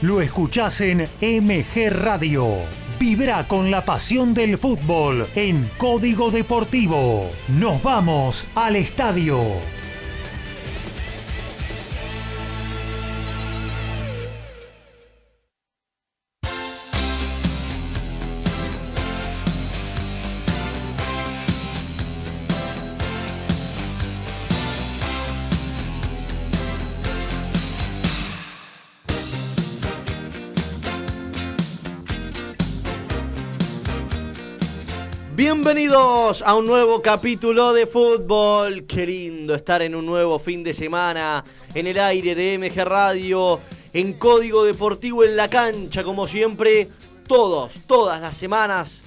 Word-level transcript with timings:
Lo 0.00 0.20
escuchás 0.20 0.80
en 0.80 1.08
MG 1.20 1.90
Radio. 1.90 2.46
Vibra 2.98 3.46
con 3.46 3.70
la 3.70 3.84
pasión 3.84 4.34
del 4.34 4.58
fútbol 4.58 5.26
en 5.34 5.68
Código 5.78 6.30
Deportivo. 6.30 7.30
Nos 7.48 7.82
vamos 7.82 8.48
al 8.54 8.76
estadio. 8.76 9.38
Bienvenidos 35.78 36.42
a 36.42 36.56
un 36.56 36.66
nuevo 36.66 37.00
capítulo 37.00 37.72
de 37.72 37.86
fútbol. 37.86 38.82
Qué 38.82 39.06
lindo 39.06 39.54
estar 39.54 39.80
en 39.80 39.94
un 39.94 40.06
nuevo 40.06 40.40
fin 40.40 40.64
de 40.64 40.74
semana 40.74 41.44
en 41.72 41.86
el 41.86 42.00
aire 42.00 42.34
de 42.34 42.58
MG 42.58 42.84
Radio, 42.84 43.60
en 43.92 44.14
Código 44.14 44.64
Deportivo 44.64 45.22
en 45.22 45.36
la 45.36 45.48
cancha, 45.48 46.02
como 46.02 46.26
siempre, 46.26 46.88
todos, 47.28 47.74
todas 47.86 48.20
las 48.20 48.36
semanas, 48.36 49.02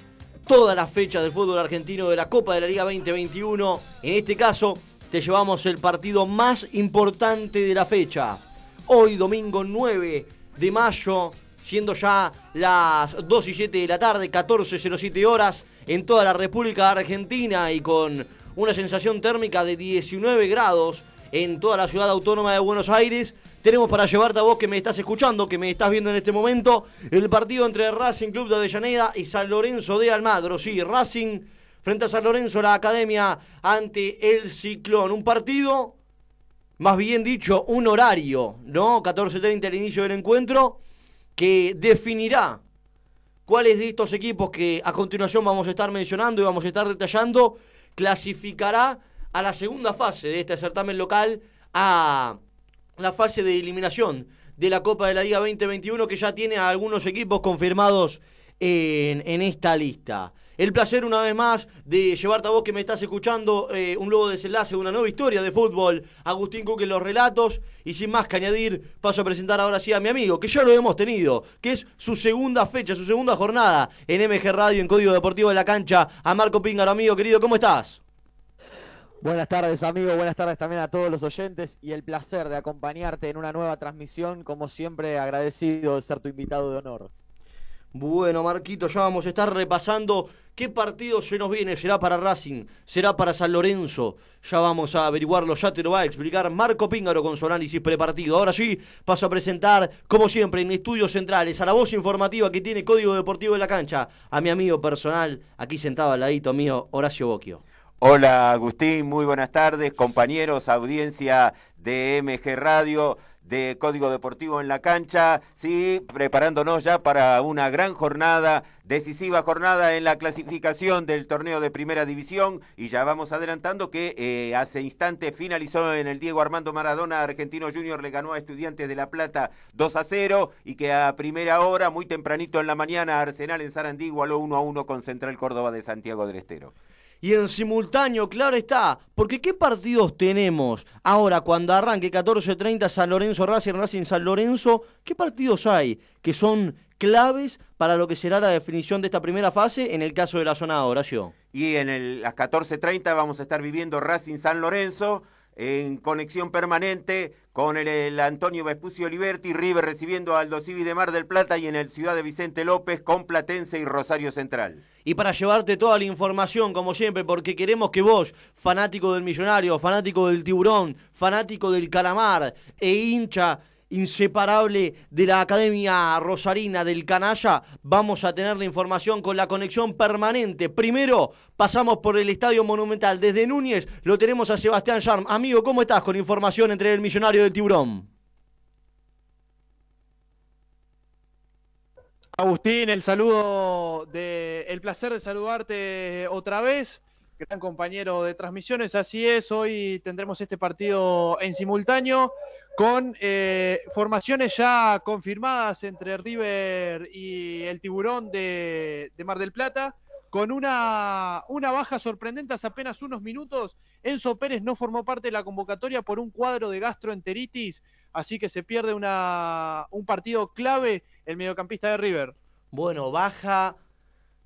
todas 0.48 0.74
las 0.74 0.90
fechas 0.90 1.24
del 1.24 1.34
fútbol 1.34 1.60
argentino 1.60 2.10
de 2.10 2.16
la 2.16 2.30
Copa 2.30 2.56
de 2.56 2.62
la 2.62 2.68
Liga 2.68 2.86
2021. 2.86 3.82
En 4.04 4.14
este 4.14 4.38
caso, 4.38 4.76
te 5.12 5.20
llevamos 5.20 5.66
el 5.66 5.78
partido 5.78 6.26
más 6.26 6.66
importante 6.72 7.60
de 7.60 7.74
la 7.74 7.86
fecha. 7.86 8.38
Hoy, 8.86 9.18
domingo 9.18 9.66
9 9.66 10.26
de 10.56 10.72
mayo, 10.72 11.32
siendo 11.66 11.94
ya 11.94 12.32
las 12.54 13.28
2 13.28 13.48
y 13.50 13.54
7 13.56 13.78
de 13.78 13.88
la 13.88 14.00
tarde, 14.00 14.32
14.07 14.32 15.26
horas 15.26 15.66
en 15.88 16.06
toda 16.06 16.24
la 16.24 16.34
República 16.34 16.92
Argentina 16.92 17.72
y 17.72 17.82
con 17.82 18.26
una 18.56 18.74
sensación 18.74 19.22
térmica 19.22 19.64
de 19.64 19.78
19 19.78 20.48
grados 20.48 21.04
en 21.32 21.60
toda 21.60 21.78
la 21.78 21.88
ciudad 21.88 22.10
autónoma 22.10 22.54
de 22.54 22.60
Buenos 22.60 22.90
Aires. 22.90 23.34
Tenemos 23.62 23.90
para 23.90 24.06
llevarte 24.06 24.40
a 24.40 24.44
vos 24.44 24.58
que 24.58 24.68
me 24.68 24.78
estás 24.78 24.98
escuchando, 24.98 25.48
que 25.48 25.58
me 25.58 25.70
estás 25.70 25.90
viendo 25.90 26.10
en 26.10 26.16
este 26.16 26.32
momento, 26.32 26.86
el 27.10 27.30
partido 27.30 27.66
entre 27.66 27.92
Racing 27.92 28.32
Club 28.32 28.50
de 28.50 28.56
Avellaneda 28.56 29.12
y 29.16 29.26
San 29.26 29.50
Lorenzo 29.50 30.00
de 30.00 30.12
Almagro. 30.12 30.58
Sí, 30.58 30.82
Racing 30.82 31.42
frente 31.82 32.06
a 32.06 32.10
San 32.10 32.24
Lorenzo, 32.24 32.62
la 32.62 32.74
academia 32.74 33.40
ante 33.62 34.36
el 34.36 34.52
Ciclón. 34.52 35.12
Un 35.12 35.24
partido, 35.24 35.96
más 36.80 36.98
bien 36.98 37.24
dicho, 37.24 37.64
un 37.64 37.88
horario, 37.88 38.58
¿no? 38.66 39.02
14.30 39.02 39.66
el 39.66 39.76
inicio 39.76 40.04
del 40.04 40.14
encuentro, 40.14 40.80
que 41.36 41.74
definirá 41.78 42.60
cuáles 43.52 43.80
de 43.80 43.90
estos 43.90 44.14
equipos 44.14 44.50
que 44.50 44.82
a 44.82 44.94
continuación 44.94 45.44
vamos 45.44 45.68
a 45.68 45.72
estar 45.72 45.92
mencionando 45.92 46.42
y 46.42 46.46
vamos 46.46 46.64
a 46.64 46.68
estar 46.70 46.88
detallando 46.88 47.58
clasificará 47.96 48.98
a 49.34 49.42
la 49.42 49.54
segunda 49.54 49.94
fase 49.94 50.30
de 50.30 50.40
este 50.40 50.56
certamen 50.56 50.98
local 50.98 51.42
a 51.74 52.38
la 52.96 53.12
fase 53.12 53.44
de 53.44 53.60
eliminación 53.60 54.26
de 54.56 54.70
la 54.70 54.82
Copa 54.82 55.10
de 55.10 55.16
la 55.16 55.24
Liga 55.26 55.40
2021 55.40 56.08
que 56.08 56.16
ya 56.16 56.34
tiene 56.34 56.56
a 56.56 56.70
algunos 56.70 57.06
equipos 57.06 57.42
confirmados 57.42 58.22
en, 58.58 59.22
en 59.26 59.42
esta 59.42 59.76
lista. 59.76 60.32
El 60.58 60.74
placer 60.74 61.06
una 61.06 61.22
vez 61.22 61.34
más 61.34 61.68
de 61.86 62.16
llevarte 62.16 62.48
a 62.48 62.52
vos 62.52 62.62
que 62.64 62.74
me 62.74 62.82
estás 62.82 63.02
escuchando 63.02 63.70
eh, 63.72 63.96
un 63.98 64.10
nuevo 64.10 64.28
desenlace, 64.28 64.76
una 64.76 64.92
nueva 64.92 65.08
historia 65.08 65.42
de 65.42 65.52
fútbol. 65.52 66.04
Agustín 66.24 66.66
Cook 66.66 66.82
en 66.82 66.90
los 66.90 67.02
relatos. 67.02 67.62
Y 67.84 67.94
sin 67.94 68.12
más 68.12 68.28
que 68.28 68.36
añadir, 68.36 68.96
paso 69.00 69.22
a 69.22 69.24
presentar 69.24 69.60
ahora 69.60 69.80
sí 69.80 69.94
a 69.94 70.00
mi 70.00 70.10
amigo, 70.10 70.40
que 70.40 70.48
ya 70.48 70.64
lo 70.64 70.72
hemos 70.72 70.96
tenido, 70.96 71.44
que 71.62 71.72
es 71.72 71.88
su 71.98 72.16
segunda 72.16 72.66
fecha, 72.66 72.94
su 72.94 73.06
segunda 73.06 73.36
jornada 73.36 73.90
en 74.08 74.30
MG 74.30 74.52
Radio, 74.52 74.82
en 74.82 74.88
Código 74.88 75.14
Deportivo 75.14 75.50
de 75.50 75.56
la 75.56 75.66
Cancha. 75.66 76.08
A 76.24 76.36
Marco 76.36 76.62
Píngaro, 76.62 76.92
amigo 76.92 77.16
querido, 77.16 77.40
¿cómo 77.40 77.56
estás? 77.56 78.02
Buenas 79.22 79.48
tardes, 79.48 79.84
amigo. 79.84 80.16
Buenas 80.16 80.36
tardes 80.36 80.58
también 80.58 80.82
a 80.82 80.88
todos 80.88 81.12
los 81.12 81.22
oyentes 81.24 81.78
y 81.82 81.92
el 81.92 82.04
placer 82.04 82.50
de 82.50 82.56
acompañarte 82.56 83.30
en 83.30 83.38
una 83.38 83.52
nueva 83.52 83.78
transmisión. 83.78 84.44
Como 84.44 84.68
siempre, 84.68 85.18
agradecido 85.20 85.96
de 85.96 86.02
ser 86.02 86.20
tu 86.20 86.30
invitado 86.30 86.72
de 86.72 86.78
honor. 86.80 87.12
Bueno, 87.94 88.42
Marquito, 88.42 88.88
ya 88.88 89.02
vamos 89.02 89.26
a 89.26 89.30
estar 89.30 89.54
repasando 89.54 90.30
qué 90.56 90.70
partido 90.70 91.22
se 91.22 91.38
nos 91.38 91.50
viene. 91.50 91.76
¿Será 91.76 92.00
para 92.00 92.18
Racing? 92.18 92.66
¿Será 92.86 93.16
para 93.16 93.34
San 93.34 93.52
Lorenzo? 93.52 94.18
Ya 94.50 94.60
vamos 94.60 94.96
a 94.96 95.08
averiguarlo, 95.08 95.54
ya 95.56 95.72
te 95.72 95.84
lo 95.84 95.92
va 95.92 96.02
a 96.02 96.06
explicar 96.06 96.50
Marco 96.50 96.90
Píngaro 96.90 97.22
con 97.22 97.38
su 97.38 97.46
análisis 97.46 97.80
prepartido. 97.80 98.38
Ahora 98.38 98.54
sí, 98.54 98.80
paso 99.06 99.28
a 99.28 99.30
presentar, 99.30 99.90
como 100.08 100.30
siempre, 100.30 100.62
en 100.62 100.72
estudios 100.72 101.12
centrales, 101.12 101.62
a 101.62 101.66
la 101.66 101.74
voz 101.74 101.94
informativa 101.94 102.52
que 102.52 102.62
tiene 102.62 102.84
Código 102.84 103.14
Deportivo 103.14 103.54
de 103.54 103.60
la 103.60 103.68
Cancha, 103.68 104.08
a 104.30 104.42
mi 104.42 104.50
amigo 104.50 104.82
personal, 104.82 105.42
aquí 105.58 105.78
sentado 105.78 106.12
al 106.12 106.22
ladito 106.22 106.54
mío, 106.54 106.88
Horacio 106.92 107.28
Boquio. 107.28 107.64
Hola 108.00 108.52
Agustín, 108.52 109.06
muy 109.06 109.26
buenas 109.26 109.52
tardes, 109.52 109.94
compañeros, 109.94 110.70
audiencia 110.70 111.54
de 111.78 112.22
MG 112.24 112.56
Radio 112.56 113.20
de 113.44 113.78
Código 113.80 114.10
Deportivo 114.10 114.62
en 114.62 114.68
la 114.68 114.80
cancha, 114.80 115.42
sí, 115.56 116.06
preparándonos 116.14 116.84
ya 116.84 117.04
para 117.04 117.42
una 117.42 117.70
gran 117.70 117.94
jornada, 117.94 118.64
decisiva 118.84 119.42
jornada 119.42 119.96
en 119.96 120.04
la 120.04 120.18
clasificación 120.18 121.06
del 121.06 121.28
torneo 121.28 121.60
de 121.60 121.72
Primera 121.72 122.06
División. 122.06 122.62
Y 122.78 122.88
ya 122.88 123.04
vamos 123.04 123.32
adelantando 123.32 123.92
que 123.92 124.16
eh, 124.18 124.56
hace 124.56 124.82
instante 124.82 125.32
finalizó 125.32 125.94
en 125.94 126.08
el 126.08 126.20
Diego 126.20 126.42
Armando 126.42 126.74
Maradona, 126.74 127.22
Argentino 127.22 127.72
Junior 127.72 128.02
le 128.02 128.12
ganó 128.12 128.34
a 128.34 128.38
Estudiantes 128.38 128.88
de 128.88 128.96
La 128.96 129.10
Plata 129.10 129.52
2 129.74 129.96
a 129.96 130.04
0 130.04 130.52
y 130.64 130.76
que 130.76 130.94
a 130.94 131.16
primera 131.16 131.62
hora, 131.62 131.90
muy 131.90 132.06
tempranito 132.06 132.60
en 132.60 132.68
la 132.68 132.76
mañana, 132.76 133.22
Arsenal 133.22 133.62
en 133.62 133.72
Sarandí 133.72 134.06
igualó 134.06 134.40
1 134.40 134.56
a 134.56 134.62
1 134.62 134.86
con 134.86 135.04
Central 135.04 135.38
Córdoba 135.38 135.72
de 135.72 135.82
Santiago 135.82 136.28
del 136.28 136.38
Estero 136.38 136.74
y 137.22 137.36
en 137.36 137.48
simultáneo, 137.48 138.28
claro 138.28 138.58
está, 138.58 138.98
porque 139.14 139.40
¿qué 139.40 139.54
partidos 139.54 140.18
tenemos 140.18 140.88
ahora 141.04 141.42
cuando 141.42 141.72
arranque 141.72 142.12
14.30 142.12 142.90
San 142.90 143.12
Lorenzo 143.12 143.46
Racing, 143.46 143.74
Racing 143.74 144.06
San 144.06 144.26
Lorenzo? 144.26 144.82
¿Qué 145.04 145.14
partidos 145.14 145.68
hay 145.68 146.00
que 146.24 146.34
son 146.34 146.76
claves 146.98 147.60
para 147.78 147.96
lo 147.96 148.08
que 148.08 148.16
será 148.16 148.40
la 148.40 148.48
definición 148.48 149.02
de 149.02 149.08
esta 149.08 149.22
primera 149.22 149.52
fase 149.52 149.94
en 149.94 150.02
el 150.02 150.14
caso 150.14 150.40
de 150.40 150.46
la 150.46 150.56
zona 150.56 150.84
Horacio? 150.84 151.34
Y 151.54 151.76
en 151.76 151.90
el, 151.90 152.22
las 152.22 152.36
14.30 152.36 153.16
vamos 153.16 153.40
a 153.40 153.44
estar 153.44 153.62
viviendo 153.62 154.00
Racing 154.00 154.38
San 154.38 154.60
Lorenzo 154.60 155.22
en 155.56 155.98
conexión 155.98 156.50
permanente 156.50 157.36
con 157.54 157.76
el, 157.76 158.20
Antonio 158.20 158.64
Vespucio 158.64 159.10
Liberti, 159.10 159.54
River 159.54 159.84
recibiendo 159.84 160.38
al 160.38 160.54
Aldo 160.54 160.62
de 160.62 160.96
Mar 160.96 161.12
del 161.12 161.26
Plata 161.26 161.58
y 161.58 161.68
en 161.68 161.76
el 161.76 161.90
Ciudad 161.90 162.16
de 162.16 162.22
Vicente 162.22 162.64
López 162.64 163.02
con 163.02 163.26
Platense 163.26 163.80
y 163.80 163.86
Rosario 163.86 164.32
Central. 164.32 164.86
Y 165.04 165.16
para 165.16 165.32
llevarte 165.32 165.78
toda 165.78 165.98
la 165.98 166.06
información, 166.06 166.74
como 166.74 166.94
siempre, 166.94 167.26
porque 167.26 167.56
queremos 167.56 167.92
que 167.92 168.02
vos, 168.02 168.34
fanático 168.56 169.14
del 169.14 169.24
Millonario, 169.24 169.80
fanático 169.80 170.28
del 170.28 170.44
Tiburón, 170.44 170.96
fanático 171.14 171.72
del 171.72 171.90
Calamar 171.90 172.54
e 172.80 172.94
hincha 172.94 173.60
inseparable 173.92 174.96
de 175.10 175.26
la 175.26 175.42
Academia 175.42 176.20
Rosarina 176.20 176.84
del 176.84 177.06
Canalla, 177.06 177.62
vamos 177.84 178.24
a 178.24 178.34
tener 178.34 178.58
la 178.58 178.66
información 178.66 179.22
con 179.22 179.38
la 179.38 179.48
conexión 179.48 179.94
permanente. 179.94 180.70
Primero, 180.70 181.32
pasamos 181.56 181.98
por 181.98 182.18
el 182.18 182.30
Estadio 182.30 182.64
Monumental. 182.64 183.20
Desde 183.20 183.46
Núñez 183.46 183.88
lo 184.04 184.18
tenemos 184.18 184.50
a 184.50 184.58
Sebastián 184.58 185.00
Charm. 185.00 185.26
Amigo, 185.28 185.64
¿cómo 185.64 185.82
estás 185.82 186.02
con 186.02 186.16
información 186.16 186.72
entre 186.72 186.94
el 186.94 187.02
millonario 187.02 187.44
del 187.44 187.54
tiburón? 187.54 188.10
Agustín, 192.38 192.90
el 192.90 193.02
saludo 193.02 194.08
de 194.08 194.66
el 194.68 194.82
placer 194.82 195.14
de 195.14 195.20
saludarte 195.20 196.28
otra 196.30 196.62
vez 196.62 197.02
gran 197.48 197.60
compañero 197.60 198.24
de 198.24 198.36
transmisiones. 198.36 198.94
Así 198.94 199.28
es, 199.28 199.52
hoy 199.52 200.00
tendremos 200.04 200.40
este 200.42 200.58
partido 200.58 201.38
en 201.42 201.54
simultáneo 201.54 202.34
con 202.76 203.16
eh, 203.20 203.82
formaciones 203.94 204.56
ya 204.56 205.02
confirmadas 205.04 205.84
entre 205.84 206.18
River 206.18 207.10
y 207.14 207.64
el 207.64 207.80
Tiburón 207.80 208.32
de, 208.32 209.12
Mar 209.26 209.38
del 209.40 209.52
Plata, 209.52 209.96
con 210.30 210.52
una, 210.52 211.44
baja 211.50 212.00
sorprendente 212.00 212.54
hace 212.54 212.68
apenas 212.68 213.02
unos 213.02 213.22
minutos. 213.22 213.78
Enzo 214.04 214.38
Pérez 214.38 214.62
no 214.62 214.76
formó 214.76 215.04
parte 215.04 215.28
de 215.28 215.34
la 215.34 215.44
convocatoria 215.44 216.02
por 216.02 216.20
un 216.20 216.32
cuadro 216.32 216.70
de 216.70 216.80
gastroenteritis, 216.80 217.84
así 218.14 218.40
que 218.40 218.50
se 218.50 218.64
pierde 218.64 218.94
una, 218.94 219.88
un 219.92 220.06
partido 220.06 220.54
clave 220.54 221.04
el 221.26 221.38
mediocampista 221.38 221.92
de 221.92 221.98
River. 221.98 222.36
Bueno, 222.72 223.12
baja 223.12 223.76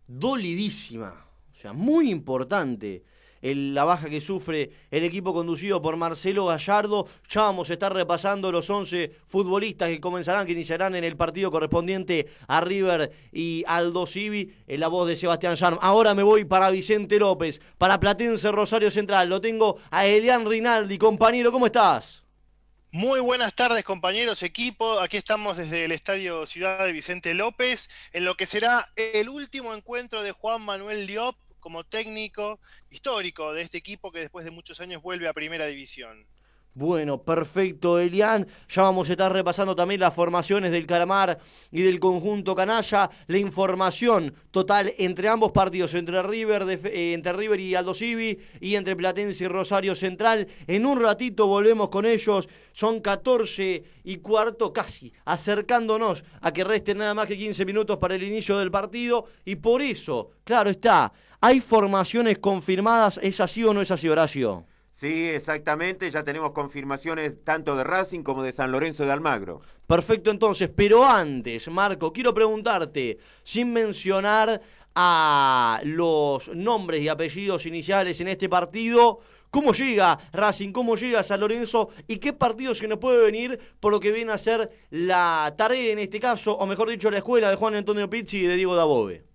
dolidísima, 0.08 1.28
o 1.54 1.56
sea, 1.56 1.74
muy 1.74 2.10
importante 2.10 3.04
la 3.42 3.84
baja 3.84 4.10
que 4.10 4.22
sufre 4.22 4.72
el 4.92 5.04
equipo 5.04 5.34
conducido 5.34 5.82
por 5.82 5.98
Marcelo 5.98 6.46
Gallardo. 6.48 7.08
Ya 7.30 7.42
vamos 7.42 7.70
a 7.70 7.74
estar 7.74 7.94
repasando 7.94 8.52
los 8.52 8.70
11 8.70 9.12
futbolistas 9.28 9.90
que 9.90 10.00
comenzarán, 10.00 10.46
que 10.46 10.54
iniciarán 10.54 10.96
en 10.96 11.04
el 11.04 11.16
partido 11.16 11.52
correspondiente 11.52 12.28
a 12.48 12.62
River 12.62 13.12
y 13.32 13.64
Aldo 13.68 14.06
Civi, 14.06 14.54
en 14.68 14.80
la 14.80 14.88
voz 14.88 15.08
de 15.08 15.16
Sebastián 15.16 15.56
Charm. 15.56 15.78
Ahora 15.82 16.14
me 16.16 16.24
voy 16.24 16.46
para 16.46 16.70
Vicente 16.70 17.20
López, 17.20 17.62
para 17.78 18.00
Platense 18.00 18.52
Rosario 18.52 18.92
Central. 18.92 19.30
Lo 19.30 19.42
tengo 19.42 19.78
a 19.92 20.06
Elian 20.06 20.50
Rinaldi, 20.50 20.98
compañero, 20.98 21.52
¿cómo 21.52 21.68
estás? 21.68 22.26
Muy 22.92 23.20
buenas 23.20 23.54
tardes 23.54 23.84
compañeros, 23.84 24.42
equipo. 24.42 25.02
Aquí 25.02 25.18
estamos 25.18 25.58
desde 25.58 25.84
el 25.84 25.92
Estadio 25.92 26.48
Ciudad 26.48 26.86
de 26.86 26.94
Vicente 26.94 27.34
López, 27.34 27.90
en 28.14 28.24
lo 28.24 28.38
que 28.38 28.46
será 28.46 28.90
el 28.96 29.28
último 29.28 29.74
encuentro 29.76 30.24
de 30.24 30.32
Juan 30.32 30.62
Manuel 30.62 31.06
Diop 31.06 31.36
como 31.66 31.84
técnico 31.84 32.60
histórico 32.92 33.52
de 33.52 33.64
este 33.64 33.80
equipo 33.80 34.12
que 34.12 34.20
después 34.20 34.46
de 34.46 34.52
muchos 34.52 34.80
años 34.82 35.02
vuelve 35.02 35.28
a 35.28 35.34
Primera 35.34 35.66
División. 35.66 36.28
Bueno, 36.76 37.24
perfecto, 37.24 38.00
Elian. 38.00 38.46
Ya 38.68 38.82
vamos 38.82 39.08
a 39.10 39.14
estar 39.14 39.32
repasando 39.32 39.76
también 39.76 40.02
las 40.02 40.14
formaciones 40.14 40.72
del 40.72 40.86
Calamar 40.86 41.40
y 41.72 41.82
del 41.82 42.02
conjunto 42.02 42.54
canalla. 42.54 43.10
La 43.28 43.38
información 43.38 44.36
total 44.52 44.94
entre 44.98 45.30
ambos 45.30 45.54
partidos, 45.54 45.94
entre 45.94 46.22
River, 46.22 46.68
eh, 46.70 47.14
entre 47.14 47.32
River 47.32 47.62
y 47.62 47.76
Aldo 47.76 47.94
Civi 47.94 48.38
y 48.60 48.76
entre 48.76 48.98
Platense 48.98 49.46
y 49.46 49.48
Rosario 49.48 49.96
Central. 49.96 50.48
En 50.68 50.86
un 50.86 51.02
ratito 51.02 51.48
volvemos 51.48 51.88
con 51.88 52.06
ellos. 52.06 52.50
Son 52.74 53.00
14 53.00 53.84
y 54.04 54.18
cuarto, 54.18 54.74
casi 54.74 55.14
acercándonos 55.24 56.26
a 56.42 56.52
que 56.52 56.66
resten 56.66 56.98
nada 56.98 57.14
más 57.14 57.26
que 57.26 57.38
15 57.38 57.66
minutos 57.66 57.98
para 57.98 58.16
el 58.16 58.24
inicio 58.24 58.58
del 58.60 58.70
partido. 58.70 59.28
Y 59.46 59.56
por 59.56 59.82
eso, 59.82 60.32
claro 60.44 60.70
está, 60.70 61.14
hay 61.46 61.62
formaciones 61.62 62.40
confirmadas. 62.40 63.20
¿Es 63.22 63.40
así 63.40 63.64
o 63.64 63.72
no 63.72 63.82
es 63.82 63.92
así, 63.92 64.10
Horacio? 64.10 64.66
Sí, 64.94 65.28
exactamente, 65.28 66.10
ya 66.10 66.24
tenemos 66.24 66.54
confirmaciones 66.54 67.44
tanto 67.44 67.76
de 67.76 67.84
Racing 67.84 68.24
como 68.24 68.42
de 68.42 68.52
San 68.52 68.72
Lorenzo 68.72 69.06
de 69.06 69.12
Almagro. 69.12 69.62
Perfecto, 69.86 70.32
entonces, 70.32 70.72
pero 70.76 71.06
antes, 71.06 71.68
Marco, 71.68 72.12
quiero 72.12 72.34
preguntarte, 72.34 73.20
sin 73.44 73.74
mencionar 73.74 74.60
a 74.96 75.82
los 75.84 76.48
nombres 76.48 77.02
y 77.02 77.10
apellidos 77.10 77.68
iniciales 77.68 78.20
en 78.22 78.30
este 78.30 78.50
partido, 78.50 79.20
¿cómo 79.52 79.74
llega 79.74 80.18
Racing? 80.32 80.72
¿Cómo 80.72 80.96
llega 80.96 81.22
San 81.22 81.42
Lorenzo? 81.42 81.90
¿Y 82.08 82.18
qué 82.18 82.34
partido 82.34 82.74
se 82.74 82.88
nos 82.88 82.98
puede 82.98 83.24
venir 83.24 83.60
por 83.80 83.92
lo 83.92 84.00
que 84.00 84.12
viene 84.12 84.32
a 84.32 84.38
ser 84.40 84.72
la 84.90 85.54
tarea 85.56 85.92
en 85.92 86.00
este 86.00 86.20
caso, 86.20 86.58
o 86.58 86.66
mejor 86.66 86.90
dicho, 86.90 87.12
la 87.12 87.18
escuela 87.18 87.52
de 87.52 87.56
Juan 87.56 87.76
Antonio 87.76 88.10
Pizzi 88.10 88.38
y 88.38 88.48
de 88.48 88.56
Diego 88.56 88.76
Dabove? 88.76 89.35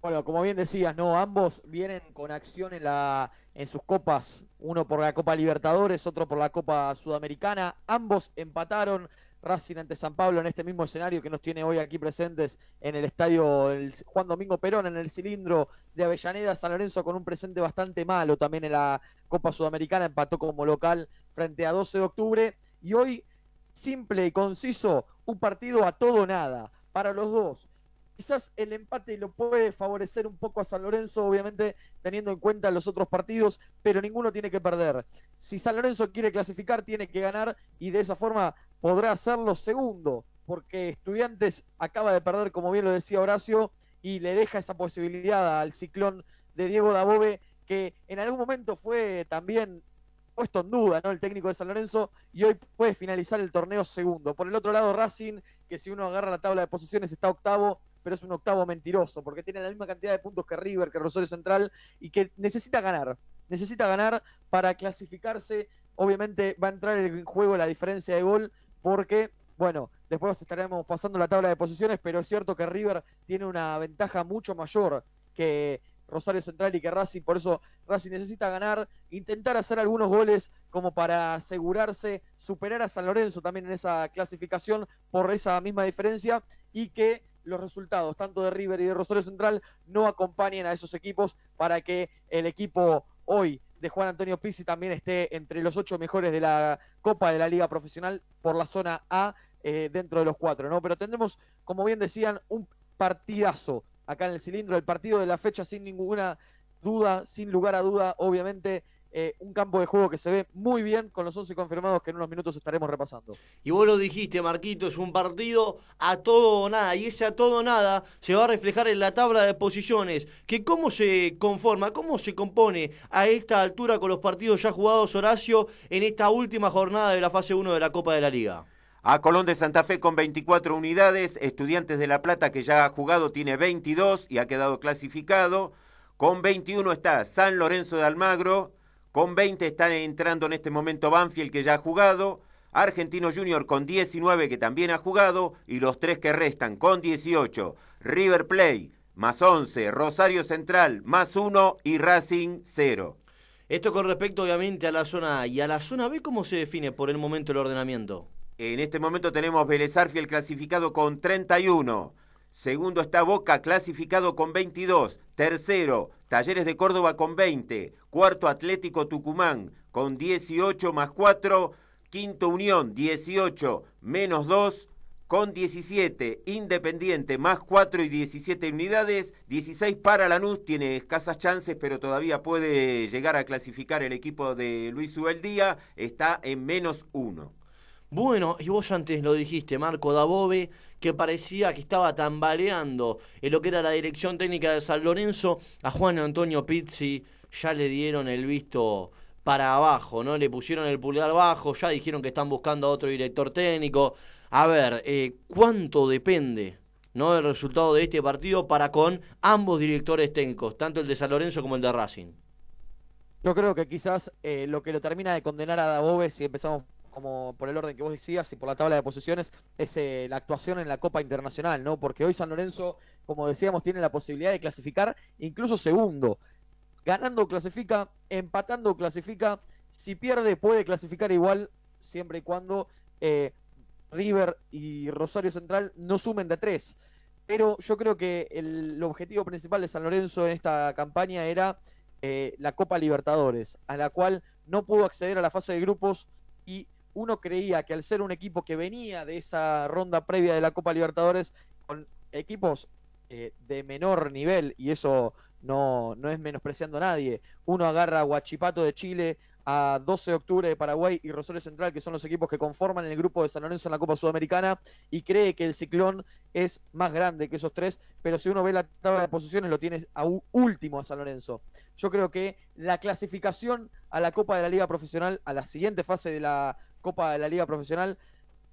Bueno, 0.00 0.24
como 0.24 0.42
bien 0.42 0.56
decías, 0.56 0.94
no, 0.94 1.16
ambos 1.18 1.60
vienen 1.64 2.00
con 2.12 2.30
acción 2.30 2.72
en 2.72 2.84
la 2.84 3.32
en 3.52 3.66
sus 3.66 3.82
copas, 3.82 4.44
uno 4.60 4.86
por 4.86 5.00
la 5.00 5.12
Copa 5.12 5.34
Libertadores, 5.34 6.06
otro 6.06 6.28
por 6.28 6.38
la 6.38 6.50
Copa 6.50 6.94
Sudamericana. 6.94 7.74
Ambos 7.88 8.30
empataron 8.36 9.08
Racing 9.42 9.78
ante 9.78 9.96
San 9.96 10.14
Pablo 10.14 10.38
en 10.38 10.46
este 10.46 10.62
mismo 10.62 10.84
escenario 10.84 11.20
que 11.20 11.28
nos 11.28 11.42
tiene 11.42 11.64
hoy 11.64 11.78
aquí 11.78 11.98
presentes 11.98 12.60
en 12.80 12.94
el 12.94 13.04
estadio 13.04 13.70
Juan 14.06 14.28
Domingo 14.28 14.58
Perón, 14.58 14.86
en 14.86 14.96
el 14.96 15.10
cilindro 15.10 15.68
de 15.96 16.04
Avellaneda. 16.04 16.54
San 16.54 16.70
Lorenzo 16.70 17.02
con 17.02 17.16
un 17.16 17.24
presente 17.24 17.60
bastante 17.60 18.04
malo 18.04 18.36
también 18.36 18.62
en 18.62 18.72
la 18.72 19.00
Copa 19.26 19.50
Sudamericana, 19.50 20.04
empató 20.04 20.38
como 20.38 20.64
local 20.64 21.08
frente 21.34 21.66
a 21.66 21.72
12 21.72 21.98
de 21.98 22.04
octubre. 22.04 22.56
Y 22.80 22.94
hoy, 22.94 23.24
simple 23.72 24.26
y 24.26 24.30
conciso, 24.30 25.06
un 25.24 25.40
partido 25.40 25.84
a 25.84 25.90
todo 25.90 26.24
nada 26.24 26.70
para 26.92 27.12
los 27.12 27.32
dos 27.32 27.67
quizás 28.18 28.50
el 28.56 28.72
empate 28.72 29.16
lo 29.16 29.30
puede 29.30 29.70
favorecer 29.70 30.26
un 30.26 30.36
poco 30.36 30.60
a 30.60 30.64
San 30.64 30.82
Lorenzo, 30.82 31.24
obviamente 31.24 31.76
teniendo 32.02 32.32
en 32.32 32.40
cuenta 32.40 32.72
los 32.72 32.88
otros 32.88 33.06
partidos, 33.06 33.60
pero 33.80 34.02
ninguno 34.02 34.32
tiene 34.32 34.50
que 34.50 34.60
perder. 34.60 35.06
Si 35.36 35.60
San 35.60 35.76
Lorenzo 35.76 36.10
quiere 36.10 36.32
clasificar, 36.32 36.82
tiene 36.82 37.06
que 37.06 37.20
ganar 37.20 37.56
y 37.78 37.92
de 37.92 38.00
esa 38.00 38.16
forma 38.16 38.56
podrá 38.80 39.12
hacerlo 39.12 39.54
segundo, 39.54 40.24
porque 40.46 40.88
Estudiantes 40.88 41.64
acaba 41.78 42.12
de 42.12 42.20
perder, 42.20 42.50
como 42.50 42.72
bien 42.72 42.84
lo 42.84 42.90
decía 42.90 43.20
Horacio, 43.20 43.70
y 44.02 44.18
le 44.18 44.34
deja 44.34 44.58
esa 44.58 44.76
posibilidad 44.76 45.60
al 45.60 45.72
ciclón 45.72 46.24
de 46.56 46.66
Diego 46.66 46.92
Dabove, 46.92 47.40
que 47.66 47.94
en 48.08 48.18
algún 48.18 48.40
momento 48.40 48.74
fue 48.74 49.26
también 49.28 49.84
puesto 50.34 50.60
en 50.60 50.70
duda, 50.70 51.00
¿no? 51.04 51.12
El 51.12 51.20
técnico 51.20 51.46
de 51.46 51.54
San 51.54 51.68
Lorenzo 51.68 52.10
y 52.32 52.42
hoy 52.42 52.58
puede 52.76 52.94
finalizar 52.94 53.38
el 53.38 53.52
torneo 53.52 53.84
segundo. 53.84 54.34
Por 54.34 54.48
el 54.48 54.56
otro 54.56 54.72
lado, 54.72 54.92
Racing, 54.92 55.40
que 55.68 55.78
si 55.78 55.90
uno 55.90 56.06
agarra 56.06 56.30
la 56.30 56.40
tabla 56.40 56.62
de 56.62 56.66
posiciones 56.66 57.12
está 57.12 57.28
octavo, 57.28 57.80
pero 58.02 58.14
es 58.14 58.22
un 58.22 58.32
octavo 58.32 58.64
mentiroso, 58.66 59.22
porque 59.22 59.42
tiene 59.42 59.62
la 59.62 59.68
misma 59.68 59.86
cantidad 59.86 60.12
de 60.12 60.18
puntos 60.18 60.46
que 60.46 60.56
River, 60.56 60.90
que 60.90 60.98
Rosario 60.98 61.26
Central, 61.26 61.72
y 62.00 62.10
que 62.10 62.32
necesita 62.36 62.80
ganar. 62.80 63.18
Necesita 63.48 63.86
ganar 63.86 64.22
para 64.50 64.74
clasificarse. 64.74 65.68
Obviamente 65.96 66.56
va 66.62 66.68
a 66.68 66.72
entrar 66.72 66.98
en 66.98 67.24
juego 67.24 67.56
la 67.56 67.66
diferencia 67.66 68.14
de 68.14 68.22
gol, 68.22 68.52
porque, 68.82 69.30
bueno, 69.56 69.90
después 70.08 70.40
estaremos 70.40 70.86
pasando 70.86 71.18
la 71.18 71.28
tabla 71.28 71.48
de 71.48 71.56
posiciones, 71.56 71.98
pero 72.02 72.20
es 72.20 72.28
cierto 72.28 72.54
que 72.54 72.66
River 72.66 73.04
tiene 73.26 73.44
una 73.44 73.78
ventaja 73.78 74.24
mucho 74.24 74.54
mayor 74.54 75.04
que 75.34 75.82
Rosario 76.08 76.42
Central 76.42 76.74
y 76.74 76.80
que 76.80 76.90
Racing, 76.90 77.22
por 77.22 77.36
eso 77.36 77.60
Racing 77.86 78.10
necesita 78.10 78.48
ganar, 78.50 78.88
intentar 79.10 79.56
hacer 79.56 79.78
algunos 79.78 80.08
goles 80.08 80.50
como 80.70 80.92
para 80.92 81.34
asegurarse, 81.34 82.22
superar 82.38 82.82
a 82.82 82.88
San 82.88 83.06
Lorenzo 83.06 83.40
también 83.40 83.66
en 83.66 83.72
esa 83.72 84.08
clasificación 84.08 84.86
por 85.10 85.30
esa 85.32 85.60
misma 85.60 85.84
diferencia 85.84 86.42
y 86.72 86.88
que 86.88 87.24
los 87.44 87.60
resultados 87.60 88.16
tanto 88.16 88.42
de 88.42 88.50
River 88.50 88.80
y 88.80 88.84
de 88.84 88.94
Rosario 88.94 89.22
Central 89.22 89.62
no 89.86 90.06
acompañen 90.06 90.66
a 90.66 90.72
esos 90.72 90.94
equipos 90.94 91.36
para 91.56 91.80
que 91.80 92.10
el 92.28 92.46
equipo 92.46 93.06
hoy 93.24 93.60
de 93.80 93.88
Juan 93.88 94.08
Antonio 94.08 94.40
Pizzi 94.40 94.64
también 94.64 94.92
esté 94.92 95.34
entre 95.36 95.62
los 95.62 95.76
ocho 95.76 95.98
mejores 95.98 96.32
de 96.32 96.40
la 96.40 96.78
Copa 97.00 97.32
de 97.32 97.38
la 97.38 97.48
Liga 97.48 97.68
Profesional 97.68 98.22
por 98.42 98.56
la 98.56 98.66
zona 98.66 99.04
A 99.08 99.34
eh, 99.62 99.88
dentro 99.92 100.18
de 100.18 100.24
los 100.24 100.36
cuatro, 100.36 100.68
¿no? 100.68 100.82
Pero 100.82 100.96
tendremos, 100.96 101.38
como 101.64 101.84
bien 101.84 101.98
decían, 101.98 102.40
un 102.48 102.68
partidazo 102.96 103.84
acá 104.06 104.26
en 104.26 104.32
el 104.32 104.40
cilindro, 104.40 104.76
el 104.76 104.84
partido 104.84 105.18
de 105.18 105.26
la 105.26 105.38
fecha 105.38 105.64
sin 105.64 105.84
ninguna 105.84 106.38
duda, 106.82 107.24
sin 107.24 107.50
lugar 107.50 107.74
a 107.74 107.82
duda, 107.82 108.14
obviamente 108.18 108.84
eh, 109.10 109.34
un 109.38 109.52
campo 109.52 109.80
de 109.80 109.86
juego 109.86 110.10
que 110.10 110.18
se 110.18 110.30
ve 110.30 110.46
muy 110.52 110.82
bien 110.82 111.08
con 111.08 111.24
los 111.24 111.36
11 111.36 111.54
confirmados 111.54 112.02
que 112.02 112.10
en 112.10 112.16
unos 112.16 112.28
minutos 112.28 112.56
estaremos 112.56 112.90
repasando. 112.90 113.36
Y 113.64 113.70
vos 113.70 113.86
lo 113.86 113.96
dijiste, 113.96 114.42
Marquito, 114.42 114.86
es 114.86 114.98
un 114.98 115.12
partido 115.12 115.78
a 115.98 116.18
todo 116.18 116.60
o 116.60 116.68
nada, 116.68 116.94
y 116.94 117.06
ese 117.06 117.24
a 117.24 117.34
todo 117.34 117.58
o 117.58 117.62
nada 117.62 118.04
se 118.20 118.34
va 118.34 118.44
a 118.44 118.48
reflejar 118.48 118.88
en 118.88 118.98
la 118.98 119.14
tabla 119.14 119.42
de 119.42 119.54
posiciones, 119.54 120.28
que 120.46 120.64
cómo 120.64 120.90
se 120.90 121.36
conforma, 121.38 121.92
cómo 121.92 122.18
se 122.18 122.34
compone 122.34 122.92
a 123.10 123.26
esta 123.26 123.62
altura 123.62 123.98
con 123.98 124.10
los 124.10 124.18
partidos 124.18 124.62
ya 124.62 124.72
jugados, 124.72 125.14
Horacio, 125.14 125.68
en 125.88 126.02
esta 126.02 126.30
última 126.30 126.70
jornada 126.70 127.12
de 127.12 127.20
la 127.20 127.30
fase 127.30 127.54
1 127.54 127.72
de 127.72 127.80
la 127.80 127.90
Copa 127.90 128.14
de 128.14 128.20
la 128.20 128.30
Liga. 128.30 128.66
A 129.02 129.20
Colón 129.20 129.46
de 129.46 129.54
Santa 129.54 129.84
Fe 129.84 130.00
con 130.00 130.16
24 130.16 130.76
unidades, 130.76 131.38
Estudiantes 131.40 131.98
de 131.98 132.06
La 132.08 132.20
Plata 132.20 132.50
que 132.50 132.62
ya 132.62 132.84
ha 132.84 132.90
jugado 132.90 133.32
tiene 133.32 133.56
22 133.56 134.26
y 134.28 134.38
ha 134.38 134.46
quedado 134.46 134.80
clasificado. 134.80 135.72
Con 136.16 136.42
21 136.42 136.92
está 136.92 137.24
San 137.24 137.58
Lorenzo 137.58 137.96
de 137.96 138.02
Almagro, 138.02 138.72
con 139.18 139.34
20 139.34 139.66
está 139.66 139.92
entrando 139.96 140.46
en 140.46 140.52
este 140.52 140.70
momento 140.70 141.10
Banfield 141.10 141.50
que 141.50 141.64
ya 141.64 141.74
ha 141.74 141.78
jugado. 141.78 142.40
Argentino 142.70 143.32
Junior 143.34 143.66
con 143.66 143.84
19 143.84 144.48
que 144.48 144.58
también 144.58 144.92
ha 144.92 144.96
jugado. 144.96 145.54
Y 145.66 145.80
los 145.80 145.98
tres 145.98 146.20
que 146.20 146.32
restan 146.32 146.76
con 146.76 147.00
18. 147.00 147.74
River 147.98 148.46
Play 148.46 148.92
más 149.16 149.42
11. 149.42 149.90
Rosario 149.90 150.44
Central 150.44 151.02
más 151.02 151.34
1 151.34 151.78
y 151.82 151.98
Racing 151.98 152.60
0. 152.62 153.16
Esto 153.68 153.92
con 153.92 154.06
respecto 154.06 154.44
obviamente 154.44 154.86
a 154.86 154.92
la 154.92 155.04
zona 155.04 155.40
A. 155.40 155.48
¿Y 155.48 155.60
a 155.62 155.66
la 155.66 155.80
zona 155.80 156.08
B 156.08 156.22
cómo 156.22 156.44
se 156.44 156.54
define 156.54 156.92
por 156.92 157.10
el 157.10 157.18
momento 157.18 157.50
el 157.50 157.58
ordenamiento? 157.58 158.28
En 158.56 158.78
este 158.78 159.00
momento 159.00 159.32
tenemos 159.32 159.66
Vélez 159.66 159.94
clasificado 160.28 160.92
con 160.92 161.20
31. 161.20 162.14
Segundo 162.58 163.00
está 163.00 163.22
Boca 163.22 163.62
clasificado 163.62 164.34
con 164.34 164.52
22. 164.52 165.20
Tercero, 165.36 166.10
Talleres 166.26 166.64
de 166.64 166.76
Córdoba 166.76 167.16
con 167.16 167.36
20. 167.36 167.94
Cuarto, 168.10 168.48
Atlético 168.48 169.06
Tucumán 169.06 169.70
con 169.92 170.18
18 170.18 170.92
más 170.92 171.12
4. 171.12 171.70
Quinto, 172.10 172.48
Unión 172.48 172.96
18 172.96 173.84
menos 174.00 174.48
2 174.48 174.88
con 175.28 175.52
17. 175.54 176.42
Independiente 176.46 177.38
más 177.38 177.60
4 177.60 178.02
y 178.02 178.08
17 178.08 178.70
unidades. 178.72 179.34
16 179.46 179.94
para 179.94 180.28
Lanús. 180.28 180.64
Tiene 180.64 180.96
escasas 180.96 181.38
chances, 181.38 181.76
pero 181.76 182.00
todavía 182.00 182.42
puede 182.42 183.06
llegar 183.06 183.36
a 183.36 183.44
clasificar 183.44 184.02
el 184.02 184.12
equipo 184.12 184.56
de 184.56 184.90
Luis 184.92 185.16
Ubeldía. 185.16 185.78
Está 185.94 186.40
en 186.42 186.66
menos 186.66 187.06
1. 187.12 187.57
Bueno, 188.10 188.56
y 188.58 188.70
vos 188.70 188.90
antes 188.90 189.22
lo 189.22 189.34
dijiste, 189.34 189.78
Marco 189.78 190.14
Dabove, 190.14 190.70
que 190.98 191.12
parecía 191.12 191.74
que 191.74 191.80
estaba 191.80 192.14
tambaleando 192.14 193.18
en 193.42 193.52
lo 193.52 193.60
que 193.60 193.68
era 193.68 193.82
la 193.82 193.90
dirección 193.90 194.38
técnica 194.38 194.72
de 194.72 194.80
San 194.80 195.04
Lorenzo. 195.04 195.58
A 195.82 195.90
Juan 195.90 196.18
Antonio 196.18 196.64
Pizzi 196.64 197.22
ya 197.60 197.74
le 197.74 197.88
dieron 197.88 198.26
el 198.28 198.46
visto 198.46 199.10
para 199.44 199.74
abajo, 199.74 200.24
¿no? 200.24 200.38
Le 200.38 200.48
pusieron 200.48 200.86
el 200.86 200.98
pulgar 200.98 201.32
bajo, 201.34 201.74
ya 201.74 201.90
dijeron 201.90 202.22
que 202.22 202.28
están 202.28 202.48
buscando 202.48 202.86
a 202.86 202.90
otro 202.90 203.10
director 203.10 203.50
técnico. 203.50 204.14
A 204.50 204.66
ver, 204.66 205.02
eh, 205.04 205.36
¿cuánto 205.46 206.08
depende 206.08 206.78
¿no? 207.12 207.36
el 207.36 207.44
resultado 207.44 207.92
de 207.92 208.04
este 208.04 208.22
partido 208.22 208.66
para 208.66 208.90
con 208.90 209.20
ambos 209.42 209.80
directores 209.80 210.32
técnicos, 210.32 210.78
tanto 210.78 211.00
el 211.00 211.06
de 211.06 211.16
San 211.16 211.28
Lorenzo 211.28 211.60
como 211.60 211.76
el 211.76 211.82
de 211.82 211.92
Racing? 211.92 212.32
Yo 213.44 213.54
creo 213.54 213.74
que 213.74 213.86
quizás 213.86 214.32
eh, 214.42 214.66
lo 214.66 214.82
que 214.82 214.92
lo 214.92 215.00
termina 215.00 215.34
de 215.34 215.42
condenar 215.42 215.78
a 215.78 215.86
Dabove, 215.86 216.30
si 216.30 216.44
empezamos 216.44 216.84
como 217.10 217.54
por 217.58 217.68
el 217.68 217.76
orden 217.76 217.96
que 217.96 218.02
vos 218.02 218.12
decías 218.12 218.52
y 218.52 218.56
por 218.56 218.68
la 218.68 218.76
tabla 218.76 218.96
de 218.96 219.02
posiciones, 219.02 219.52
es 219.76 219.96
eh, 219.96 220.26
la 220.28 220.36
actuación 220.36 220.78
en 220.78 220.88
la 220.88 220.98
Copa 220.98 221.20
Internacional, 221.20 221.82
¿no? 221.82 221.98
Porque 221.98 222.24
hoy 222.24 222.34
San 222.34 222.48
Lorenzo, 222.48 222.98
como 223.26 223.46
decíamos, 223.48 223.82
tiene 223.82 224.00
la 224.00 224.12
posibilidad 224.12 224.50
de 224.50 224.60
clasificar 224.60 225.16
incluso 225.38 225.76
segundo. 225.76 226.38
Ganando 227.04 227.48
clasifica, 227.48 228.10
empatando 228.28 228.96
clasifica, 228.96 229.60
si 229.90 230.14
pierde 230.14 230.56
puede 230.56 230.84
clasificar 230.84 231.32
igual 231.32 231.70
siempre 231.98 232.38
y 232.38 232.42
cuando 232.42 232.88
eh, 233.20 233.52
River 234.10 234.58
y 234.70 235.10
Rosario 235.10 235.50
Central 235.50 235.92
no 235.96 236.18
sumen 236.18 236.48
de 236.48 236.56
tres. 236.56 236.96
Pero 237.46 237.78
yo 237.78 237.96
creo 237.96 238.16
que 238.16 238.46
el, 238.50 239.02
objetivo 239.02 239.44
principal 239.44 239.80
de 239.80 239.88
San 239.88 240.02
Lorenzo 240.02 240.46
en 240.46 240.52
esta 240.52 240.92
campaña 240.94 241.46
era 241.46 241.78
eh, 242.20 242.54
la 242.58 242.72
Copa 242.72 242.98
Libertadores, 242.98 243.78
a 243.86 243.96
la 243.96 244.10
cual 244.10 244.42
no 244.66 244.84
pudo 244.84 245.04
acceder 245.04 245.38
a 245.38 245.42
la 245.42 245.50
fase 245.50 245.72
de 245.72 245.80
grupos 245.80 246.28
y 246.66 246.86
uno 247.18 247.40
creía 247.40 247.82
que 247.82 247.94
al 247.94 248.04
ser 248.04 248.22
un 248.22 248.30
equipo 248.30 248.64
que 248.64 248.76
venía 248.76 249.24
de 249.24 249.38
esa 249.38 249.88
ronda 249.88 250.24
previa 250.24 250.54
de 250.54 250.60
la 250.60 250.70
Copa 250.70 250.92
Libertadores 250.92 251.52
con 251.86 252.06
equipos 252.30 252.88
eh, 253.28 253.52
de 253.66 253.82
menor 253.82 254.30
nivel, 254.30 254.74
y 254.78 254.90
eso 254.90 255.34
no, 255.60 256.14
no 256.14 256.30
es 256.30 256.38
menospreciando 256.38 256.98
a 256.98 257.00
nadie, 257.00 257.42
uno 257.64 257.86
agarra 257.86 258.20
a 258.20 258.24
Huachipato 258.24 258.84
de 258.84 258.94
Chile, 258.94 259.38
a 259.70 260.00
12 260.02 260.30
de 260.30 260.34
octubre 260.34 260.68
de 260.68 260.76
Paraguay 260.76 261.20
y 261.22 261.30
Rosario 261.30 261.60
Central, 261.60 261.92
que 261.92 262.00
son 262.00 262.14
los 262.14 262.24
equipos 262.24 262.48
que 262.48 262.56
conforman 262.56 263.04
el 263.04 263.16
grupo 263.18 263.42
de 263.42 263.50
San 263.50 263.62
Lorenzo 263.62 263.88
en 263.88 263.92
la 263.92 263.98
Copa 263.98 264.16
Sudamericana, 264.16 264.80
y 265.10 265.22
cree 265.22 265.54
que 265.54 265.64
el 265.64 265.74
ciclón 265.74 266.24
es 266.54 266.80
más 266.92 267.12
grande 267.12 267.50
que 267.50 267.56
esos 267.56 267.74
tres, 267.74 268.00
pero 268.22 268.38
si 268.38 268.48
uno 268.48 268.62
ve 268.62 268.72
la 268.72 268.84
tabla 268.84 269.20
de 269.20 269.28
posiciones 269.28 269.70
lo 269.70 269.78
tiene 269.78 270.06
a 270.14 270.24
último 270.52 271.00
a 271.00 271.04
San 271.04 271.18
Lorenzo. 271.18 271.60
Yo 271.96 272.08
creo 272.10 272.30
que 272.30 272.56
la 272.76 272.96
clasificación 272.96 273.90
a 274.08 274.20
la 274.20 274.32
Copa 274.32 274.56
de 274.56 274.62
la 274.62 274.68
Liga 274.70 274.86
Profesional, 274.86 275.42
a 275.44 275.52
la 275.52 275.66
siguiente 275.66 276.02
fase 276.02 276.30
de 276.30 276.40
la 276.40 276.78
Copa 277.00 277.32
de 277.32 277.38
la 277.38 277.48
Liga 277.48 277.66
Profesional, 277.66 278.18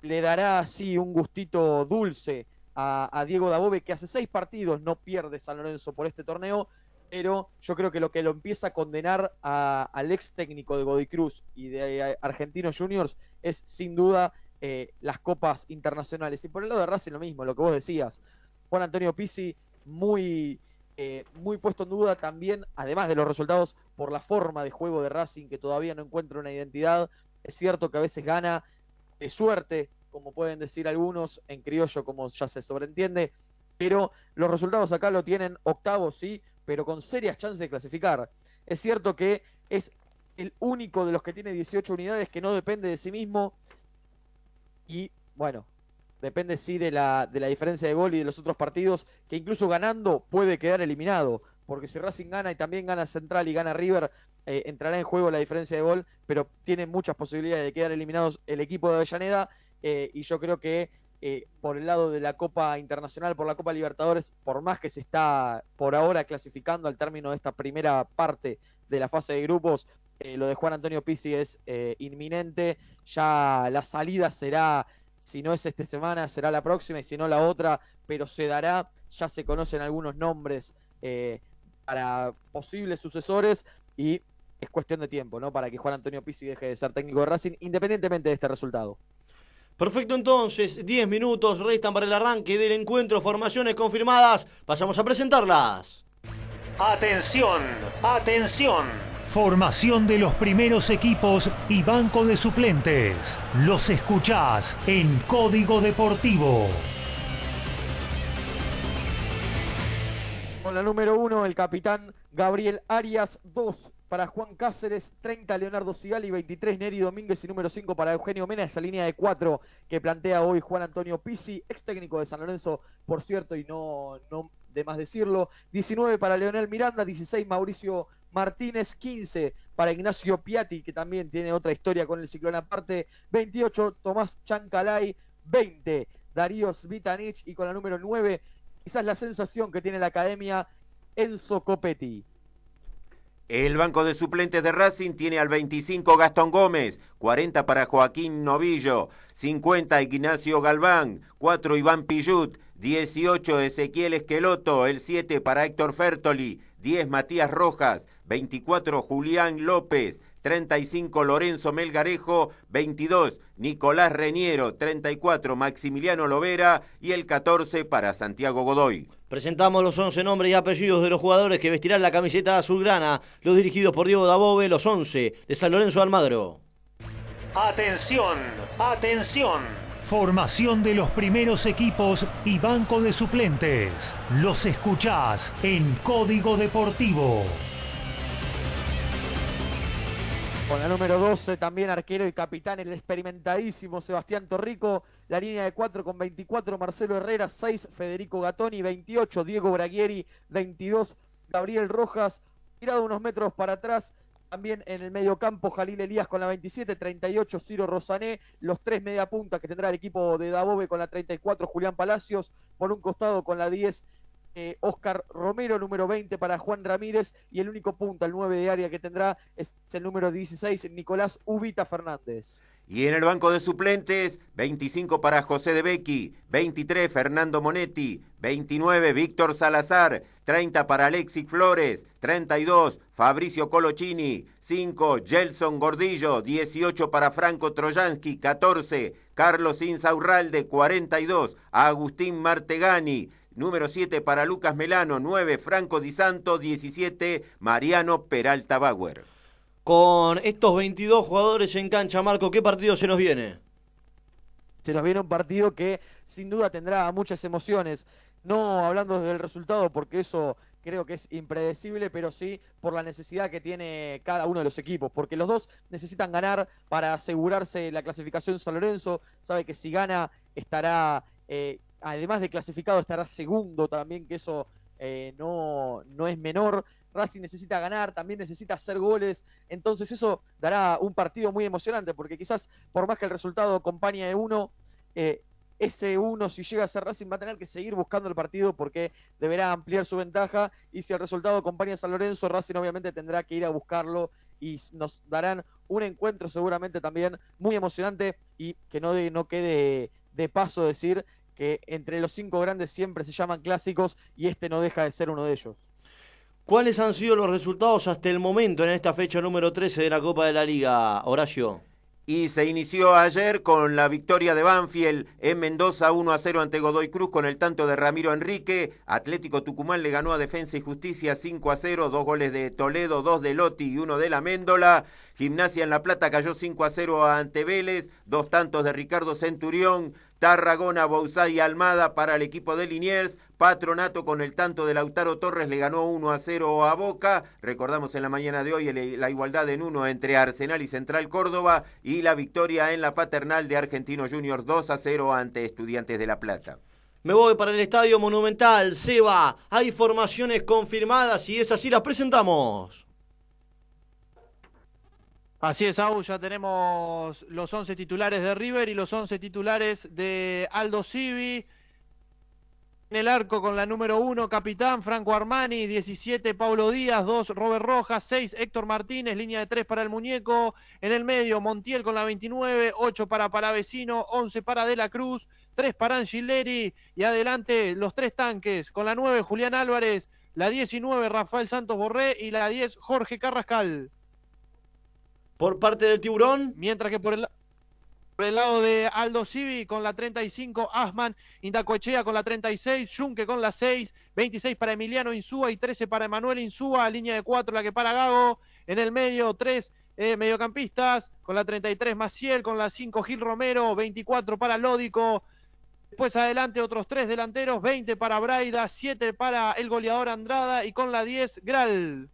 le 0.01 0.21
dará 0.21 0.59
así 0.59 0.97
un 0.97 1.13
gustito 1.13 1.85
dulce 1.85 2.45
a, 2.75 3.09
a 3.11 3.25
Diego 3.25 3.49
Dabove, 3.49 3.81
que 3.81 3.93
hace 3.93 4.07
seis 4.07 4.27
partidos 4.27 4.81
no 4.81 4.95
pierde 4.95 5.39
San 5.39 5.57
Lorenzo 5.57 5.93
por 5.93 6.07
este 6.07 6.23
torneo, 6.23 6.67
pero 7.09 7.49
yo 7.61 7.75
creo 7.75 7.91
que 7.91 7.99
lo 7.99 8.11
que 8.11 8.23
lo 8.23 8.31
empieza 8.31 8.67
a 8.67 8.73
condenar 8.73 9.33
al 9.41 10.11
ex 10.11 10.33
técnico 10.33 10.77
de 10.77 10.83
Godoy 10.83 11.07
Cruz 11.07 11.43
y 11.55 11.69
de 11.69 11.99
eh, 11.99 12.17
Argentinos 12.21 12.77
Juniors 12.77 13.15
es 13.41 13.63
sin 13.65 13.95
duda 13.95 14.33
eh, 14.61 14.93
las 15.01 15.19
copas 15.19 15.65
internacionales. 15.69 16.43
Y 16.43 16.49
por 16.49 16.63
el 16.63 16.69
lado 16.69 16.81
de 16.81 16.87
Racing 16.87 17.11
lo 17.11 17.19
mismo, 17.19 17.45
lo 17.45 17.55
que 17.55 17.61
vos 17.61 17.73
decías. 17.73 18.21
Juan 18.69 18.81
Antonio 18.81 19.13
Pizzi 19.13 19.55
muy, 19.85 20.59
eh, 20.97 21.23
muy 21.35 21.57
puesto 21.57 21.83
en 21.83 21.89
duda 21.89 22.15
también, 22.15 22.65
además 22.75 23.07
de 23.07 23.15
los 23.15 23.27
resultados, 23.27 23.75
por 23.95 24.11
la 24.11 24.19
forma 24.19 24.63
de 24.63 24.71
juego 24.71 25.01
de 25.01 25.09
Racing, 25.09 25.47
que 25.47 25.57
todavía 25.57 25.93
no 25.95 26.03
encuentra 26.03 26.39
una 26.39 26.51
identidad. 26.51 27.09
Es 27.45 27.55
cierto 27.55 27.91
que 27.91 27.99
a 27.99 28.01
veces 28.01 28.25
gana 28.25 28.63
de 29.19 29.29
suerte, 29.29 29.89
como 30.09 30.31
pueden 30.31 30.57
decir 30.57 30.87
algunos, 30.87 31.41
en 31.47 31.61
criollo, 31.61 32.03
como 32.03 32.27
ya 32.29 32.47
se 32.47 32.61
sobreentiende, 32.61 33.31
pero 33.77 34.11
los 34.33 34.49
resultados 34.49 34.91
acá 34.91 35.11
lo 35.11 35.23
tienen 35.23 35.57
octavos, 35.63 36.17
sí, 36.17 36.41
pero 36.65 36.85
con 36.85 37.03
serias 37.03 37.37
chances 37.37 37.59
de 37.59 37.69
clasificar. 37.69 38.31
Es 38.65 38.81
cierto 38.81 39.15
que 39.15 39.43
es 39.69 39.91
el 40.37 40.53
único 40.59 41.05
de 41.05 41.11
los 41.11 41.21
que 41.21 41.33
tiene 41.33 41.53
18 41.53 41.93
unidades 41.93 42.29
que 42.29 42.41
no 42.41 42.51
depende 42.51 42.89
de 42.89 42.97
sí 42.97 43.11
mismo 43.11 43.53
y 44.87 45.11
bueno, 45.35 45.67
depende 46.21 46.57
sí 46.57 46.79
de 46.79 46.89
la, 46.89 47.27
de 47.27 47.39
la 47.39 47.47
diferencia 47.47 47.87
de 47.87 47.93
gol 47.93 48.15
y 48.15 48.19
de 48.19 48.25
los 48.25 48.39
otros 48.39 48.57
partidos, 48.57 49.05
que 49.29 49.35
incluso 49.35 49.67
ganando 49.67 50.25
puede 50.31 50.57
quedar 50.57 50.81
eliminado, 50.81 51.43
porque 51.67 51.87
si 51.87 51.99
Racing 51.99 52.29
gana 52.29 52.51
y 52.51 52.55
también 52.55 52.87
gana 52.87 53.05
Central 53.05 53.47
y 53.47 53.53
gana 53.53 53.73
River, 53.73 54.09
eh, 54.47 54.63
entrará 54.67 54.99
en 54.99 55.03
juego 55.03 55.31
la 55.31 55.39
diferencia 55.39 55.75
de 55.75 55.81
gol, 55.81 56.05
pero 56.27 56.47
tiene 56.63 56.85
muchas 56.85 57.15
posibilidades 57.15 57.65
de 57.65 57.73
quedar 57.73 57.91
eliminados 57.91 58.39
el 58.45 58.59
equipo 58.59 58.89
de 58.89 58.97
Avellaneda 58.97 59.49
eh, 59.81 60.11
y 60.13 60.21
yo 60.21 60.39
creo 60.39 60.59
que 60.59 60.91
eh, 61.21 61.47
por 61.61 61.77
el 61.77 61.87
lado 61.87 62.11
de 62.11 62.19
la 62.19 62.33
Copa 62.33 62.77
Internacional, 62.77 63.35
por 63.35 63.47
la 63.47 63.55
Copa 63.55 63.73
Libertadores, 63.73 64.33
por 64.43 64.61
más 64.61 64.79
que 64.79 64.91
se 64.91 64.99
está 64.99 65.63
por 65.75 65.95
ahora 65.95 66.25
clasificando 66.25 66.87
al 66.87 66.97
término 66.97 67.31
de 67.31 67.37
esta 67.37 67.53
primera 67.53 68.03
parte 68.03 68.59
de 68.87 68.99
la 68.99 69.09
fase 69.09 69.33
de 69.33 69.41
grupos, 69.41 69.87
lo 70.37 70.47
de 70.47 70.55
Juan 70.55 70.71
Antonio 70.71 71.01
Pizzi 71.01 71.33
es 71.33 71.59
inminente, 71.97 72.77
ya 73.05 73.67
la 73.69 73.81
salida 73.81 74.31
será, 74.31 74.87
si 75.17 75.43
no 75.43 75.51
es 75.51 75.65
esta 75.65 75.85
semana, 75.85 76.29
será 76.29 76.51
la 76.51 76.63
próxima 76.63 76.99
y 76.99 77.03
si 77.03 77.17
no 77.17 77.27
la 77.27 77.41
otra, 77.41 77.81
pero 78.05 78.25
se 78.25 78.47
dará, 78.47 78.89
ya 79.09 79.27
se 79.27 79.43
conocen 79.43 79.81
algunos 79.81 80.15
nombres 80.15 80.73
para 81.83 82.33
posibles 82.53 83.01
sucesores 83.01 83.65
y 83.97 84.21
es 84.65 84.69
cuestión 84.69 84.99
de 84.99 85.07
tiempo, 85.07 85.39
¿no? 85.39 85.51
Para 85.51 85.71
que 85.71 85.77
Juan 85.77 85.95
Antonio 85.95 86.21
Pizzi 86.21 86.47
deje 86.47 86.67
de 86.67 86.75
ser 86.75 86.91
técnico 86.91 87.21
de 87.21 87.25
Racing, 87.27 87.53
independientemente 87.61 88.29
de 88.29 88.33
este 88.33 88.47
resultado. 88.47 88.97
Perfecto 89.77 90.15
entonces, 90.15 90.85
10 90.85 91.07
minutos 91.07 91.59
restan 91.59 91.93
para 91.93 92.05
el 92.05 92.13
arranque 92.13 92.57
del 92.57 92.71
encuentro, 92.71 93.21
formaciones 93.21 93.75
confirmadas, 93.75 94.47
pasamos 94.65 94.97
a 94.97 95.03
presentarlas. 95.03 96.05
Atención, 96.79 97.61
atención. 98.01 98.85
Formación 99.27 100.07
de 100.07 100.17
los 100.17 100.33
primeros 100.35 100.89
equipos 100.89 101.49
y 101.67 101.83
banco 101.83 102.25
de 102.25 102.37
suplentes. 102.37 103.37
Los 103.65 103.89
escuchás 103.89 104.77
en 104.87 105.19
Código 105.27 105.81
Deportivo. 105.81 106.69
Con 110.63 110.73
la 110.73 110.81
número 110.81 111.19
uno, 111.19 111.45
el 111.45 111.53
capitán 111.53 112.15
Gabriel 112.31 112.81
Arias, 112.87 113.39
2 113.43 113.91
para 114.15 114.27
Juan 114.27 114.55
Cáceres, 114.55 115.11
30 115.19 115.57
Leonardo 115.57 115.93
Sigali, 115.93 116.31
23 116.31 116.79
Neri 116.79 116.99
Domínguez 116.99 117.43
y 117.43 117.49
número 117.49 117.67
5 117.67 117.97
para 117.97 118.13
Eugenio 118.13 118.47
Mena, 118.47 118.63
esa 118.63 118.79
línea 118.79 119.03
de 119.03 119.13
4 119.13 119.59
que 119.89 119.99
plantea 119.99 120.41
hoy 120.41 120.61
Juan 120.61 120.83
Antonio 120.83 121.17
Pizzi, 121.17 121.61
ex 121.67 121.83
técnico 121.83 122.21
de 122.21 122.25
San 122.25 122.39
Lorenzo, 122.39 122.79
por 123.05 123.21
cierto, 123.21 123.57
y 123.57 123.65
no, 123.65 124.21
no 124.31 124.51
de 124.69 124.85
más 124.85 124.95
decirlo, 124.95 125.49
19 125.73 126.17
para 126.17 126.37
Leonel 126.37 126.69
Miranda, 126.69 127.03
16 127.03 127.45
Mauricio 127.45 128.07
Martínez, 128.31 128.95
15 128.95 129.53
para 129.75 129.91
Ignacio 129.91 130.41
Piatti, 130.41 130.81
que 130.81 130.93
también 130.93 131.29
tiene 131.29 131.51
otra 131.51 131.73
historia 131.73 132.07
con 132.07 132.21
el 132.21 132.29
ciclón 132.29 132.55
aparte, 132.55 133.07
28 133.31 133.97
Tomás 134.01 134.41
Chancalay, 134.45 135.13
20 135.43 136.07
Darío 136.33 136.71
Vitanich 136.85 137.45
y 137.45 137.53
con 137.53 137.67
la 137.67 137.73
número 137.73 137.99
9, 137.99 138.41
quizás 138.81 139.03
la 139.03 139.15
sensación 139.15 139.73
que 139.73 139.81
tiene 139.81 139.99
la 139.99 140.05
academia, 140.05 140.69
Enzo 141.17 141.65
Copetti. 141.65 142.23
El 143.47 143.77
banco 143.77 144.03
de 144.03 144.15
suplentes 144.15 144.63
de 144.63 144.71
Racing 144.71 145.11
tiene 145.11 145.37
al 145.37 145.49
25 145.49 146.17
Gastón 146.17 146.49
Gómez, 146.49 146.99
40 147.19 147.67
para 147.67 147.85
Joaquín 147.85 148.43
Novillo, 148.43 149.09
50 149.35 150.01
Ignacio 150.01 150.61
Galván, 150.61 151.21
4 151.37 151.77
Iván 151.77 152.05
Pillut, 152.05 152.57
18 152.73 153.59
Ezequiel 153.59 154.15
Esqueloto, 154.15 154.87
el 154.87 154.99
7 154.99 155.41
para 155.41 155.63
Héctor 155.63 155.93
Fertoli, 155.93 156.59
10 156.79 157.07
Matías 157.07 157.51
Rojas, 157.51 158.07
24 158.25 159.03
Julián 159.03 159.63
López, 159.63 160.23
35 160.45 161.23
Lorenzo 161.23 161.73
Melgarejo, 161.73 162.51
22 162.69 163.39
Nicolás 163.57 164.11
Reñero, 164.11 164.75
34 164.75 165.55
Maximiliano 165.55 166.27
Lovera 166.27 166.83
y 167.01 167.13
el 167.13 167.25
14 167.25 167.83
para 167.83 168.13
Santiago 168.13 168.61
Godoy. 168.61 169.09
Presentamos 169.27 169.83
los 169.83 169.97
11 169.97 170.23
nombres 170.23 170.51
y 170.51 170.53
apellidos 170.53 171.01
de 171.01 171.09
los 171.09 171.19
jugadores 171.19 171.57
que 171.57 171.71
vestirán 171.71 172.03
la 172.03 172.11
camiseta 172.11 172.59
azulgrana, 172.59 173.21
los 173.41 173.55
dirigidos 173.55 173.91
por 173.91 174.05
Diego 174.05 174.27
Dabove, 174.27 174.69
los 174.69 174.85
11 174.85 175.33
de 175.47 175.55
San 175.55 175.71
Lorenzo 175.71 176.03
Almagro. 176.03 176.59
Atención, 177.55 178.37
atención. 178.77 179.63
Formación 180.05 180.83
de 180.83 180.93
los 180.93 181.09
primeros 181.09 181.65
equipos 181.65 182.23
y 182.43 182.59
banco 182.59 183.01
de 183.01 183.11
suplentes. 183.11 184.13
Los 184.35 184.67
escuchás 184.67 185.51
en 185.63 185.95
Código 186.03 186.55
Deportivo. 186.55 187.45
Con 190.67 190.79
la 190.79 190.87
número 190.87 191.19
12 191.19 191.57
también 191.57 191.91
arquero 191.91 192.25
y 192.25 192.33
capitán 192.33 192.79
el 192.79 192.91
experimentadísimo 192.91 194.01
Sebastián 194.01 194.47
Torrico. 194.47 195.03
La 195.27 195.39
línea 195.39 195.63
de 195.63 195.73
4 195.73 196.03
con 196.03 196.17
24 196.17 196.79
Marcelo 196.79 197.17
Herrera, 197.17 197.49
6 197.49 197.89
Federico 197.93 198.41
Gatoni, 198.41 198.81
28 198.81 199.43
Diego 199.43 199.71
Braguieri, 199.71 200.25
22 200.49 201.15
Gabriel 201.49 201.87
Rojas. 201.87 202.41
Tirado 202.79 203.05
unos 203.05 203.21
metros 203.21 203.53
para 203.53 203.73
atrás 203.73 204.11
también 204.49 204.83
en 204.87 205.03
el 205.03 205.11
medio 205.11 205.37
campo 205.37 205.69
Jalil 205.69 206.01
Elías 206.01 206.27
con 206.27 206.41
la 206.41 206.47
27, 206.47 206.95
38 206.95 207.59
Ciro 207.59 207.85
Rosané, 207.85 208.39
los 208.59 208.79
tres 208.81 209.03
media 209.03 209.27
puntas 209.27 209.61
que 209.61 209.67
tendrá 209.67 209.89
el 209.89 209.95
equipo 209.95 210.37
de 210.39 210.49
Dabove 210.49 210.87
con 210.87 210.97
la 210.97 211.07
34 211.07 211.67
Julián 211.67 211.95
Palacios, 211.95 212.51
por 212.77 212.91
un 212.91 213.01
costado 213.01 213.43
con 213.43 213.59
la 213.59 213.69
10 213.69 214.03
eh, 214.55 214.77
Oscar 214.79 215.25
Romero, 215.29 215.77
número 215.77 216.07
20 216.07 216.37
para 216.37 216.57
Juan 216.57 216.83
Ramírez, 216.83 217.33
y 217.51 217.59
el 217.59 217.69
único 217.69 217.97
punta, 217.97 218.25
el 218.25 218.31
9 218.31 218.55
de 218.55 218.69
área 218.69 218.89
que 218.89 218.99
tendrá 218.99 219.37
es 219.55 219.71
el 219.91 220.03
número 220.03 220.31
16, 220.31 220.89
Nicolás 220.91 221.39
Ubita 221.45 221.85
Fernández. 221.85 222.61
Y 222.87 223.07
en 223.07 223.15
el 223.15 223.23
banco 223.23 223.51
de 223.51 223.59
suplentes, 223.59 224.39
25 224.53 225.19
para 225.19 225.41
José 225.41 225.73
de 225.73 225.81
Becky, 225.81 226.35
23 226.49 227.11
Fernando 227.11 227.59
Monetti, 227.59 228.21
29 228.39 229.11
Víctor 229.13 229.55
Salazar, 229.55 230.21
30 230.43 230.85
para 230.85 231.07
Alexis 231.07 231.47
Flores, 231.49 232.05
32 232.19 232.99
Fabricio 233.11 233.71
Colochini, 233.71 234.45
5 234.59 235.17
Gelson 235.25 235.79
Gordillo, 235.79 236.43
18 236.43 237.09
para 237.09 237.31
Franco 237.31 237.73
Trojansky, 237.73 238.37
14 238.37 239.15
Carlos 239.33 239.81
Insaurralde, 239.81 240.67
42 240.67 241.57
Agustín 241.71 242.39
Martegani, 242.39 243.31
Número 243.55 243.87
7 243.87 244.19
para 244.19 244.43
Lucas 244.43 244.75
Melano, 244.75 245.21
9 245.21 245.57
Franco 245.57 246.01
Di 246.01 246.11
Santo, 246.11 246.57
17 246.57 247.43
Mariano 247.59 248.23
Peralta 248.23 248.77
Bauer. 248.79 249.23
Con 249.85 250.39
estos 250.43 250.75
22 250.75 251.25
jugadores 251.25 251.73
en 251.75 251.87
cancha, 251.87 252.21
Marco, 252.21 252.51
¿qué 252.51 252.61
partido 252.61 252.97
se 252.97 253.07
nos 253.07 253.17
viene? 253.17 253.59
Se 254.81 254.93
nos 254.93 255.03
viene 255.03 255.21
un 255.21 255.29
partido 255.29 255.73
que 255.73 256.01
sin 256.25 256.49
duda 256.49 256.69
tendrá 256.69 257.09
muchas 257.13 257.43
emociones. 257.45 258.05
No 258.43 258.79
hablando 258.79 259.21
del 259.21 259.39
resultado, 259.39 259.89
porque 259.89 260.19
eso 260.19 260.57
creo 260.83 261.05
que 261.05 261.13
es 261.13 261.27
impredecible, 261.31 262.09
pero 262.09 262.31
sí 262.31 262.59
por 262.81 262.93
la 262.93 263.03
necesidad 263.03 263.49
que 263.49 263.61
tiene 263.61 264.21
cada 264.25 264.47
uno 264.47 264.59
de 264.59 264.65
los 264.65 264.77
equipos, 264.77 265.11
porque 265.11 265.37
los 265.37 265.47
dos 265.47 265.69
necesitan 265.89 266.31
ganar 266.31 266.67
para 266.89 267.13
asegurarse 267.13 267.91
la 267.91 268.03
clasificación 268.03 268.59
San 268.59 268.75
Lorenzo, 268.75 269.21
sabe 269.41 269.63
que 269.65 269.73
si 269.73 269.91
gana 269.91 270.29
estará, 270.55 271.23
eh, 271.47 271.79
además 272.01 272.41
de 272.41 272.49
clasificado, 272.49 272.99
estará 272.99 273.25
segundo 273.25 273.87
también, 273.87 274.27
que 274.27 274.35
eso 274.35 274.67
eh, 274.99 275.33
no, 275.37 276.03
no 276.05 276.27
es 276.27 276.37
menor. 276.37 276.85
Racing 277.13 277.41
necesita 277.41 277.79
ganar, 277.79 278.13
también 278.13 278.39
necesita 278.39 278.73
hacer 278.73 278.99
goles, 278.99 279.45
entonces 279.69 280.11
eso 280.11 280.41
dará 280.59 280.97
un 280.99 281.13
partido 281.13 281.51
muy 281.51 281.63
emocionante, 281.63 282.13
porque 282.13 282.37
quizás 282.37 282.69
por 282.91 283.07
más 283.07 283.17
que 283.17 283.25
el 283.25 283.31
resultado 283.31 283.75
acompañe 283.75 284.27
de 284.27 284.35
uno, 284.35 284.71
eh, 285.15 285.41
ese 285.79 286.17
uno, 286.17 286.49
si 286.49 286.63
llega 286.63 286.83
a 286.83 286.87
ser 286.87 287.03
Racing, 287.03 287.27
va 287.29 287.35
a 287.35 287.39
tener 287.39 287.57
que 287.57 287.65
seguir 287.65 287.95
buscando 287.95 288.29
el 288.29 288.35
partido 288.35 288.73
porque 288.73 289.11
deberá 289.39 289.71
ampliar 289.71 290.05
su 290.05 290.15
ventaja. 290.15 290.71
Y 290.91 291.01
si 291.01 291.13
el 291.13 291.19
resultado 291.19 291.57
acompaña 291.57 291.93
a 291.93 291.97
San 291.97 292.11
Lorenzo, 292.11 292.47
Racing 292.47 292.75
obviamente 292.75 293.11
tendrá 293.11 293.43
que 293.43 293.55
ir 293.55 293.65
a 293.65 293.69
buscarlo 293.69 294.31
y 294.59 294.79
nos 294.93 295.21
darán 295.27 295.65
un 295.87 296.03
encuentro 296.03 296.47
seguramente 296.47 297.01
también 297.01 297.37
muy 297.59 297.75
emocionante 297.75 298.37
y 298.57 298.75
que 298.89 299.01
no, 299.01 299.13
no 299.31 299.47
quede 299.47 300.11
de 300.31 300.49
paso 300.49 300.85
decir 300.85 301.25
que 301.55 301.81
entre 301.87 302.19
los 302.19 302.31
cinco 302.31 302.59
grandes 302.59 302.91
siempre 302.91 303.23
se 303.23 303.31
llaman 303.31 303.61
clásicos 303.61 304.17
y 304.35 304.47
este 304.47 304.69
no 304.69 304.81
deja 304.81 305.03
de 305.03 305.11
ser 305.11 305.29
uno 305.29 305.45
de 305.45 305.53
ellos. 305.53 305.75
¿Cuáles 306.65 306.99
han 306.99 307.13
sido 307.13 307.35
los 307.35 307.49
resultados 307.49 308.07
hasta 308.07 308.29
el 308.29 308.39
momento 308.39 308.83
en 308.83 308.89
esta 308.89 309.13
fecha 309.13 309.39
número 309.41 309.71
13 309.71 310.03
de 310.03 310.09
la 310.09 310.21
Copa 310.21 310.45
de 310.45 310.53
la 310.53 310.65
Liga, 310.65 311.23
Horacio? 311.23 311.81
y 312.27 312.47
se 312.47 312.65
inició 312.65 313.15
ayer 313.15 313.61
con 313.61 313.95
la 313.95 314.07
victoria 314.07 314.55
de 314.55 314.63
Banfield 314.63 315.27
en 315.39 315.59
Mendoza 315.59 316.11
1 316.11 316.31
a 316.31 316.39
0 316.39 316.61
ante 316.61 316.79
Godoy 316.79 317.09
Cruz 317.09 317.29
con 317.29 317.45
el 317.45 317.57
tanto 317.57 317.85
de 317.85 317.95
Ramiro 317.95 318.33
Enrique. 318.33 318.93
Atlético 319.05 319.61
Tucumán 319.61 320.01
le 320.01 320.09
ganó 320.09 320.31
a 320.31 320.39
Defensa 320.39 320.75
y 320.77 320.81
Justicia 320.81 321.35
5 321.35 321.71
a 321.71 321.75
0, 321.75 322.09
dos 322.09 322.25
goles 322.25 322.51
de 322.51 322.71
Toledo, 322.71 323.21
dos 323.21 323.41
de 323.41 323.53
Lotti 323.53 323.93
y 323.93 323.97
uno 323.99 324.17
de 324.17 324.29
la 324.29 324.41
Méndola. 324.41 325.05
Gimnasia 325.35 325.83
en 325.83 325.91
La 325.91 326.01
Plata 326.01 326.31
cayó 326.31 326.55
5 326.55 326.83
a 326.83 326.89
0 326.89 327.25
ante 327.25 327.63
Vélez, 327.63 328.09
dos 328.25 328.49
tantos 328.49 328.83
de 328.83 328.93
Ricardo 328.93 329.35
Centurión. 329.35 330.13
Tarragona, 330.39 331.05
Bouzá 331.05 331.49
y 331.49 331.59
Almada 331.59 332.13
para 332.15 332.35
el 332.35 332.41
equipo 332.41 332.75
de 332.75 332.87
Liniers. 332.87 333.37
Patronato 333.57 334.25
con 334.25 334.41
el 334.41 334.53
tanto 334.53 334.85
de 334.85 334.93
Lautaro 334.93 335.37
Torres 335.37 335.69
le 335.69 335.77
ganó 335.77 336.05
1 336.07 336.31
a 336.31 336.39
0 336.39 336.85
a 336.85 336.93
Boca. 336.93 337.43
Recordamos 337.61 338.13
en 338.15 338.21
la 338.21 338.29
mañana 338.29 338.63
de 338.63 338.73
hoy 338.73 338.91
la 339.17 339.29
igualdad 339.29 339.69
en 339.69 339.81
uno 339.81 340.07
entre 340.07 340.35
Arsenal 340.35 340.81
y 340.81 340.87
Central 340.87 341.29
Córdoba 341.29 341.83
y 342.03 342.21
la 342.21 342.35
victoria 342.35 342.91
en 342.93 343.01
la 343.01 343.13
paternal 343.13 343.67
de 343.67 343.77
Argentino 343.77 344.27
Juniors 344.29 344.65
2 344.65 344.89
a 344.89 344.97
0 344.97 345.33
ante 345.33 345.63
Estudiantes 345.63 346.19
de 346.19 346.27
La 346.27 346.39
Plata. 346.39 346.79
Me 347.23 347.33
voy 347.33 347.55
para 347.55 347.71
el 347.71 347.79
Estadio 347.79 348.19
Monumental, 348.19 348.95
Seba. 348.95 349.57
Hay 349.69 349.91
formaciones 349.91 350.63
confirmadas 350.63 351.49
y 351.49 351.59
es 351.59 351.71
así 351.71 351.89
las 351.89 352.01
presentamos. 352.01 353.04
Así 355.65 355.83
es, 355.85 355.97
Au, 355.97 356.21
ya 356.21 356.37
tenemos 356.37 357.41
los 357.49 357.73
11 357.73 357.95
titulares 357.95 358.43
de 358.43 358.53
River 358.53 358.87
y 358.87 358.93
los 358.93 359.11
11 359.11 359.39
titulares 359.39 360.07
de 360.11 360.69
Aldo 360.71 361.01
Civi. 361.01 361.65
En 363.09 363.17
el 363.17 363.27
arco 363.27 363.63
con 363.63 363.75
la 363.75 363.87
número 363.87 364.19
1, 364.19 364.47
capitán 364.47 365.01
Franco 365.01 365.33
Armani, 365.33 365.87
17 365.87 366.53
Paulo 366.53 366.91
Díaz, 366.91 367.25
2 367.25 367.49
Robert 367.49 367.83
Rojas, 367.83 368.23
6 368.25 368.55
Héctor 368.59 368.85
Martínez, 368.85 369.35
línea 369.35 369.61
de 369.61 369.65
3 369.65 369.85
para 369.85 370.03
el 370.03 370.09
muñeco. 370.09 370.75
En 371.01 371.11
el 371.11 371.23
medio, 371.23 371.59
Montiel 371.59 372.03
con 372.03 372.13
la 372.13 372.25
29, 372.25 372.91
8 372.95 373.25
para 373.25 373.49
Palavecino, 373.49 374.21
11 374.29 374.61
para 374.61 374.85
De 374.85 374.95
la 374.95 375.09
Cruz, 375.09 375.47
3 375.73 375.95
para 375.95 376.17
Angileri 376.17 376.93
y 377.15 377.23
adelante 377.23 377.95
los 377.95 378.13
tres 378.13 378.35
tanques 378.35 378.91
con 378.91 379.07
la 379.07 379.15
9 379.15 379.41
Julián 379.41 379.73
Álvarez, 379.73 380.29
la 380.53 380.69
19 380.69 381.27
Rafael 381.27 381.67
Santos 381.67 381.97
Borré 381.97 382.37
y 382.39 382.51
la 382.51 382.69
10 382.69 382.97
Jorge 382.97 383.39
Carrascal 383.39 384.11
por 385.57 385.79
parte 385.79 386.05
del 386.05 386.21
tiburón. 386.21 386.73
Mientras 386.75 387.11
que 387.11 387.19
por 387.19 387.33
el, 387.33 387.47
por 388.35 388.45
el 388.45 388.55
lado 388.55 388.81
de 388.81 389.09
Aldo 389.11 389.45
Civi 389.45 389.85
con 389.85 390.03
la 390.03 390.13
35, 390.13 390.89
Asman, 390.91 391.35
Indacoechea 391.61 392.23
con 392.23 392.33
la 392.33 392.43
36, 392.43 393.11
Junque 393.15 393.45
con 393.45 393.61
la 393.61 393.71
6, 393.71 394.13
26 394.35 394.75
para 394.75 394.93
Emiliano 394.93 395.33
Insúa 395.33 395.71
y 395.71 395.77
13 395.77 396.07
para 396.07 396.25
Emanuel 396.25 396.59
Insúa, 396.59 397.09
línea 397.09 397.35
de 397.35 397.43
4 397.43 397.73
la 397.73 397.83
que 397.83 397.93
para 397.93 398.13
Gago, 398.13 398.59
en 398.87 398.99
el 398.99 399.11
medio 399.11 399.53
3 399.53 399.91
eh, 400.17 400.37
mediocampistas, 400.37 401.31
con 401.43 401.55
la 401.55 401.65
33 401.65 402.15
Maciel, 402.15 402.61
con 402.61 402.77
la 402.77 402.89
5 402.89 403.23
Gil 403.23 403.39
Romero, 403.39 403.95
24 403.95 404.57
para 404.57 404.77
Lódico, 404.77 405.43
después 406.09 406.35
adelante 406.35 406.81
otros 406.81 407.07
3 407.07 407.27
delanteros, 407.27 407.81
20 407.81 408.15
para 408.15 408.39
Braida, 408.39 408.87
7 408.87 409.33
para 409.33 409.71
el 409.73 409.89
goleador 409.89 410.29
Andrada 410.29 410.85
y 410.85 410.91
con 410.91 411.11
la 411.11 411.23
10 411.23 411.61
Gral. 411.63 412.29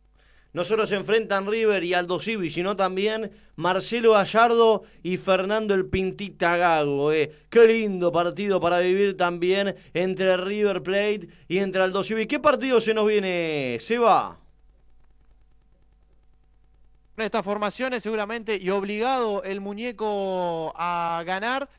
No 0.54 0.66
solo 0.66 0.86
se 0.86 0.96
enfrentan 0.96 1.48
River 1.48 1.84
y 1.86 1.94
Aldo 1.94 2.20
Civi, 2.20 2.50
sino 2.50 2.76
también 2.76 3.32
Marcelo 3.56 4.12
Gallardo 4.12 4.84
y 5.02 5.16
Fernando 5.16 5.74
el 5.74 5.86
Pintita 5.86 6.58
Gago. 6.58 7.14
Eh. 7.14 7.32
Qué 7.50 7.66
lindo 7.66 8.12
partido 8.12 8.60
para 8.60 8.80
vivir 8.80 9.16
también 9.16 9.76
entre 9.94 10.36
River 10.36 10.84
Plate 10.84 11.30
y 11.48 11.60
entre 11.60 11.84
Aldo 11.84 12.04
Civi. 12.04 12.26
¿Qué 12.28 12.40
partido 12.40 12.82
se 12.82 12.94
nos 12.94 13.08
viene, 13.08 13.78
Seba? 13.80 14.40
Estas 17.16 17.46
formaciones 17.46 18.04
seguramente 18.04 18.58
y 18.58 18.70
obligado 18.72 19.44
el 19.44 19.62
muñeco 19.62 20.74
a 20.76 21.24
ganar. 21.26 21.70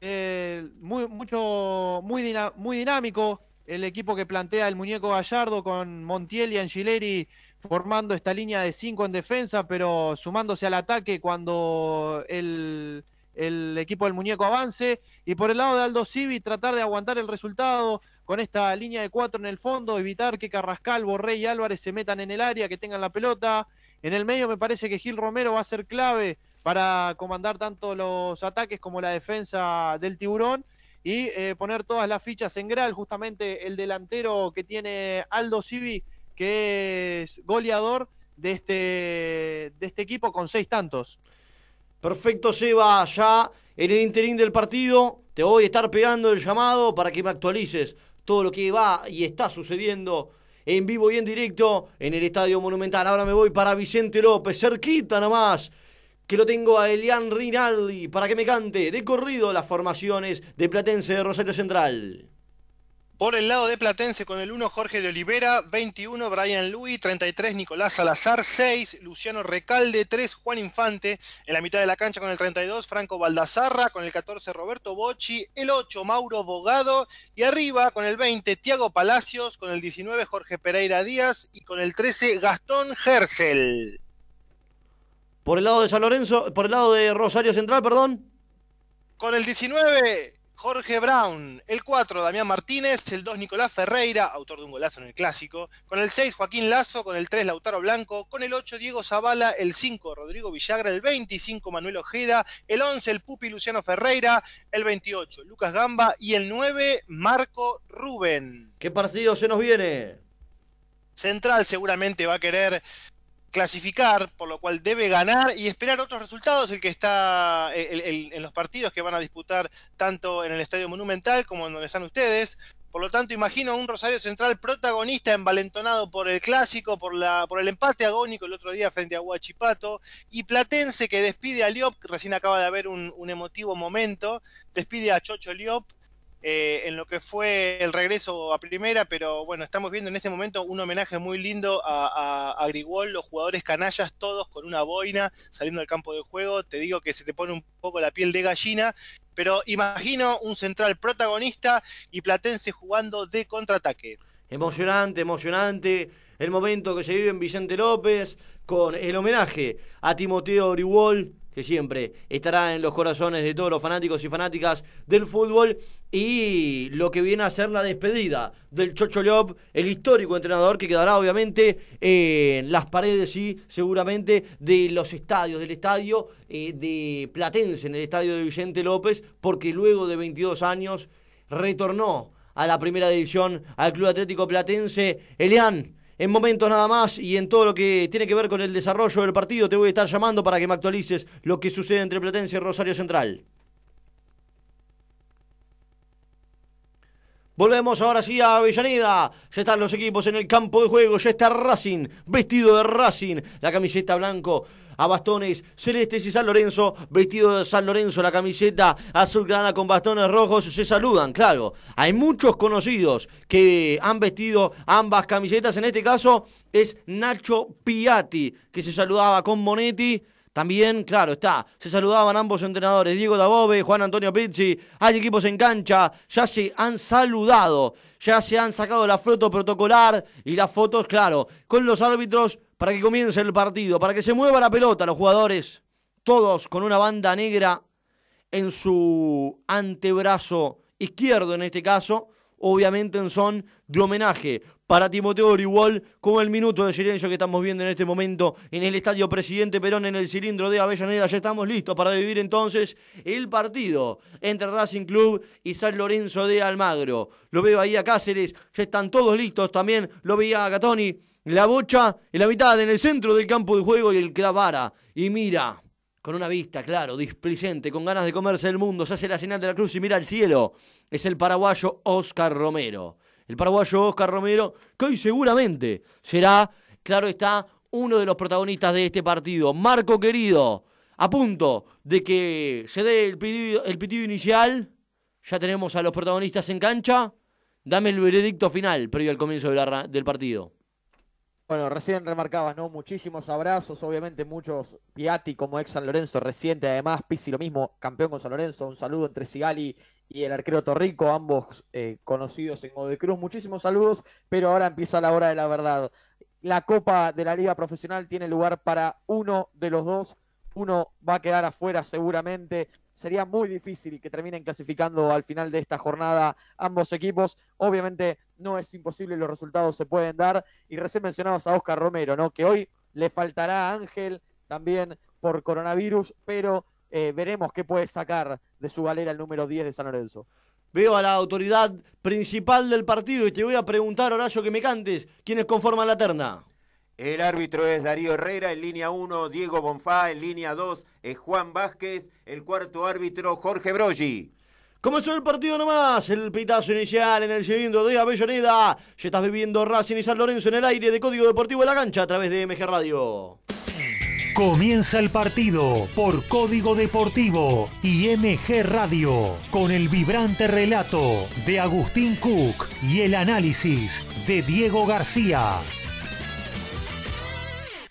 Eh, 0.00 0.68
muy, 0.80 1.06
mucho, 1.06 2.00
muy, 2.02 2.34
muy 2.56 2.76
dinámico 2.78 3.40
el 3.66 3.84
equipo 3.84 4.14
que 4.14 4.26
plantea 4.26 4.68
el 4.68 4.76
muñeco 4.76 5.10
Gallardo 5.10 5.64
con 5.64 6.04
Montiel 6.04 6.52
y 6.52 6.58
Angileri 6.58 7.28
formando 7.60 8.14
esta 8.14 8.34
línea 8.34 8.60
de 8.62 8.72
cinco 8.72 9.04
en 9.04 9.12
defensa, 9.12 9.66
pero 9.66 10.14
sumándose 10.16 10.66
al 10.66 10.74
ataque 10.74 11.20
cuando 11.20 12.24
el, 12.28 13.04
equipo 13.34 14.04
del 14.04 14.14
muñeco 14.14 14.44
avance. 14.44 15.00
Y 15.24 15.34
por 15.34 15.50
el 15.50 15.58
lado 15.58 15.76
de 15.76 15.84
Aldo 15.84 16.04
Civi, 16.04 16.40
tratar 16.40 16.74
de 16.74 16.82
aguantar 16.82 17.18
el 17.18 17.28
resultado 17.28 18.00
con 18.24 18.40
esta 18.40 18.74
línea 18.74 19.02
de 19.02 19.10
cuatro 19.10 19.40
en 19.40 19.46
el 19.46 19.58
fondo, 19.58 19.98
evitar 19.98 20.38
que 20.38 20.48
Carrascal, 20.48 21.04
Borré 21.04 21.36
y 21.36 21.46
Álvarez 21.46 21.80
se 21.80 21.92
metan 21.92 22.20
en 22.20 22.30
el 22.30 22.40
área, 22.40 22.68
que 22.68 22.78
tengan 22.78 23.00
la 23.00 23.10
pelota. 23.10 23.68
En 24.02 24.12
el 24.12 24.24
medio 24.24 24.48
me 24.48 24.58
parece 24.58 24.88
que 24.88 24.98
Gil 24.98 25.16
Romero 25.16 25.52
va 25.52 25.60
a 25.60 25.64
ser 25.64 25.86
clave 25.86 26.38
para 26.62 27.14
comandar 27.16 27.58
tanto 27.58 27.94
los 27.94 28.42
ataques 28.42 28.80
como 28.80 29.00
la 29.00 29.10
defensa 29.10 29.98
del 30.00 30.18
tiburón 30.18 30.64
y 31.04 31.28
eh, 31.36 31.54
poner 31.56 31.84
todas 31.84 32.08
las 32.08 32.20
fichas 32.20 32.56
en 32.56 32.66
Gral, 32.66 32.92
justamente 32.92 33.68
el 33.68 33.76
delantero 33.76 34.50
que 34.52 34.64
tiene 34.64 35.24
Aldo 35.30 35.62
Civi 35.62 36.02
que 36.36 37.22
es 37.24 37.40
goleador 37.44 38.08
de 38.36 38.52
este, 38.52 39.72
de 39.78 39.86
este 39.86 40.02
equipo 40.02 40.30
con 40.30 40.46
seis 40.46 40.68
tantos. 40.68 41.18
Perfecto, 42.00 42.52
Seba, 42.52 43.04
ya 43.06 43.50
en 43.76 43.90
el 43.90 44.00
interín 44.00 44.36
del 44.36 44.52
partido 44.52 45.22
te 45.34 45.42
voy 45.42 45.64
a 45.64 45.66
estar 45.66 45.90
pegando 45.90 46.30
el 46.32 46.44
llamado 46.44 46.94
para 46.94 47.10
que 47.10 47.22
me 47.22 47.30
actualices 47.30 47.96
todo 48.24 48.44
lo 48.44 48.52
que 48.52 48.70
va 48.70 49.04
y 49.08 49.24
está 49.24 49.50
sucediendo 49.50 50.30
en 50.64 50.84
vivo 50.84 51.10
y 51.10 51.16
en 51.16 51.24
directo 51.24 51.88
en 51.98 52.14
el 52.14 52.22
Estadio 52.22 52.60
Monumental. 52.60 53.06
Ahora 53.06 53.24
me 53.24 53.32
voy 53.32 53.50
para 53.50 53.74
Vicente 53.74 54.20
López, 54.20 54.58
cerquita 54.58 55.20
nomás, 55.20 55.70
que 56.26 56.36
lo 56.36 56.44
tengo 56.44 56.78
a 56.78 56.90
Elian 56.90 57.30
Rinaldi 57.30 58.08
para 58.08 58.26
que 58.28 58.36
me 58.36 58.44
cante 58.44 58.90
de 58.90 59.04
corrido 59.04 59.52
las 59.52 59.66
formaciones 59.66 60.42
de 60.56 60.68
Platense 60.68 61.14
de 61.14 61.22
Rosario 61.22 61.52
Central. 61.52 62.28
Por 63.18 63.34
el 63.34 63.48
lado 63.48 63.66
de 63.66 63.78
Platense 63.78 64.26
con 64.26 64.40
el 64.40 64.52
1 64.52 64.68
Jorge 64.68 65.00
de 65.00 65.08
Olivera, 65.08 65.62
21 65.62 66.28
Brian 66.28 66.70
Louis, 66.70 67.00
33 67.00 67.54
Nicolás 67.54 67.94
Salazar, 67.94 68.44
6 68.44 69.00
Luciano 69.00 69.42
Recalde, 69.42 70.04
3 70.04 70.34
Juan 70.34 70.58
Infante, 70.58 71.18
en 71.46 71.54
la 71.54 71.62
mitad 71.62 71.78
de 71.78 71.86
la 71.86 71.96
cancha 71.96 72.20
con 72.20 72.28
el 72.28 72.36
32 72.36 72.86
Franco 72.86 73.18
Baldazarra, 73.18 73.88
con 73.88 74.04
el 74.04 74.12
14 74.12 74.52
Roberto 74.52 74.94
Bocci, 74.94 75.46
el 75.54 75.70
8 75.70 76.04
Mauro 76.04 76.44
Bogado 76.44 77.08
y 77.34 77.44
arriba 77.44 77.90
con 77.90 78.04
el 78.04 78.18
20 78.18 78.54
Tiago 78.56 78.90
Palacios, 78.90 79.56
con 79.56 79.70
el 79.70 79.80
19 79.80 80.26
Jorge 80.26 80.58
Pereira 80.58 81.02
Díaz 81.02 81.48
y 81.54 81.62
con 81.62 81.80
el 81.80 81.96
13 81.96 82.38
Gastón 82.38 82.94
Gersel. 82.96 83.98
Por 85.42 85.56
el 85.56 85.64
lado 85.64 85.80
de 85.80 85.88
San 85.88 86.02
Lorenzo, 86.02 86.52
por 86.52 86.66
el 86.66 86.72
lado 86.72 86.92
de 86.92 87.14
Rosario 87.14 87.54
Central, 87.54 87.82
perdón. 87.82 88.30
Con 89.16 89.34
el 89.34 89.46
19 89.46 90.35
Jorge 90.56 91.00
Brown, 91.00 91.62
el 91.66 91.84
4 91.84 92.22
Damián 92.22 92.46
Martínez, 92.46 93.12
el 93.12 93.22
2 93.22 93.36
Nicolás 93.36 93.70
Ferreira, 93.70 94.24
autor 94.24 94.58
de 94.58 94.64
un 94.64 94.70
golazo 94.70 95.00
en 95.00 95.08
el 95.08 95.14
clásico, 95.14 95.68
con 95.86 95.98
el 95.98 96.08
6 96.08 96.34
Joaquín 96.34 96.70
Lazo, 96.70 97.04
con 97.04 97.14
el 97.14 97.28
3 97.28 97.44
Lautaro 97.44 97.78
Blanco, 97.80 98.26
con 98.30 98.42
el 98.42 98.54
8 98.54 98.78
Diego 98.78 99.02
Zavala, 99.02 99.50
el 99.50 99.74
5 99.74 100.14
Rodrigo 100.14 100.50
Villagra, 100.50 100.88
el 100.88 101.02
25 101.02 101.70
Manuel 101.70 101.98
Ojeda, 101.98 102.46
el 102.68 102.80
11 102.80 103.10
el 103.10 103.20
Pupi 103.20 103.50
Luciano 103.50 103.82
Ferreira, 103.82 104.42
el 104.72 104.82
28 104.82 105.44
Lucas 105.44 105.74
Gamba 105.74 106.14
y 106.18 106.34
el 106.34 106.48
9 106.48 107.02
Marco 107.06 107.82
Rubén. 107.88 108.72
¿Qué 108.78 108.90
partido 108.90 109.36
se 109.36 109.48
nos 109.48 109.58
viene? 109.58 110.16
Central 111.12 111.66
seguramente 111.66 112.26
va 112.26 112.34
a 112.34 112.38
querer 112.38 112.82
clasificar, 113.50 114.30
por 114.36 114.48
lo 114.48 114.58
cual 114.58 114.82
debe 114.82 115.08
ganar 115.08 115.56
y 115.56 115.66
esperar 115.66 116.00
otros 116.00 116.20
resultados, 116.20 116.70
el 116.70 116.80
que 116.80 116.88
está 116.88 117.70
en 117.74 118.42
los 118.42 118.52
partidos 118.52 118.92
que 118.92 119.02
van 119.02 119.14
a 119.14 119.20
disputar 119.20 119.70
tanto 119.96 120.44
en 120.44 120.52
el 120.52 120.60
Estadio 120.60 120.88
Monumental 120.88 121.46
como 121.46 121.66
en 121.66 121.72
donde 121.72 121.86
están 121.86 122.02
ustedes. 122.02 122.58
Por 122.90 123.02
lo 123.02 123.10
tanto, 123.10 123.34
imagino 123.34 123.72
a 123.72 123.74
un 123.74 123.88
Rosario 123.88 124.18
Central 124.18 124.58
protagonista 124.58 125.34
envalentonado 125.34 126.10
por 126.10 126.28
el 126.28 126.40
clásico, 126.40 126.98
por, 126.98 127.14
la, 127.14 127.46
por 127.46 127.60
el 127.60 127.68
empate 127.68 128.06
agónico 128.06 128.46
el 128.46 128.54
otro 128.54 128.72
día 128.72 128.90
frente 128.90 129.16
a 129.16 129.20
Huachipato, 129.20 130.00
y 130.30 130.44
Platense 130.44 131.08
que 131.08 131.20
despide 131.20 131.62
a 131.62 131.68
Liop, 131.68 131.94
recién 132.02 132.32
acaba 132.32 132.58
de 132.58 132.66
haber 132.66 132.88
un, 132.88 133.12
un 133.16 133.28
emotivo 133.28 133.76
momento, 133.76 134.42
despide 134.72 135.12
a 135.12 135.20
Chocho 135.20 135.52
Liop, 135.52 135.84
eh, 136.42 136.82
en 136.84 136.96
lo 136.96 137.06
que 137.06 137.18
fue 137.18 137.78
el 137.80 137.92
regreso 137.92 138.52
a 138.52 138.60
primera, 138.60 139.04
pero 139.04 139.44
bueno, 139.44 139.64
estamos 139.64 139.90
viendo 139.90 140.10
en 140.10 140.16
este 140.16 140.30
momento 140.30 140.62
un 140.62 140.78
homenaje 140.78 141.18
muy 141.18 141.38
lindo 141.38 141.82
a, 141.84 142.54
a, 142.56 142.68
los 142.68 143.24
jugadores 143.24 143.64
canallas, 143.64 144.14
todos 144.14 144.48
con 144.48 144.64
una 144.66 144.82
boina 144.82 145.32
saliendo 145.50 145.80
del 145.80 145.88
campo 145.88 146.14
de 146.14 146.22
juego. 146.22 146.62
Te 146.62 146.78
digo 146.78 147.00
que 147.00 147.14
se 147.14 147.24
te 147.24 147.34
pone 147.34 147.52
un 147.52 147.64
poco 147.80 148.00
la 148.00 148.10
piel 148.10 148.32
de 148.32 148.42
gallina, 148.42 148.94
pero 149.34 149.62
imagino 149.66 150.38
un 150.40 150.54
central 150.56 150.96
protagonista 150.96 151.82
y 152.10 152.20
Platense 152.20 152.70
jugando 152.70 153.26
de 153.26 153.46
contraataque. 153.46 154.18
Emocionante, 154.48 155.22
emocionante 155.22 156.10
el 156.38 156.50
momento 156.50 156.94
que 156.94 157.04
se 157.04 157.14
vive 157.14 157.30
en 157.30 157.38
Vicente 157.38 157.76
López 157.76 158.36
con 158.66 158.94
el 158.94 159.16
homenaje 159.16 159.78
a 160.00 160.14
Timoteo 160.14 160.72
Grigol 160.72 161.34
que 161.56 161.62
siempre 161.62 162.12
estará 162.28 162.74
en 162.74 162.82
los 162.82 162.92
corazones 162.92 163.42
de 163.42 163.54
todos 163.54 163.70
los 163.70 163.80
fanáticos 163.80 164.22
y 164.22 164.28
fanáticas 164.28 164.84
del 165.06 165.26
fútbol, 165.26 165.78
y 166.12 166.90
lo 166.90 167.10
que 167.10 167.22
viene 167.22 167.44
a 167.44 167.50
ser 167.50 167.70
la 167.70 167.82
despedida 167.82 168.52
del 168.70 168.92
Chocho 168.92 169.22
Lop, 169.22 169.56
el 169.72 169.86
histórico 169.86 170.36
entrenador 170.36 170.76
que 170.76 170.86
quedará 170.86 171.16
obviamente 171.16 171.78
en 171.98 172.70
las 172.70 172.84
paredes 172.84 173.34
y 173.36 173.58
seguramente 173.68 174.44
de 174.58 174.90
los 174.90 175.14
estadios, 175.14 175.58
del 175.58 175.70
estadio 175.70 176.28
eh, 176.46 176.74
de 176.74 177.30
Platense, 177.32 177.86
en 177.86 177.94
el 177.94 178.02
estadio 178.02 178.36
de 178.36 178.44
Vicente 178.44 178.82
López, 178.82 179.22
porque 179.40 179.72
luego 179.72 180.06
de 180.06 180.16
22 180.16 180.60
años 180.62 181.08
retornó 181.48 182.34
a 182.54 182.66
la 182.66 182.78
primera 182.78 183.08
división 183.08 183.62
al 183.76 183.94
Club 183.94 184.08
Atlético 184.08 184.46
Platense. 184.46 185.20
Elian, 185.38 185.95
en 186.18 186.30
momentos 186.30 186.68
nada 186.68 186.88
más 186.88 187.18
y 187.18 187.36
en 187.36 187.48
todo 187.48 187.66
lo 187.66 187.74
que 187.74 188.08
tiene 188.10 188.26
que 188.26 188.34
ver 188.34 188.48
con 188.48 188.60
el 188.60 188.72
desarrollo 188.72 189.22
del 189.22 189.32
partido, 189.32 189.68
te 189.68 189.76
voy 189.76 189.86
a 189.86 189.90
estar 189.90 190.06
llamando 190.06 190.42
para 190.42 190.58
que 190.58 190.66
me 190.66 190.74
actualices 190.74 191.26
lo 191.42 191.60
que 191.60 191.70
sucede 191.70 192.00
entre 192.00 192.20
Platense 192.20 192.56
y 192.56 192.58
Rosario 192.58 192.94
Central. 192.94 193.44
Volvemos 197.56 198.02
ahora 198.02 198.22
sí 198.22 198.38
a 198.38 198.58
Avellaneda. 198.58 199.30
Ya 199.50 199.60
están 199.62 199.80
los 199.80 199.92
equipos 199.94 200.26
en 200.26 200.36
el 200.36 200.46
campo 200.46 200.82
de 200.82 200.88
juego. 200.88 201.16
Ya 201.16 201.30
está 201.30 201.48
Racing, 201.48 202.06
vestido 202.26 202.76
de 202.76 202.82
Racing. 202.82 203.40
La 203.62 203.72
camiseta 203.72 204.14
blanco 204.16 204.66
a 204.96 205.06
bastones 205.06 205.64
celestes 205.76 206.24
y 206.26 206.32
San 206.32 206.46
Lorenzo, 206.46 206.94
vestido 207.10 207.58
de 207.58 207.64
San 207.64 207.86
Lorenzo, 207.86 208.22
la 208.22 208.32
camiseta 208.32 208.96
azul 209.12 209.46
grana 209.46 209.72
con 209.72 209.86
bastones 209.86 210.28
rojos, 210.28 210.64
se 210.64 210.84
saludan, 210.84 211.32
claro. 211.32 211.74
Hay 211.96 212.12
muchos 212.12 212.56
conocidos 212.56 213.28
que 213.48 213.98
han 214.00 214.20
vestido 214.20 214.72
ambas 214.86 215.26
camisetas, 215.26 215.76
en 215.76 215.84
este 215.84 216.02
caso 216.02 216.46
es 216.72 216.96
Nacho 217.06 217.68
Piatti, 217.84 218.54
que 218.70 218.82
se 218.82 218.92
saludaba 218.92 219.42
con 219.42 219.60
Monetti. 219.60 220.22
También, 220.52 221.04
claro, 221.04 221.32
está, 221.32 221.66
se 221.78 221.90
saludaban 221.90 222.34
ambos 222.34 222.62
entrenadores, 222.62 223.14
Diego 223.14 223.36
Dabove, 223.36 223.82
Juan 223.82 224.00
Antonio 224.00 224.32
Pizzi, 224.32 224.80
hay 225.00 225.18
equipos 225.18 225.44
en 225.44 225.58
cancha, 225.58 226.10
ya 226.30 226.46
se 226.46 226.72
han 226.78 226.98
saludado, 226.98 227.92
ya 228.18 228.40
se 228.40 228.58
han 228.58 228.72
sacado 228.72 229.06
la 229.06 229.18
foto 229.18 229.50
protocolar 229.50 230.24
y 230.46 230.56
las 230.56 230.70
fotos, 230.70 231.06
claro, 231.06 231.46
con 231.68 231.84
los 231.84 232.00
árbitros 232.00 232.58
para 232.76 232.92
que 232.92 233.00
comience 233.00 233.40
el 233.40 233.52
partido, 233.52 233.98
para 233.98 234.14
que 234.14 234.22
se 234.22 234.34
mueva 234.34 234.60
la 234.60 234.70
pelota 234.70 235.06
los 235.06 235.16
jugadores, 235.16 235.82
todos 236.22 236.68
con 236.68 236.82
una 236.82 236.98
banda 236.98 237.34
negra 237.34 237.82
en 238.50 238.70
su 238.70 239.62
antebrazo 239.66 240.82
izquierdo 240.98 241.54
en 241.54 241.62
este 241.62 241.82
caso, 241.82 242.28
obviamente 242.58 243.18
en 243.18 243.30
son 243.30 243.64
de 243.86 244.00
homenaje 244.00 244.62
para 244.86 245.10
Timoteo 245.10 245.48
Orihuol, 245.48 246.02
como 246.20 246.40
el 246.40 246.48
minuto 246.48 246.86
de 246.86 246.92
silencio 246.92 247.28
que 247.28 247.34
estamos 247.34 247.60
viendo 247.62 247.82
en 247.82 247.90
este 247.90 248.04
momento 248.04 248.54
en 248.70 248.84
el 248.84 248.94
Estadio 248.94 249.28
Presidente 249.28 249.80
Perón 249.80 250.06
en 250.06 250.14
el 250.14 250.28
cilindro 250.28 250.70
de 250.70 250.78
Avellaneda. 250.78 251.26
Ya 251.26 251.36
estamos 251.36 251.66
listos 251.66 251.96
para 251.96 252.12
vivir 252.12 252.38
entonces 252.38 252.96
el 253.24 253.48
partido 253.48 254.20
entre 254.40 254.70
Racing 254.70 255.04
Club 255.04 255.44
y 255.64 255.74
San 255.74 255.98
Lorenzo 255.98 256.46
de 256.46 256.62
Almagro. 256.62 257.30
Lo 257.50 257.62
veo 257.62 257.80
ahí 257.80 257.96
a 257.96 258.04
Cáceres, 258.04 258.54
ya 258.74 258.84
están 258.84 259.10
todos 259.10 259.36
listos 259.36 259.72
también, 259.72 260.08
lo 260.22 260.36
veía 260.36 260.64
a 260.64 260.68
Gatoni 260.68 261.25
la 261.54 261.66
bocha 261.66 262.16
en 262.32 262.40
la 262.40 262.48
mitad, 262.48 262.80
en 262.80 262.90
el 262.90 262.98
centro 262.98 263.34
del 263.34 263.46
campo 263.46 263.76
de 263.76 263.82
juego 263.84 264.12
y 264.12 264.16
el 264.16 264.32
clavara. 264.32 264.92
Y 265.14 265.30
mira, 265.30 265.80
con 266.20 266.34
una 266.34 266.48
vista, 266.48 266.82
claro, 266.82 267.16
displicente, 267.16 267.90
con 267.92 268.04
ganas 268.04 268.24
de 268.24 268.32
comerse 268.32 268.68
el 268.68 268.78
mundo, 268.78 269.06
se 269.06 269.14
hace 269.14 269.28
la 269.28 269.38
señal 269.38 269.60
de 269.60 269.68
la 269.68 269.74
cruz 269.74 269.94
y 269.94 270.00
mira 270.00 270.16
al 270.16 270.24
cielo. 270.24 270.72
Es 271.08 271.24
el 271.24 271.36
paraguayo 271.36 272.00
Oscar 272.02 272.52
Romero. 272.52 273.18
El 273.46 273.56
paraguayo 273.56 274.08
Oscar 274.08 274.28
Romero, 274.28 274.74
que 274.98 275.04
hoy 275.04 275.16
seguramente 275.16 276.02
será, 276.20 276.68
claro 277.02 277.28
está, 277.28 277.64
uno 277.90 278.18
de 278.18 278.26
los 278.26 278.34
protagonistas 278.34 278.92
de 278.92 279.06
este 279.06 279.22
partido. 279.22 279.72
Marco 279.72 280.18
querido, 280.18 280.84
a 281.16 281.30
punto 281.30 281.86
de 282.02 282.24
que 282.24 282.86
se 282.88 283.04
dé 283.04 283.26
el 283.26 283.38
pitido, 283.38 283.84
el 283.84 283.98
pitido 283.98 284.24
inicial. 284.24 284.90
Ya 285.44 285.60
tenemos 285.60 285.94
a 285.94 286.02
los 286.02 286.12
protagonistas 286.12 286.68
en 286.70 286.80
cancha. 286.80 287.32
Dame 287.84 288.10
el 288.10 288.18
veredicto 288.18 288.68
final, 288.68 289.08
previo 289.08 289.30
al 289.30 289.38
comienzo 289.38 289.70
del 289.70 290.24
partido. 290.24 290.75
Bueno, 291.68 291.88
recién 291.88 292.24
remarcabas, 292.24 292.76
¿no? 292.76 292.88
Muchísimos 292.88 293.48
abrazos, 293.48 294.00
obviamente 294.04 294.44
muchos 294.44 294.96
Piatti 295.14 295.56
como 295.56 295.80
ex 295.80 295.90
San 295.90 296.06
Lorenzo 296.06 296.38
reciente, 296.38 296.86
además 296.88 297.22
Pizzi 297.26 297.50
lo 297.50 297.58
mismo, 297.58 297.96
campeón 297.98 298.30
con 298.30 298.38
San 298.38 298.52
Lorenzo, 298.52 298.86
un 298.86 298.94
saludo 298.94 299.26
entre 299.26 299.46
Sigali 299.46 299.96
y 300.28 300.44
el 300.44 300.52
arquero 300.52 300.84
Torrico, 300.84 301.28
ambos 301.32 301.84
eh, 301.92 302.18
conocidos 302.22 302.84
en 302.84 302.94
Modo 302.94 303.18
Cruz, 303.18 303.36
muchísimos 303.36 303.82
saludos, 303.82 304.22
pero 304.48 304.70
ahora 304.70 304.86
empieza 304.86 305.20
la 305.20 305.32
hora 305.32 305.48
de 305.48 305.56
la 305.56 305.66
verdad. 305.66 306.12
La 306.60 306.82
Copa 306.82 307.32
de 307.32 307.44
la 307.44 307.56
Liga 307.56 307.74
Profesional 307.74 308.28
tiene 308.28 308.46
lugar 308.46 308.84
para 308.84 309.18
uno 309.26 309.70
de 309.74 309.90
los 309.90 310.04
dos 310.04 310.36
uno 310.76 311.14
va 311.26 311.36
a 311.36 311.42
quedar 311.42 311.64
afuera 311.64 312.04
seguramente. 312.04 312.88
Sería 313.10 313.46
muy 313.46 313.66
difícil 313.66 314.20
que 314.20 314.28
terminen 314.28 314.62
clasificando 314.62 315.32
al 315.32 315.42
final 315.42 315.70
de 315.70 315.78
esta 315.78 315.96
jornada 315.96 316.54
ambos 316.76 317.12
equipos. 317.14 317.56
Obviamente 317.78 318.38
no 318.58 318.78
es 318.78 318.92
imposible, 318.94 319.36
los 319.36 319.48
resultados 319.48 319.96
se 319.96 320.06
pueden 320.06 320.36
dar. 320.36 320.64
Y 320.88 320.96
recién 320.96 321.22
mencionabas 321.22 321.66
a 321.66 321.74
Oscar 321.74 321.98
Romero, 321.98 322.36
¿no? 322.36 322.50
Que 322.50 322.64
hoy 322.64 322.88
le 323.12 323.30
faltará 323.30 323.90
a 323.90 323.94
Ángel 323.94 324.40
también 324.66 325.18
por 325.40 325.62
coronavirus, 325.62 326.34
pero 326.44 326.84
eh, 327.10 327.32
veremos 327.34 327.72
qué 327.72 327.84
puede 327.84 328.06
sacar 328.06 328.60
de 328.78 328.88
su 328.88 329.02
galera 329.02 329.30
el 329.30 329.38
número 329.38 329.66
10 329.66 329.84
de 329.84 329.92
San 329.92 330.06
Lorenzo. 330.06 330.46
Veo 330.92 331.14
a 331.14 331.22
la 331.22 331.34
autoridad 331.34 331.92
principal 332.22 332.88
del 332.88 333.04
partido 333.04 333.46
y 333.46 333.52
te 333.52 333.64
voy 333.64 333.74
a 333.74 333.84
preguntar, 333.84 334.32
Horacio, 334.32 334.62
que 334.62 334.70
me 334.70 334.80
cantes, 334.80 335.28
¿quiénes 335.44 335.66
conforman 335.66 336.06
la 336.06 336.16
terna? 336.16 336.64
El 337.16 337.40
árbitro 337.40 337.86
es 337.86 338.02
Darío 338.02 338.34
Herrera, 338.34 338.72
en 338.72 338.82
línea 338.82 339.10
1 339.10 339.48
Diego 339.48 339.80
Bonfá, 339.80 340.30
en 340.30 340.40
línea 340.40 340.74
2 340.74 341.06
es 341.22 341.38
Juan 341.38 341.72
Vázquez, 341.72 342.28
el 342.44 342.62
cuarto 342.62 343.06
árbitro 343.06 343.56
Jorge 343.56 343.92
Broggi. 343.92 344.52
Comenzó 345.06 345.36
el 345.36 345.42
partido 345.44 345.78
nomás, 345.78 346.28
el 346.30 346.50
pitazo 346.50 346.92
inicial 346.92 347.44
en 347.44 347.52
el 347.52 347.64
segundo 347.64 348.04
de 348.04 348.18
Avellaneda. 348.18 348.98
Ya 349.16 349.28
estás 349.28 349.42
viviendo 349.44 349.84
Racing 349.84 350.16
y 350.16 350.24
San 350.24 350.36
Lorenzo 350.36 350.68
en 350.68 350.74
el 350.74 350.84
aire 350.84 351.12
de 351.12 351.20
Código 351.20 351.46
Deportivo 351.46 351.82
de 351.82 351.86
la 351.86 351.94
Cancha 351.94 352.22
a 352.22 352.26
través 352.26 352.50
de 352.50 352.66
MG 352.66 352.84
Radio. 352.84 353.60
Comienza 354.56 355.20
el 355.20 355.30
partido 355.30 356.08
por 356.16 356.44
Código 356.48 356.96
Deportivo 356.96 357.88
y 358.02 358.36
MG 358.36 358.82
Radio 358.82 359.54
con 359.70 359.92
el 359.92 360.08
vibrante 360.08 360.66
relato 360.66 361.46
de 361.64 361.78
Agustín 361.78 362.34
Cook 362.34 362.88
y 363.00 363.20
el 363.20 363.36
análisis 363.36 364.24
de 364.48 364.62
Diego 364.62 365.06
García. 365.06 365.74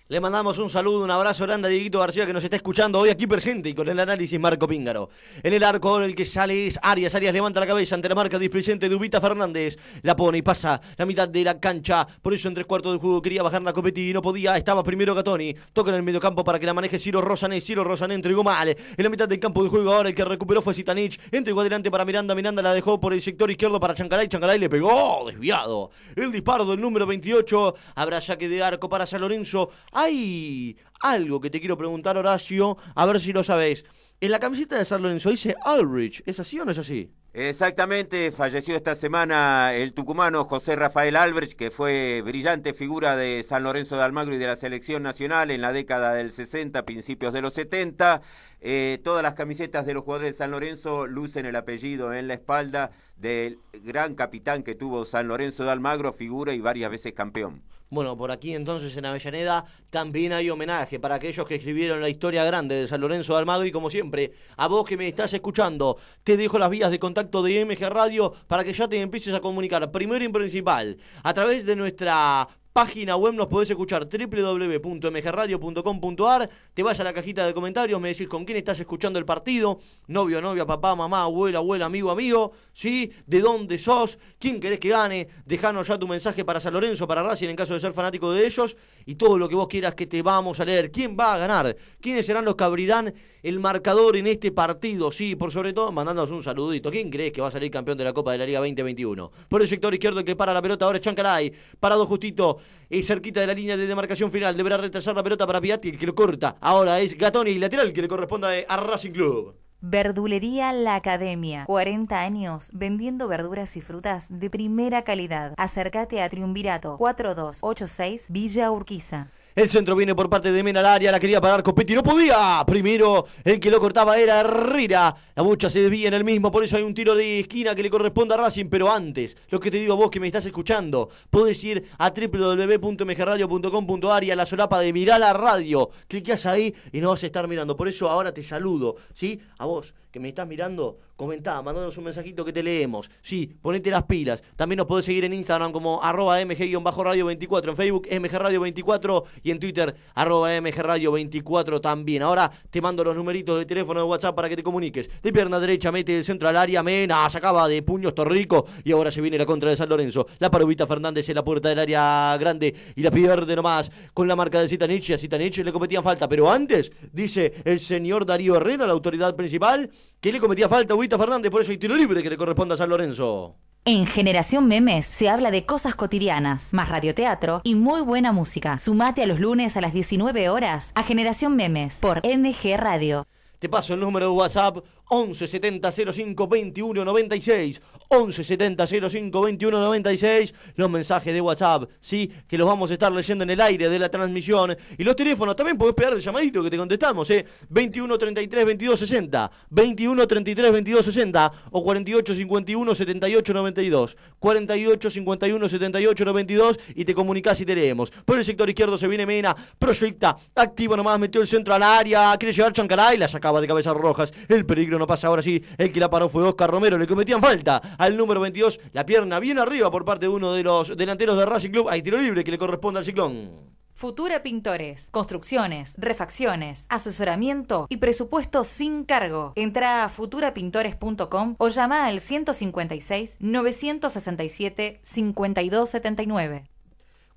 Le 0.08 0.20
mandamos 0.20 0.60
un 0.60 0.70
saludo, 0.70 1.04
un 1.04 1.10
abrazo 1.10 1.48
grande 1.48 1.68
a 1.68 1.72
Dieguito 1.72 1.98
García 1.98 2.28
que 2.28 2.34
nos 2.34 2.44
está 2.44 2.56
escuchando 2.56 3.00
hoy 3.00 3.10
aquí 3.10 3.26
presente 3.26 3.70
y 3.70 3.74
con 3.74 3.88
el 3.90 4.00
análisis 4.00 4.40
Marco 4.40 4.68
Píngaro. 4.68 5.10
En 5.42 5.52
el 5.52 5.64
arco 5.64 6.00
el 6.00 6.14
que 6.14 6.26
sale 6.26 6.68
es 6.68 6.78
Arias. 6.80 7.16
Arias 7.16 7.34
levanta 7.34 7.60
la 7.60 7.66
cabeza 7.66 7.96
ante 7.96 8.08
la 8.08 8.14
marca 8.14 8.38
displicente 8.38 8.88
de 8.88 8.94
Ubita 8.94 9.20
Fernández. 9.20 9.80
La 10.04 10.16
pone 10.16 10.38
y 10.38 10.42
pasa 10.44 10.80
la 10.96 11.08
mitad 11.08 11.28
de 11.28 11.44
la 11.44 11.60
cancha. 11.60 12.06
Por 12.22 12.36
eso 12.36 12.48
en 12.48 12.54
tres 12.54 12.68
cuartos 12.68 12.92
del 12.92 13.02
juego 13.02 13.20
quería 13.20 13.42
bajar 13.42 13.64
la 13.64 13.74
Copetti 13.74 14.12
y 14.12 14.14
no 14.14 14.22
podía. 14.22 14.56
Estaba 14.56 14.84
primero 14.84 15.16
Gatoni. 15.16 15.56
Toca 15.74 15.90
en 15.90 15.96
el 15.96 16.04
medio 16.04 16.20
campo 16.20 16.44
para 16.44 16.60
que 16.60 16.68
la 16.68 16.76
maneje 16.76 17.00
Ciro 17.00 17.20
Rosané. 17.20 17.60
Ciro 17.60 17.84
Rosané 17.84 18.14
entregó 18.14 18.44
mal. 18.44 18.68
En 18.70 19.04
la 19.04 19.10
mitad 19.10 19.28
del 19.28 19.40
campo 19.40 19.64
de 19.64 19.70
juego 19.70 19.92
ahora 19.92 20.10
el 20.10 20.14
que 20.14 20.24
recuperó 20.24 20.62
fue 20.62 20.76
Zitanich. 20.76 21.20
Entregó 21.32 21.62
adelante 21.62 21.90
para 21.90 22.06
Miranda. 22.06 22.36
Miranda 22.36 22.62
la 22.62 22.76
dejó 22.76 23.00
por 23.00 23.12
el 23.12 23.24
sector 23.24 23.50
izquierdo 23.50 23.80
para 23.80 23.96
Chancalay. 23.96 24.28
Chancalay 24.28 24.60
le 24.60 24.70
pegó 24.70 25.24
desviado. 25.26 25.90
El 26.16 26.32
disparo 26.32 26.64
del 26.64 26.80
número 26.80 27.08
28. 27.08 27.76
Habrá 27.96 28.22
saque 28.22 28.48
de 28.48 28.62
arco 28.62 28.88
para 28.88 29.08
San 29.08 29.22
Lorenzo. 29.22 29.72
¡Ay! 29.98 30.78
algo 31.02 31.40
que 31.40 31.50
te 31.50 31.60
quiero 31.60 31.78
preguntar, 31.78 32.18
Horacio, 32.18 32.78
a 32.96 33.06
ver 33.06 33.20
si 33.20 33.32
lo 33.32 33.44
sabes. 33.44 33.86
En 34.20 34.32
la 34.32 34.40
camiseta 34.40 34.78
de 34.78 34.86
San 34.86 35.02
Lorenzo 35.02 35.30
dice 35.30 35.56
Ulrich, 35.66 36.24
¿es 36.26 36.40
así 36.40 36.60
o 36.60 36.66
no 36.66 36.72
es 36.72 36.78
así? 36.78 37.12
Exactamente, 37.34 38.32
falleció 38.32 38.76
esta 38.76 38.96
semana 38.96 39.74
el 39.74 39.94
tucumano 39.94 40.46
José 40.46 40.76
Rafael 40.78 41.18
Albrecht, 41.18 41.54
que 41.54 41.70
fue 41.70 42.24
brillante 42.26 42.74
figura 42.74 43.18
de 43.18 43.44
San 43.44 43.64
Lorenzo 43.64 43.98
de 43.98 44.04
Almagro 44.04 44.34
y 44.34 44.38
de 44.38 44.48
la 44.48 44.56
selección 44.56 45.04
nacional 45.04 45.52
en 45.52 45.62
la 45.62 45.74
década 45.74 46.14
del 46.14 46.32
60, 46.32 46.86
principios 46.86 47.34
de 47.34 47.42
los 47.42 47.54
70. 47.54 48.22
Eh, 48.62 49.00
todas 49.04 49.22
las 49.22 49.36
camisetas 49.36 49.86
de 49.86 49.94
los 49.94 50.06
jugadores 50.06 50.32
de 50.32 50.38
San 50.38 50.52
Lorenzo 50.52 51.08
lucen 51.08 51.46
el 51.46 51.58
apellido 51.58 52.14
en 52.14 52.30
la 52.30 52.36
espalda 52.36 52.92
del 53.18 53.60
gran 53.84 54.16
capitán 54.16 54.64
que 54.64 54.76
tuvo 54.76 55.06
San 55.06 55.28
Lorenzo 55.28 55.66
de 55.66 55.72
Almagro, 55.72 56.14
figura 56.14 56.54
y 56.54 56.62
varias 56.62 56.90
veces 56.90 57.12
campeón. 57.14 57.62
Bueno, 57.96 58.18
por 58.18 58.30
aquí 58.30 58.54
entonces 58.54 58.98
en 58.98 59.06
Avellaneda 59.06 59.64
también 59.90 60.34
hay 60.34 60.50
homenaje 60.50 61.00
para 61.00 61.16
aquellos 61.16 61.48
que 61.48 61.56
escribieron 61.56 62.02
la 62.02 62.10
historia 62.10 62.44
grande 62.44 62.76
de 62.76 62.88
San 62.90 63.00
Lorenzo 63.00 63.32
de 63.32 63.40
Almagro 63.40 63.66
y 63.66 63.72
como 63.72 63.90
siempre, 63.90 64.34
a 64.58 64.68
vos 64.68 64.84
que 64.84 64.98
me 64.98 65.08
estás 65.08 65.34
escuchando, 65.34 65.96
te 66.26 66.36
dejo 66.36 66.60
las 66.60 66.70
vías 66.70 66.92
de 66.92 67.00
contacto 67.00 67.42
de 67.42 67.64
MG 67.64 67.88
Radio 67.90 68.34
para 68.48 68.66
que 68.66 68.74
ya 68.74 68.90
te 68.90 69.00
empieces 69.00 69.34
a 69.34 69.40
comunicar, 69.40 69.90
primero 69.92 70.26
y 70.26 70.28
principal, 70.28 70.98
a 71.24 71.34
través 71.34 71.66
de 71.66 71.78
nuestra 71.78 72.50
página 72.76 73.16
web 73.16 73.34
nos 73.36 73.48
podés 73.48 73.70
escuchar 73.70 74.06
www.mgradio.com.ar. 74.06 76.50
Te 76.74 76.84
vas 76.84 77.00
a 77.00 77.06
la 77.06 77.14
cajita 77.14 77.48
de 77.48 77.54
comentarios, 77.54 78.02
me 78.02 78.10
decís 78.10 78.28
con 78.28 78.44
quién 78.44 78.58
estás 78.58 78.78
escuchando 78.82 79.18
el 79.18 79.24
partido, 79.24 79.80
novio, 80.08 80.42
novia, 80.42 80.66
papá, 80.66 80.94
mamá, 80.94 81.22
abuela, 81.22 81.60
abuela, 81.60 81.86
amigo, 81.86 82.12
amigo, 82.12 82.52
¿sí? 82.74 83.14
¿De 83.26 83.40
dónde 83.40 83.78
sos? 83.78 84.20
¿Quién 84.38 84.60
querés 84.60 84.80
que 84.80 84.90
gane? 84.90 85.30
Dejanos 85.46 85.88
ya 85.88 85.98
tu 85.98 86.06
mensaje 86.06 86.44
para 86.44 86.60
San 86.60 86.74
Lorenzo, 86.74 87.08
para 87.08 87.24
Racing 87.24 87.48
en 87.48 87.56
caso 87.56 87.76
de 87.76 87.80
ser 87.80 87.94
fanático 87.94 88.34
de 88.34 88.46
ellos 88.46 88.76
y 89.06 89.16
todo 89.16 89.38
lo 89.38 89.48
que 89.48 89.56
vos 89.56 89.68
quieras 89.68 89.94
que 89.94 90.08
te 90.08 90.22
vamos 90.22 90.60
a 90.60 90.66
leer. 90.66 90.92
¿Quién 90.92 91.16
va 91.18 91.34
a 91.34 91.38
ganar? 91.38 91.76
¿Quiénes 92.02 92.26
serán 92.26 92.46
los 92.46 92.56
que 92.56 92.64
abrirán 92.64 93.14
el 93.44 93.60
marcador 93.60 94.18
en 94.18 94.28
este 94.28 94.52
partido? 94.52 95.12
Sí, 95.12 95.36
por 95.36 95.52
sobre 95.52 95.74
todo 95.74 95.92
mandándonos 95.92 96.32
un 96.32 96.44
saludito. 96.44 96.92
¿Quién 96.92 97.10
crees 97.10 97.32
que 97.32 97.42
va 97.42 97.48
a 97.48 97.52
salir 97.52 97.72
campeón 97.72 97.98
de 97.98 98.04
la 98.04 98.14
Copa 98.14 98.32
de 98.32 98.40
la 98.40 98.46
Liga 98.46 98.60
2021? 98.60 99.32
Por 99.48 99.62
el 99.62 99.68
sector 99.68 99.94
izquierdo 99.94 100.24
que 100.24 100.36
para 100.36 100.54
la 100.54 100.62
pelota 100.62 100.86
ahora 100.86 100.98
es 100.98 101.04
Chancaray, 101.04 101.52
parado 101.80 102.06
justito 102.06 102.58
y 102.90 103.04
cerquita 103.04 103.42
de 103.42 103.48
la 103.48 103.54
línea 103.54 103.78
de 103.78 103.88
demarcación 103.88 104.32
final. 104.32 104.56
Deberá 104.58 104.78
retrasar 104.78 105.16
la 105.16 105.24
pelota 105.24 105.46
para 105.46 105.62
Piatti, 105.62 105.92
que 105.92 106.06
lo 106.06 106.16
corta. 106.16 106.58
Ahora 106.60 107.00
es 107.00 107.18
Gatoni, 107.18 107.58
lateral, 107.58 107.94
que 107.94 108.02
le 108.02 108.08
corresponde 108.08 108.66
a 108.68 108.78
Racing 108.78 109.12
Club. 109.12 109.65
Verdulería 109.88 110.74
La 110.74 110.96
Academia. 110.96 111.66
40 111.68 112.20
años 112.20 112.72
vendiendo 112.74 113.28
verduras 113.28 113.78
y 113.78 113.82
frutas 113.82 114.28
de 114.32 114.50
primera 114.50 115.04
calidad. 115.04 115.54
Acércate 115.58 116.24
a 116.24 116.30
Triunvirato 116.30 116.98
4286 116.98 118.32
Villa 118.32 118.72
Urquiza. 118.72 119.28
El 119.56 119.70
centro 119.70 119.96
viene 119.96 120.14
por 120.14 120.30
parte 120.30 120.52
de 120.52 120.64
Mena 120.64 120.82
al 120.82 120.86
área, 120.86 121.14
la 121.14 121.20
quería 121.20 121.40
parar 121.40 121.64
Copetti, 121.64 121.96
no 121.96 122.04
podía. 122.04 122.62
Primero, 122.68 123.26
el 123.42 123.58
que 123.58 123.72
lo 123.72 123.80
cortaba 123.80 124.18
era 124.18 124.42
Herrera. 124.42 125.16
La 125.34 125.44
bucha 125.44 125.70
se 125.70 125.80
desvía 125.80 126.10
en 126.10 126.14
el 126.14 126.26
mismo, 126.26 126.52
por 126.52 126.66
eso 126.66 126.76
hay 126.76 126.84
un 126.84 126.94
tiro 126.94 127.16
de 127.16 127.40
esquina 127.40 127.74
que 127.74 127.82
le 127.82 127.90
corresponde 127.90 128.34
a 128.34 128.38
Racing. 128.38 128.66
Pero 128.66 128.92
antes, 128.92 129.38
lo 129.50 129.62
que 129.62 129.72
te 129.72 129.78
digo 129.78 129.94
a 129.94 129.96
vos 129.96 130.12
que 130.12 130.20
me 130.20 130.28
estás 130.28 130.46
escuchando, 130.46 131.08
podés 131.30 131.64
ir 131.64 131.86
a 131.98 132.10
www.mgradio.com.ar 132.10 134.24
a 134.30 134.36
la 134.36 134.46
solapa 134.46 134.82
de 134.82 134.92
Mirar 134.92 135.22
la 135.22 135.32
Radio. 135.32 135.90
Clicás 136.10 136.46
ahí 136.46 136.76
y 136.92 137.00
nos 137.00 137.12
vas 137.12 137.24
a 137.24 137.28
estar 137.28 137.48
mirando. 137.48 137.78
Por 137.78 137.88
eso 137.88 138.10
ahora 138.10 138.34
te 138.34 138.44
saludo, 138.44 138.98
¿sí? 139.14 139.40
A 139.58 139.68
vos 139.68 139.94
que 140.16 140.20
me 140.22 140.30
estás 140.30 140.48
mirando, 140.48 140.98
comentá, 141.18 141.62
mandanos 141.62 141.98
un 141.98 142.06
mensajito 142.06 142.46
que 142.46 142.54
te 142.54 142.64
leemos. 142.64 143.12
Sí, 143.22 143.52
ponete 143.62 143.92
las 143.92 144.04
pilas. 144.04 144.42
También 144.56 144.78
nos 144.78 144.88
podés 144.88 145.04
seguir 145.04 145.26
en 145.26 145.34
Instagram 145.34 145.74
como 145.74 146.02
arroba 146.02 146.40
mg-radio24, 146.40 147.72
en 147.72 147.76
Facebook 147.76 148.08
mgradio24 148.08 149.24
y 149.44 149.52
en 149.52 149.60
Twitter 149.60 149.94
arroba 150.14 150.58
mgradio24 150.58 151.82
también. 151.82 152.24
Ahora 152.24 152.50
te 152.70 152.80
mando 152.80 153.04
los 153.04 153.14
numeritos 153.14 153.60
de 153.60 153.66
teléfono 153.66 154.00
de 154.00 154.06
WhatsApp 154.06 154.34
para 154.34 154.48
que 154.48 154.56
te 154.56 154.64
comuniques. 154.64 155.10
De 155.22 155.34
pierna 155.34 155.60
derecha 155.60 155.92
mete 155.92 156.18
el 156.18 156.24
centro 156.24 156.48
al 156.48 156.56
área, 156.56 156.82
Mena, 156.82 157.30
sacaba 157.30 157.68
de 157.68 157.84
puños 157.84 158.16
Torrico 158.16 158.68
y 158.86 158.94
ahora 158.94 159.12
se 159.12 159.20
viene 159.20 159.38
la 159.38 159.46
contra 159.46 159.70
de 159.70 159.76
San 159.76 159.90
Lorenzo. 159.90 160.28
La 160.40 160.50
parubita 160.50 160.88
Fernández 160.88 161.28
en 161.28 161.36
la 161.36 161.44
puerta 161.44 161.68
del 161.68 161.80
área 161.80 162.38
grande 162.40 162.74
y 162.96 163.04
la 163.04 163.12
pierde 163.12 163.54
nomás 163.54 163.92
con 164.14 164.30
la 164.30 164.38
marca 164.38 164.62
de 164.62 164.70
Zitanich 164.70 165.12
a 165.12 165.18
Zitanich 165.18 165.58
le 165.58 165.74
cometían 165.74 166.04
falta. 166.04 166.30
Pero 166.30 166.50
antes, 166.50 166.90
dice 167.12 167.56
el 167.66 167.82
señor 167.82 168.26
Darío 168.26 168.56
Herrera, 168.56 168.88
la 168.88 168.94
autoridad 168.94 169.36
principal, 169.36 169.92
que 170.22 170.32
le 170.32 170.40
cometía 170.40 170.70
falta 170.70 170.94
a 170.94 170.98
Huita 170.98 171.18
Fernández, 171.18 171.52
por 171.52 171.62
eso 171.62 171.72
hay 171.72 171.78
tiro 171.78 171.96
libre 171.96 172.24
que 172.24 172.30
le 172.30 172.38
corresponde 172.38 172.74
a 172.74 172.78
San 172.78 172.90
Lorenzo. 172.90 173.56
En 173.88 174.08
Generación 174.08 174.68
Memes 174.68 175.06
se 175.06 175.30
habla 175.30 175.52
de 175.52 175.68
cosas 175.68 175.94
cotidianas, 175.94 176.74
más 176.74 176.90
radioteatro 176.90 177.62
y 177.64 177.76
muy 177.76 178.02
buena 178.02 178.32
música. 178.32 178.80
Sumate 178.80 179.22
a 179.22 179.28
los 179.28 179.40
lunes 179.40 179.78
a 179.78 179.82
las 179.82 179.94
19 179.94 180.50
horas 180.50 180.92
a 180.96 181.04
Generación 181.04 181.56
Memes 181.56 182.00
por 182.02 182.22
MG 182.26 182.78
Radio. 182.78 183.28
Te 183.60 183.70
paso 183.70 183.94
el 183.94 184.00
número 184.00 184.26
de 184.26 184.32
WhatsApp 184.32 184.78
11 185.10 185.48
70 185.48 185.92
05 185.92 186.48
21 186.48 187.06
96. 187.06 187.82
11 188.08 188.44
70 188.44 188.88
05 188.88 189.42
21 189.42 189.80
96. 189.80 190.54
Los 190.76 190.90
mensajes 190.90 191.34
de 191.34 191.42
WhatsApp, 191.42 191.90
sí, 192.00 192.32
que 192.48 192.58
los 192.58 192.68
vamos 192.68 192.90
a 192.92 192.94
estar 192.94 193.12
leyendo 193.12 193.44
en 193.44 193.50
el 193.50 193.62
aire 193.62 193.90
de 193.90 194.00
la 194.00 194.10
transmisión. 194.10 194.76
Y 194.98 195.04
los 195.04 195.16
teléfonos 195.16 195.56
también 195.56 195.78
podés 195.78 195.96
pegar 195.96 196.14
el 196.14 196.20
llamadito 196.20 196.64
que 196.64 196.70
te 196.70 196.78
contestamos, 196.78 197.30
¿eh? 197.30 197.46
21 197.70 198.18
33 198.18 198.66
22 198.66 199.00
60. 199.00 199.52
21 199.70 200.28
33 200.28 200.72
22 200.72 201.06
60. 201.06 201.52
O 201.72 201.84
48 201.84 202.36
51 202.36 202.96
78 202.96 203.54
92. 203.54 204.18
48 204.40 205.12
51 205.12 205.70
78 205.70 206.26
92. 206.26 206.80
Y 206.96 207.06
te 207.06 207.14
comunicás 207.16 207.60
y 207.62 207.66
te 207.66 207.76
leemos. 207.76 208.12
Por 208.12 208.38
el 208.38 208.46
sector 208.46 208.70
izquierdo 208.70 208.98
se 208.98 209.08
viene 209.08 209.26
Mena. 209.26 209.56
Proyecta. 209.78 210.36
Activa 210.56 210.96
nomás. 210.98 211.20
Metió 211.20 211.42
el 211.42 211.48
centro 211.48 211.74
al 211.74 211.84
área. 211.84 212.36
Quiere 212.38 212.54
llegar 212.54 212.74
Chancaray. 212.74 213.18
La 213.18 213.28
sacaba 213.28 213.62
de 213.62 213.68
cabezas 213.68 213.96
rojas. 213.96 214.34
El 214.48 214.66
peligro 214.66 214.95
no 215.00 215.08
pasa 215.08 215.28
ahora 215.28 215.42
sí. 215.42 215.64
El 215.78 215.92
que 215.92 216.00
la 216.00 216.10
paró 216.10 216.30
fue 216.30 216.44
Oscar 216.44 216.70
Romero. 216.70 216.98
Le 216.98 217.08
cometían 217.08 217.42
falta 217.42 217.96
al 217.98 218.16
número 218.18 218.42
22. 218.42 218.80
La 218.94 219.06
pierna 219.06 219.40
bien 219.40 219.60
arriba 219.60 219.92
por 219.92 220.06
parte 220.06 220.26
de 220.26 220.34
uno 220.34 220.54
de 220.54 220.64
los 220.64 220.96
delanteros 220.96 221.38
de 221.38 221.46
Racing 221.46 221.72
Club. 221.72 221.88
Hay 221.90 222.02
tiro 222.02 222.18
libre 222.18 222.44
que 222.44 222.52
le 222.52 222.58
corresponde 222.58 223.00
al 223.00 223.06
ciclón. 223.06 223.76
Futura 223.98 224.44
Pintores, 224.44 225.10
construcciones, 225.10 225.96
refacciones, 225.98 226.86
asesoramiento 226.90 227.88
y 227.90 227.96
presupuesto 227.98 228.66
sin 228.66 229.06
cargo. 229.06 229.54
Entra 229.56 230.04
a 230.04 230.10
futurapintores.com 230.10 231.56
o 231.58 231.68
llama 231.70 232.06
al 232.06 232.20
156 232.20 233.38
967 233.40 235.00
5279. 235.02 236.70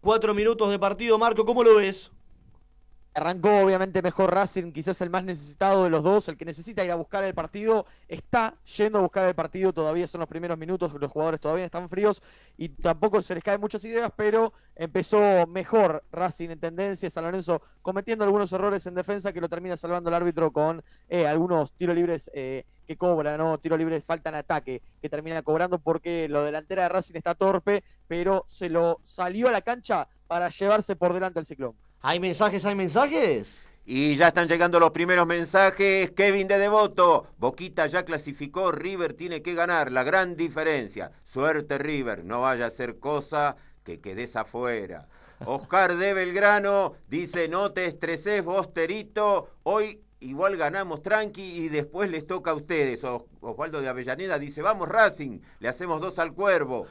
Cuatro 0.01 0.35
minutos 0.35 0.69
de 0.71 0.79
partido, 0.81 1.17
Marco, 1.17 1.47
¿cómo 1.47 1.63
lo 1.63 1.77
ves? 1.77 2.11
Arrancó 3.15 3.63
obviamente 3.63 4.01
mejor 4.01 4.33
Racing, 4.33 4.71
quizás 4.71 5.01
el 5.01 5.11
más 5.11 5.25
necesitado 5.25 5.83
de 5.85 5.91
los 5.91 6.05
dos, 6.05 6.29
el 6.29 6.37
que 6.37 6.45
necesita 6.45 6.85
ir 6.85 6.91
a 6.93 6.95
buscar 6.95 7.25
el 7.25 7.35
partido, 7.35 7.87
está 8.07 8.55
yendo 8.77 8.99
a 8.99 9.03
buscar 9.03 9.27
el 9.27 9.35
partido, 9.35 9.73
todavía 9.73 10.07
son 10.07 10.21
los 10.21 10.29
primeros 10.29 10.57
minutos, 10.57 10.93
los 10.93 11.11
jugadores 11.11 11.41
todavía 11.41 11.65
están 11.65 11.89
fríos 11.89 12.23
y 12.57 12.69
tampoco 12.69 13.21
se 13.23 13.35
les 13.35 13.43
caen 13.43 13.61
muchas 13.61 13.85
ideas, 13.85 14.13
pero 14.15 14.53
empezó 14.77 15.47
mejor 15.49 16.05
Racing 16.13 16.51
en 16.51 16.61
tendencia, 16.61 17.11
San 17.11 17.25
Lorenzo 17.25 17.61
cometiendo 17.83 18.25
algunos 18.25 18.53
errores 18.53 18.87
en 18.87 18.95
defensa 18.95 19.33
que 19.33 19.41
lo 19.41 19.49
termina 19.49 19.77
salvando 19.77 20.11
el 20.11 20.15
árbitro 20.15 20.53
con 20.53 20.85
eh, 21.09 21.27
algunos 21.27 21.73
tiros 21.73 21.97
libres 21.97 22.31
eh, 22.35 22.65
que 22.87 22.97
cobra, 22.97 23.37
¿no? 23.37 23.59
Tiro 23.59 23.77
libre 23.77 24.01
falta 24.01 24.31
ataque, 24.37 24.83
que 25.01 25.09
termina 25.09 25.43
cobrando 25.43 25.79
porque 25.79 26.29
lo 26.29 26.45
delantera 26.45 26.85
de 26.85 26.89
Racing 26.89 27.17
está 27.17 27.35
torpe, 27.35 27.83
pero 28.07 28.45
se 28.47 28.69
lo 28.69 29.01
salió 29.05 29.49
a 29.49 29.53
la 29.53 29.63
cancha 29.63 30.09
para 30.27 30.49
llevarse 30.49 30.97
por 30.97 31.13
delante 31.13 31.41
el 31.41 31.47
ciclón. 31.47 31.75
¿Hay 32.01 32.21
mensajes? 32.21 32.65
¿Hay 32.65 32.77
mensajes? 32.77 33.67
Y 33.85 34.15
ya 34.15 34.29
están 34.29 34.47
llegando 34.47 34.79
los 34.79 34.93
primeros 34.93 35.27
mensajes. 35.27 36.13
Kevin 36.13 36.47
de 36.47 36.57
Devoto. 36.57 37.27
Boquita 37.39 37.89
ya 37.89 38.05
clasificó. 38.05 38.71
River 38.71 39.15
tiene 39.15 39.43
que 39.43 39.55
ganar. 39.55 39.91
La 39.91 40.05
gran 40.05 40.37
diferencia. 40.37 41.11
Suerte 41.25 41.77
River. 41.77 42.25
No 42.25 42.43
vaya 42.43 42.67
a 42.67 42.71
ser 42.71 43.01
cosa 43.01 43.57
que 43.83 44.01
quedes 44.01 44.37
afuera. 44.37 45.09
Oscar 45.45 45.97
de 45.97 46.15
Belgrano 46.15 46.95
dice, 47.09 47.49
no 47.49 47.73
te 47.73 47.87
estreses, 47.87 48.45
Bosterito. 48.45 49.51
Hoy 49.65 50.01
igual 50.21 50.57
ganamos 50.57 51.03
tranqui 51.03 51.43
y 51.43 51.69
después 51.69 52.11
les 52.11 52.29
toca 52.29 52.53
a 52.53 52.55
ustedes. 52.55 53.03
Osvaldo 53.41 53.81
de 53.81 53.89
Avellaneda 53.89 54.39
dice, 54.39 54.63
vamos 54.63 54.89
Racing, 54.89 55.41
le 55.59 55.69
hacemos 55.69 56.01
dos 56.01 56.19
al 56.19 56.33
cuervo. 56.33 56.87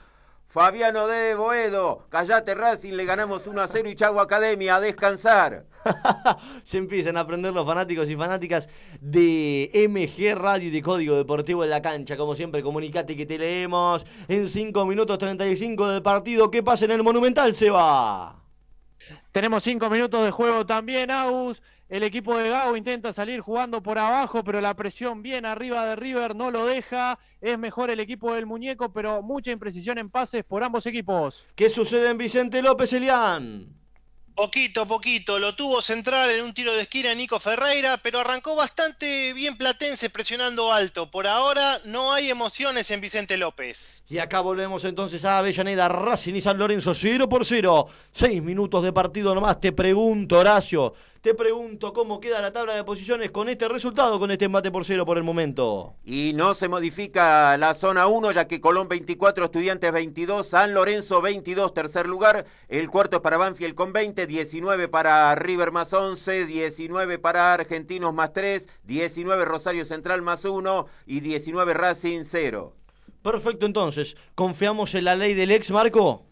Fabiano 0.49 1.07
de 1.07 1.35
Boedo, 1.35 2.05
callate 2.09 2.55
Racing, 2.55 2.93
le 2.93 3.03
ganamos 3.03 3.45
1 3.47 3.61
a 3.61 3.67
0 3.67 3.89
y 3.89 3.95
Chago 3.95 4.21
Academia, 4.21 4.77
a 4.77 4.79
descansar. 4.79 5.65
Se 6.63 6.77
empiezan 6.77 7.17
a 7.17 7.21
aprender 7.21 7.53
los 7.53 7.65
fanáticos 7.65 8.09
y 8.09 8.15
fanáticas 8.15 8.69
de 9.01 9.69
MG 9.89 10.35
Radio 10.35 10.69
y 10.69 10.71
de 10.71 10.81
Código 10.81 11.17
Deportivo 11.17 11.65
en 11.65 11.69
la 11.69 11.81
cancha. 11.81 12.15
Como 12.15 12.33
siempre, 12.33 12.63
comunicate 12.63 13.17
que 13.17 13.25
te 13.25 13.37
leemos 13.37 14.05
en 14.29 14.47
5 14.47 14.85
minutos 14.85 15.17
35 15.17 15.89
del 15.89 16.01
partido. 16.01 16.49
¿Qué 16.49 16.63
pasa 16.63 16.85
en 16.85 16.91
el 16.91 17.03
Monumental, 17.03 17.53
se 17.53 17.69
va? 17.69 18.41
Tenemos 19.33 19.63
5 19.63 19.89
minutos 19.89 20.23
de 20.23 20.31
juego 20.31 20.65
también, 20.65 21.11
Agus. 21.11 21.61
El 21.89 22.03
equipo 22.03 22.37
de 22.37 22.49
Gago 22.49 22.75
intenta 22.75 23.13
salir 23.13 23.39
jugando 23.39 23.81
por 23.81 23.97
abajo, 23.97 24.43
pero 24.43 24.59
la 24.59 24.73
presión 24.73 25.21
bien 25.21 25.45
arriba 25.45 25.85
de 25.85 25.95
River 25.95 26.35
no 26.35 26.51
lo 26.51 26.65
deja. 26.65 27.17
Es 27.39 27.57
mejor 27.57 27.89
el 27.89 28.01
equipo 28.01 28.33
del 28.33 28.45
muñeco, 28.45 28.91
pero 28.91 29.21
mucha 29.21 29.51
imprecisión 29.51 29.97
en 29.97 30.09
pases 30.09 30.43
por 30.43 30.63
ambos 30.63 30.85
equipos. 30.85 31.47
¿Qué 31.55 31.69
sucede 31.69 32.09
en 32.09 32.17
Vicente 32.17 32.61
López 32.61 32.91
Elián? 32.91 33.77
Poquito, 34.37 34.87
poquito. 34.87 35.39
Lo 35.39 35.55
tuvo 35.55 35.81
central 35.81 36.29
en 36.29 36.43
un 36.43 36.53
tiro 36.53 36.71
de 36.71 36.81
esquina 36.83 37.11
Nico 37.15 37.39
Ferreira, 37.39 37.97
pero 37.97 38.19
arrancó 38.19 38.55
bastante 38.55 39.33
bien 39.33 39.57
Platense 39.57 40.11
presionando 40.11 40.71
alto. 40.71 41.09
Por 41.09 41.25
ahora 41.25 41.79
no 41.85 42.13
hay 42.13 42.29
emociones 42.29 42.91
en 42.91 43.01
Vicente 43.01 43.35
López. 43.35 44.03
Y 44.07 44.19
acá 44.19 44.41
volvemos 44.41 44.83
entonces 44.85 45.25
a 45.25 45.39
Avellaneda, 45.39 45.89
Racing 45.89 46.35
y 46.35 46.41
San 46.41 46.59
Lorenzo, 46.59 46.93
0 46.93 47.27
por 47.27 47.45
0. 47.45 47.87
Seis 48.11 48.43
minutos 48.43 48.83
de 48.83 48.93
partido 48.93 49.33
nomás. 49.33 49.59
Te 49.59 49.71
pregunto, 49.71 50.37
Horacio, 50.37 50.93
te 51.21 51.33
pregunto 51.33 51.93
cómo 51.93 52.19
queda 52.19 52.41
la 52.41 52.53
tabla 52.53 52.75
de 52.75 52.83
posiciones 52.83 53.31
con 53.31 53.49
este 53.49 53.67
resultado, 53.67 54.19
con 54.19 54.31
este 54.31 54.45
empate 54.45 54.71
por 54.71 54.85
cero 54.85 55.05
por 55.05 55.17
el 55.17 55.23
momento. 55.23 55.95
Y 56.03 56.33
no 56.35 56.53
se 56.53 56.69
modifica 56.69 57.57
la 57.57 57.73
zona 57.73 58.07
1, 58.07 58.31
ya 58.31 58.47
que 58.47 58.61
Colón 58.61 58.87
24, 58.87 59.45
Estudiantes 59.45 59.91
22, 59.91 60.47
San 60.47 60.73
Lorenzo 60.73 61.21
22, 61.21 61.73
tercer 61.73 62.07
lugar. 62.07 62.45
El 62.67 62.89
cuarto 62.89 63.17
es 63.17 63.21
para 63.21 63.37
Banfield 63.37 63.75
con 63.75 63.93
20, 63.93 64.27
19 64.27 64.87
para 64.87 65.33
River 65.35 65.71
más 65.71 65.93
11, 65.93 66.45
19 66.45 67.19
para 67.19 67.53
Argentinos 67.53 68.13
más 68.13 68.33
3, 68.33 68.67
19 68.83 69.45
Rosario 69.45 69.85
Central 69.85 70.21
más 70.21 70.45
1 70.45 70.85
y 71.05 71.19
19 71.21 71.73
Racing 71.73 72.23
0. 72.23 72.73
Perfecto, 73.21 73.65
entonces, 73.65 74.15
¿confiamos 74.35 74.95
en 74.95 75.05
la 75.05 75.15
ley 75.15 75.33
del 75.33 75.51
ex, 75.51 75.71
Marco? 75.71 76.23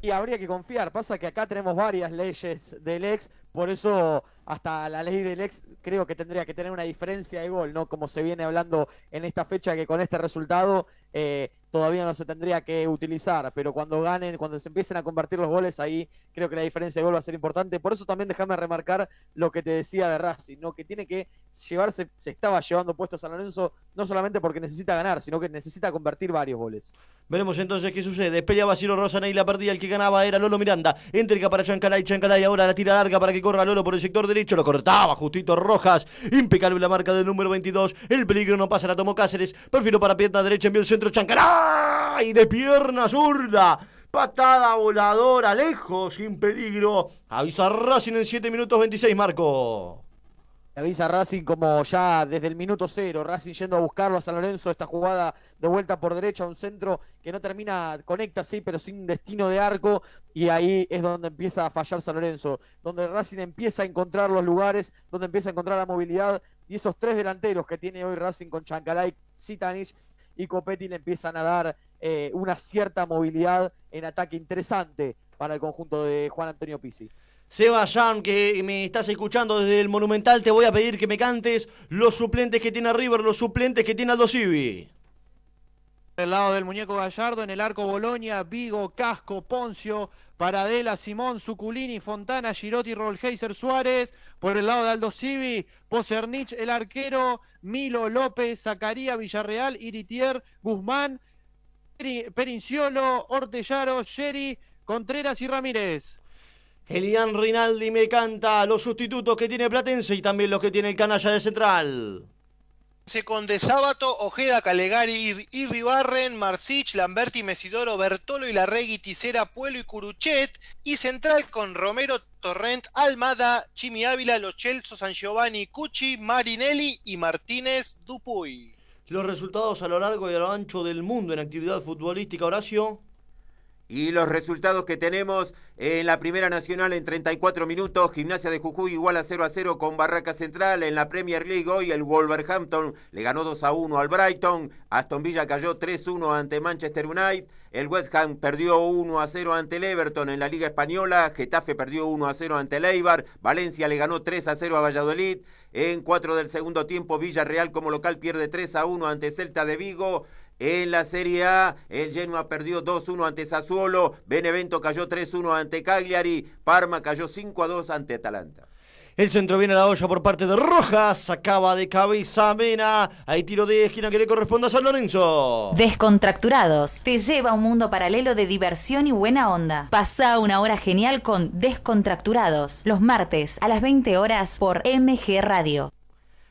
Y 0.00 0.10
habría 0.10 0.38
que 0.38 0.46
confiar. 0.46 0.92
Pasa 0.92 1.18
que 1.18 1.26
acá 1.26 1.46
tenemos 1.46 1.74
varias 1.74 2.12
leyes 2.12 2.76
del 2.82 3.04
ex, 3.04 3.30
por 3.54 3.70
eso 3.70 4.24
hasta 4.46 4.88
la 4.88 5.04
ley 5.04 5.22
del 5.22 5.40
ex 5.40 5.62
creo 5.80 6.04
que 6.04 6.16
tendría 6.16 6.44
que 6.44 6.54
tener 6.54 6.72
una 6.72 6.82
diferencia 6.82 7.40
de 7.40 7.48
gol, 7.48 7.72
¿no? 7.72 7.86
Como 7.86 8.08
se 8.08 8.20
viene 8.20 8.42
hablando 8.42 8.88
en 9.12 9.24
esta 9.24 9.44
fecha 9.44 9.76
que 9.76 9.86
con 9.86 10.00
este 10.00 10.18
resultado 10.18 10.88
eh, 11.12 11.52
todavía 11.74 12.04
no 12.04 12.14
se 12.14 12.24
tendría 12.24 12.60
que 12.60 12.86
utilizar, 12.86 13.52
pero 13.52 13.72
cuando 13.72 14.00
ganen, 14.00 14.36
cuando 14.36 14.60
se 14.60 14.68
empiecen 14.68 14.96
a 14.96 15.02
convertir 15.02 15.40
los 15.40 15.48
goles, 15.48 15.80
ahí 15.80 16.08
creo 16.32 16.48
que 16.48 16.54
la 16.54 16.62
diferencia 16.62 17.00
de 17.00 17.04
gol 17.04 17.16
va 17.16 17.18
a 17.18 17.22
ser 17.22 17.34
importante. 17.34 17.80
Por 17.80 17.92
eso 17.92 18.04
también 18.04 18.28
déjame 18.28 18.54
remarcar 18.54 19.08
lo 19.34 19.50
que 19.50 19.60
te 19.60 19.70
decía 19.70 20.08
de 20.08 20.16
Racing, 20.16 20.58
¿no? 20.60 20.72
que 20.72 20.84
tiene 20.84 21.04
que 21.04 21.26
llevarse, 21.68 22.10
se 22.16 22.30
estaba 22.30 22.60
llevando 22.60 22.94
puestos 22.94 23.18
a 23.18 23.26
San 23.26 23.36
Lorenzo, 23.36 23.72
no 23.96 24.06
solamente 24.06 24.40
porque 24.40 24.60
necesita 24.60 24.94
ganar, 24.94 25.20
sino 25.20 25.40
que 25.40 25.48
necesita 25.48 25.90
convertir 25.90 26.30
varios 26.30 26.60
goles. 26.60 26.94
Veremos 27.26 27.58
entonces 27.58 27.90
qué 27.90 28.02
sucede. 28.02 28.42
Pelea 28.42 28.66
Basilo 28.66 28.94
Rosana 28.94 29.28
y 29.28 29.32
la 29.32 29.46
perdía. 29.46 29.72
El 29.72 29.78
que 29.78 29.88
ganaba 29.88 30.26
era 30.26 30.38
Lolo 30.38 30.58
Miranda. 30.58 30.94
Entrega 31.10 31.48
para 31.48 31.64
Chancalay. 31.64 32.04
Chancalay 32.04 32.44
ahora 32.44 32.66
la 32.66 32.74
tira 32.74 32.94
larga 32.94 33.18
para 33.18 33.32
que 33.32 33.40
corra 33.40 33.64
Lolo 33.64 33.82
por 33.82 33.94
el 33.94 34.00
sector 34.00 34.26
derecho. 34.26 34.56
Lo 34.56 34.62
cortaba 34.62 35.16
justito 35.16 35.56
Rojas. 35.56 36.06
Impecable 36.30 36.78
la 36.78 36.88
marca 36.88 37.14
del 37.14 37.24
número 37.24 37.48
22. 37.48 37.94
El 38.10 38.26
peligro 38.26 38.58
no 38.58 38.68
pasa, 38.68 38.86
la 38.86 38.94
tomó 38.94 39.14
Cáceres. 39.14 39.54
Perfilo 39.70 39.98
para 39.98 40.16
pierna 40.16 40.42
derecha. 40.42 40.68
Envió 40.68 40.82
el 40.82 40.86
centro 40.86 41.08
Chancalay. 41.08 41.63
De 42.34 42.46
pierna 42.46 43.08
zurda. 43.08 43.78
Patada 44.10 44.74
voladora. 44.76 45.54
Lejos. 45.54 46.14
Sin 46.14 46.40
peligro. 46.40 47.10
Avisa 47.28 47.68
Racing 47.68 48.14
en 48.14 48.26
7 48.26 48.50
minutos 48.50 48.78
26, 48.78 49.14
Marco. 49.14 50.04
Avisa 50.76 51.06
Racing 51.06 51.44
como 51.44 51.84
ya 51.84 52.26
desde 52.26 52.48
el 52.48 52.56
minuto 52.56 52.88
cero, 52.88 53.22
Racing 53.22 53.52
yendo 53.52 53.76
a 53.76 53.80
buscarlo 53.80 54.18
a 54.18 54.20
San 54.20 54.34
Lorenzo, 54.34 54.72
esta 54.72 54.86
jugada 54.86 55.32
de 55.60 55.68
vuelta 55.68 56.00
por 56.00 56.14
derecha, 56.14 56.48
un 56.48 56.56
centro 56.56 57.00
que 57.22 57.30
no 57.30 57.40
termina, 57.40 58.00
conecta 58.04 58.42
sí, 58.42 58.60
pero 58.60 58.80
sin 58.80 59.06
destino 59.06 59.48
de 59.48 59.60
arco, 59.60 60.02
y 60.32 60.48
ahí 60.48 60.84
es 60.90 61.00
donde 61.00 61.28
empieza 61.28 61.64
a 61.66 61.70
fallar 61.70 62.02
San 62.02 62.16
Lorenzo, 62.16 62.58
donde 62.82 63.06
Racing 63.06 63.38
empieza 63.38 63.84
a 63.84 63.86
encontrar 63.86 64.30
los 64.30 64.44
lugares, 64.44 64.92
donde 65.12 65.26
empieza 65.26 65.50
a 65.50 65.52
encontrar 65.52 65.78
la 65.78 65.86
movilidad, 65.86 66.42
y 66.66 66.74
esos 66.74 66.96
tres 66.98 67.14
delanteros 67.16 67.68
que 67.68 67.78
tiene 67.78 68.04
hoy 68.04 68.16
Racing 68.16 68.48
con 68.48 68.64
Chancalay, 68.64 69.14
Zitanich 69.38 69.94
y 70.36 70.46
Copetti 70.46 70.88
le 70.88 70.96
empiezan 70.96 71.36
a 71.36 71.42
dar 71.42 71.76
eh, 72.00 72.30
una 72.34 72.56
cierta 72.56 73.06
movilidad 73.06 73.72
en 73.90 74.04
ataque 74.04 74.36
interesante 74.36 75.16
para 75.36 75.54
el 75.54 75.60
conjunto 75.60 76.04
de 76.04 76.28
Juan 76.30 76.48
Antonio 76.48 76.78
Pizzi. 76.78 77.08
Seba 77.48 77.84
que 78.22 78.60
me 78.64 78.84
estás 78.84 79.08
escuchando 79.08 79.60
desde 79.60 79.80
el 79.80 79.88
Monumental, 79.88 80.42
te 80.42 80.50
voy 80.50 80.64
a 80.64 80.72
pedir 80.72 80.98
que 80.98 81.06
me 81.06 81.16
cantes 81.16 81.68
los 81.88 82.16
suplentes 82.16 82.60
que 82.60 82.72
tiene 82.72 82.92
River, 82.92 83.20
los 83.20 83.36
suplentes 83.36 83.84
que 83.84 83.94
tiene 83.94 84.12
Aldo 84.12 84.26
Civi. 84.26 84.88
Del 86.16 86.30
lado 86.30 86.54
del 86.54 86.64
muñeco 86.64 86.96
Gallardo, 86.96 87.42
en 87.42 87.50
el 87.50 87.60
arco 87.60 87.86
Bolonia, 87.86 88.42
Vigo, 88.42 88.90
Casco, 88.90 89.42
Poncio, 89.42 90.10
Paradela, 90.36 90.96
Simón, 90.96 91.40
Suculini, 91.40 92.00
Fontana, 92.00 92.54
Girotti, 92.54 92.94
Rolheiser, 92.94 93.54
Suárez. 93.54 94.12
Por 94.38 94.56
el 94.56 94.66
lado 94.66 94.84
de 94.84 94.90
Aldo 94.90 95.10
Civi, 95.10 95.66
Posernich, 95.88 96.52
el 96.52 96.70
arquero, 96.70 97.40
Milo, 97.62 98.08
López, 98.08 98.60
Zacaría, 98.62 99.16
Villarreal, 99.16 99.80
Iritier, 99.80 100.42
Guzmán, 100.62 101.20
Perinciolo, 102.34 103.26
Ortellaro, 103.28 104.02
Sherry, 104.02 104.58
Contreras 104.84 105.40
y 105.40 105.46
Ramírez. 105.46 106.20
Elian 106.86 107.34
Rinaldi 107.34 107.90
me 107.90 108.08
canta 108.08 108.66
los 108.66 108.82
sustitutos 108.82 109.36
que 109.36 109.48
tiene 109.48 109.70
Platense 109.70 110.14
y 110.14 110.20
también 110.20 110.50
los 110.50 110.60
que 110.60 110.70
tiene 110.70 110.90
el 110.90 110.96
canalla 110.96 111.30
de 111.30 111.40
Central. 111.40 112.28
De 113.04 113.58
Sábato, 113.58 114.16
Ojeda, 114.18 114.62
Calegari, 114.62 115.46
Irribarren, 115.52 116.36
Marcich, 116.36 116.94
Lamberti, 116.94 117.42
Mesidoro, 117.42 117.98
Bertolo 117.98 118.48
y 118.48 118.52
Larregui, 118.54 118.98
Ticera, 118.98 119.44
Puelo 119.44 119.78
y 119.78 119.84
Curuchet. 119.84 120.58
Y 120.82 120.96
central 120.96 121.48
con 121.50 121.74
Romero, 121.74 122.18
Torrent, 122.40 122.86
Almada, 122.94 123.66
Chimi 123.74 124.06
Ávila, 124.06 124.38
Los 124.38 124.56
Chelso, 124.56 124.96
San 124.96 125.12
Giovanni, 125.12 125.66
Cucci, 125.66 126.16
Marinelli 126.16 126.98
y 127.04 127.18
Martínez 127.18 127.98
Dupuy. 128.06 128.74
Los 129.08 129.26
resultados 129.26 129.82
a 129.82 129.88
lo 129.88 130.00
largo 130.00 130.30
y 130.30 130.34
a 130.34 130.38
lo 130.38 130.50
ancho 130.50 130.82
del 130.82 131.02
mundo 131.02 131.34
en 131.34 131.40
actividad 131.40 131.82
futbolística, 131.82 132.46
Horacio. 132.46 133.00
Y 133.86 134.12
los 134.12 134.28
resultados 134.28 134.86
que 134.86 134.96
tenemos 134.96 135.52
en 135.76 136.06
la 136.06 136.18
Primera 136.18 136.48
Nacional 136.48 136.94
en 136.94 137.04
34 137.04 137.66
minutos, 137.66 138.12
Gimnasia 138.12 138.48
de 138.48 138.58
Jujuy 138.58 138.92
igual 138.92 139.16
a 139.18 139.24
0 139.24 139.44
a 139.44 139.50
0 139.50 139.76
con 139.76 139.98
Barraca 139.98 140.32
Central. 140.32 140.82
En 140.82 140.94
la 140.94 141.10
Premier 141.10 141.46
League 141.46 141.68
hoy 141.68 141.92
el 141.92 142.02
Wolverhampton 142.02 142.94
le 143.10 143.22
ganó 143.22 143.44
2 143.44 143.62
a 143.62 143.72
1 143.72 143.98
al 143.98 144.08
Brighton. 144.08 144.70
Aston 144.88 145.22
Villa 145.22 145.46
cayó 145.46 145.78
3-1 145.78 146.34
ante 146.34 146.60
Manchester 146.60 147.06
United. 147.06 147.46
El 147.72 147.88
West 147.88 148.14
Ham 148.14 148.36
perdió 148.36 148.78
1 148.78 149.20
a 149.20 149.26
0 149.26 149.52
ante 149.52 149.76
el 149.76 149.84
Everton 149.84 150.30
en 150.30 150.38
la 150.38 150.48
Liga 150.48 150.68
Española. 150.68 151.32
Getafe 151.34 151.74
perdió 151.74 152.06
1 152.06 152.26
a 152.26 152.34
0 152.34 152.56
ante 152.56 152.76
el 152.76 152.84
Eibar. 152.84 153.24
Valencia 153.42 153.88
le 153.88 153.96
ganó 153.96 154.22
3 154.22 154.48
a 154.48 154.56
0 154.56 154.76
a 154.76 154.80
Valladolid. 154.80 155.38
En 155.72 156.02
4 156.02 156.36
del 156.36 156.48
segundo 156.48 156.86
tiempo, 156.86 157.18
Villarreal 157.18 157.72
como 157.72 157.90
local 157.90 158.18
pierde 158.18 158.46
3 158.46 158.76
a 158.76 158.84
1 158.86 159.08
ante 159.08 159.32
Celta 159.32 159.64
de 159.64 159.76
Vigo. 159.76 160.24
En 160.58 160.90
la 160.90 161.04
Serie 161.04 161.44
A, 161.44 161.76
el 161.88 162.12
Genoa 162.12 162.48
perdió 162.48 162.84
2-1 162.84 163.26
ante 163.26 163.44
Sassuolo, 163.44 164.14
Benevento 164.26 164.80
cayó 164.80 165.08
3-1 165.08 165.60
ante 165.60 165.82
Cagliari, 165.82 166.48
Parma 166.62 167.02
cayó 167.02 167.28
5-2 167.28 167.90
ante 167.90 168.14
Atalanta. 168.14 168.68
El 169.16 169.30
centro 169.30 169.58
viene 169.58 169.74
a 169.74 169.76
la 169.76 169.86
olla 169.86 170.08
por 170.08 170.24
parte 170.24 170.44
de 170.44 170.56
Rojas. 170.56 171.30
Acaba 171.30 171.76
de 171.76 171.88
cabeza 171.88 172.52
Mena. 172.56 173.08
Hay 173.26 173.44
tiro 173.44 173.64
de 173.64 173.84
esquina 173.84 174.10
que 174.10 174.18
le 174.18 174.26
corresponde 174.26 174.66
a 174.66 174.70
San 174.70 174.82
Lorenzo. 174.82 175.70
Descontracturados. 175.76 177.04
Te 177.04 177.18
lleva 177.18 177.50
a 177.50 177.52
un 177.52 177.62
mundo 177.62 177.90
paralelo 177.90 178.34
de 178.34 178.46
diversión 178.46 179.06
y 179.06 179.12
buena 179.12 179.50
onda. 179.50 179.86
Pasa 179.90 180.40
una 180.40 180.60
hora 180.60 180.76
genial 180.76 181.22
con 181.22 181.60
Descontracturados. 181.60 182.80
Los 182.84 183.00
martes 183.00 183.58
a 183.60 183.68
las 183.68 183.80
20 183.82 184.18
horas 184.18 184.58
por 184.58 184.82
MG 184.84 185.40
Radio. 185.40 185.92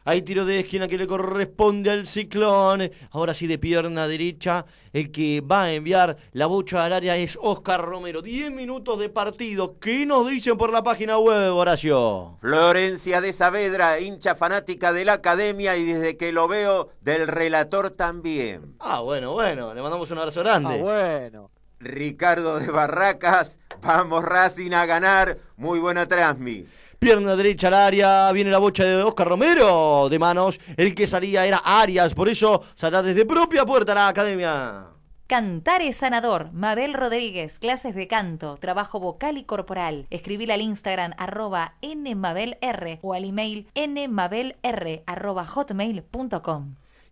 Hay 0.05 0.21
tiro 0.21 0.43
de 0.43 0.59
esquina 0.59 0.89
que 0.89 0.97
le 0.97 1.07
corresponde 1.07 1.89
al 1.89 2.05
ciclón. 2.07 2.91
Ahora 3.11 3.33
sí 3.33 3.47
de 3.47 3.57
pierna 3.57 4.05
derecha. 4.05 4.65
El 4.91 5.11
que 5.11 5.39
va 5.39 5.63
a 5.63 5.73
enviar 5.73 6.17
la 6.33 6.45
bocha 6.45 6.83
al 6.83 6.91
área 6.91 7.15
es 7.15 7.39
Oscar 7.41 7.81
Romero. 7.81 8.21
10 8.21 8.51
minutos 8.51 8.99
de 8.99 9.07
partido. 9.07 9.79
¿Qué 9.79 10.05
nos 10.05 10.29
dicen 10.29 10.57
por 10.57 10.73
la 10.73 10.83
página 10.83 11.17
web, 11.17 11.53
Horacio? 11.55 12.37
Florencia 12.41 13.21
de 13.21 13.31
Saavedra, 13.31 14.01
hincha 14.01 14.35
fanática 14.35 14.91
de 14.91 15.05
la 15.05 15.13
academia 15.13 15.77
y 15.77 15.85
desde 15.85 16.17
que 16.17 16.33
lo 16.33 16.49
veo 16.49 16.89
del 16.99 17.27
relator 17.27 17.91
también. 17.91 18.75
Ah, 18.79 18.99
bueno, 18.99 19.31
bueno. 19.31 19.73
Le 19.73 19.81
mandamos 19.81 20.11
un 20.11 20.17
abrazo 20.17 20.41
grande. 20.41 20.75
Ah, 20.75 20.77
bueno. 20.77 21.51
Ricardo 21.79 22.59
de 22.59 22.71
Barracas, 22.71 23.57
vamos 23.81 24.23
Racing 24.23 24.71
a 24.71 24.85
ganar. 24.85 25.37
Muy 25.55 25.79
buena 25.79 26.05
transmi. 26.05 26.65
Pierna 27.03 27.35
derecha 27.35 27.67
al 27.67 27.73
área, 27.73 28.31
viene 28.31 28.49
la 28.49 28.59
bocha 28.59 28.85
de 28.85 29.03
Oscar 29.03 29.27
Romero 29.27 30.07
de 30.07 30.17
manos. 30.17 30.57
El 30.77 30.95
que 30.95 31.05
salía 31.05 31.45
era 31.45 31.57
Arias, 31.57 32.13
por 32.13 32.29
eso 32.29 32.63
saldrá 32.75 33.03
desde 33.03 33.25
propia 33.25 33.65
puerta 33.65 33.93
la 33.93 34.07
academia. 34.07 34.85
Cantar 35.27 35.81
es 35.81 35.97
sanador. 35.97 36.53
Mabel 36.53 36.93
Rodríguez, 36.93 37.59
clases 37.59 37.93
de 37.93 38.07
canto, 38.07 38.55
trabajo 38.55 39.01
vocal 39.01 39.37
y 39.37 39.43
corporal. 39.43 40.07
Escribir 40.11 40.53
al 40.53 40.61
Instagram 40.61 41.11
arroba 41.17 41.75
nmabelr 41.81 42.99
o 43.01 43.13
al 43.13 43.25
email 43.25 43.67
nmabelr. 43.75 44.55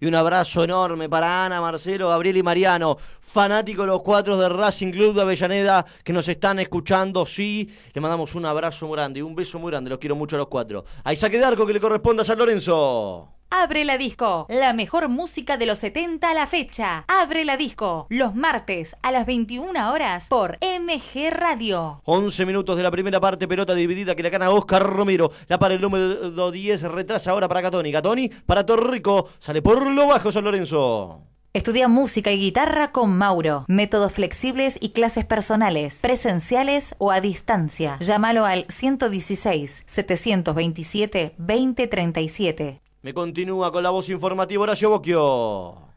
Y 0.02 0.08
un 0.08 0.16
abrazo 0.16 0.64
enorme 0.64 1.08
para 1.08 1.46
Ana, 1.46 1.62
Marcelo, 1.62 2.10
Gabriel 2.10 2.38
y 2.38 2.42
Mariano, 2.42 2.98
fanáticos 3.22 3.86
los 3.86 4.02
cuatro 4.02 4.36
de 4.36 4.50
Racing 4.50 4.92
Club 4.92 5.14
de 5.14 5.22
Avellaneda 5.22 5.86
que 6.04 6.12
nos 6.12 6.28
están 6.28 6.58
escuchando. 6.58 7.24
Sí, 7.24 7.72
le 7.94 8.02
mandamos 8.02 8.34
un 8.34 8.48
abrazo 8.48 8.88
muy 8.88 8.96
grande 8.96 9.20
y 9.20 9.22
un 9.22 9.36
beso 9.36 9.60
muy 9.60 9.70
grande. 9.70 9.92
Los 9.92 10.00
quiero 10.00 10.16
mucho 10.16 10.38
a 10.38 10.40
los 10.40 10.48
cuatro. 10.48 10.86
Ahí 11.04 11.16
saque 11.16 11.38
de 11.38 11.46
arco 11.46 11.68
que 11.68 11.74
le 11.74 11.80
corresponde 11.80 12.24
a 12.24 12.26
San 12.26 12.40
Lorenzo. 12.40 13.41
Abre 13.54 13.84
la 13.84 13.98
disco, 13.98 14.46
la 14.48 14.72
mejor 14.72 15.10
música 15.10 15.58
de 15.58 15.66
los 15.66 15.80
70 15.80 16.32
a 16.32 16.34
la 16.34 16.48
fecha. 16.48 17.04
Abre 17.10 17.44
la 17.44 17.58
disco, 17.58 18.08
los 18.10 18.34
martes 18.34 18.96
a 19.04 19.12
las 19.12 19.26
21 19.26 19.92
horas 19.92 20.30
por 20.30 20.58
MG 20.62 21.30
Radio. 21.32 22.02
11 22.06 22.46
minutos 22.46 22.78
de 22.78 22.84
la 22.84 22.90
primera 22.90 23.20
parte, 23.20 23.50
pelota 23.50 23.76
dividida 23.76 24.16
que 24.16 24.24
la 24.24 24.30
gana 24.30 24.52
Oscar 24.52 24.82
Romero. 24.82 25.32
La 25.50 25.60
para 25.60 25.74
el 25.74 25.82
número 25.82 26.50
10, 26.50 26.84
retrasa 26.84 27.32
ahora 27.32 27.50
para 27.50 27.60
Gatoni. 27.60 27.92
Gatoni 27.92 28.30
para 28.30 28.66
Torrico, 28.66 29.28
sale 29.40 29.62
por 29.62 29.86
lo 29.86 30.08
bajo 30.08 30.32
San 30.32 30.46
Lorenzo. 30.46 31.20
Estudia 31.54 31.90
música 31.90 32.32
y 32.32 32.40
guitarra 32.40 32.94
con 32.94 33.18
Mauro. 33.18 33.66
Métodos 33.68 34.14
flexibles 34.14 34.78
y 34.80 34.92
clases 34.92 35.26
personales, 35.26 36.00
presenciales 36.02 36.96
o 37.00 37.12
a 37.12 37.20
distancia. 37.20 37.98
Llámalo 38.00 38.46
al 38.46 38.66
116 38.70 39.84
727 39.86 41.36
2037. 41.38 42.81
Me 43.04 43.16
continúa 43.16 43.72
con 43.72 43.82
la 43.82 43.90
voz 43.90 44.10
informativa 44.10 44.62
Horacio 44.62 44.90
Bocchio. 44.90 45.91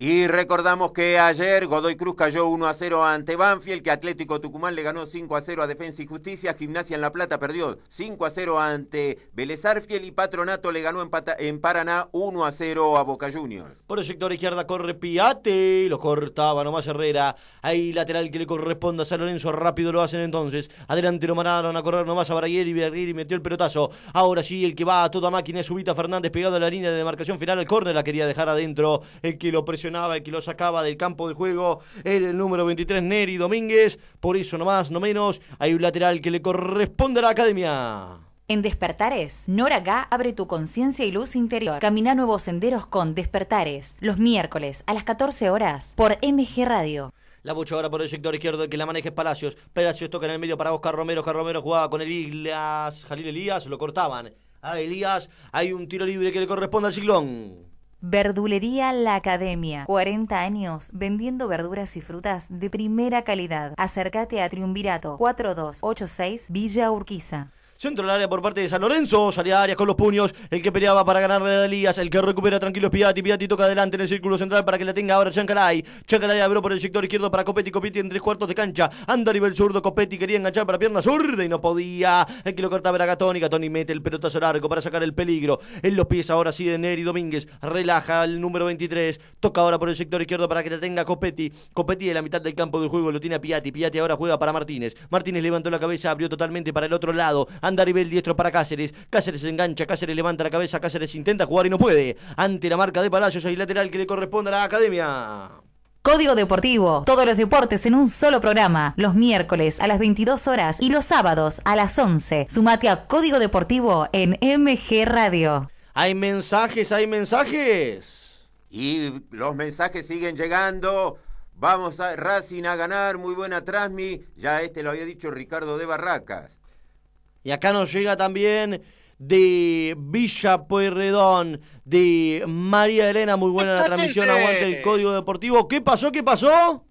Y 0.00 0.28
recordamos 0.28 0.92
que 0.92 1.18
ayer 1.18 1.66
Godoy 1.66 1.96
Cruz 1.96 2.14
cayó 2.14 2.46
1 2.46 2.68
a 2.68 2.72
0 2.72 3.04
ante 3.04 3.34
Banfield, 3.34 3.82
que 3.82 3.90
Atlético 3.90 4.40
Tucumán 4.40 4.76
le 4.76 4.84
ganó 4.84 5.06
5 5.06 5.34
a 5.34 5.40
0 5.40 5.60
a 5.60 5.66
Defensa 5.66 6.00
y 6.00 6.06
Justicia, 6.06 6.54
Gimnasia 6.54 6.94
en 6.94 7.00
La 7.00 7.10
Plata 7.10 7.40
perdió 7.40 7.80
5 7.88 8.24
a 8.24 8.30
0 8.30 8.60
ante 8.60 9.18
Vélez 9.32 9.64
Arfiel 9.64 10.04
y 10.04 10.12
Patronato 10.12 10.70
le 10.70 10.82
ganó 10.82 11.02
en, 11.02 11.10
en, 11.40 11.60
Paraná 11.60 12.06
1 12.12 12.44
a 12.44 12.52
0 12.52 12.96
a 12.96 13.02
Boca 13.02 13.28
Juniors. 13.32 13.74
Por 13.88 13.98
el 13.98 14.04
sector 14.04 14.32
izquierda 14.32 14.68
corre 14.68 14.94
Piate, 14.94 15.88
lo 15.88 15.98
cortaba 15.98 16.62
nomás 16.62 16.86
Herrera, 16.86 17.34
ahí 17.60 17.92
lateral 17.92 18.30
que 18.30 18.38
le 18.38 18.46
corresponde 18.46 19.02
a 19.02 19.04
San 19.04 19.18
Lorenzo, 19.18 19.50
rápido 19.50 19.90
lo 19.90 20.00
hacen 20.00 20.20
entonces, 20.20 20.70
adelante 20.86 21.26
lo 21.26 21.34
mandaron 21.34 21.76
a 21.76 21.82
correr 21.82 22.06
nomás 22.06 22.30
a 22.30 22.34
Baraguer 22.34 22.68
y 22.68 23.14
metió 23.14 23.34
el 23.34 23.42
pelotazo, 23.42 23.90
ahora 24.12 24.44
sí 24.44 24.64
el 24.64 24.76
que 24.76 24.84
va 24.84 25.02
a 25.02 25.10
toda 25.10 25.28
máquina 25.32 25.58
es 25.58 25.68
Ubita 25.68 25.92
Fernández 25.96 26.30
pegado 26.30 26.54
a 26.54 26.60
la 26.60 26.70
línea 26.70 26.92
de 26.92 26.98
demarcación 26.98 27.40
final, 27.40 27.58
el 27.58 27.66
córner 27.66 27.96
la 27.96 28.04
quería 28.04 28.28
dejar 28.28 28.48
adentro, 28.48 29.02
el 29.22 29.36
que 29.36 29.50
lo 29.50 29.64
presionó 29.64 29.87
el 29.88 30.22
que 30.22 30.30
lo 30.30 30.42
sacaba 30.42 30.82
del 30.82 30.96
campo 30.96 31.28
de 31.28 31.34
juego 31.34 31.80
era 32.04 32.28
el 32.28 32.36
número 32.36 32.64
23 32.66 33.02
Neri 33.02 33.36
Domínguez. 33.36 33.98
Por 34.20 34.36
eso, 34.36 34.58
no 34.58 34.64
más, 34.64 34.90
no 34.90 35.00
menos, 35.00 35.40
hay 35.58 35.74
un 35.74 35.82
lateral 35.82 36.20
que 36.20 36.30
le 36.30 36.42
corresponde 36.42 37.20
a 37.20 37.22
la 37.22 37.30
academia. 37.30 38.18
En 38.50 38.62
Despertares, 38.62 39.44
Nora 39.46 39.80
Gá 39.80 40.08
abre 40.10 40.32
tu 40.32 40.46
conciencia 40.46 41.04
y 41.04 41.10
luz 41.10 41.36
interior. 41.36 41.80
Camina 41.80 42.14
nuevos 42.14 42.44
senderos 42.44 42.86
con 42.86 43.14
Despertares, 43.14 43.98
los 44.00 44.18
miércoles 44.18 44.84
a 44.86 44.94
las 44.94 45.04
14 45.04 45.50
horas 45.50 45.92
por 45.96 46.16
MG 46.22 46.64
Radio. 46.64 47.12
La 47.42 47.52
bucha 47.52 47.74
ahora 47.74 47.90
por 47.90 48.02
el 48.02 48.08
sector 48.08 48.34
izquierdo, 48.34 48.68
que 48.68 48.76
la 48.76 48.86
maneja 48.86 49.08
es 49.08 49.14
Palacios. 49.14 49.56
Palacios 49.72 50.10
toca 50.10 50.26
en 50.26 50.32
el 50.32 50.38
medio 50.38 50.56
para 50.56 50.72
Oscar 50.72 50.94
Romero. 50.94 51.20
Oscar 51.20 51.36
Romero 51.36 51.62
jugaba 51.62 51.88
con 51.90 52.00
Elías, 52.00 53.04
Jalil 53.04 53.28
Elías, 53.28 53.66
lo 53.66 53.78
cortaban. 53.78 54.32
A 54.60 54.80
Elías 54.80 55.28
hay 55.52 55.72
un 55.72 55.86
tiro 55.86 56.04
libre 56.04 56.32
que 56.32 56.40
le 56.40 56.46
corresponde 56.46 56.88
al 56.88 56.94
Ciclón. 56.94 57.67
Verdulería 58.00 58.92
La 58.92 59.16
Academia. 59.16 59.84
40 59.86 60.38
años 60.38 60.90
vendiendo 60.94 61.48
verduras 61.48 61.96
y 61.96 62.00
frutas 62.00 62.46
de 62.48 62.70
primera 62.70 63.24
calidad. 63.24 63.74
Acércate 63.76 64.40
a 64.40 64.48
Triunvirato 64.48 65.16
4286 65.16 66.46
Villa 66.48 66.92
Urquiza. 66.92 67.50
Centro 67.80 68.04
del 68.04 68.10
área 68.10 68.28
por 68.28 68.42
parte 68.42 68.60
de 68.60 68.68
San 68.68 68.80
Lorenzo. 68.80 69.30
Salía 69.30 69.62
Arias 69.62 69.76
con 69.76 69.86
los 69.86 69.94
puños. 69.94 70.34
El 70.50 70.60
que 70.60 70.72
peleaba 70.72 71.04
para 71.04 71.20
ganarle 71.20 71.50
a 71.50 71.64
Elías. 71.64 71.96
El 71.98 72.10
que 72.10 72.20
recupera 72.20 72.58
tranquilo 72.58 72.90
Piatti. 72.90 73.22
Piatti 73.22 73.46
toca 73.46 73.66
adelante 73.66 73.94
en 73.94 74.00
el 74.00 74.08
círculo 74.08 74.36
central 74.36 74.64
para 74.64 74.78
que 74.78 74.84
la 74.84 74.92
tenga 74.92 75.14
ahora 75.14 75.30
Chancalay. 75.30 75.84
Chancalay 76.04 76.40
abrió 76.40 76.60
por 76.60 76.72
el 76.72 76.80
sector 76.80 77.04
izquierdo 77.04 77.30
para 77.30 77.44
Copetti. 77.44 77.70
Copetti 77.70 78.00
en 78.00 78.08
tres 78.08 78.20
cuartos 78.20 78.48
de 78.48 78.56
cancha. 78.56 78.90
Anda 79.06 79.30
a 79.30 79.32
nivel 79.32 79.54
zurdo. 79.54 79.80
Copetti 79.80 80.18
quería 80.18 80.38
enganchar 80.38 80.66
para 80.66 80.76
pierna 80.76 81.00
zurda 81.00 81.44
y 81.44 81.48
no 81.48 81.60
podía. 81.60 82.26
El 82.42 82.56
que 82.56 82.62
lo 82.62 82.68
cortaba 82.68 82.96
era 82.96 83.06
Gatoni. 83.06 83.38
Gatoni 83.38 83.70
mete 83.70 83.92
el 83.92 84.02
pelotazo 84.02 84.40
largo 84.40 84.68
para 84.68 84.82
sacar 84.82 85.04
el 85.04 85.14
peligro. 85.14 85.60
En 85.80 85.94
los 85.94 86.08
pies 86.08 86.30
ahora 86.30 86.50
sí 86.50 86.64
de 86.64 86.78
Neri 86.78 87.04
Domínguez. 87.04 87.46
Relaja 87.62 88.24
el 88.24 88.40
número 88.40 88.64
23. 88.64 89.20
Toca 89.38 89.60
ahora 89.60 89.78
por 89.78 89.88
el 89.88 89.94
sector 89.94 90.20
izquierdo 90.20 90.48
para 90.48 90.64
que 90.64 90.70
la 90.70 90.80
tenga 90.80 91.04
Copetti. 91.04 91.52
Copetti 91.72 92.08
en 92.08 92.14
la 92.14 92.22
mitad 92.22 92.42
del 92.42 92.56
campo 92.56 92.82
de 92.82 92.88
juego 92.88 93.12
lo 93.12 93.20
tiene 93.20 93.36
a 93.36 93.40
Piatti. 93.40 93.70
Piatti 93.70 94.00
ahora 94.00 94.16
juega 94.16 94.36
para 94.36 94.52
Martínez. 94.52 94.96
Martínez 95.10 95.44
levantó 95.44 95.70
la 95.70 95.78
cabeza. 95.78 96.10
Abrió 96.10 96.28
totalmente 96.28 96.72
para 96.72 96.86
el 96.86 96.92
otro 96.92 97.12
lado. 97.12 97.46
Anda 97.68 97.82
a 97.82 97.86
nivel 97.86 98.08
diestro 98.08 98.34
para 98.34 98.50
Cáceres. 98.50 98.94
Cáceres 99.10 99.44
engancha, 99.44 99.86
Cáceres 99.86 100.16
levanta 100.16 100.42
la 100.42 100.50
cabeza, 100.50 100.80
Cáceres 100.80 101.14
intenta 101.14 101.44
jugar 101.46 101.66
y 101.66 101.70
no 101.70 101.78
puede. 101.78 102.16
Ante 102.36 102.68
la 102.70 102.78
marca 102.78 103.02
de 103.02 103.10
Palacios, 103.10 103.44
hay 103.44 103.56
lateral 103.56 103.90
que 103.90 103.98
le 103.98 104.06
corresponde 104.06 104.50
a 104.50 104.52
la 104.52 104.64
academia. 104.64 105.50
Código 106.00 106.34
Deportivo. 106.34 107.02
Todos 107.04 107.26
los 107.26 107.36
deportes 107.36 107.84
en 107.84 107.94
un 107.94 108.08
solo 108.08 108.40
programa. 108.40 108.94
Los 108.96 109.14
miércoles 109.14 109.80
a 109.80 109.86
las 109.86 109.98
22 109.98 110.48
horas 110.48 110.80
y 110.80 110.88
los 110.88 111.04
sábados 111.04 111.60
a 111.66 111.76
las 111.76 111.98
11. 111.98 112.46
Sumate 112.48 112.88
a 112.88 113.06
Código 113.06 113.38
Deportivo 113.38 114.08
en 114.12 114.38
MG 114.40 115.04
Radio. 115.04 115.70
Hay 115.92 116.14
mensajes, 116.14 116.90
hay 116.92 117.06
mensajes. 117.06 118.48
Y 118.70 119.12
los 119.30 119.54
mensajes 119.54 120.06
siguen 120.06 120.36
llegando. 120.36 121.18
Vamos 121.52 122.00
a 122.00 122.16
Racing 122.16 122.64
a 122.64 122.76
ganar. 122.76 123.18
Muy 123.18 123.34
buena 123.34 123.62
Transmi. 123.62 124.22
Ya 124.36 124.62
este 124.62 124.82
lo 124.82 124.90
había 124.90 125.04
dicho 125.04 125.30
Ricardo 125.30 125.76
de 125.76 125.84
Barracas. 125.84 126.57
Y 127.48 127.50
acá 127.50 127.72
nos 127.72 127.90
llega 127.90 128.14
también 128.14 128.84
de 129.16 129.94
Villa 129.96 130.66
Pueyrredón, 130.68 131.62
de 131.82 132.44
María 132.46 133.08
Elena, 133.08 133.38
muy 133.38 133.50
buena 133.50 133.72
la 133.72 133.84
transmisión, 133.84 134.28
aguante 134.28 134.64
el 134.64 134.82
código 134.82 135.12
deportivo. 135.12 135.66
¿Qué 135.66 135.80
pasó? 135.80 136.12
¿Qué 136.12 136.22
pasó? 136.22 136.84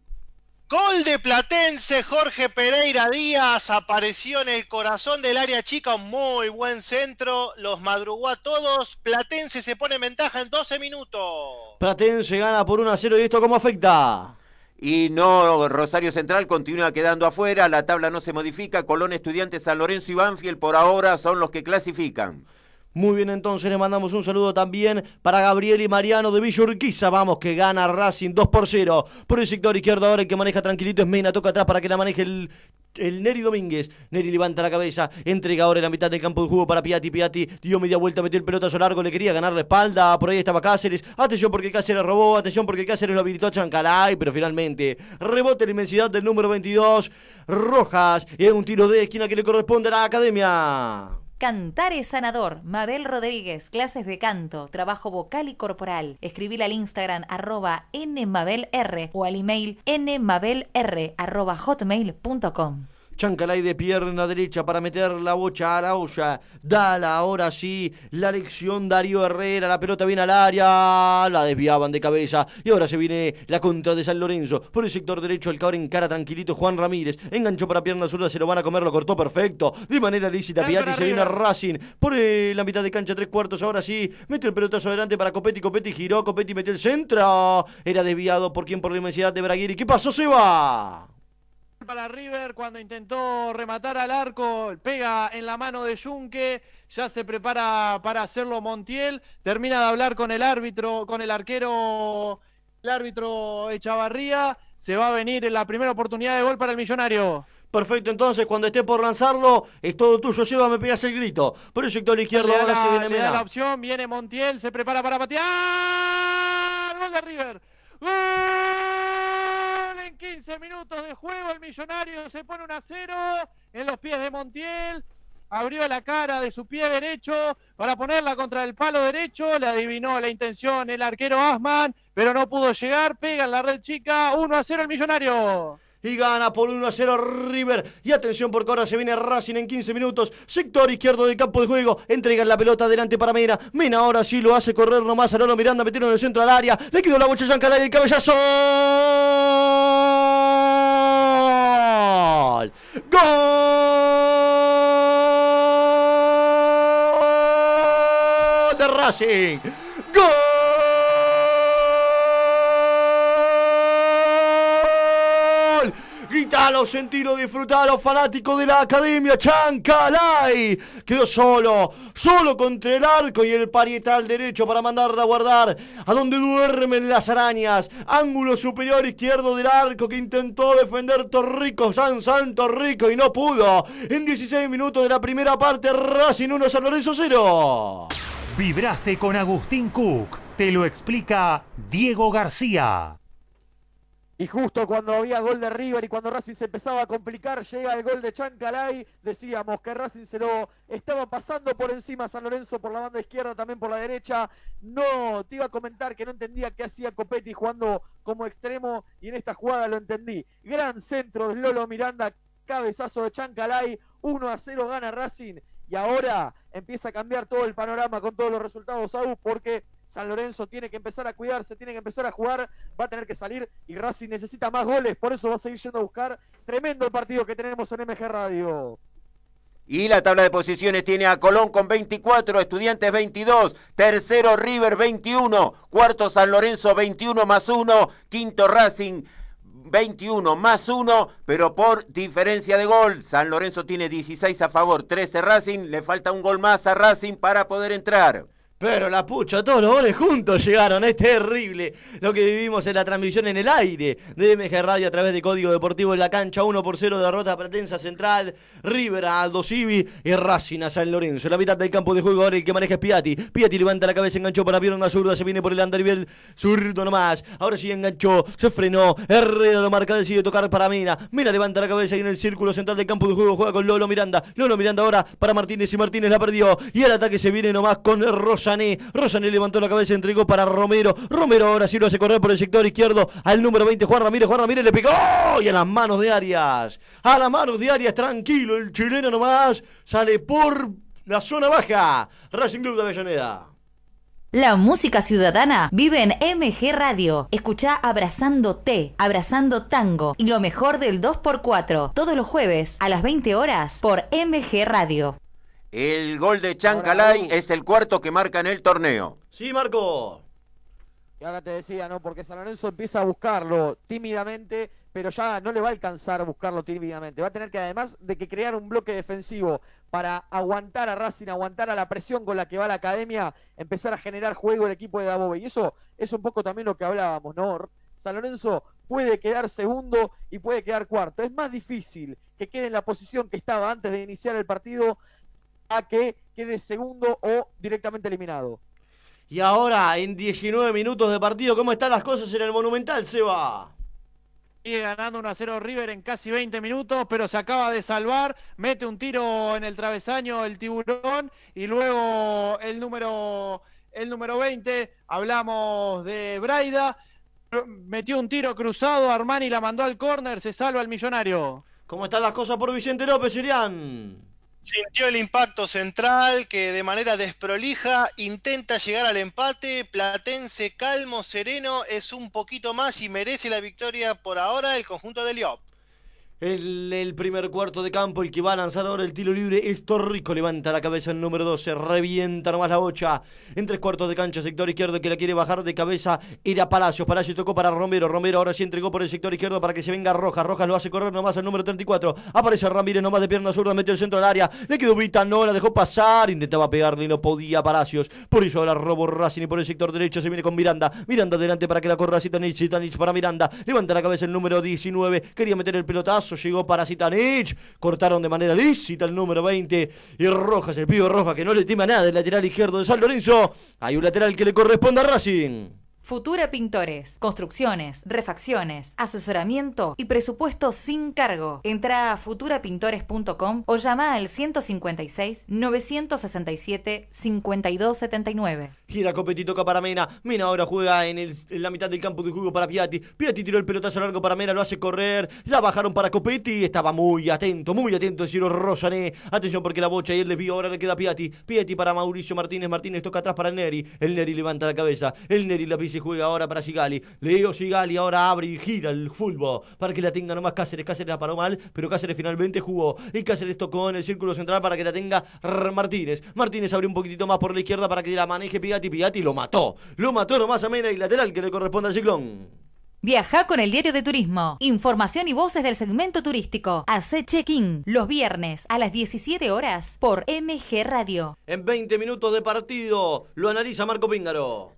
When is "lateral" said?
412.34-412.64, 414.24-414.56, 461.18-461.54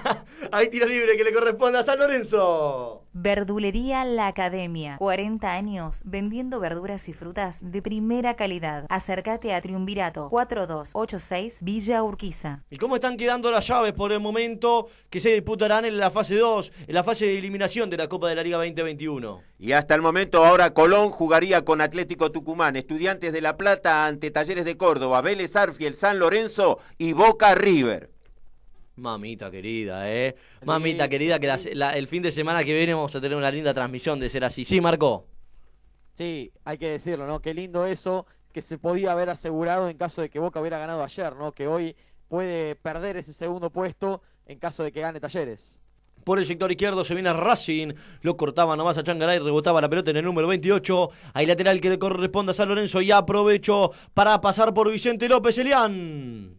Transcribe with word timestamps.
Ahí 0.50 0.68
tiro 0.68 0.86
libre 0.86 1.14
que 1.14 1.24
le 1.24 1.32
corresponde 1.32 1.78
a 1.78 1.82
San 1.82 1.98
Lorenzo. 1.98 3.04
Verdulería 3.12 4.06
La 4.06 4.28
Academia. 4.28 4.96
40 4.96 5.52
años 5.52 6.02
vendiendo 6.06 6.58
verduras 6.58 7.06
y 7.10 7.12
frutas 7.12 7.60
de 7.70 7.82
primera 7.82 8.34
calidad. 8.34 8.86
Acércate 8.88 9.54
a 9.54 9.60
Triunvirato 9.60 10.30
4286 10.30 11.58
Villa 11.60 12.02
Urquiza. 12.02 12.62
¿Y 12.70 12.78
cómo 12.78 12.94
están 12.94 13.18
quedando 13.20 13.50
las 13.50 13.66
llaves 13.68 13.92
por 13.92 14.10
el 14.10 14.18
momento 14.20 14.88
que 15.10 15.20
se 15.20 15.32
disputarán 15.34 15.84
en 15.84 15.98
la 15.98 16.10
fase 16.10 16.36
2, 16.36 16.72
en 16.88 16.94
la 16.94 17.04
fase 17.04 17.26
de 17.26 17.38
eliminación 17.38 17.88
de 17.90 17.96
la 17.98 18.08
Copa 18.08 18.28
de 18.28 18.34
la 18.34 18.42
Liga 18.42 18.56
2021? 18.56 19.42
Y 19.58 19.72
hasta 19.72 19.94
el 19.94 20.02
momento 20.02 20.44
ahora 20.44 20.72
Colón 20.74 21.10
jugaría 21.10 21.64
con 21.64 21.80
Atlético 21.80 22.32
Tucumán, 22.32 22.76
Estudiantes 22.76 23.32
de 23.32 23.40
La 23.42 23.56
Plata 23.56 24.06
ante 24.06 24.30
Talleres 24.30 24.64
de 24.64 24.76
Córdoba, 24.76 25.20
Vélez 25.20 25.54
Arfiel, 25.54 25.94
San 25.94 26.18
Lorenzo 26.18 26.78
y 26.98 27.12
Boca 27.12 27.54
River. 27.54 28.10
Mamita 28.96 29.50
querida, 29.50 30.10
¿eh? 30.10 30.34
Mamita 30.64 31.08
querida, 31.08 31.38
que 31.38 31.46
la- 31.46 31.58
la- 31.74 31.96
el 31.96 32.08
fin 32.08 32.22
de 32.22 32.32
semana 32.32 32.64
que 32.64 32.74
viene 32.76 32.92
vamos 32.94 33.14
a 33.14 33.20
tener 33.20 33.36
una 33.36 33.50
linda 33.50 33.72
transmisión 33.72 34.18
de 34.20 34.28
ser 34.28 34.44
así. 34.44 34.64
Sí, 34.64 34.80
Marco. 34.80 35.26
Sí, 36.14 36.52
hay 36.64 36.76
que 36.76 36.88
decirlo, 36.88 37.26
¿no? 37.26 37.40
Qué 37.40 37.54
lindo 37.54 37.86
eso 37.86 38.26
que 38.52 38.60
se 38.62 38.78
podía 38.78 39.12
haber 39.12 39.30
asegurado 39.30 39.88
en 39.88 39.96
caso 39.96 40.20
de 40.20 40.28
que 40.28 40.38
Boca 40.40 40.60
hubiera 40.60 40.78
ganado 40.78 41.02
ayer, 41.04 41.34
¿no? 41.36 41.52
Que 41.52 41.66
hoy 41.68 41.94
puede 42.30 42.76
perder 42.76 43.16
ese 43.16 43.34
segundo 43.34 43.70
puesto 43.70 44.22
en 44.46 44.58
caso 44.58 44.84
de 44.84 44.92
que 44.92 45.00
gane 45.00 45.20
Talleres. 45.20 45.76
Por 46.24 46.38
el 46.38 46.46
sector 46.46 46.70
izquierdo 46.70 47.04
se 47.04 47.14
viene 47.14 47.32
Racing. 47.32 47.92
Lo 48.22 48.36
cortaba 48.36 48.76
nomás 48.76 48.96
a 48.98 49.02
Changaray, 49.02 49.38
rebotaba 49.38 49.80
la 49.80 49.88
pelota 49.88 50.10
en 50.10 50.18
el 50.18 50.24
número 50.24 50.46
28. 50.46 51.10
Hay 51.34 51.46
lateral 51.46 51.80
que 51.80 51.90
le 51.90 51.98
corresponde 51.98 52.52
a 52.52 52.54
San 52.54 52.68
Lorenzo 52.68 53.00
y 53.00 53.10
aprovecho 53.10 53.90
para 54.14 54.40
pasar 54.40 54.72
por 54.72 54.90
Vicente 54.90 55.28
López 55.28 55.58
Elián. 55.58 56.56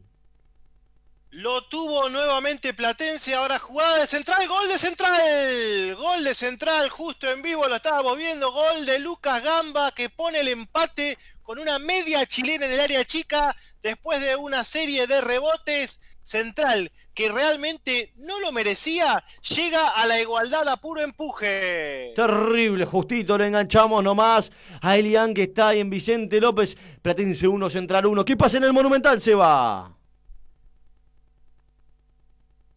Lo 1.29 1.61
tuvo 1.63 2.09
nuevamente 2.09 2.73
Platense, 2.73 3.33
ahora 3.33 3.57
jugada 3.57 3.99
de 3.99 4.07
central, 4.07 4.45
gol 4.49 4.67
de 4.67 4.77
central, 4.77 5.95
gol 5.95 6.25
de 6.25 6.35
central, 6.35 6.89
justo 6.89 7.31
en 7.31 7.41
vivo 7.41 7.69
lo 7.69 7.77
estábamos 7.77 8.17
viendo, 8.17 8.51
gol 8.51 8.85
de 8.85 8.99
Lucas 8.99 9.41
Gamba 9.41 9.91
que 9.91 10.09
pone 10.09 10.41
el 10.41 10.49
empate 10.49 11.17
con 11.41 11.57
una 11.57 11.79
media 11.79 12.25
chilena 12.25 12.65
en 12.65 12.73
el 12.73 12.81
área 12.81 13.05
chica 13.05 13.55
después 13.83 14.21
de 14.21 14.35
una 14.35 14.63
serie 14.63 15.07
de 15.07 15.21
rebotes, 15.21 16.01
central 16.21 16.91
que 17.13 17.29
realmente 17.29 18.13
no 18.15 18.39
lo 18.39 18.51
merecía, 18.51 19.23
llega 19.55 19.89
a 19.89 20.05
la 20.05 20.21
igualdad 20.21 20.67
a 20.67 20.77
puro 20.77 21.01
empuje. 21.01 22.13
Terrible, 22.15 22.85
justito, 22.85 23.37
le 23.37 23.47
enganchamos 23.47 24.03
nomás 24.03 24.51
a 24.81 24.97
Elián 24.97 25.33
que 25.33 25.43
está 25.43 25.69
ahí 25.69 25.79
en 25.79 25.89
Vicente 25.89 26.39
López. 26.39 26.77
Platense 27.01 27.47
1, 27.47 27.69
Central 27.69 28.05
1. 28.05 28.25
¿Qué 28.25 28.37
pasa 28.37 28.57
en 28.57 28.63
el 28.63 28.73
Monumental, 28.73 29.19
se 29.19 29.35
va? 29.35 30.00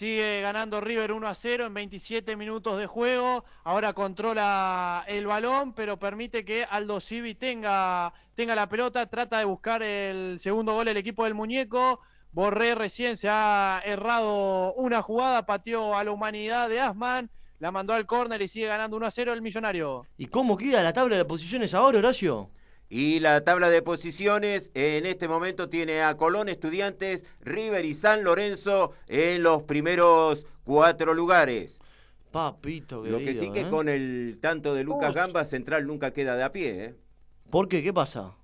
Sigue 0.04 0.42
ganando 0.42 0.82
River 0.82 1.12
1 1.12 1.26
a 1.26 1.32
0 1.32 1.64
en 1.64 1.72
27 1.72 2.36
minutos 2.36 2.78
de 2.78 2.84
juego. 2.84 3.46
Ahora 3.62 3.94
controla 3.94 5.02
el 5.06 5.26
balón, 5.26 5.72
pero 5.72 5.98
permite 5.98 6.44
que 6.44 6.66
Aldo 6.68 7.00
Civi 7.00 7.34
tenga, 7.34 8.12
tenga 8.34 8.54
la 8.54 8.68
pelota. 8.68 9.06
Trata 9.06 9.38
de 9.38 9.46
buscar 9.46 9.82
el 9.82 10.40
segundo 10.40 10.74
gol 10.74 10.88
el 10.88 10.98
equipo 10.98 11.24
del 11.24 11.32
muñeco. 11.32 12.00
Borré 12.32 12.74
recién 12.74 13.16
se 13.16 13.30
ha 13.30 13.80
errado 13.82 14.74
una 14.74 15.00
jugada, 15.00 15.46
pateó 15.46 15.96
a 15.96 16.04
la 16.04 16.10
humanidad 16.10 16.68
de 16.68 16.80
Asman, 16.80 17.30
la 17.58 17.70
mandó 17.70 17.94
al 17.94 18.04
córner 18.04 18.42
y 18.42 18.48
sigue 18.48 18.66
ganando 18.66 18.98
1 18.98 19.06
a 19.06 19.10
0 19.10 19.32
el 19.32 19.40
millonario. 19.40 20.04
¿Y 20.18 20.26
cómo 20.26 20.58
queda 20.58 20.82
la 20.82 20.92
tabla 20.92 21.16
de 21.16 21.24
posiciones 21.24 21.72
ahora, 21.72 22.00
Horacio? 22.00 22.48
Y 22.88 23.20
la 23.20 23.42
tabla 23.42 23.70
de 23.70 23.82
posiciones 23.82 24.70
en 24.74 25.06
este 25.06 25.26
momento 25.26 25.68
tiene 25.68 26.02
a 26.02 26.16
Colón, 26.16 26.48
Estudiantes, 26.48 27.24
River 27.40 27.84
y 27.84 27.94
San 27.94 28.24
Lorenzo 28.24 28.92
en 29.08 29.42
los 29.42 29.62
primeros 29.62 30.46
cuatro 30.64 31.14
lugares. 31.14 31.78
Papito, 32.30 33.04
Lo 33.04 33.18
que 33.18 33.34
sí 33.34 33.50
que 33.52 33.60
¿eh? 33.60 33.68
con 33.68 33.88
el 33.88 34.38
tanto 34.40 34.74
de 34.74 34.82
Lucas 34.82 35.14
Gamba, 35.14 35.44
Central 35.44 35.86
nunca 35.86 36.12
queda 36.12 36.36
de 36.36 36.42
a 36.42 36.52
pie. 36.52 36.84
¿eh? 36.84 36.94
¿Por 37.50 37.68
qué? 37.68 37.82
¿Qué 37.82 37.92
pasa? 37.92 38.34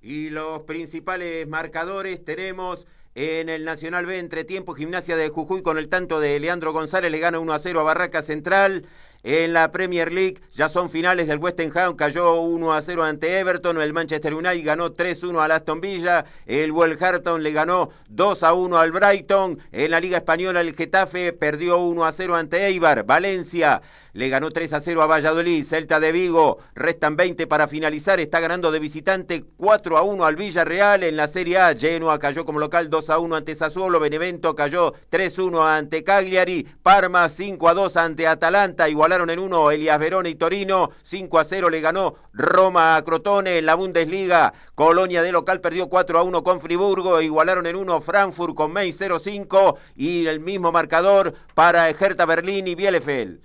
Y 0.00 0.30
los 0.30 0.62
principales 0.62 1.46
marcadores 1.46 2.24
tenemos 2.24 2.86
en 3.14 3.50
el 3.50 3.64
Nacional 3.64 4.06
B, 4.06 4.18
entretiempo, 4.18 4.74
Gimnasia 4.74 5.16
de 5.16 5.28
Jujuy 5.28 5.62
con 5.62 5.76
el 5.76 5.88
tanto 5.88 6.18
de 6.18 6.40
Leandro 6.40 6.72
González, 6.72 7.12
le 7.12 7.18
gana 7.18 7.38
1 7.38 7.52
a 7.52 7.58
0 7.58 7.80
a 7.80 7.82
Barraca 7.82 8.22
Central. 8.22 8.86
En 9.24 9.52
la 9.52 9.70
Premier 9.70 10.12
League 10.12 10.40
ya 10.52 10.68
son 10.68 10.90
finales 10.90 11.28
del 11.28 11.38
West 11.38 11.60
Ham, 11.76 11.94
cayó 11.94 12.40
1 12.40 12.72
a 12.72 12.82
0 12.82 13.04
ante 13.04 13.38
Everton, 13.38 13.80
el 13.80 13.92
Manchester 13.92 14.34
United 14.34 14.64
ganó 14.64 14.92
3-1 14.92 15.40
al 15.40 15.52
Aston 15.52 15.80
Villa, 15.80 16.24
el 16.44 16.72
Wolverhampton 16.72 17.40
le 17.40 17.52
ganó 17.52 17.90
2 18.08 18.42
a 18.42 18.52
1 18.52 18.78
al 18.78 18.90
Brighton, 18.90 19.60
en 19.70 19.90
la 19.92 20.00
Liga 20.00 20.18
Española 20.18 20.60
el 20.60 20.74
Getafe 20.74 21.32
perdió 21.32 21.78
1 21.78 22.04
a 22.04 22.10
0 22.10 22.34
ante 22.34 22.66
Eibar, 22.66 23.04
Valencia 23.04 23.80
le 24.12 24.28
ganó 24.28 24.50
3 24.50 24.72
a 24.74 24.80
0 24.80 25.02
a 25.02 25.06
Valladolid, 25.06 25.64
Celta 25.64 26.00
de 26.00 26.12
Vigo, 26.12 26.58
restan 26.74 27.16
20 27.16 27.46
para 27.46 27.68
finalizar, 27.68 28.20
está 28.20 28.40
ganando 28.40 28.70
de 28.70 28.78
visitante 28.78 29.44
4 29.56 29.96
a 29.96 30.02
1 30.02 30.24
al 30.24 30.36
Villarreal 30.36 31.02
en 31.04 31.16
la 31.16 31.28
Serie 31.28 31.58
A, 31.58 31.74
Genoa 31.74 32.18
cayó 32.18 32.44
como 32.44 32.58
local 32.58 32.90
2 32.90 33.10
a 33.10 33.18
1 33.18 33.36
ante 33.36 33.54
Sassuolo, 33.54 34.00
Benevento 34.00 34.54
cayó 34.54 34.92
3 35.08 35.38
a 35.38 35.42
1 35.42 35.66
ante 35.66 36.04
Cagliari, 36.04 36.66
Parma 36.82 37.28
5 37.28 37.68
a 37.68 37.74
2 37.74 37.96
ante 37.96 38.26
Atalanta, 38.26 38.88
igualaron 39.12 39.30
en 39.30 39.38
1 39.40 39.70
Elias 39.72 39.98
Verona 39.98 40.28
y 40.30 40.34
Torino, 40.36 40.90
5 41.02 41.38
a 41.38 41.44
0 41.44 41.68
le 41.68 41.82
ganó 41.82 42.14
Roma 42.32 42.96
a 42.96 43.04
Crotone 43.04 43.58
en 43.58 43.66
la 43.66 43.74
Bundesliga, 43.74 44.54
Colonia 44.74 45.20
de 45.20 45.32
local 45.32 45.60
perdió 45.60 45.90
4 45.90 46.18
a 46.18 46.22
1 46.22 46.42
con 46.42 46.62
Friburgo, 46.62 47.20
igualaron 47.20 47.66
en 47.66 47.76
1 47.76 48.00
Frankfurt 48.00 48.54
con 48.54 48.72
May 48.72 48.90
0-5 48.90 49.76
y 49.96 50.26
el 50.26 50.40
mismo 50.40 50.72
marcador 50.72 51.34
para 51.54 51.90
Hertha 51.90 52.24
Berlín 52.24 52.66
y 52.68 52.74
Bielefeld. 52.74 53.40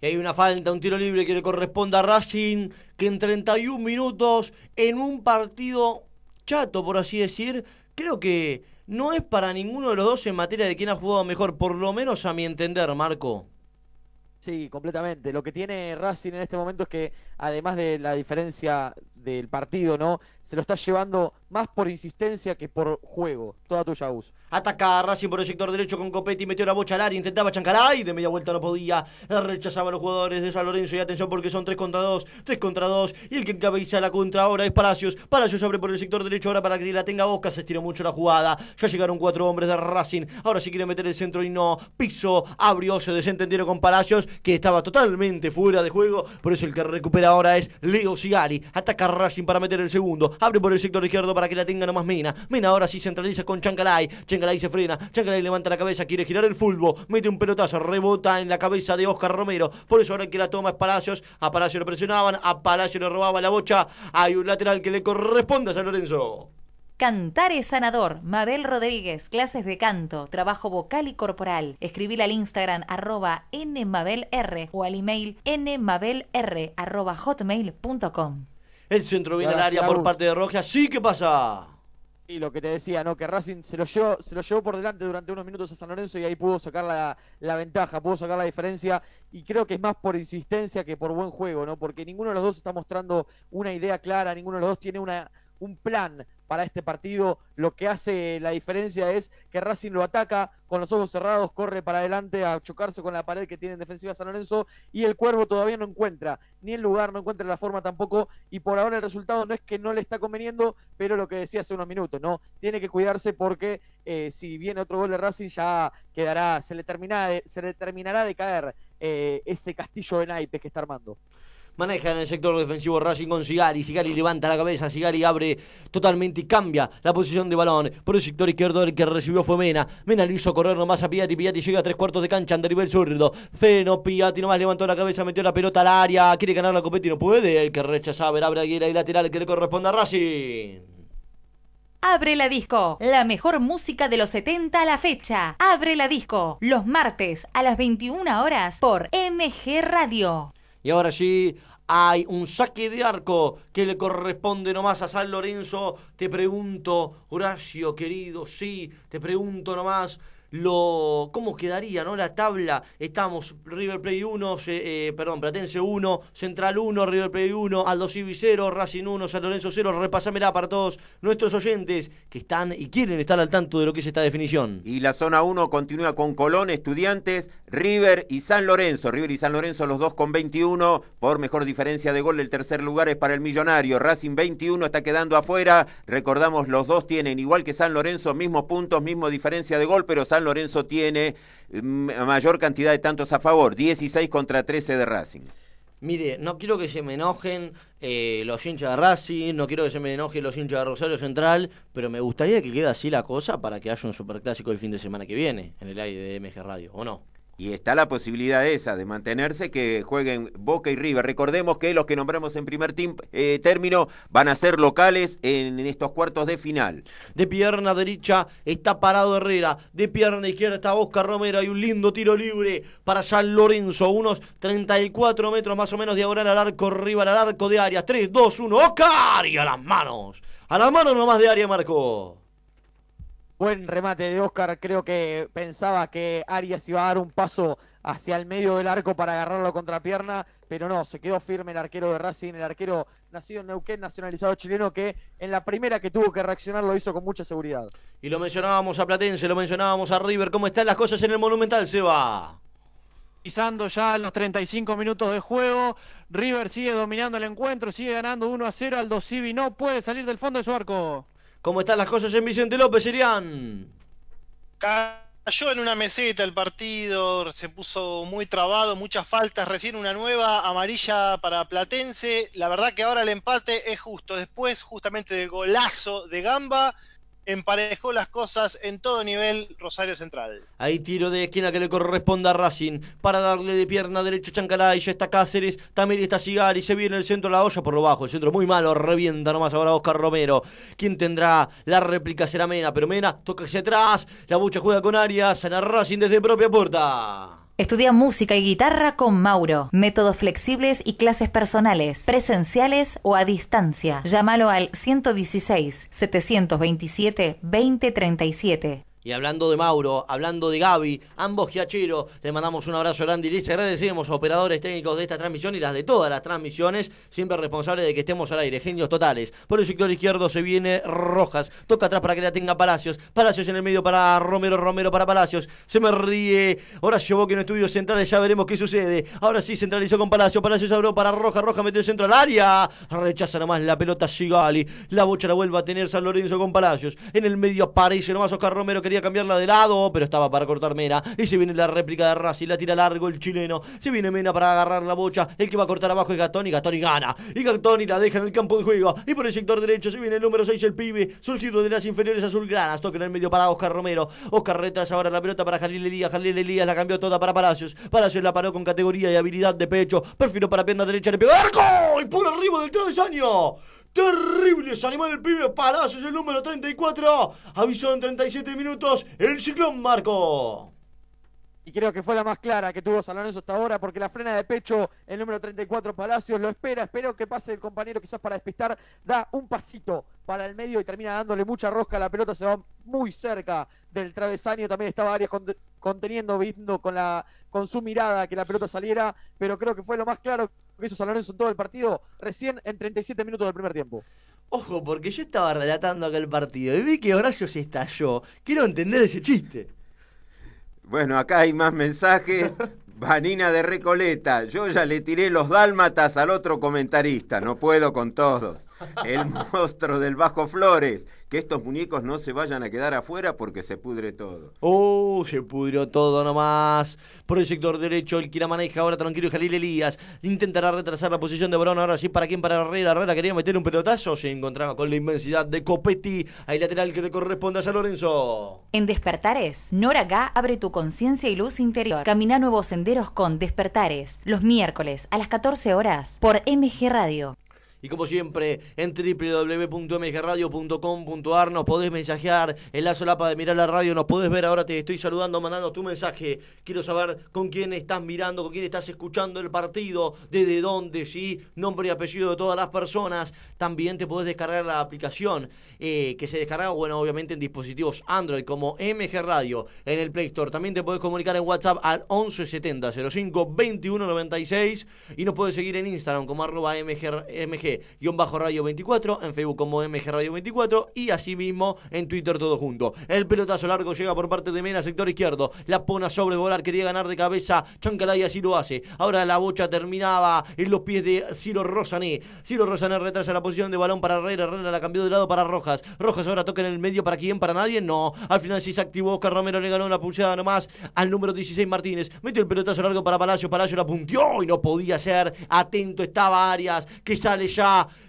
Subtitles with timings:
[0.00, 3.78] Y hay una falta, un tiro libre que le corresponde a Racing, que en 31
[3.78, 6.02] minutos, en un partido
[6.44, 10.66] chato, por así decir, creo que no es para ninguno de los dos en materia
[10.66, 13.46] de quién ha jugado mejor, por lo menos a mi entender, Marco.
[14.40, 15.32] Sí, completamente.
[15.32, 19.98] Lo que tiene Racing en este momento es que, además de la diferencia del partido,
[19.98, 20.20] ¿no?
[20.42, 23.56] Se lo está llevando más por insistencia que por juego.
[23.66, 24.32] Toda tuya, Gus.
[24.50, 27.52] Ataca a Racing por el sector derecho con Copetti, metió la bocha al área, intentaba
[27.52, 31.28] Chancaray, de media vuelta no podía, rechazaba a los jugadores de San Lorenzo y atención
[31.28, 34.64] porque son 3 contra 2, 3 contra 2 y el que encabeza la contra ahora
[34.64, 37.60] es Palacios, Palacios abre por el sector derecho ahora para que la tenga Boca, se
[37.60, 41.14] estiró mucho la jugada, ya llegaron cuatro hombres de Racing, ahora sí quiere meter el
[41.14, 46.24] centro y no, piso, abrió, se desentendieron con Palacios que estaba totalmente fuera de juego,
[46.40, 49.90] por eso el que recupera ahora es Leo Sigari, ataca a Racing para meter el
[49.90, 52.98] segundo, abre por el sector izquierdo para que la tenga nomás Mena, Mena ahora sí
[52.98, 54.08] centraliza con Chancalay,
[54.38, 58.40] Chancalay se frena, Chancalay levanta la cabeza, quiere girar el fútbol, mete un pelotazo, rebota
[58.40, 61.50] en la cabeza de Oscar Romero, por eso ahora que la toma es Palacios, a
[61.50, 65.72] Palacios lo presionaban, a Palacios le robaba la bocha, hay un lateral que le corresponde
[65.72, 66.50] a San Lorenzo.
[66.96, 68.22] Cantar es sanador.
[68.22, 71.76] Mabel Rodríguez, clases de canto, trabajo vocal y corporal.
[71.78, 78.46] Escribir al Instagram arroba nmabelr o al email nmabelr arroba hotmail.com.
[78.88, 81.77] El centro viene al área por parte de Rojas, sí, ¿qué pasa?
[82.30, 83.16] Y lo que te decía, ¿no?
[83.16, 85.88] Que Racing se lo llevó, se lo llevó por delante durante unos minutos a San
[85.88, 89.02] Lorenzo y ahí pudo sacar la, la ventaja, pudo sacar la diferencia.
[89.32, 91.78] Y creo que es más por insistencia que por buen juego, ¿no?
[91.78, 94.98] Porque ninguno de los dos está mostrando una idea clara, ninguno de los dos tiene
[94.98, 97.38] una, un plan para este partido.
[97.54, 101.82] Lo que hace la diferencia es que Racing lo ataca con los ojos cerrados, corre
[101.82, 105.16] para adelante a chocarse con la pared que tiene en defensiva San Lorenzo y el
[105.16, 108.96] Cuervo todavía no encuentra ni el lugar, no encuentra la forma tampoco y por ahora
[108.96, 111.86] el resultado no es que no le está conveniendo, pero lo que decía hace unos
[111.86, 112.40] minutos, ¿no?
[112.60, 116.82] Tiene que cuidarse porque eh, si viene otro gol de Racing ya quedará, se le,
[116.84, 121.16] termina de- se le terminará de caer eh, ese castillo de naipes que está armando.
[121.78, 123.84] Maneja en el sector defensivo Racing con Sigari.
[123.84, 124.90] Sigari levanta la cabeza.
[124.90, 125.56] Sigari abre
[125.92, 127.92] totalmente y cambia la posición de balón.
[128.02, 129.86] Por el sector izquierdo el que recibió fue Mena.
[130.04, 131.36] Mena le hizo correr nomás a Piatti.
[131.36, 132.56] Piatti llega a tres cuartos de cancha.
[132.56, 133.32] Ante nivel zurdo.
[133.56, 135.24] Feno Piatti nomás levantó la cabeza.
[135.24, 136.36] Metió la pelota al área.
[136.36, 137.62] Quiere ganar la copeta y no puede.
[137.62, 138.28] El que rechaza.
[138.32, 140.80] Ver abre Aguilera y lateral que le corresponde a Racing.
[142.00, 145.54] Abre la disco, la mejor música de los 70 a la fecha.
[145.60, 150.52] Abre la disco, los martes a las 21 horas por MG Radio.
[150.82, 151.56] Y ahora sí,
[151.86, 155.96] hay un saque de arco que le corresponde nomás a San Lorenzo.
[156.16, 160.20] Te pregunto, Horacio, querido, sí, te pregunto nomás.
[160.50, 162.82] Lo, ¿Cómo quedaría no la tabla?
[162.98, 168.34] Estamos River Play 1, eh, perdón, Platense 1, Central 1, River Play 1, Aldo Civi
[168.34, 170.00] 0, Racing 1, San Lorenzo 0.
[170.00, 174.00] Repasámela para todos nuestros oyentes que están y quieren estar al tanto de lo que
[174.00, 174.80] es esta definición.
[174.84, 179.10] Y la zona 1 continúa con Colón, Estudiantes, River y San Lorenzo.
[179.10, 181.02] River y San Lorenzo los dos con 21.
[181.20, 183.98] Por mejor diferencia de gol, el tercer lugar es para el Millonario.
[183.98, 185.86] Racing 21 está quedando afuera.
[186.06, 190.24] Recordamos, los dos tienen, igual que San Lorenzo, mismos puntos, mismo diferencia de gol, pero
[190.24, 191.34] San Lorenzo tiene
[191.70, 193.76] mm, mayor cantidad de tantos a favor.
[193.76, 195.42] 16 contra 13 de Racing.
[196.00, 199.90] Mire, no quiero que se me enojen eh, los hinchas de Racing, no quiero que
[199.90, 203.24] se me enojen los hinchas de Rosario Central, pero me gustaría que quede así la
[203.24, 206.20] cosa para que haya un superclásico el fin de semana que viene en el aire
[206.20, 207.22] de MG Radio, ¿o no?
[207.60, 211.26] Y está la posibilidad esa de mantenerse que jueguen Boca y River.
[211.26, 212.94] Recordemos que los que nombramos en primer
[213.32, 217.02] eh, término van a ser locales en, estos cuartos de final.
[217.34, 222.12] De pierna derecha está parado Herrera, de pierna izquierda está Oscar Romero, hay un lindo
[222.12, 227.22] tiro libre para San Lorenzo, unos 34 metros más o menos diagonal al arco, arriba
[227.22, 231.16] al arco de Arias, 3, 2, 1, Oscar y a las manos, a las manos
[231.16, 232.38] nomás de Arias marcó.
[233.58, 238.36] Buen remate de Oscar, creo que pensaba que Arias iba a dar un paso hacia
[238.36, 242.12] el medio del arco para agarrarlo contra pierna, pero no, se quedó firme el arquero
[242.12, 246.30] de Racing, el arquero nacido en Neuquén, nacionalizado chileno, que en la primera que tuvo
[246.30, 247.90] que reaccionar lo hizo con mucha seguridad.
[248.22, 251.38] Y lo mencionábamos a Platense, lo mencionábamos a River, ¿cómo están las cosas en el
[251.40, 252.60] Monumental, Seba?
[253.42, 255.96] Pisando ya los 35 minutos de juego.
[256.30, 258.98] River sigue dominando el encuentro, sigue ganando 1 a 0.
[258.98, 261.26] Aldo Civi no puede salir del fondo de su arco.
[261.60, 263.92] ¿Cómo están las cosas en Vicente López, Serián?
[264.78, 270.68] Cayó en una meseta el partido, se puso muy trabado, muchas faltas, recién una nueva
[270.68, 272.48] amarilla para Platense.
[272.54, 274.36] La verdad que ahora el empate es justo.
[274.36, 276.94] Después, justamente del golazo de Gamba,
[277.48, 280.60] emparejó las cosas en todo nivel Rosario Central.
[280.76, 285.00] Ahí tiro de esquina que le corresponde a Racing para darle de pierna derecho Chancalay,
[285.00, 288.26] ya está Cáceres, también está Sigari, se viene el centro la olla por lo bajo,
[288.26, 290.62] el centro muy malo, revienta nomás ahora Oscar Romero.
[290.96, 292.46] ¿Quién tendrá la réplica?
[292.46, 296.40] Será Mena, pero Mena toca hacia atrás, la bucha juega con Arias, sana Racing desde
[296.42, 297.57] propia puerta.
[297.80, 299.88] Estudia música y guitarra con Mauro.
[299.92, 304.20] Métodos flexibles y clases personales, presenciales o a distancia.
[304.24, 309.07] Llámalo al 116 727 2037.
[309.28, 313.50] Y hablando de Mauro, hablando de Gaby, ambos giacheros, les mandamos un abrazo grande y
[313.50, 317.58] les agradecemos a operadores técnicos de esta transmisión y las de todas las transmisiones, siempre
[317.58, 319.52] responsables de que estemos al aire, genios totales.
[319.66, 323.68] Por el sector izquierdo se viene Rojas, toca atrás para que la tenga Palacios, Palacios
[323.68, 327.92] en el medio para Romero, Romero para Palacios, se me ríe, Horacio Boque en estudios
[327.92, 329.26] centrales, ya veremos qué sucede.
[329.42, 333.58] Ahora sí centralizó con Palacios, Palacios abrió para Rojas, Rojas metió centro al área, rechaza
[333.58, 337.44] nomás la pelota Sigali, la bocha la vuelve a tener San Lorenzo con Palacios, en
[337.44, 341.22] el medio aparece nomás Oscar Romero, quería cambiarla de lado, pero estaba para cortar Mena.
[341.36, 343.82] Y se viene la réplica de Racing, la tira largo el chileno.
[343.98, 345.48] Se viene Mena para agarrar la bocha.
[345.56, 347.36] El que va a cortar abajo es Gatoni, Gatoni gana.
[347.54, 349.14] Y Gatoni la deja en el campo de juego.
[349.26, 352.04] Y por el sector derecho se viene el número 6, el pibe, surgido de las
[352.04, 353.00] inferiores azulgranas.
[353.00, 354.28] Toca en el medio para Oscar Romero.
[354.50, 356.30] Oscar retrasa ahora la pelota para Jalil Elías.
[356.30, 357.94] Jalil Elías la cambió toda para Palacios.
[358.10, 360.22] Palacios la paró con categoría y habilidad de pecho.
[360.36, 361.80] Perfiló para pierna derecha, le pegó arco.
[362.20, 363.76] Y por arriba del travesaño.
[364.12, 367.52] Terrible se animó el pibe Palacios, el número 34.
[367.74, 370.97] Avisó en 37 minutos el ciclón Marco.
[371.88, 374.28] Y creo que fue la más clara que tuvo San Lorenzo hasta ahora, porque la
[374.28, 378.38] frena de pecho, el número 34 Palacios, lo espera, espero que pase el compañero quizás
[378.38, 382.54] para despistar, da un pasito para el medio y termina dándole mucha rosca, la pelota
[382.54, 385.48] se va muy cerca del travesaño, también estaba Arias
[385.98, 390.18] conteniendo, viendo con, la, con su mirada que la pelota saliera, pero creo que fue
[390.18, 390.70] lo más claro
[391.00, 394.22] que hizo San Lorenzo en todo el partido, recién en 37 minutos del primer tiempo.
[394.68, 398.42] Ojo, porque yo estaba relatando aquel partido y vi que Horacio se estalló.
[398.62, 399.97] Quiero entender ese chiste.
[401.08, 402.72] Bueno, acá hay más mensajes.
[403.18, 408.30] Vanina de Recoleta, yo ya le tiré los dálmatas al otro comentarista, no puedo con
[408.30, 408.78] todos.
[409.24, 413.82] El monstruo del Bajo Flores, que estos muñecos no se vayan a quedar afuera porque
[413.82, 414.74] se pudre todo.
[414.80, 417.18] Oh, se pudrió todo nomás.
[417.46, 420.18] Por el sector derecho, el que la maneja ahora tranquilo Jalil Elías.
[420.42, 421.98] Intentará retrasar la posición de Barón.
[421.98, 422.60] Ahora sí, ¿para quién?
[422.60, 423.12] Para Herrera.
[423.12, 424.36] Herrera quería meter un pelotazo.
[424.36, 426.46] Se encontraba con la inmensidad de Copetti.
[426.66, 428.82] Hay lateral que le corresponde a San Lorenzo.
[428.92, 432.24] En Despertares, Nora Gá abre tu conciencia y luz interior.
[432.24, 434.42] Camina nuevos senderos con Despertares.
[434.44, 437.56] Los miércoles a las 14 horas por MG Radio.
[438.00, 444.14] Y como siempre, en www.mgradio.com.ar nos podés mensajear en la solapa de Mirar la Radio,
[444.14, 446.60] nos podés ver ahora, te estoy saludando, mandando tu mensaje.
[446.84, 451.60] Quiero saber con quién estás mirando, con quién estás escuchando el partido, desde dónde, sí,
[451.74, 453.52] nombre y apellido de todas las personas.
[453.76, 455.68] También te podés descargar la aplicación
[455.98, 460.46] eh, que se descarga, bueno, obviamente en dispositivos Android como MG Radio en el Play
[460.46, 460.70] Store.
[460.70, 466.06] También te podés comunicar en WhatsApp al 1170 05 2196 y nos podés seguir en
[466.06, 467.87] Instagram como arroba MG radio
[468.82, 473.14] 24, en Facebook como MG Radio 24 y asimismo en Twitter todo junto.
[473.28, 475.72] El pelotazo largo llega por parte de Mena, sector izquierdo.
[475.86, 477.84] La pone a sobrevolar, quería ganar de cabeza.
[478.00, 479.02] Chancalay así lo hace.
[479.18, 482.40] Ahora la bocha terminaba en los pies de Ciro Rosané.
[482.64, 484.64] Ciro Rosané retrasa la posición de balón para Herrera.
[484.64, 486.02] Herrera la cambió de lado para Rojas.
[486.18, 488.00] Rojas ahora toca en el medio para quién, para nadie.
[488.00, 488.32] No.
[488.48, 489.34] Al final sí se activó.
[489.34, 492.30] Oscar Romero le ganó una pulsada nomás al número 16 Martínez.
[492.42, 493.70] Metió el pelotazo largo para Palacio.
[493.70, 495.54] Palacio la puntió y no podía ser.
[495.68, 497.77] Atento estaba Arias que sale ya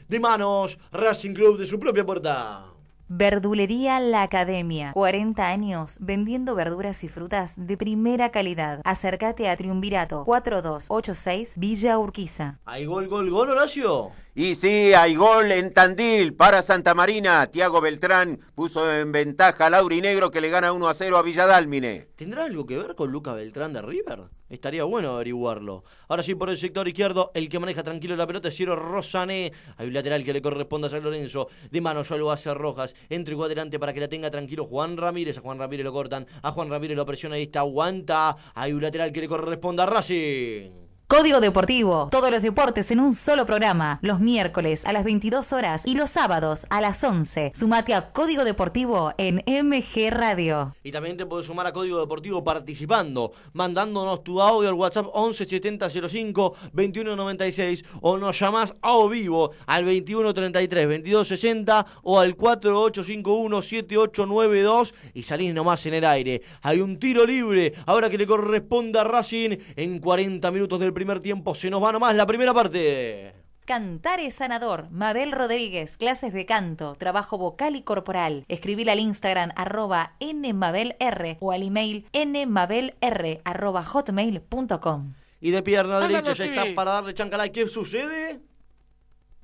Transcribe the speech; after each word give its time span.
de 0.08 0.20
manos 0.20 0.78
Racing 0.92 1.34
Club 1.34 1.58
de 1.58 1.66
su 1.66 1.80
propia 1.80 2.06
puerta. 2.06 2.66
Verdulería 3.08 4.00
La 4.00 4.22
Academia. 4.22 4.92
40 4.94 5.48
años 5.48 5.98
vendiendo 6.00 6.54
verduras 6.54 7.04
y 7.04 7.08
frutas 7.08 7.56
de 7.58 7.76
primera 7.76 8.30
calidad. 8.30 8.82
Acércate 8.84 9.50
a 9.50 9.58
Triunvirato 9.58 10.24
4286 10.26 11.56
Villa 11.58 11.98
Urquiza. 11.98 12.60
¿Hay 12.66 12.86
gol, 12.86 13.08
gol, 13.08 13.32
gol, 13.32 13.50
Horacio? 13.50 14.12
Y 14.40 14.56
sí, 14.56 14.94
hay 14.94 15.16
gol 15.16 15.52
en 15.52 15.74
Tandil 15.74 16.34
para 16.34 16.62
Santa 16.62 16.94
Marina. 16.94 17.48
Tiago 17.48 17.82
Beltrán 17.82 18.40
puso 18.56 18.90
en 18.90 19.12
ventaja 19.12 19.66
a 19.66 19.70
Laurinegro 19.70 20.32
que 20.32 20.40
le 20.40 20.48
gana 20.48 20.72
1 20.72 20.88
a 20.88 20.94
0 20.94 21.18
a 21.18 21.22
Villadálmine. 21.22 22.08
¿Tendrá 22.16 22.46
algo 22.46 22.66
que 22.66 22.78
ver 22.78 22.96
con 22.96 23.12
Luca 23.12 23.34
Beltrán 23.34 23.74
de 23.74 23.82
River? 23.82 24.30
Estaría 24.48 24.86
bueno 24.86 25.16
averiguarlo. 25.16 25.84
Ahora 26.08 26.24
sí, 26.24 26.36
por 26.36 26.50
el 26.50 26.58
sector 26.58 26.88
izquierdo, 26.88 27.32
el 27.34 27.50
que 27.50 27.60
maneja 27.60 27.84
tranquilo 27.84 28.16
la 28.16 28.26
pelota 28.26 28.48
es 28.48 28.56
Ciro 28.56 28.78
Rosané. 28.78 29.52
Hay 29.76 29.90
un 29.90 29.94
lateral 29.94 30.24
que 30.24 30.32
le 30.32 30.42
corresponde 30.42 30.88
a 30.88 30.90
San 30.90 31.04
Lorenzo. 31.04 31.50
De 31.70 31.82
mano 31.82 32.04
ya 32.04 32.16
lo 32.16 32.32
hace 32.32 32.54
Rojas. 32.54 32.96
Entre 33.10 33.36
adelante 33.36 33.78
para 33.78 33.92
que 33.92 34.00
la 34.00 34.08
tenga 34.08 34.32
tranquilo 34.32 34.64
Juan 34.64 34.96
Ramírez. 34.96 35.38
A 35.38 35.42
Juan 35.42 35.60
Ramírez 35.60 35.84
lo 35.84 35.92
cortan. 35.92 36.26
A 36.44 36.54
Juan 36.54 36.70
Ramírez 36.70 36.96
lo 36.96 37.06
presiona 37.06 37.38
y 37.38 37.44
está 37.44 37.60
aguanta. 37.60 38.38
Hay 38.56 38.72
un 38.72 38.82
lateral 38.82 39.12
que 39.12 39.20
le 39.20 39.28
corresponde 39.28 39.84
a 39.84 39.86
Racing. 39.86 40.89
Código 41.12 41.42
Deportivo. 41.42 42.08
Todos 42.12 42.30
los 42.30 42.44
deportes 42.44 42.92
en 42.92 43.00
un 43.00 43.16
solo 43.16 43.44
programa. 43.48 43.98
Los 44.04 44.20
miércoles 44.20 44.86
a 44.86 44.94
las 44.94 45.04
22 45.04 45.54
horas 45.54 45.82
y 45.88 45.96
los 45.96 46.12
sábados 46.12 46.68
a 46.70 46.82
las 46.82 47.04
11. 47.04 47.52
Sumate 47.56 47.96
a 47.96 48.12
Código 48.12 48.44
Deportivo 48.44 49.12
en 49.18 49.38
MG 49.48 50.12
Radio. 50.12 50.76
Y 50.84 50.92
también 50.92 51.18
te 51.18 51.26
puedes 51.26 51.48
sumar 51.48 51.66
a 51.66 51.74
Código 51.74 52.00
Deportivo 52.00 52.44
participando, 52.44 53.32
mandándonos 53.54 54.24
tu 54.24 54.40
audio 54.40 54.70
al 54.70 54.76
WhatsApp 54.76 55.08
11 55.12 55.46
70 55.46 55.90
05 55.90 56.54
21 56.74 57.16
96 57.16 57.86
o 58.02 58.16
nos 58.16 58.40
llamás 58.40 58.76
a 58.80 59.08
vivo 59.08 59.50
al 59.66 59.86
21 59.86 60.32
33 60.32 60.88
22 60.88 61.28
60 61.28 61.86
o 62.04 62.20
al 62.20 62.36
4851 62.36 63.62
7892 63.64 64.94
y 65.16 65.24
salís 65.24 65.56
nomás 65.56 65.84
en 65.88 65.96
el 65.96 66.06
aire. 66.06 66.44
Hay 66.62 66.82
un 66.82 67.00
tiro 67.00 67.26
libre 67.26 67.74
ahora 67.88 68.12
que 68.12 68.18
le 68.20 68.28
corresponde 68.28 69.00
a 69.00 69.04
Racing 69.04 69.58
en 69.76 69.98
40 69.98 70.52
minutos 70.52 70.80
del 70.80 70.99
primer 71.00 71.22
tiempo. 71.22 71.56
Se 71.56 71.70
nos 71.70 71.82
va 71.82 71.94
nomás 71.94 72.14
la 72.14 72.26
primera 72.26 72.54
parte. 72.54 73.34
Cantar 73.64 74.20
es 74.20 74.36
sanador. 74.36 74.90
Mabel 74.90 75.32
Rodríguez, 75.32 75.96
clases 75.96 76.34
de 76.34 76.46
canto, 76.46 76.96
trabajo 76.96 77.38
vocal 77.38 77.78
y 77.78 77.84
corporal. 77.84 78.44
Escribir 78.50 78.90
al 78.90 79.00
Instagram 79.00 79.52
arroba 79.56 80.16
nmabelr 80.20 81.38
o 81.40 81.54
al 81.54 81.64
email 81.64 82.06
nmabelr 82.12 83.42
arroba 83.46 83.84
hotmail.com. 83.84 85.14
Y 85.40 85.52
de 85.52 85.64
pierna 85.64 86.02
derecha 86.02 86.34
ya 86.34 86.46
está 86.46 86.66
para 86.76 86.92
darle 86.92 87.14
chancalay. 87.14 87.50
¿Qué 87.50 87.70
sucede? 87.70 88.42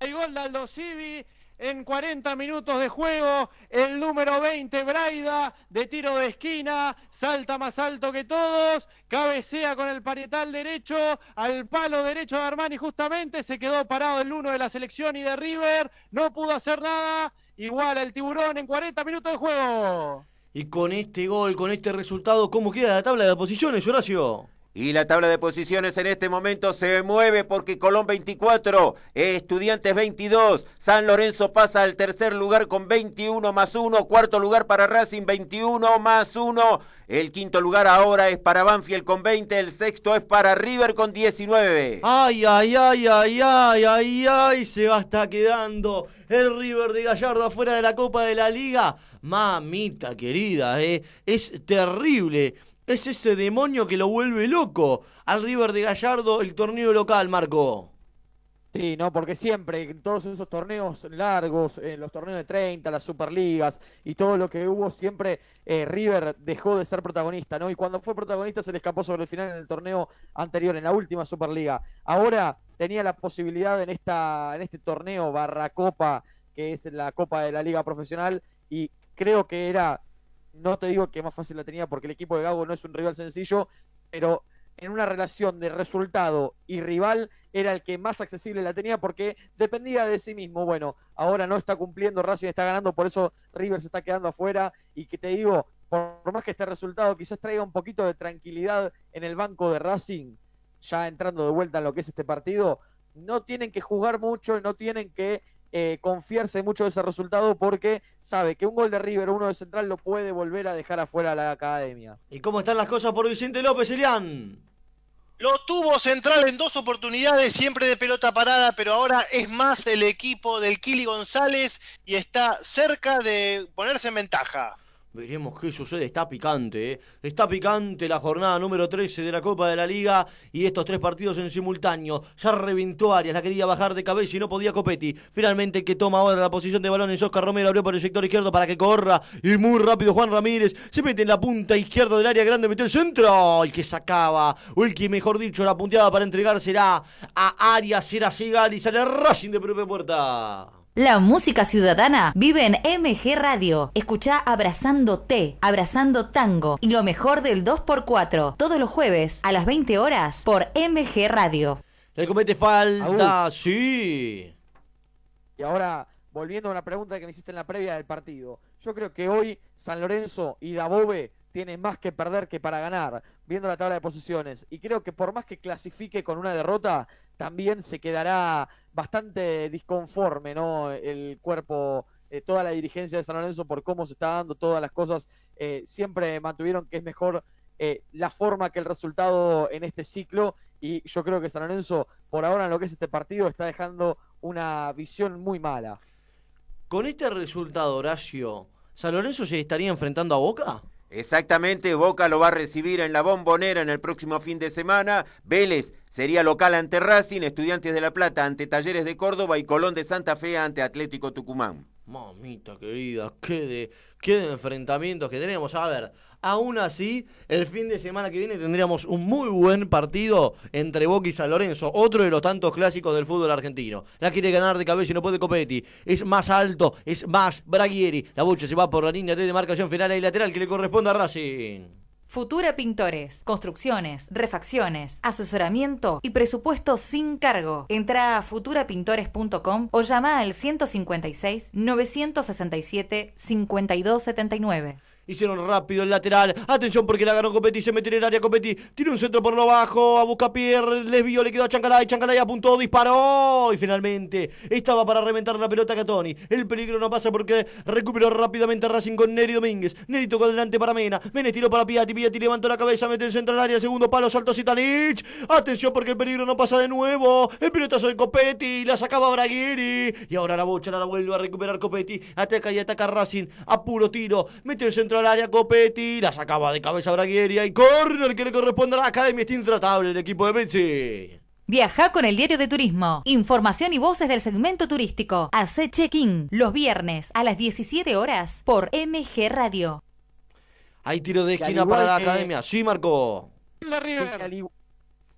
El 0.02 0.14
gol 0.14 0.34
de 0.34 0.40
Aldo 0.42 0.68
Civi 0.68 1.26
en 1.58 1.84
40 1.84 2.36
minutos 2.36 2.80
de 2.80 2.90
juego. 2.90 3.50
El 3.70 4.00
número 4.00 4.42
20, 4.42 4.84
Braida, 4.84 5.54
de 5.70 5.88
tiro 5.88 6.16
de 6.16 6.28
esquina, 6.28 6.96
salta 7.10 7.58
más 7.58 7.80
alto 7.80 8.12
que 8.12 8.24
todos, 8.24 8.88
cabecea 9.08 9.76
con 9.76 9.88
el 9.88 10.02
parietal 10.02 10.52
derecho 10.52 10.96
al 11.36 11.68
palo 11.68 12.04
derecho 12.04 12.36
de 12.36 12.44
Armani 12.44 12.78
justamente, 12.78 13.44
se 13.44 13.60
quedó 13.60 13.86
parado 13.88 14.22
el 14.22 14.32
uno 14.32 14.52
de 14.52 14.58
la 14.58 14.70
selección 14.70 15.16
y 15.16 15.22
de 15.22 15.36
River, 15.36 15.92
no 16.12 16.32
pudo 16.34 16.52
hacer 16.52 16.82
nada, 16.82 17.34
igual 17.58 17.98
el 17.98 18.14
tiburón 18.14 18.58
en 18.58 18.68
40 18.68 19.04
minutos 19.04 19.32
de 19.32 19.38
juego. 19.38 20.26
Y 20.54 20.66
con 20.66 20.94
este 20.94 21.28
gol, 21.28 21.56
con 21.56 21.72
este 21.72 21.92
resultado, 21.92 22.50
¿cómo 22.50 22.72
queda 22.72 22.96
la 22.96 23.04
tabla 23.04 23.26
de 23.26 23.36
posiciones, 23.36 23.86
Horacio? 23.86 24.50
Y 24.78 24.92
la 24.92 25.08
tabla 25.08 25.30
de 25.30 25.38
posiciones 25.38 25.98
en 25.98 26.06
este 26.06 26.28
momento 26.28 26.74
se 26.74 27.02
mueve 27.02 27.46
porque 27.46 27.80
Colón 27.80 28.06
24, 28.08 28.96
Estudiantes 29.14 29.96
22, 29.96 30.66
San 30.78 31.08
Lorenzo 31.08 31.54
pasa 31.54 31.82
al 31.82 31.96
tercer 31.96 32.34
lugar 32.34 32.68
con 32.68 32.90
21 32.90 33.54
más 33.54 33.74
1, 33.74 34.04
cuarto 34.04 34.38
lugar 34.38 34.68
para 34.68 34.86
Racing 34.86 35.26
21 35.26 35.98
más 36.00 36.36
1, 36.36 36.82
el 37.08 37.32
quinto 37.32 37.62
lugar 37.62 37.88
ahora 37.88 38.28
es 38.28 38.38
para 38.38 38.66
Banfield 38.66 39.06
con 39.06 39.24
20, 39.24 39.58
el 39.58 39.72
sexto 39.72 40.14
es 40.14 40.22
para 40.22 40.56
River 40.56 40.94
con 40.94 41.14
19. 41.14 42.02
Ay, 42.04 42.44
ay, 42.44 42.76
ay, 42.76 43.08
ay, 43.08 43.40
ay, 43.42 43.84
ay, 43.86 44.26
ay, 44.28 44.66
se 44.66 44.90
va 44.90 44.98
a 44.98 45.02
estar 45.02 45.30
quedando 45.30 46.08
el 46.28 46.54
River 46.60 46.92
de 46.92 47.04
Gallardo 47.04 47.46
afuera 47.46 47.76
de 47.76 47.82
la 47.82 47.96
Copa 47.96 48.24
de 48.24 48.36
la 48.36 48.50
Liga. 48.50 48.98
Mamita 49.22 50.18
querida, 50.18 50.82
eh, 50.84 51.02
es 51.26 51.54
terrible. 51.66 52.56
Es 52.88 53.08
ese 53.08 53.36
demonio 53.36 53.88
que 53.88 53.98
lo 53.98 54.08
vuelve 54.08 54.48
loco 54.48 55.02
al 55.26 55.42
River 55.42 55.74
de 55.74 55.82
Gallardo 55.82 56.42
el 56.42 56.54
torneo 56.54 56.94
local, 56.94 57.30
Marco. 57.30 57.92
Sí, 58.76 58.98
no, 58.98 59.12
porque 59.12 59.36
siempre 59.36 59.84
en 59.84 60.02
todos 60.02 60.26
esos 60.26 60.50
torneos 60.50 61.06
largos, 61.06 61.78
en 61.78 62.00
los 62.00 62.12
torneos 62.12 62.38
de 62.38 62.44
30, 62.44 62.92
las 62.92 63.04
Superligas 63.04 63.80
y 64.04 64.16
todo 64.16 64.38
lo 64.38 64.50
que 64.50 64.68
hubo, 64.68 64.92
siempre 64.92 65.40
eh, 65.66 65.86
River 65.86 66.36
dejó 66.38 66.78
de 66.78 66.84
ser 66.84 67.02
protagonista, 67.02 67.58
¿no? 67.58 67.70
Y 67.70 67.76
cuando 67.76 68.02
fue 68.02 68.14
protagonista 68.14 68.62
se 68.62 68.74
le 68.74 68.80
escapó 68.80 69.04
sobre 69.04 69.24
el 69.24 69.30
final 69.30 69.50
en 69.52 69.58
el 69.58 69.68
torneo 69.68 70.10
anterior, 70.34 70.76
en 70.76 70.84
la 70.84 70.92
última 70.92 71.26
Superliga. 71.26 71.82
Ahora 72.04 72.58
tenía 72.78 73.02
la 73.02 73.16
posibilidad 73.16 73.82
en 73.82 73.90
esta, 73.90 74.52
en 74.56 74.62
este 74.62 74.78
torneo 74.78 75.32
barra 75.32 75.70
copa, 75.70 76.24
que 76.54 76.74
es 76.74 76.86
la 76.86 77.14
Copa 77.14 77.44
de 77.44 77.54
la 77.54 77.64
Liga 77.64 77.82
Profesional, 77.84 78.44
y 78.70 78.92
creo 79.16 79.48
que 79.48 79.70
era, 79.70 80.02
no 80.56 80.78
te 80.78 80.88
digo 80.88 81.12
que 81.12 81.24
más 81.24 81.34
fácil 81.34 81.58
la 81.58 81.64
tenía 81.64 81.88
porque 81.88 82.08
el 82.08 82.12
equipo 82.12 82.38
de 82.38 82.44
Gago 82.44 82.66
no 82.66 82.74
es 82.74 82.84
un 82.84 82.94
rival 82.94 83.16
sencillo, 83.16 83.68
pero 84.10 84.44
en 84.78 84.92
una 84.92 85.06
relación 85.06 85.60
de 85.60 85.70
resultado 85.70 86.56
y 86.68 86.82
rival 86.82 87.30
era 87.54 87.72
el 87.72 87.82
que 87.84 87.98
más 87.98 88.20
accesible 88.20 88.62
la 88.62 88.74
tenía 88.74 88.98
porque 88.98 89.38
dependía 89.58 90.06
de 90.06 90.20
sí 90.20 90.36
mismo. 90.36 90.66
Bueno, 90.66 90.98
ahora 91.16 91.48
no 91.48 91.56
está 91.56 91.76
cumpliendo, 91.76 92.22
Racing 92.22 92.48
está 92.48 92.66
ganando, 92.66 92.94
por 92.94 93.08
eso 93.08 93.34
River 93.54 93.80
se 93.80 93.88
está 93.88 94.02
quedando 94.02 94.28
afuera 94.28 94.74
y 94.94 95.06
que 95.06 95.18
te 95.18 95.30
digo, 95.30 95.68
por, 95.88 96.34
más 96.34 96.44
que 96.44 96.52
este 96.52 96.66
resultado 96.66 97.16
quizás 97.16 97.40
traiga 97.40 97.64
un 97.64 97.72
poquito 97.72 98.06
de 98.06 98.14
tranquilidad 98.14 98.92
en 99.14 99.24
el 99.24 99.36
banco 99.36 99.72
de 99.72 99.80
Racing, 99.80 100.36
ya 100.82 101.08
entrando 101.08 101.46
de 101.46 101.52
vuelta 101.52 101.78
en 101.78 101.86
lo 101.86 101.94
que 101.94 102.02
es 102.02 102.10
este 102.10 102.26
partido, 102.26 102.80
no 103.14 103.44
tienen 103.44 103.72
que 103.72 103.82
jugar 103.82 104.20
mucho, 104.20 104.60
no 104.60 104.74
tienen 104.74 105.10
que 105.12 105.42
eh, 105.78 105.98
confiarse 106.00 106.64
mucho 106.64 106.86
de 106.86 106.90
ese 106.90 107.02
resultado 107.02 107.58
porque 107.58 108.02
sabe 108.22 108.56
que 108.56 108.66
un 108.66 108.76
gol 108.76 108.90
de 108.90 108.98
River, 108.98 109.30
uno 109.30 109.48
de 109.48 109.54
Central, 109.54 109.90
lo 109.90 109.98
puede 109.98 110.32
volver 110.32 110.70
a 110.70 110.74
dejar 110.74 111.02
afuera 111.02 111.34
a 111.34 111.36
la 111.36 111.52
academia. 111.52 112.18
¿Y 112.30 112.40
cómo 112.40 112.60
están 112.60 112.78
las 112.78 112.88
cosas 112.88 113.12
por 113.12 113.28
Vicente 113.28 113.62
López, 113.62 113.90
Elian? 113.90 114.58
Lo 115.38 115.52
tuvo 115.68 116.00
Central 116.00 116.48
en 116.48 116.56
dos 116.56 116.78
oportunidades, 116.78 117.52
siempre 117.52 117.88
de 117.88 117.98
pelota 117.98 118.32
parada, 118.32 118.72
pero 118.72 118.94
ahora 118.94 119.28
es 119.30 119.50
más 119.50 119.86
el 119.86 120.04
equipo 120.04 120.62
del 120.62 120.80
Kili 120.80 121.04
González 121.04 121.82
y 122.06 122.16
está 122.16 122.58
cerca 122.62 123.20
de 123.20 123.68
ponerse 123.76 124.08
en 124.08 124.16
ventaja. 124.16 124.78
Veremos 125.16 125.58
qué 125.58 125.72
sucede, 125.72 126.04
está 126.04 126.28
picante, 126.28 126.92
¿eh? 126.92 127.00
Está 127.24 127.48
picante 127.48 128.06
la 128.06 128.20
jornada 128.20 128.60
número 128.60 128.90
13 128.90 129.22
de 129.22 129.32
la 129.32 129.40
Copa 129.40 129.70
de 129.70 129.78
la 129.78 129.88
Liga 129.88 130.28
y 130.52 130.66
estos 130.66 130.84
tres 130.84 131.00
partidos 131.00 131.38
en 131.38 131.50
simultáneo. 131.50 132.22
Ya 132.38 132.52
reventó 132.52 133.16
Arias, 133.16 133.34
la 133.34 133.42
quería 133.42 133.66
bajar 133.66 133.94
de 133.94 134.04
cabeza 134.04 134.36
y 134.36 134.42
no 134.42 134.50
podía 134.50 134.74
Copetti. 134.74 135.16
Finalmente 135.32 135.86
que 135.86 135.96
toma 135.96 136.20
ahora 136.20 136.42
la 136.42 136.52
posición 136.52 136.82
de 136.82 136.90
balón 136.90 137.12
es 137.12 137.22
Oscar 137.22 137.46
Romero, 137.46 137.70
abrió 137.70 137.82
por 137.82 137.96
el 137.96 138.02
sector 138.02 138.26
izquierdo 138.26 138.52
para 138.52 138.68
que 138.68 138.76
corra 138.76 139.22
y 139.42 139.58
muy 139.58 139.80
rápido 139.80 140.14
Juan 140.14 140.30
Ramírez 140.30 140.76
se 140.92 141.02
mete 141.02 141.22
en 141.22 141.30
la 141.30 141.40
punta 141.40 141.78
izquierda 141.78 142.18
del 142.18 142.28
área 142.28 142.44
grande, 142.44 142.68
metió 142.68 142.84
el 142.84 142.92
centro, 142.92 143.64
el 143.64 143.72
que 143.72 143.86
sacaba, 143.86 144.54
o 144.76 144.84
el 144.84 144.94
que 144.94 145.08
mejor 145.08 145.40
dicho 145.40 145.64
la 145.64 145.78
punteada 145.78 146.12
para 146.12 146.26
entregársela 146.26 147.02
a 147.34 147.76
Arias, 147.76 148.06
será 148.06 148.32
Segal 148.32 148.74
y 148.74 148.82
sale 148.82 149.06
Racing 149.06 149.52
de 149.52 149.62
propia 149.62 149.86
puerta. 149.86 150.85
La 150.98 151.20
música 151.20 151.66
ciudadana 151.66 152.32
vive 152.38 152.66
en 152.66 153.02
MG 153.02 153.36
Radio. 153.36 153.92
Escucha 153.96 154.38
Abrazando 154.38 155.20
T, 155.20 155.58
Abrazando 155.60 156.30
Tango 156.30 156.78
y 156.80 156.88
lo 156.88 157.04
mejor 157.04 157.42
del 157.42 157.66
2x4 157.66 158.56
todos 158.56 158.80
los 158.80 158.90
jueves 158.90 159.42
a 159.44 159.52
las 159.52 159.66
20 159.66 159.98
horas 159.98 160.44
por 160.46 160.68
MG 160.74 161.28
Radio. 161.28 161.82
Le 162.14 162.26
comete 162.26 162.56
falta, 162.56 163.52
sí. 163.52 164.56
Y 165.58 165.64
ahora, 165.64 166.08
volviendo 166.32 166.70
a 166.70 166.72
una 166.72 166.86
pregunta 166.86 167.20
que 167.20 167.26
me 167.26 167.32
hiciste 167.32 167.52
en 167.52 167.58
la 167.58 167.68
previa 167.68 167.96
del 167.96 168.06
partido, 168.06 168.62
yo 168.80 168.96
creo 168.96 169.12
que 169.12 169.28
hoy 169.28 169.60
San 169.74 170.00
Lorenzo 170.00 170.56
y 170.62 170.76
Dabove 170.76 171.34
tienen 171.52 171.82
más 171.82 171.98
que 171.98 172.14
perder 172.14 172.48
que 172.48 172.62
para 172.62 172.80
ganar, 172.80 173.22
viendo 173.48 173.68
la 173.68 173.78
tabla 173.78 173.96
de 173.96 174.02
posiciones. 174.02 174.66
Y 174.70 174.80
creo 174.80 175.04
que 175.04 175.14
por 175.14 175.34
más 175.34 175.46
que 175.46 175.58
clasifique 175.58 176.24
con 176.24 176.38
una 176.38 176.54
derrota, 176.54 177.08
también 177.38 177.84
se 177.84 178.00
quedará 178.00 178.68
bastante 178.94 179.70
disconforme, 179.70 180.56
¿no? 180.56 180.92
El 180.92 181.40
cuerpo, 181.42 182.06
eh, 182.30 182.42
toda 182.42 182.64
la 182.64 182.72
dirigencia 182.72 183.18
de 183.18 183.24
San 183.24 183.36
Lorenzo 183.36 183.66
por 183.66 183.84
cómo 183.84 184.06
se 184.06 184.14
está 184.14 184.36
dando 184.38 184.56
todas 184.56 184.82
las 184.82 184.92
cosas. 184.92 185.28
eh, 185.58 185.84
siempre 185.86 186.40
mantuvieron 186.42 186.86
que 186.86 186.98
es 186.98 187.04
mejor 187.04 187.44
eh, 187.80 188.04
la 188.12 188.30
forma 188.30 188.70
que 188.72 188.80
el 188.80 188.86
resultado 188.86 189.70
en 189.72 189.84
este 189.84 190.04
ciclo. 190.04 190.56
Y 190.82 191.08
yo 191.08 191.24
creo 191.24 191.40
que 191.42 191.50
San 191.50 191.62
Lorenzo, 191.64 192.08
por 192.30 192.46
ahora 192.46 192.66
en 192.66 192.70
lo 192.70 192.80
que 192.80 192.86
es 192.86 192.92
este 192.92 193.08
partido, 193.08 193.48
está 193.48 193.66
dejando 193.66 194.18
una 194.42 194.92
visión 194.94 195.40
muy 195.40 195.60
mala. 195.60 196.00
Con 196.88 197.06
este 197.06 197.30
resultado, 197.30 197.96
Horacio, 197.98 198.68
¿San 198.94 199.14
Lorenzo 199.14 199.46
se 199.46 199.60
estaría 199.60 199.90
enfrentando 199.90 200.36
a 200.36 200.38
Boca? 200.38 200.82
Exactamente, 201.10 201.94
Boca 201.96 202.28
lo 202.28 202.40
va 202.40 202.48
a 202.48 202.52
recibir 202.52 203.00
en 203.00 203.14
la 203.14 203.22
bombonera 203.22 203.82
en 203.82 203.90
el 203.90 204.00
próximo 204.00 204.40
fin 204.40 204.60
de 204.60 204.72
semana. 204.72 205.26
Vélez 205.44 205.94
sería 206.10 206.44
local 206.44 206.74
ante 206.74 207.00
Racing, 207.00 207.42
Estudiantes 207.42 207.94
de 207.94 208.02
La 208.02 208.12
Plata 208.12 208.46
ante 208.46 208.68
Talleres 208.68 209.06
de 209.06 209.16
Córdoba 209.16 209.58
y 209.58 209.64
Colón 209.64 209.94
de 209.94 210.04
Santa 210.04 210.36
Fe 210.36 210.58
ante 210.58 210.82
Atlético 210.82 211.32
Tucumán. 211.32 211.88
Mamita 212.06 212.78
querida, 212.78 213.34
qué 213.42 213.62
de, 213.62 213.92
qué 214.26 214.52
enfrentamientos 214.54 215.30
que 215.30 215.40
tenemos. 215.40 215.76
A 215.76 215.88
ver, 215.88 216.12
aún 216.42 216.80
así, 216.80 217.28
el 217.48 217.68
fin 217.68 217.88
de 217.88 218.00
semana 218.00 218.32
que 218.32 218.40
viene 218.40 218.58
tendríamos 218.58 219.06
un 219.06 219.24
muy 219.24 219.50
buen 219.50 219.88
partido 219.88 220.56
entre 220.72 221.06
Boca 221.06 221.30
y 221.30 221.34
San 221.34 221.52
Lorenzo, 221.52 221.92
otro 221.94 222.24
de 222.24 222.32
los 222.32 222.42
tantos 222.42 222.74
clásicos 222.74 223.14
del 223.14 223.28
fútbol 223.28 223.52
argentino. 223.52 224.04
La 224.18 224.32
quiere 224.32 224.50
ganar 224.50 224.80
de 224.80 224.86
cabeza 224.86 225.12
y 225.12 225.14
no 225.14 225.22
puede 225.22 225.38
Copetti. 225.38 225.86
Es 226.06 226.26
más 226.26 226.50
alto, 226.50 226.96
es 227.06 227.28
más 227.28 227.62
Braguieri. 227.68 228.26
La 228.34 228.42
bocha 228.42 228.66
se 228.66 228.74
va 228.74 228.90
por 228.90 229.04
la 229.04 229.12
línea 229.12 229.36
de 229.36 229.46
demarcación 229.46 229.92
final 229.92 230.12
y 230.12 230.22
lateral 230.22 230.52
que 230.52 230.60
le 230.60 230.68
corresponde 230.68 231.12
a 231.12 231.14
Racing. 231.14 232.05
Futura 232.28 232.76
Pintores, 232.76 233.44
construcciones, 233.46 234.28
refacciones, 234.32 235.20
asesoramiento 235.24 236.20
y 236.22 236.32
presupuesto 236.32 236.98
sin 236.98 237.38
cargo. 237.38 237.86
Entra 237.88 238.38
a 238.38 238.42
futurapintores.com 238.42 239.90
o 239.92 240.02
llama 240.02 240.40
al 240.40 240.54
156 240.54 241.70
967 241.74 243.34
5279. 243.36 244.98
Hicieron 245.28 245.68
rápido 245.68 246.04
el 246.04 246.10
lateral. 246.10 246.54
Atención 246.68 247.06
porque 247.06 247.26
la 247.26 247.34
ganó 247.34 247.52
Copetti. 247.52 247.82
Se 247.82 247.92
mete 247.92 248.10
en 248.10 248.16
el 248.16 248.24
área 248.24 248.40
Copetti. 248.40 248.76
Tiene 248.94 249.12
un 249.12 249.18
centro 249.18 249.42
por 249.42 249.56
lo 249.56 249.66
bajo. 249.66 250.20
A 250.20 250.24
busca 250.24 250.54
Pierre. 250.54 251.04
Lesbio 251.04 251.44
le 251.44 251.52
quedó 251.52 251.64
a 251.64 251.70
Chancalay. 251.70 252.06
Chancalay 252.06 252.38
apuntó, 252.38 252.78
disparó. 252.78 253.72
Y 253.74 253.78
finalmente 253.78 254.52
estaba 254.70 255.04
para 255.04 255.22
reventar 255.22 255.58
la 255.58 255.68
pelota 255.68 255.94
a 255.94 255.96
Catoni. 255.96 256.36
El 256.48 256.68
peligro 256.68 257.00
no 257.00 257.10
pasa 257.10 257.32
porque 257.32 257.66
recuperó 257.86 258.30
rápidamente 258.30 258.88
Racing 258.88 259.16
con 259.16 259.34
Neri 259.34 259.54
Domínguez. 259.54 259.96
Neri 260.08 260.28
tocó 260.28 260.48
delante 260.48 260.78
para 260.78 260.94
Mena. 260.94 261.20
Mena 261.34 261.52
tiró 261.52 261.72
para 261.72 261.86
Piatti. 261.88 262.14
Piatti 262.14 262.38
levantó 262.38 262.68
la 262.68 262.78
cabeza. 262.78 263.08
Mete 263.08 263.26
el 263.26 263.32
centro 263.32 263.56
al 263.56 263.62
área. 263.62 263.80
Segundo 263.80 264.08
palo. 264.10 264.30
Salto 264.30 264.54
Zitanich. 264.54 265.26
Atención 265.50 265.92
porque 265.92 266.12
el 266.12 266.18
peligro 266.18 266.46
no 266.46 266.56
pasa 266.56 266.78
de 266.78 266.88
nuevo. 266.88 267.50
El 267.60 267.72
pelotazo 267.72 268.08
de 268.08 268.16
Copetti. 268.16 268.86
La 268.86 268.96
sacaba 268.96 269.32
Braguiri. 269.32 270.14
Y 270.30 270.36
ahora 270.36 270.56
la 270.56 270.66
bocha 270.66 270.92
la 270.92 271.04
vuelve 271.04 271.34
a 271.34 271.40
recuperar 271.40 271.80
Copetti. 271.80 272.22
Ataca 272.36 272.72
y 272.72 272.78
ataca 272.78 273.08
Racing. 273.08 273.48
A 273.66 273.84
puro 273.84 274.12
tiro. 274.12 274.46
Mete 274.64 274.86
el 274.86 274.94
centro 274.94 275.15
al 275.20 275.28
área 275.28 275.50
Copetti, 275.50 276.22
la 276.22 276.32
sacaba 276.32 276.72
de 276.72 276.82
cabeza 276.82 277.12
Braguieria 277.12 277.66
y 277.66 277.74
corner 277.74 278.36
que 278.36 278.46
le 278.46 278.52
corresponde 278.52 278.96
a 278.96 279.02
la 279.02 279.08
Academia. 279.08 279.42
Está 279.42 279.54
intratable 279.54 280.12
el 280.12 280.18
equipo 280.18 280.46
de 280.48 280.54
Messi. 280.54 281.40
Viaja 281.68 282.12
con 282.12 282.26
el 282.26 282.38
diario 282.38 282.58
de 282.58 282.68
turismo. 282.68 283.24
Información 283.26 283.92
y 283.94 283.98
voces 283.98 284.28
del 284.28 284.40
segmento 284.40 284.88
turístico. 284.88 285.50
Hace 285.52 285.90
check-in 285.90 286.48
los 286.52 286.72
viernes 286.72 287.32
a 287.34 287.44
las 287.44 287.58
17 287.58 288.16
horas 288.16 288.62
por 288.66 288.90
MG 288.94 289.50
Radio. 289.50 290.04
Hay 291.04 291.22
tiro 291.22 291.46
de 291.46 291.56
esquina 291.56 291.86
para 291.86 292.06
la 292.06 292.16
Academia. 292.18 292.62
Sí, 292.62 292.84
Marco. 292.84 293.50
La 293.82 294.00
River. 294.00 294.70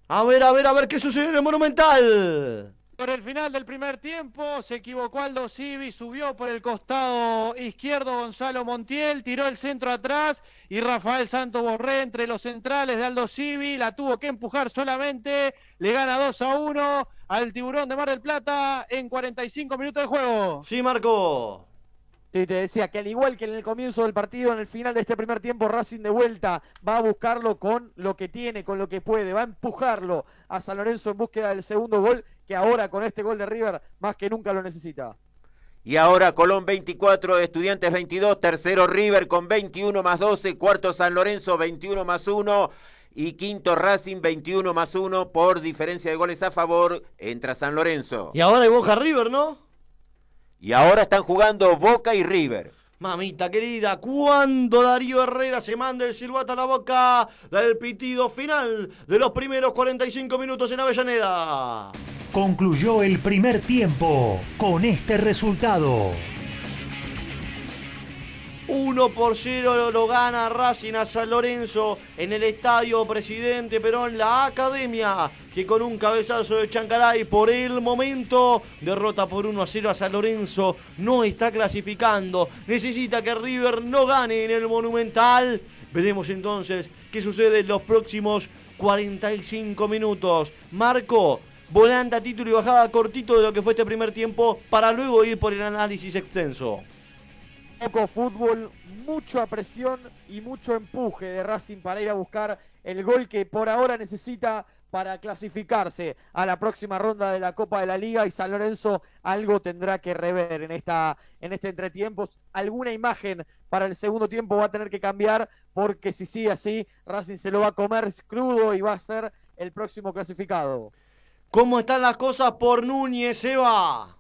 A 0.10 0.24
ver, 0.24 0.44
a 0.44 0.52
ver, 0.52 0.68
a 0.68 0.74
ver 0.74 0.88
qué 0.88 1.00
sucede 1.00 1.30
en 1.30 1.36
el 1.36 1.42
Monumental. 1.42 2.74
Por 2.98 3.12
el 3.12 3.22
final 3.22 3.52
del 3.52 3.64
primer 3.64 4.00
tiempo 4.00 4.64
se 4.64 4.74
equivocó 4.74 5.20
Aldo 5.20 5.50
Civi, 5.50 5.92
subió 5.92 6.36
por 6.36 6.50
el 6.50 6.64
costado 6.64 7.56
izquierdo 7.56 8.12
Gonzalo 8.12 8.66
Montiel, 8.66 9.22
tiró 9.22 9.46
el 9.46 9.56
centro 9.56 9.92
atrás 9.92 10.42
y 10.68 10.80
Rafael 10.80 11.28
Santos 11.28 11.62
Borré 11.62 12.02
entre 12.02 12.26
los 12.26 12.42
centrales 12.42 12.98
de 12.98 13.06
Aldo 13.06 13.28
Civi, 13.28 13.78
la 13.78 13.96
tuvo 13.96 14.18
que 14.18 14.26
empujar 14.26 14.72
solamente, 14.72 15.54
le 15.78 15.92
gana 15.92 16.18
2 16.18 16.42
a 16.42 16.58
1 16.58 17.08
al 17.28 17.54
tiburón 17.54 17.88
de 17.88 17.96
Mar 17.96 18.10
del 18.10 18.20
Plata 18.20 18.88
en 18.90 19.10
45 19.10 19.78
minutos 19.78 20.02
de 20.02 20.08
juego. 20.08 20.64
Sí, 20.66 20.82
Marco. 20.82 21.68
Sí, 22.34 22.48
te 22.48 22.56
decía 22.56 22.88
que 22.88 22.98
al 22.98 23.08
igual 23.08 23.38
que 23.38 23.46
en 23.46 23.54
el 23.54 23.64
comienzo 23.64 24.04
del 24.04 24.14
partido, 24.16 24.52
en 24.54 24.60
el 24.60 24.66
final 24.68 24.96
de 24.96 25.02
este 25.02 25.16
primer 25.16 25.40
tiempo, 25.40 25.68
Racing 25.68 26.02
de 26.02 26.10
vuelta 26.10 26.64
va 26.86 26.98
a 26.98 27.02
buscarlo 27.02 27.60
con 27.60 27.94
lo 27.96 28.18
que 28.18 28.28
tiene, 28.28 28.64
con 28.64 28.80
lo 28.80 28.90
que 28.90 29.02
puede, 29.02 29.34
va 29.34 29.42
a 29.42 29.44
empujarlo 29.44 30.26
a 30.48 30.62
San 30.62 30.78
Lorenzo 30.78 31.12
en 31.12 31.18
búsqueda 31.18 31.50
del 31.50 31.62
segundo 31.62 32.02
gol 32.02 32.26
que 32.48 32.56
ahora 32.56 32.90
con 32.90 33.04
este 33.04 33.22
gol 33.22 33.38
de 33.38 33.46
River 33.46 33.82
más 34.00 34.16
que 34.16 34.30
nunca 34.30 34.54
lo 34.54 34.64
necesita. 34.64 35.16
Y 35.84 35.98
ahora 35.98 36.34
Colón 36.34 36.66
24, 36.66 37.40
Estudiantes 37.40 37.92
22, 37.92 38.40
tercero 38.40 38.88
River 38.88 39.28
con 39.28 39.48
21 39.48 40.02
más 40.02 40.20
12, 40.20 40.58
cuarto 40.58 40.94
San 40.94 41.14
Lorenzo 41.14 41.58
21 41.58 42.04
más 42.04 42.28
1 42.28 42.70
y 43.16 43.34
quinto 43.34 43.76
Racing 43.76 44.22
21 44.22 44.74
más 44.74 44.96
1 44.96 45.32
por 45.32 45.62
diferencia 45.62 46.12
de 46.12 46.18
goles 46.18 46.44
a 46.44 46.52
favor, 46.52 47.04
entra 47.18 47.56
San 47.56 47.76
Lorenzo. 47.76 48.32
Y 48.34 48.42
ahora 48.42 48.64
hay 48.64 48.70
Boca 48.70 48.96
River, 48.96 49.32
¿no? 49.32 49.58
Y 50.60 50.74
ahora 50.74 51.04
están 51.04 51.24
jugando 51.24 51.78
Boca 51.78 52.16
y 52.16 52.24
River. 52.24 52.74
Mamita 53.00 53.52
querida, 53.52 53.98
¿cuándo 53.98 54.82
Darío 54.82 55.22
Herrera 55.22 55.62
se 55.62 55.76
manda 55.76 56.04
el 56.04 56.16
silbato 56.16 56.54
a 56.54 56.56
la 56.56 56.66
boca 56.66 57.30
del 57.52 57.78
pitido 57.78 58.28
final 58.28 58.90
de 59.06 59.20
los 59.20 59.34
primeros 59.34 59.74
45 59.74 60.36
minutos 60.40 60.72
en 60.72 60.80
Avellaneda? 60.80 61.92
Concluyó 62.32 63.04
el 63.04 63.20
primer 63.20 63.62
tiempo 63.62 64.42
con 64.58 64.84
este 64.84 65.18
resultado. 65.18 66.10
1 68.70 69.10
por 69.10 69.38
0 69.38 69.92
lo 69.92 70.08
gana 70.08 70.50
Racing 70.50 70.94
a 70.96 71.06
San 71.06 71.30
Lorenzo 71.30 71.98
en 72.18 72.34
el 72.34 72.44
estadio 72.44 73.06
Presidente 73.06 73.80
Perón, 73.80 74.18
la 74.18 74.48
academia, 74.48 75.32
que 75.54 75.66
con 75.66 75.82
un 75.82 75.98
cabezazo 75.98 76.58
de 76.58 76.70
Chancalay 76.70 77.24
por 77.24 77.50
el 77.50 77.80
momento 77.80 78.62
derrota 78.82 79.26
por 79.26 79.46
1 79.46 79.62
a 79.62 79.68
0 79.68 79.90
a 79.90 79.96
San 79.96 80.12
Lorenzo, 80.12 80.76
no 80.98 81.24
está 81.24 81.50
clasificando, 81.50 82.50
necesita 82.68 83.22
que 83.22 83.36
River 83.36 83.84
no 83.84 84.06
gane 84.06 84.44
en 84.44 84.52
el 84.52 84.68
Monumental. 84.68 85.62
Veremos 85.94 86.28
entonces 86.30 86.90
qué 87.10 87.22
sucede 87.22 87.60
en 87.60 87.68
los 87.68 87.82
próximos 87.84 88.50
45 88.76 89.88
minutos. 89.88 90.52
Marco, 90.72 91.40
volanta, 91.70 92.22
título 92.22 92.50
y 92.50 92.54
bajada 92.54 92.92
cortito 92.92 93.38
de 93.38 93.44
lo 93.44 93.54
que 93.54 93.62
fue 93.62 93.72
este 93.72 93.86
primer 93.86 94.12
tiempo 94.12 94.60
para 94.70 94.92
luego 94.92 95.24
ir 95.24 95.40
por 95.40 95.54
el 95.54 95.62
análisis 95.62 96.14
extenso 96.16 96.84
poco 97.80 98.08
fútbol, 98.08 98.72
mucha 99.06 99.46
presión 99.46 100.00
y 100.28 100.42
mucho 100.42 100.76
empuje 100.76 101.26
de 101.26 101.44
Racing 101.44 101.78
para 101.78 102.02
ir 102.02 102.10
a 102.10 102.14
buscar 102.14 102.58
el 102.84 103.04
gol 103.04 103.28
que 103.28 103.46
por 103.46 103.70
ahora 103.70 103.98
necesita 103.98 104.66
para 104.90 105.20
clasificarse 105.20 106.16
a 106.34 106.46
la 106.46 106.58
próxima 106.60 106.98
ronda 106.98 107.32
de 107.32 107.40
la 107.40 107.54
Copa 107.54 107.82
de 107.82 107.86
la 107.86 107.98
Liga 107.98 108.26
y 108.26 108.32
San 108.32 108.52
Lorenzo 108.52 109.04
algo 109.22 109.62
tendrá 109.62 110.00
que 110.00 110.14
rever 110.14 110.62
en 110.62 110.72
esta 110.72 111.18
en 111.42 111.54
este 111.54 111.70
entretiempo. 111.70 112.30
Alguna 112.54 112.92
imagen 112.92 113.46
para 113.70 113.86
el 113.86 113.96
segundo 113.96 114.30
tiempo 114.30 114.58
va 114.58 114.66
a 114.66 114.72
tener 114.72 114.90
que 114.90 115.00
cambiar 115.00 115.50
porque 115.74 116.14
si 116.14 116.26
sigue 116.26 116.52
así 116.52 116.88
Racing 117.06 117.38
se 117.38 117.52
lo 117.52 117.60
va 117.60 117.68
a 117.68 117.72
comer 117.74 118.12
crudo 118.26 118.74
y 118.74 118.82
va 118.82 118.94
a 118.94 119.00
ser 119.00 119.32
el 119.58 119.72
próximo 119.72 120.14
clasificado. 120.14 120.94
¿Cómo 121.52 121.80
están 121.80 122.02
las 122.02 122.18
cosas 122.18 122.54
por 122.54 122.86
Núñez, 122.86 123.44
Eva? 123.44 124.17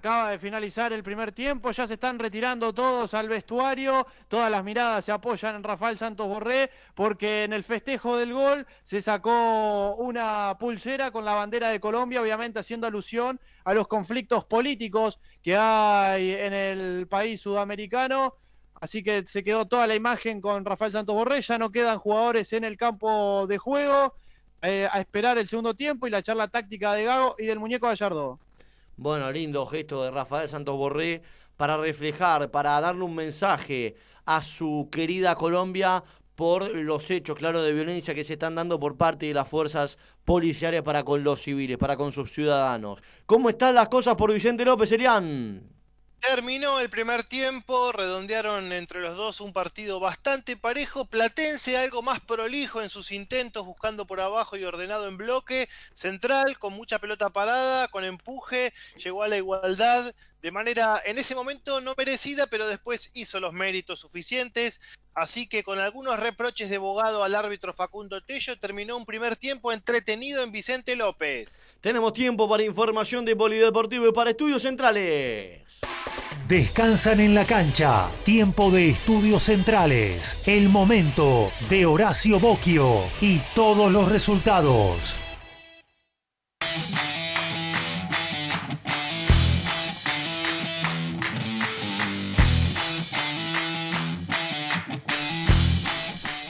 Acaba 0.00 0.30
de 0.30 0.38
finalizar 0.38 0.94
el 0.94 1.02
primer 1.02 1.30
tiempo, 1.30 1.72
ya 1.72 1.86
se 1.86 1.92
están 1.92 2.18
retirando 2.18 2.72
todos 2.72 3.12
al 3.12 3.28
vestuario, 3.28 4.06
todas 4.28 4.50
las 4.50 4.64
miradas 4.64 5.04
se 5.04 5.12
apoyan 5.12 5.56
en 5.56 5.62
Rafael 5.62 5.98
Santos 5.98 6.26
Borré, 6.26 6.70
porque 6.94 7.44
en 7.44 7.52
el 7.52 7.64
festejo 7.64 8.16
del 8.16 8.32
gol 8.32 8.66
se 8.82 9.02
sacó 9.02 9.96
una 9.96 10.56
pulsera 10.58 11.10
con 11.10 11.26
la 11.26 11.34
bandera 11.34 11.68
de 11.68 11.80
Colombia, 11.80 12.22
obviamente 12.22 12.58
haciendo 12.58 12.86
alusión 12.86 13.38
a 13.62 13.74
los 13.74 13.88
conflictos 13.88 14.46
políticos 14.46 15.20
que 15.42 15.54
hay 15.54 16.32
en 16.32 16.54
el 16.54 17.06
país 17.06 17.42
sudamericano. 17.42 18.36
Así 18.80 19.02
que 19.02 19.26
se 19.26 19.44
quedó 19.44 19.68
toda 19.68 19.86
la 19.86 19.96
imagen 19.96 20.40
con 20.40 20.64
Rafael 20.64 20.92
Santos 20.92 21.14
Borré, 21.14 21.42
ya 21.42 21.58
no 21.58 21.70
quedan 21.70 21.98
jugadores 21.98 22.54
en 22.54 22.64
el 22.64 22.78
campo 22.78 23.46
de 23.46 23.58
juego. 23.58 24.14
Eh, 24.62 24.88
a 24.90 24.98
esperar 25.00 25.36
el 25.36 25.46
segundo 25.46 25.74
tiempo 25.74 26.06
y 26.06 26.10
la 26.10 26.22
charla 26.22 26.48
táctica 26.48 26.94
de 26.94 27.04
Gago 27.04 27.34
y 27.38 27.44
del 27.44 27.58
muñeco 27.58 27.86
Gallardo. 27.86 28.40
Bueno, 29.00 29.32
lindo 29.32 29.64
gesto 29.64 30.04
de 30.04 30.10
Rafael 30.10 30.46
Santos 30.46 30.76
Borré 30.76 31.22
para 31.56 31.78
reflejar, 31.78 32.50
para 32.50 32.78
darle 32.82 33.02
un 33.02 33.14
mensaje 33.14 33.94
a 34.26 34.42
su 34.42 34.90
querida 34.92 35.36
Colombia 35.36 36.04
por 36.34 36.68
los 36.68 37.10
hechos, 37.10 37.34
claro, 37.38 37.62
de 37.62 37.72
violencia 37.72 38.14
que 38.14 38.24
se 38.24 38.34
están 38.34 38.56
dando 38.56 38.78
por 38.78 38.98
parte 38.98 39.24
de 39.24 39.32
las 39.32 39.48
fuerzas 39.48 39.96
policiales 40.26 40.82
para 40.82 41.02
con 41.02 41.24
los 41.24 41.40
civiles, 41.40 41.78
para 41.78 41.96
con 41.96 42.12
sus 42.12 42.30
ciudadanos. 42.30 43.00
¿Cómo 43.24 43.48
están 43.48 43.74
las 43.74 43.88
cosas 43.88 44.16
por 44.16 44.34
Vicente 44.34 44.66
López, 44.66 44.92
Elian? 44.92 45.79
Terminó 46.20 46.80
el 46.80 46.90
primer 46.90 47.24
tiempo, 47.24 47.92
redondearon 47.92 48.72
entre 48.72 49.00
los 49.00 49.16
dos 49.16 49.40
un 49.40 49.54
partido 49.54 50.00
bastante 50.00 50.54
parejo, 50.54 51.06
Platense 51.06 51.78
algo 51.78 52.02
más 52.02 52.20
prolijo 52.20 52.82
en 52.82 52.90
sus 52.90 53.10
intentos, 53.10 53.64
buscando 53.64 54.06
por 54.06 54.20
abajo 54.20 54.56
y 54.58 54.64
ordenado 54.64 55.08
en 55.08 55.16
bloque, 55.16 55.68
Central 55.94 56.58
con 56.58 56.74
mucha 56.74 56.98
pelota 56.98 57.30
parada, 57.30 57.88
con 57.88 58.04
empuje, 58.04 58.74
llegó 59.02 59.22
a 59.22 59.28
la 59.28 59.38
igualdad 59.38 60.14
de 60.42 60.52
manera 60.52 61.00
en 61.04 61.18
ese 61.18 61.34
momento 61.34 61.80
no 61.80 61.94
merecida, 61.96 62.46
pero 62.46 62.68
después 62.68 63.10
hizo 63.14 63.40
los 63.40 63.54
méritos 63.54 64.00
suficientes, 64.00 64.80
así 65.14 65.46
que 65.46 65.64
con 65.64 65.78
algunos 65.78 66.20
reproches 66.20 66.68
de 66.68 66.76
abogado 66.76 67.24
al 67.24 67.34
árbitro 67.34 67.72
Facundo 67.72 68.22
Tello 68.22 68.58
terminó 68.58 68.96
un 68.96 69.06
primer 69.06 69.36
tiempo 69.36 69.72
entretenido 69.72 70.42
en 70.42 70.52
Vicente 70.52 70.96
López. 70.96 71.76
Tenemos 71.80 72.12
tiempo 72.12 72.48
para 72.48 72.62
información 72.62 73.24
de 73.24 73.34
Polideportivo 73.34 74.06
y 74.06 74.12
para 74.12 74.30
estudios 74.30 74.62
centrales. 74.62 75.62
Descansan 76.50 77.20
en 77.20 77.36
la 77.36 77.44
cancha. 77.44 78.08
Tiempo 78.24 78.72
de 78.72 78.90
estudios 78.90 79.44
centrales. 79.44 80.48
El 80.48 80.68
momento 80.68 81.52
de 81.68 81.86
Horacio 81.86 82.40
Bocchio 82.40 83.04
y 83.20 83.38
todos 83.54 83.92
los 83.92 84.10
resultados. 84.10 85.20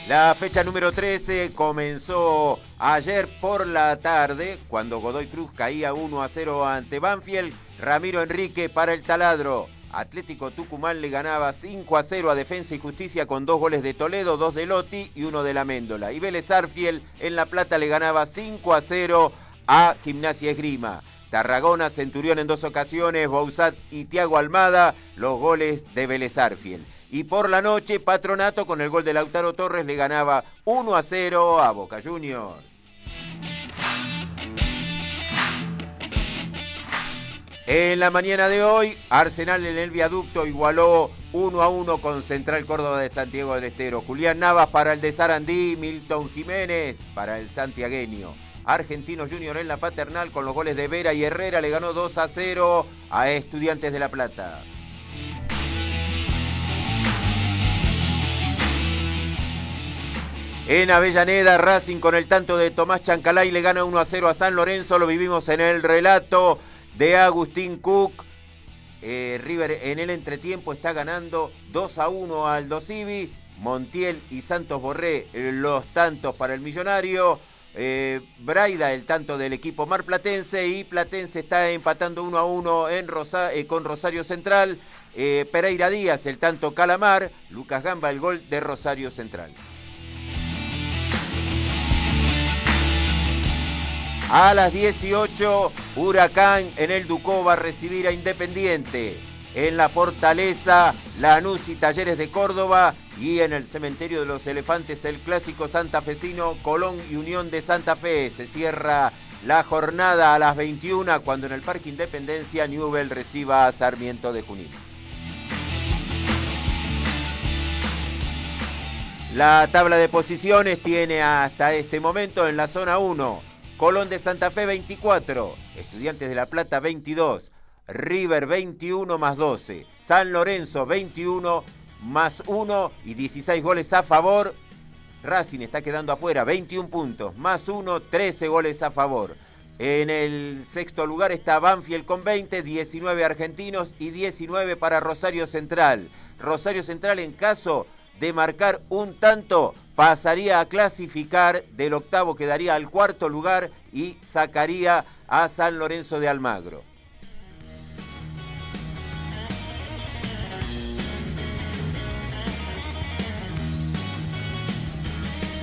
La 0.07 0.33
fecha 0.33 0.63
número 0.63 0.91
13 0.91 1.51
comenzó 1.53 2.59
ayer 2.79 3.29
por 3.39 3.67
la 3.67 3.97
tarde, 3.97 4.57
cuando 4.67 4.99
Godoy 4.99 5.27
Cruz 5.27 5.51
caía 5.55 5.93
1 5.93 6.23
a 6.23 6.27
0 6.27 6.65
ante 6.65 6.97
Banfield. 6.97 7.53
Ramiro 7.79 8.23
Enrique 8.23 8.67
para 8.67 8.93
el 8.93 9.03
taladro. 9.03 9.67
Atlético 9.93 10.51
Tucumán 10.51 11.01
le 11.01 11.09
ganaba 11.09 11.53
5 11.53 11.97
a 11.97 12.03
0 12.03 12.29
a 12.31 12.35
Defensa 12.35 12.75
y 12.75 12.79
Justicia 12.79 13.25
con 13.25 13.45
dos 13.45 13.59
goles 13.59 13.83
de 13.83 13.93
Toledo, 13.93 14.37
dos 14.37 14.55
de 14.55 14.65
Lotti 14.65 15.11
y 15.15 15.23
uno 15.23 15.43
de 15.43 15.53
la 15.53 15.65
Méndola. 15.65 16.11
Y 16.11 16.19
Vélez 16.19 16.51
Arfiel 16.51 17.01
en 17.19 17.35
La 17.35 17.45
Plata 17.45 17.77
le 17.77 17.87
ganaba 17.87 18.25
5 18.25 18.73
a 18.73 18.81
0 18.81 19.31
a 19.67 19.95
Gimnasia 20.03 20.51
Esgrima. 20.51 21.01
Tarragona, 21.29 21.89
Centurión 21.89 22.39
en 22.39 22.47
dos 22.47 22.63
ocasiones, 22.65 23.27
Bouzat 23.27 23.73
y 23.89 24.05
Tiago 24.05 24.37
Almada, 24.37 24.95
los 25.15 25.39
goles 25.39 25.83
de 25.95 26.07
Vélez 26.07 26.37
Arfiel. 26.37 26.83
y 27.09 27.25
por 27.25 27.49
la 27.49 27.61
noche 27.61 27.99
Patronato 27.99 28.65
con 28.65 28.79
el 28.81 28.89
gol 28.89 29.03
de 29.03 29.13
Lautaro 29.13 29.53
Torres 29.53 29.85
le 29.85 29.95
ganaba 29.95 30.43
1 30.63 30.95
a 30.95 31.03
0 31.03 31.61
a 31.61 31.71
Boca 31.71 32.01
Juniors. 32.01 32.55
En 37.67 37.99
la 37.99 38.09
mañana 38.09 38.49
de 38.49 38.63
hoy, 38.63 38.97
Arsenal 39.09 39.63
en 39.65 39.77
el 39.77 39.91
viaducto 39.91 40.47
igualó 40.47 41.11
1 41.31 41.61
a 41.61 41.69
1 41.69 41.97
con 41.99 42.23
Central 42.23 42.65
Córdoba 42.65 42.99
de 42.99 43.09
Santiago 43.09 43.53
del 43.53 43.65
Estero. 43.65 44.01
Julián 44.01 44.39
Navas 44.39 44.69
para 44.69 44.93
el 44.93 45.01
de 45.01 45.11
Sarandí, 45.11 45.77
Milton 45.77 46.29
Jiménez 46.31 46.97
para 47.13 47.37
el 47.37 47.51
santiagueño. 47.51 48.33
Argentino 48.65 49.27
Junior 49.29 49.57
en 49.57 49.67
la 49.67 49.77
paternal 49.77 50.31
con 50.31 50.43
los 50.45 50.55
goles 50.55 50.75
de 50.75 50.87
Vera 50.87 51.13
y 51.13 51.23
Herrera 51.23 51.61
le 51.61 51.69
ganó 51.69 51.93
2 51.93 52.17
a 52.17 52.27
0 52.27 52.85
a 53.11 53.29
Estudiantes 53.29 53.93
de 53.93 53.99
La 53.99 54.09
Plata. 54.09 54.63
En 60.67 60.89
Avellaneda, 60.89 61.57
Racing 61.57 61.99
con 61.99 62.15
el 62.15 62.27
tanto 62.27 62.57
de 62.57 62.71
Tomás 62.71 63.03
Chancalay 63.03 63.51
le 63.51 63.61
gana 63.61 63.83
1 63.83 63.99
a 63.99 64.05
0 64.05 64.29
a 64.29 64.33
San 64.33 64.55
Lorenzo. 64.55 64.97
Lo 64.97 65.05
vivimos 65.05 65.47
en 65.49 65.59
el 65.61 65.83
relato 65.83 66.59
de 66.97 67.17
Agustín 67.17 67.77
Cook. 67.77 68.23
Eh, 69.01 69.41
River 69.43 69.79
en 69.83 69.99
el 69.99 70.11
entretiempo 70.11 70.73
está 70.73 70.93
ganando 70.93 71.51
2 71.71 71.97
a 71.97 72.09
1 72.09 72.47
al 72.47 72.69
Dosivi. 72.69 73.33
Montiel 73.59 74.19
y 74.31 74.41
Santos 74.41 74.81
Borré 74.81 75.27
los 75.33 75.85
tantos 75.93 76.35
para 76.35 76.53
el 76.53 76.61
millonario. 76.61 77.39
Eh, 77.73 78.19
Braida 78.39 78.91
el 78.91 79.05
tanto 79.05 79.37
del 79.37 79.53
equipo 79.53 79.85
marplatense 79.85 80.67
y 80.67 80.83
Platense 80.83 81.39
está 81.39 81.69
empatando 81.69 82.23
1 82.23 82.37
a 82.37 82.43
1 82.43 82.89
en 82.89 83.07
eh, 83.53 83.67
con 83.67 83.83
Rosario 83.83 84.23
Central. 84.23 84.79
Pereira 85.13 85.89
Díaz 85.89 86.25
el 86.25 86.37
tanto 86.37 86.73
Calamar. 86.73 87.31
Lucas 87.49 87.83
Gamba 87.83 88.09
el 88.09 88.19
gol 88.19 88.41
de 88.49 88.59
Rosario 88.59 89.11
Central. 89.11 89.51
A 94.33 94.53
las 94.53 94.71
18, 94.71 95.73
Huracán 95.97 96.65
en 96.77 96.89
el 96.89 97.05
Ducó 97.05 97.43
va 97.43 97.53
a 97.53 97.57
recibir 97.57 98.07
a 98.07 98.13
Independiente. 98.13 99.19
En 99.55 99.75
la 99.75 99.89
Fortaleza, 99.89 100.93
Lanús 101.19 101.67
y 101.67 101.75
Talleres 101.75 102.17
de 102.17 102.31
Córdoba. 102.31 102.93
Y 103.19 103.41
en 103.41 103.51
el 103.51 103.65
Cementerio 103.65 104.21
de 104.21 104.27
los 104.27 104.47
Elefantes, 104.47 105.03
el 105.03 105.17
clásico 105.17 105.67
santafesino 105.67 106.55
Colón 106.61 106.95
y 107.11 107.17
Unión 107.17 107.51
de 107.51 107.61
Santa 107.61 107.97
Fe. 107.97 108.29
Se 108.29 108.47
cierra 108.47 109.11
la 109.45 109.65
jornada 109.65 110.33
a 110.33 110.39
las 110.39 110.55
21 110.55 111.23
cuando 111.23 111.47
en 111.47 111.51
el 111.51 111.61
Parque 111.61 111.89
Independencia 111.89 112.67
Newell 112.67 113.09
reciba 113.09 113.67
a 113.67 113.73
Sarmiento 113.73 114.31
de 114.31 114.43
Junín. 114.43 114.69
La 119.35 119.67
tabla 119.69 119.97
de 119.97 120.07
posiciones 120.07 120.81
tiene 120.81 121.21
hasta 121.21 121.73
este 121.73 121.99
momento 121.99 122.47
en 122.47 122.55
la 122.55 122.69
zona 122.69 122.97
1 122.97 123.50
Colón 123.81 124.09
de 124.09 124.19
Santa 124.19 124.51
Fe 124.51 124.67
24, 124.67 125.55
Estudiantes 125.75 126.29
de 126.29 126.35
La 126.35 126.45
Plata 126.45 126.79
22, 126.79 127.51
River 127.87 128.45
21 128.45 129.17
más 129.17 129.37
12, 129.37 129.87
San 130.05 130.31
Lorenzo 130.31 130.85
21 130.85 131.63
más 132.03 132.43
1 132.45 132.91
y 133.05 133.15
16 133.15 133.63
goles 133.63 133.91
a 133.93 134.03
favor. 134.03 134.53
Racing 135.23 135.61
está 135.61 135.81
quedando 135.81 136.13
afuera, 136.13 136.43
21 136.43 136.89
puntos, 136.89 137.35
más 137.37 137.67
1, 137.67 138.01
13 138.03 138.49
goles 138.49 138.83
a 138.83 138.91
favor. 138.91 139.35
En 139.79 140.11
el 140.11 140.63
sexto 140.69 141.07
lugar 141.07 141.31
está 141.31 141.57
Banfield 141.57 142.05
con 142.05 142.23
20, 142.23 142.61
19 142.61 143.25
argentinos 143.25 143.95
y 143.97 144.11
19 144.11 144.75
para 144.75 144.99
Rosario 144.99 145.47
Central. 145.47 146.07
Rosario 146.37 146.83
Central 146.83 147.17
en 147.17 147.33
caso 147.33 147.87
de 148.19 148.31
marcar 148.31 148.83
un 148.89 149.15
tanto, 149.19 149.73
pasaría 150.01 150.59
a 150.59 150.65
clasificar, 150.65 151.63
del 151.73 151.93
octavo 151.93 152.35
quedaría 152.35 152.73
al 152.73 152.89
cuarto 152.89 153.29
lugar 153.29 153.69
y 153.93 154.17
sacaría 154.27 155.05
a 155.27 155.47
San 155.47 155.77
Lorenzo 155.77 156.19
de 156.19 156.27
Almagro. 156.27 156.81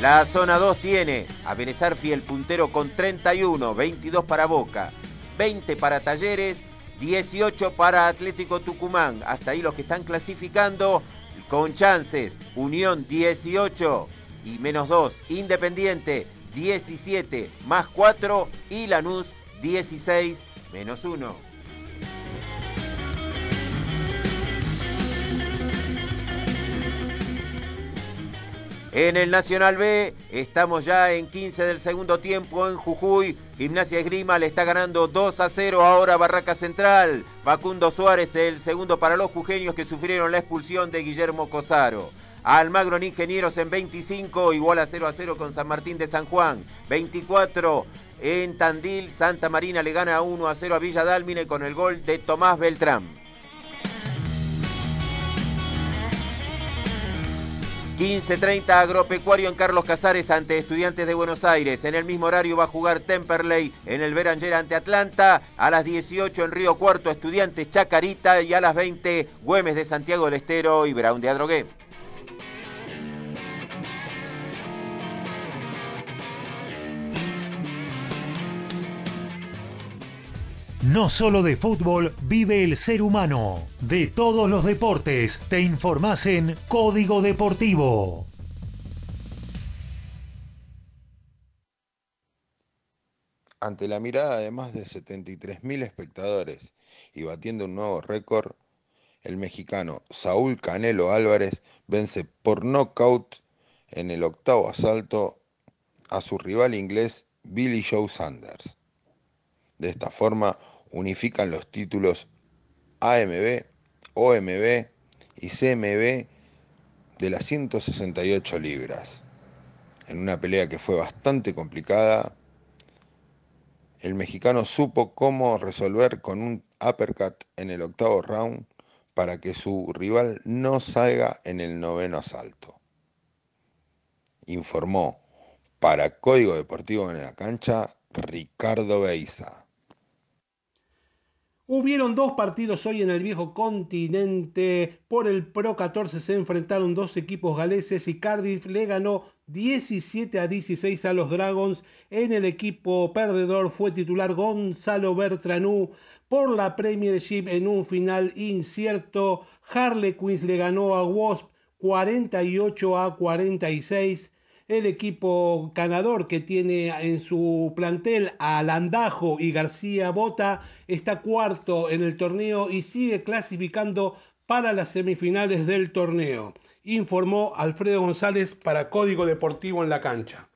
La 0.00 0.24
zona 0.24 0.58
2 0.58 0.76
tiene 0.76 1.26
a 1.44 1.54
Benezarfi 1.54 2.12
el 2.12 2.22
puntero 2.22 2.70
con 2.70 2.90
31, 2.90 3.74
22 3.74 4.24
para 4.24 4.46
Boca, 4.46 4.92
20 5.36 5.74
para 5.74 5.98
Talleres, 5.98 6.62
18 7.00 7.72
para 7.72 8.06
Atlético 8.06 8.60
Tucumán. 8.60 9.20
Hasta 9.26 9.50
ahí 9.50 9.62
los 9.62 9.74
que 9.74 9.82
están 9.82 10.04
clasificando 10.04 11.02
con 11.48 11.74
chances. 11.74 12.36
Unión 12.54 13.04
18 13.08 14.08
y 14.44 14.58
menos 14.58 14.88
2. 14.88 15.12
Independiente 15.28 16.26
17 16.54 17.50
más 17.66 17.86
4 17.86 18.48
y 18.70 18.86
Lanús 18.86 19.26
16 19.62 20.44
menos 20.72 21.04
1. 21.04 21.48
En 28.92 29.16
el 29.16 29.30
Nacional 29.30 29.76
B 29.76 30.12
estamos 30.32 30.84
ya 30.84 31.12
en 31.12 31.28
15 31.28 31.62
del 31.62 31.78
segundo 31.78 32.18
tiempo 32.18 32.68
en 32.68 32.74
Jujuy. 32.74 33.36
Gimnasia 33.56 34.00
Esgrima 34.00 34.40
le 34.40 34.46
está 34.46 34.64
ganando 34.64 35.06
2 35.06 35.38
a 35.38 35.48
0 35.50 35.84
ahora 35.84 36.16
Barraca 36.16 36.56
Central. 36.56 37.24
Facundo 37.44 37.92
Suárez 37.92 38.34
el 38.34 38.58
segundo 38.58 38.98
para 38.98 39.16
los 39.16 39.30
jujeños 39.30 39.74
que 39.74 39.84
sufrieron 39.84 40.32
la 40.32 40.38
expulsión 40.38 40.90
de 40.90 41.02
Guillermo 41.04 41.48
Cosaro. 41.48 42.10
Almagro 42.42 42.96
en 42.96 43.04
Ingenieros 43.04 43.56
en 43.58 43.70
25, 43.70 44.52
igual 44.52 44.78
a 44.78 44.86
0 44.86 45.06
a 45.06 45.12
0 45.12 45.36
con 45.36 45.52
San 45.52 45.66
Martín 45.66 45.98
de 45.98 46.06
San 46.06 46.26
Juan. 46.26 46.64
24 46.88 47.86
en 48.20 48.58
Tandil, 48.58 49.10
Santa 49.10 49.48
Marina 49.48 49.82
le 49.82 49.92
gana 49.92 50.20
1 50.20 50.48
a 50.48 50.54
0 50.54 50.74
a 50.74 50.78
Villa 50.78 51.04
Dálmine 51.04 51.46
con 51.46 51.62
el 51.62 51.74
gol 51.74 52.04
de 52.04 52.18
Tomás 52.18 52.58
Beltrán. 52.58 53.18
15.30 57.98 58.70
Agropecuario 58.70 59.48
en 59.48 59.56
Carlos 59.56 59.84
Casares 59.84 60.30
ante 60.30 60.56
Estudiantes 60.56 61.04
de 61.04 61.14
Buenos 61.14 61.42
Aires. 61.42 61.84
En 61.84 61.96
el 61.96 62.04
mismo 62.04 62.26
horario 62.26 62.56
va 62.56 62.62
a 62.62 62.68
jugar 62.68 63.00
Temperley 63.00 63.72
en 63.86 64.02
el 64.02 64.14
Beranger 64.14 64.54
ante 64.54 64.76
Atlanta. 64.76 65.42
A 65.56 65.68
las 65.68 65.84
18 65.84 66.44
en 66.44 66.52
Río 66.52 66.76
Cuarto 66.76 67.10
Estudiantes 67.10 67.72
Chacarita 67.72 68.40
y 68.40 68.54
a 68.54 68.60
las 68.60 68.76
20 68.76 69.28
Güemes 69.42 69.74
de 69.74 69.84
Santiago 69.84 70.26
del 70.26 70.34
Estero 70.34 70.86
y 70.86 70.92
Brown 70.92 71.20
de 71.20 71.28
Adrogué. 71.28 71.66
No 80.84 81.10
solo 81.10 81.42
de 81.42 81.56
fútbol 81.56 82.14
vive 82.22 82.62
el 82.62 82.76
ser 82.76 83.02
humano. 83.02 83.66
De 83.80 84.06
todos 84.06 84.48
los 84.48 84.64
deportes 84.64 85.40
te 85.48 85.60
informás 85.60 86.24
en 86.26 86.54
Código 86.68 87.20
Deportivo. 87.20 88.26
Ante 93.58 93.88
la 93.88 93.98
mirada 93.98 94.38
de 94.38 94.52
más 94.52 94.72
de 94.72 94.82
73.000 94.82 95.82
espectadores 95.82 96.72
y 97.12 97.24
batiendo 97.24 97.64
un 97.64 97.74
nuevo 97.74 98.00
récord, 98.00 98.52
el 99.22 99.36
mexicano 99.36 100.02
Saúl 100.10 100.60
Canelo 100.60 101.10
Álvarez 101.10 101.60
vence 101.88 102.24
por 102.24 102.64
nocaut 102.64 103.34
en 103.90 104.12
el 104.12 104.22
octavo 104.22 104.68
asalto 104.68 105.40
a 106.08 106.20
su 106.20 106.38
rival 106.38 106.76
inglés 106.76 107.26
Billy 107.42 107.82
Joe 107.82 108.08
Sanders. 108.08 108.77
De 109.78 109.88
esta 109.88 110.10
forma, 110.10 110.58
unifican 110.90 111.50
los 111.50 111.66
títulos 111.70 112.28
AMB, 113.00 113.64
OMB 114.14 114.86
y 115.36 115.48
CMB 115.48 116.26
de 117.18 117.30
las 117.30 117.44
168 117.46 118.58
libras. 118.58 119.22
En 120.08 120.18
una 120.18 120.40
pelea 120.40 120.68
que 120.68 120.78
fue 120.78 120.96
bastante 120.96 121.54
complicada, 121.54 122.34
el 124.00 124.14
mexicano 124.14 124.64
supo 124.64 125.14
cómo 125.14 125.58
resolver 125.58 126.20
con 126.20 126.40
un 126.40 126.64
uppercut 126.80 127.44
en 127.56 127.70
el 127.70 127.82
octavo 127.82 128.22
round 128.22 128.64
para 129.14 129.40
que 129.40 129.54
su 129.54 129.92
rival 129.92 130.40
no 130.44 130.78
salga 130.78 131.40
en 131.44 131.60
el 131.60 131.80
noveno 131.80 132.18
asalto. 132.18 132.80
Informó 134.46 135.20
para 135.80 136.20
Código 136.20 136.54
Deportivo 136.54 137.10
en 137.10 137.20
la 137.20 137.34
cancha 137.34 137.94
Ricardo 138.10 139.00
Beiza. 139.00 139.67
Hubieron 141.70 142.14
dos 142.14 142.32
partidos 142.32 142.86
hoy 142.86 143.02
en 143.02 143.10
el 143.10 143.22
viejo 143.22 143.52
continente. 143.52 145.00
Por 145.06 145.28
el 145.28 145.46
Pro 145.46 145.76
14 145.76 146.18
se 146.18 146.32
enfrentaron 146.32 146.94
dos 146.94 147.14
equipos 147.18 147.58
galeses 147.58 148.08
y 148.08 148.18
Cardiff 148.18 148.64
le 148.64 148.86
ganó 148.86 149.24
17 149.48 150.40
a 150.40 150.48
16 150.48 151.04
a 151.04 151.12
los 151.12 151.28
Dragons. 151.28 151.84
En 152.08 152.32
el 152.32 152.46
equipo 152.46 153.12
perdedor 153.12 153.68
fue 153.70 153.90
titular 153.90 154.32
Gonzalo 154.32 155.14
Bertranú 155.14 155.90
por 156.30 156.48
la 156.48 156.74
Premiership 156.74 157.48
en 157.48 157.68
un 157.68 157.84
final 157.84 158.32
incierto. 158.34 159.42
Harlequins 159.70 160.44
le 160.44 160.56
ganó 160.56 160.94
a 160.94 161.04
Wasp 161.04 161.50
48 161.80 162.98
a 162.98 163.14
46. 163.14 164.32
El 164.68 164.84
equipo 164.84 165.72
ganador 165.74 166.28
que 166.28 166.40
tiene 166.40 166.88
en 167.00 167.20
su 167.20 167.72
plantel 167.74 168.32
a 168.38 168.62
Landajo 168.62 169.38
y 169.40 169.50
García 169.50 170.10
Bota 170.10 170.60
está 170.86 171.22
cuarto 171.22 171.88
en 171.88 172.02
el 172.02 172.18
torneo 172.18 172.68
y 172.68 172.82
sigue 172.82 173.22
clasificando 173.22 174.18
para 174.44 174.74
las 174.74 174.90
semifinales 174.90 175.66
del 175.66 175.90
torneo, 175.90 176.52
informó 176.84 177.54
Alfredo 177.56 178.02
González 178.02 178.54
para 178.54 178.90
Código 178.90 179.24
Deportivo 179.24 179.82
en 179.82 179.88
la 179.88 180.02
cancha. 180.02 180.47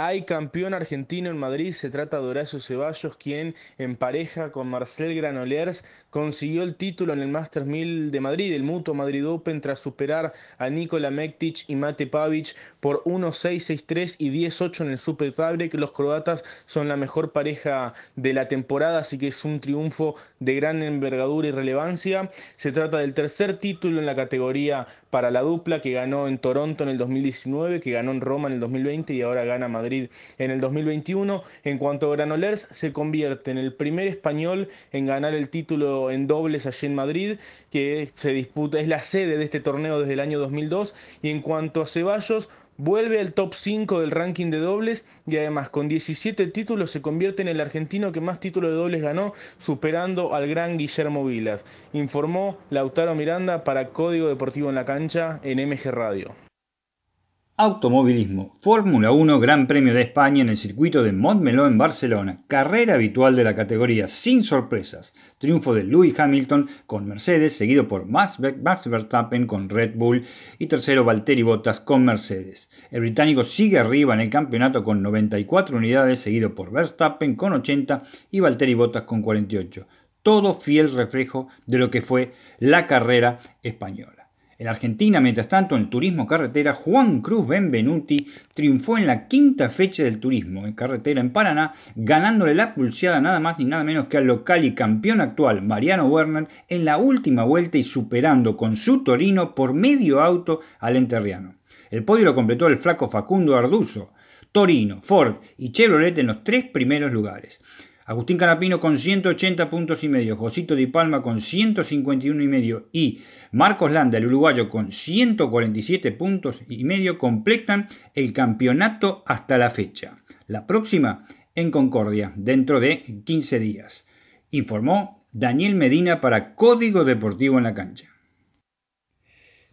Hay 0.00 0.22
campeón 0.22 0.74
argentino 0.74 1.28
en 1.28 1.36
Madrid, 1.36 1.72
se 1.72 1.90
trata 1.90 2.20
de 2.20 2.28
Horacio 2.28 2.60
Ceballos, 2.60 3.16
quien 3.16 3.56
en 3.78 3.96
pareja 3.96 4.52
con 4.52 4.68
Marcel 4.68 5.12
Granollers 5.16 5.84
consiguió 6.10 6.62
el 6.62 6.76
título 6.76 7.14
en 7.14 7.18
el 7.18 7.26
Masters 7.26 7.66
1000 7.66 8.12
de 8.12 8.20
Madrid, 8.20 8.52
el 8.52 8.62
Mutuo 8.62 8.94
Madrid 8.94 9.26
Open, 9.26 9.60
tras 9.60 9.80
superar 9.80 10.34
a 10.56 10.70
Nikola 10.70 11.10
Mektic 11.10 11.64
y 11.66 11.74
Mate 11.74 12.06
Pavic 12.06 12.54
por 12.78 13.02
1-6-6-3 13.06 14.14
y 14.18 14.30
10-8 14.30 14.82
en 14.82 14.90
el 14.90 14.98
Super 14.98 15.32
Tiebreak. 15.32 15.74
Los 15.74 15.90
croatas 15.90 16.44
son 16.66 16.86
la 16.86 16.96
mejor 16.96 17.32
pareja 17.32 17.92
de 18.14 18.34
la 18.34 18.46
temporada, 18.46 19.00
así 19.00 19.18
que 19.18 19.26
es 19.26 19.44
un 19.44 19.58
triunfo 19.58 20.14
de 20.38 20.54
gran 20.54 20.80
envergadura 20.84 21.48
y 21.48 21.50
relevancia. 21.50 22.30
Se 22.56 22.70
trata 22.70 22.98
del 22.98 23.14
tercer 23.14 23.58
título 23.58 23.98
en 23.98 24.06
la 24.06 24.14
categoría 24.14 24.86
para 25.10 25.32
la 25.32 25.40
dupla 25.40 25.80
que 25.80 25.90
ganó 25.90 26.28
en 26.28 26.38
Toronto 26.38 26.84
en 26.84 26.90
el 26.90 26.98
2019, 26.98 27.80
que 27.80 27.90
ganó 27.90 28.12
en 28.12 28.20
Roma 28.20 28.46
en 28.46 28.54
el 28.54 28.60
2020 28.60 29.12
y 29.12 29.22
ahora 29.22 29.44
gana 29.44 29.66
Madrid 29.66 29.87
en 29.92 30.50
el 30.50 30.60
2021. 30.60 31.42
En 31.64 31.78
cuanto 31.78 32.12
a 32.12 32.16
Granollers, 32.16 32.68
se 32.70 32.92
convierte 32.92 33.50
en 33.50 33.58
el 33.58 33.72
primer 33.72 34.06
español 34.06 34.68
en 34.92 35.06
ganar 35.06 35.34
el 35.34 35.48
título 35.48 36.10
en 36.10 36.26
dobles 36.26 36.66
allí 36.66 36.86
en 36.86 36.94
Madrid, 36.94 37.38
que 37.70 38.10
se 38.14 38.32
disputa, 38.32 38.80
es 38.80 38.88
la 38.88 39.00
sede 39.00 39.36
de 39.36 39.44
este 39.44 39.60
torneo 39.60 40.00
desde 40.00 40.14
el 40.14 40.20
año 40.20 40.38
2002. 40.38 40.94
Y 41.22 41.30
en 41.30 41.40
cuanto 41.40 41.82
a 41.82 41.86
Ceballos, 41.86 42.48
vuelve 42.78 43.20
al 43.20 43.34
top 43.34 43.54
5 43.54 44.00
del 44.00 44.12
ranking 44.12 44.50
de 44.50 44.58
dobles 44.58 45.04
y 45.26 45.36
además 45.36 45.68
con 45.68 45.88
17 45.88 46.46
títulos 46.46 46.92
se 46.92 47.02
convierte 47.02 47.42
en 47.42 47.48
el 47.48 47.60
argentino 47.60 48.12
que 48.12 48.20
más 48.20 48.40
títulos 48.40 48.70
de 48.70 48.76
dobles 48.76 49.02
ganó, 49.02 49.34
superando 49.58 50.34
al 50.34 50.48
gran 50.48 50.78
Guillermo 50.78 51.24
Vilas. 51.24 51.64
Informó 51.92 52.58
Lautaro 52.70 53.14
Miranda 53.14 53.64
para 53.64 53.88
Código 53.88 54.28
Deportivo 54.28 54.68
en 54.68 54.76
la 54.76 54.84
Cancha 54.84 55.40
en 55.42 55.68
MG 55.68 55.90
Radio. 55.90 56.47
Automovilismo, 57.60 58.52
Fórmula 58.60 59.10
1 59.10 59.40
Gran 59.40 59.66
Premio 59.66 59.92
de 59.92 60.02
España 60.02 60.42
en 60.42 60.48
el 60.48 60.56
circuito 60.56 61.02
de 61.02 61.10
Montmeló 61.10 61.66
en 61.66 61.76
Barcelona, 61.76 62.36
carrera 62.46 62.94
habitual 62.94 63.34
de 63.34 63.42
la 63.42 63.56
categoría 63.56 64.06
sin 64.06 64.44
sorpresas, 64.44 65.12
triunfo 65.38 65.74
de 65.74 65.82
Lewis 65.82 66.20
Hamilton 66.20 66.68
con 66.86 67.08
Mercedes, 67.08 67.56
seguido 67.56 67.88
por 67.88 68.06
Max 68.06 68.38
Verstappen 68.38 69.48
con 69.48 69.68
Red 69.68 69.96
Bull 69.96 70.24
y 70.60 70.68
tercero 70.68 71.04
Valtteri 71.04 71.42
Bottas 71.42 71.80
con 71.80 72.04
Mercedes. 72.04 72.70
El 72.92 73.00
británico 73.00 73.42
sigue 73.42 73.80
arriba 73.80 74.14
en 74.14 74.20
el 74.20 74.30
campeonato 74.30 74.84
con 74.84 75.02
94 75.02 75.78
unidades, 75.78 76.20
seguido 76.20 76.54
por 76.54 76.70
Verstappen 76.70 77.34
con 77.34 77.54
80 77.54 78.04
y 78.30 78.38
Valtteri 78.38 78.74
Bottas 78.74 79.02
con 79.02 79.20
48. 79.20 79.84
Todo 80.22 80.54
fiel 80.54 80.92
reflejo 80.92 81.48
de 81.66 81.78
lo 81.78 81.90
que 81.90 82.02
fue 82.02 82.34
la 82.60 82.86
carrera 82.86 83.40
española. 83.64 84.17
En 84.58 84.66
Argentina, 84.66 85.20
mientras 85.20 85.46
tanto, 85.48 85.76
en 85.76 85.82
el 85.82 85.88
turismo 85.88 86.26
carretera, 86.26 86.74
Juan 86.74 87.20
Cruz 87.20 87.46
Benvenuti 87.46 88.26
triunfó 88.54 88.98
en 88.98 89.06
la 89.06 89.28
quinta 89.28 89.70
fecha 89.70 90.02
del 90.02 90.18
turismo 90.18 90.66
en 90.66 90.72
carretera 90.72 91.20
en 91.20 91.32
Paraná, 91.32 91.74
ganándole 91.94 92.56
la 92.56 92.74
pulseada 92.74 93.20
nada 93.20 93.38
más 93.38 93.60
ni 93.60 93.66
nada 93.66 93.84
menos 93.84 94.06
que 94.06 94.16
al 94.16 94.26
local 94.26 94.64
y 94.64 94.74
campeón 94.74 95.20
actual 95.20 95.62
Mariano 95.62 96.08
Werner 96.08 96.48
en 96.68 96.84
la 96.84 96.98
última 96.98 97.44
vuelta 97.44 97.78
y 97.78 97.84
superando 97.84 98.56
con 98.56 98.74
su 98.74 99.04
Torino 99.04 99.54
por 99.54 99.74
medio 99.74 100.20
auto 100.20 100.60
al 100.80 100.96
enterriano. 100.96 101.54
El 101.90 102.02
podio 102.02 102.24
lo 102.24 102.34
completó 102.34 102.66
el 102.66 102.78
flaco 102.78 103.08
Facundo 103.08 103.56
Arduzo, 103.56 104.12
Torino, 104.50 105.00
Ford 105.02 105.36
y 105.56 105.70
Chevrolet 105.70 106.18
en 106.18 106.26
los 106.26 106.42
tres 106.42 106.64
primeros 106.64 107.12
lugares. 107.12 107.60
Agustín 108.08 108.38
Canapino 108.38 108.80
con 108.80 108.96
180 108.96 109.68
puntos 109.68 110.02
y 110.02 110.08
medio, 110.08 110.34
Josito 110.34 110.74
Di 110.74 110.86
Palma 110.86 111.20
con 111.20 111.42
151 111.42 112.42
y 112.42 112.48
medio 112.48 112.88
y 112.90 113.20
Marcos 113.52 113.90
Landa, 113.90 114.16
el 114.16 114.24
uruguayo, 114.24 114.70
con 114.70 114.92
147 114.92 116.12
puntos 116.12 116.62
y 116.70 116.84
medio 116.84 117.18
completan 117.18 117.88
el 118.14 118.32
campeonato 118.32 119.22
hasta 119.26 119.58
la 119.58 119.68
fecha. 119.68 120.24
La 120.46 120.66
próxima 120.66 121.26
en 121.54 121.70
Concordia, 121.70 122.32
dentro 122.34 122.80
de 122.80 123.22
15 123.26 123.58
días. 123.58 124.06
Informó 124.52 125.26
Daniel 125.32 125.74
Medina 125.74 126.22
para 126.22 126.54
Código 126.54 127.04
Deportivo 127.04 127.58
en 127.58 127.64
la 127.64 127.74
cancha. 127.74 128.08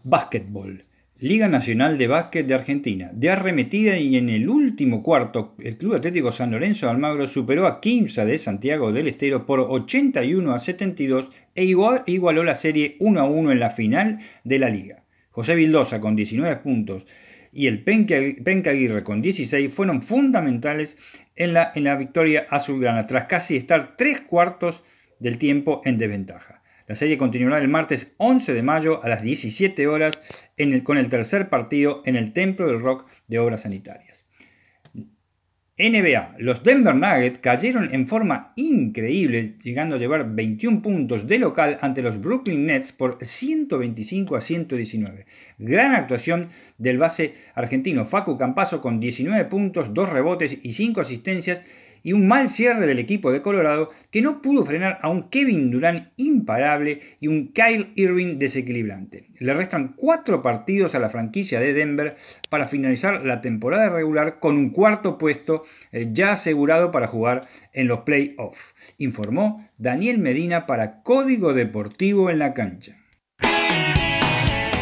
Básquetbol. 0.03 0.84
Liga 1.25 1.47
Nacional 1.47 1.97
de 1.97 2.05
Básquet 2.05 2.45
de 2.45 2.53
Argentina. 2.53 3.09
De 3.11 3.31
arremetida 3.31 3.97
y 3.97 4.15
en 4.15 4.29
el 4.29 4.47
último 4.47 5.01
cuarto, 5.01 5.55
el 5.57 5.75
Club 5.75 5.95
Atlético 5.95 6.31
San 6.31 6.51
Lorenzo 6.51 6.85
de 6.85 6.91
Almagro 6.91 7.27
superó 7.27 7.65
a 7.65 7.81
Quimsa 7.81 8.25
de 8.25 8.37
Santiago 8.37 8.91
del 8.91 9.07
Estero 9.07 9.47
por 9.47 9.59
81 9.59 10.53
a 10.53 10.59
72 10.59 11.31
e 11.55 11.63
igualó 11.63 12.43
la 12.43 12.53
serie 12.53 12.95
1 12.99 13.19
a 13.19 13.23
1 13.23 13.51
en 13.53 13.59
la 13.59 13.71
final 13.71 14.19
de 14.43 14.59
la 14.59 14.69
liga. 14.69 15.03
José 15.31 15.55
Vildosa 15.55 15.99
con 15.99 16.15
19 16.15 16.57
puntos 16.57 17.07
y 17.51 17.65
el 17.65 17.83
Penca 17.83 18.69
Aguirre 18.69 19.03
con 19.03 19.23
16 19.23 19.73
fueron 19.73 20.03
fundamentales 20.03 20.95
en 21.35 21.53
la, 21.53 21.71
en 21.73 21.85
la 21.85 21.95
victoria 21.95 22.45
azulgrana 22.51 23.07
tras 23.07 23.25
casi 23.25 23.57
estar 23.57 23.97
tres 23.97 24.21
cuartos 24.21 24.83
del 25.19 25.39
tiempo 25.39 25.81
en 25.85 25.97
desventaja. 25.97 26.61
La 26.87 26.95
serie 26.95 27.17
continuará 27.17 27.57
el 27.59 27.67
martes 27.67 28.13
11 28.17 28.53
de 28.53 28.61
mayo 28.61 29.03
a 29.03 29.09
las 29.09 29.23
17 29.23 29.87
horas 29.87 30.21
con 30.83 30.97
el 30.97 31.09
tercer 31.09 31.49
partido 31.49 32.03
en 32.05 32.15
el 32.15 32.31
Templo 32.31 32.67
del 32.67 32.79
Rock 32.79 33.07
de 33.27 33.39
Obras 33.39 33.63
Sanitarias. 33.63 34.25
NBA, 35.77 36.35
los 36.39 36.63
Denver 36.63 36.95
Nuggets 36.95 37.39
cayeron 37.39 37.93
en 37.93 38.07
forma 38.07 38.53
increíble, 38.55 39.55
llegando 39.61 39.97
a 39.97 39.99
llevar 39.99 40.33
21 40.33 40.81
puntos 40.81 41.27
de 41.27 41.37
local 41.37 41.77
ante 41.81 42.01
los 42.01 42.21
Brooklyn 42.21 42.65
Nets 42.65 42.93
por 42.93 43.17
125 43.19 44.37
a 44.37 44.41
119. 44.41 45.25
Gran 45.57 45.91
actuación 45.93 46.47
del 46.77 46.97
base 46.97 47.33
argentino 47.55 48.05
Facu 48.05 48.37
Campaso 48.37 48.79
con 48.79 49.01
19 49.01 49.43
puntos, 49.45 49.93
2 49.93 50.09
rebotes 50.09 50.57
y 50.63 50.71
5 50.71 51.01
asistencias 51.01 51.61
y 52.05 52.13
un 52.13 52.27
mal 52.27 52.47
cierre 52.47 52.85
del 52.85 52.99
equipo 52.99 53.31
de 53.31 53.41
Colorado 53.41 53.89
que 54.11 54.21
no 54.21 54.41
pudo 54.41 54.63
frenar 54.63 54.99
a 55.01 55.09
un 55.09 55.27
Kevin 55.29 55.71
Durant 55.71 56.09
imparable 56.17 57.01
y 57.19 57.27
un 57.27 57.51
Kyle 57.51 57.91
Irving 57.95 58.37
desequilibrante. 58.37 59.27
Le 59.39 59.53
restan 59.55 59.95
cuatro 59.97 60.43
partidos 60.43 60.93
a 60.93 60.99
la 60.99 61.09
franquicia 61.09 61.59
de 61.59 61.73
Denver 61.73 62.15
para 62.49 62.67
finalizar 62.67 63.25
la 63.25 63.41
temporada 63.41 63.89
regular 63.89 64.39
con 64.39 64.55
un 64.55 64.69
cuarto 64.69 65.17
puesto 65.17 65.63
eh, 65.91 66.09
ya 66.11 66.33
asegurado 66.33 66.91
para 66.91 67.07
jugar 67.07 67.47
en 67.73 67.87
los 67.87 68.01
playoffs, 68.01 68.75
informó 68.99 69.67
Daniel 69.79 70.19
Medina 70.19 70.67
para 70.67 71.01
Código 71.01 71.55
Deportivo 71.55 72.29
en 72.29 72.37
la 72.37 72.53
cancha. 72.53 72.97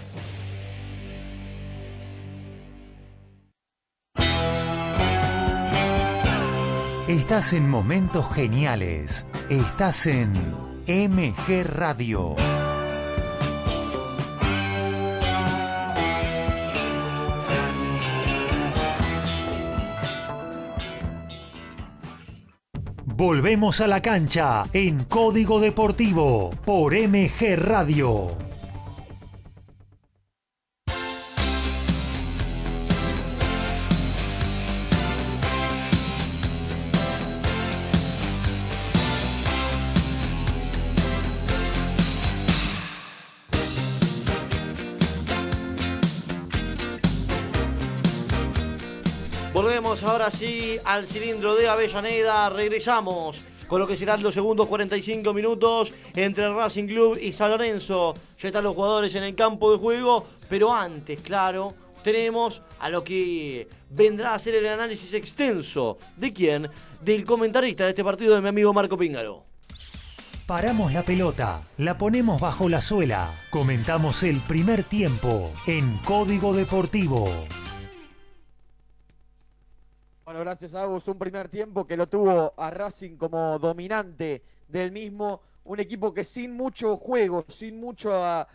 Estás 7.11 7.51
en 7.51 7.69
momentos 7.69 8.33
geniales. 8.33 9.25
Estás 9.49 10.05
en 10.05 10.31
MG 10.87 11.65
Radio. 11.65 12.37
Volvemos 23.03 23.81
a 23.81 23.87
la 23.87 24.01
cancha 24.01 24.63
en 24.71 25.03
Código 25.03 25.59
Deportivo 25.59 26.51
por 26.63 26.93
MG 26.93 27.57
Radio. 27.57 28.50
Ahora 50.21 50.37
sí 50.37 50.77
al 50.85 51.07
cilindro 51.07 51.55
de 51.55 51.67
Avellaneda. 51.67 52.49
Regresamos 52.49 53.39
con 53.67 53.79
lo 53.79 53.87
que 53.87 53.95
serán 53.95 54.21
los 54.21 54.35
segundos 54.35 54.67
45 54.67 55.33
minutos 55.33 55.91
entre 56.13 56.45
el 56.45 56.53
Racing 56.53 56.85
Club 56.85 57.17
y 57.19 57.31
San 57.31 57.49
Lorenzo. 57.49 58.13
Ya 58.39 58.49
están 58.49 58.63
los 58.63 58.75
jugadores 58.75 59.15
en 59.15 59.23
el 59.23 59.33
campo 59.33 59.71
de 59.71 59.79
juego, 59.79 60.27
pero 60.47 60.71
antes, 60.71 61.19
claro, 61.21 61.73
tenemos 62.03 62.61
a 62.79 62.89
lo 62.89 63.03
que 63.03 63.67
vendrá 63.89 64.35
a 64.35 64.39
ser 64.39 64.55
el 64.55 64.67
análisis 64.67 65.11
extenso. 65.15 65.97
¿De 66.17 66.31
quién? 66.31 66.69
Del 67.01 67.23
comentarista 67.23 67.85
de 67.85 67.91
este 67.91 68.03
partido, 68.03 68.35
de 68.35 68.41
mi 68.41 68.49
amigo 68.49 68.73
Marco 68.73 68.97
Píngaro. 68.97 69.45
Paramos 70.45 70.93
la 70.93 71.03
pelota, 71.03 71.65
la 71.77 71.97
ponemos 71.97 72.39
bajo 72.39 72.69
la 72.69 72.81
suela, 72.81 73.33
comentamos 73.49 74.21
el 74.21 74.39
primer 74.41 74.83
tiempo 74.83 75.51
en 75.65 75.97
Código 75.99 76.53
Deportivo. 76.53 77.27
Bueno, 80.31 80.45
gracias 80.45 80.73
a 80.75 80.85
vos. 80.85 81.05
Un 81.09 81.19
primer 81.19 81.49
tiempo 81.49 81.85
que 81.85 81.97
lo 81.97 82.07
tuvo 82.07 82.53
a 82.55 82.69
Racing 82.69 83.17
como 83.17 83.59
dominante 83.59 84.41
del 84.69 84.89
mismo. 84.89 85.41
Un 85.65 85.81
equipo 85.81 86.13
que 86.13 86.23
sin 86.23 86.53
mucho 86.53 86.95
juego, 86.95 87.43
sin 87.49 87.77
mucho, 87.77 88.13
ah, 88.13 88.47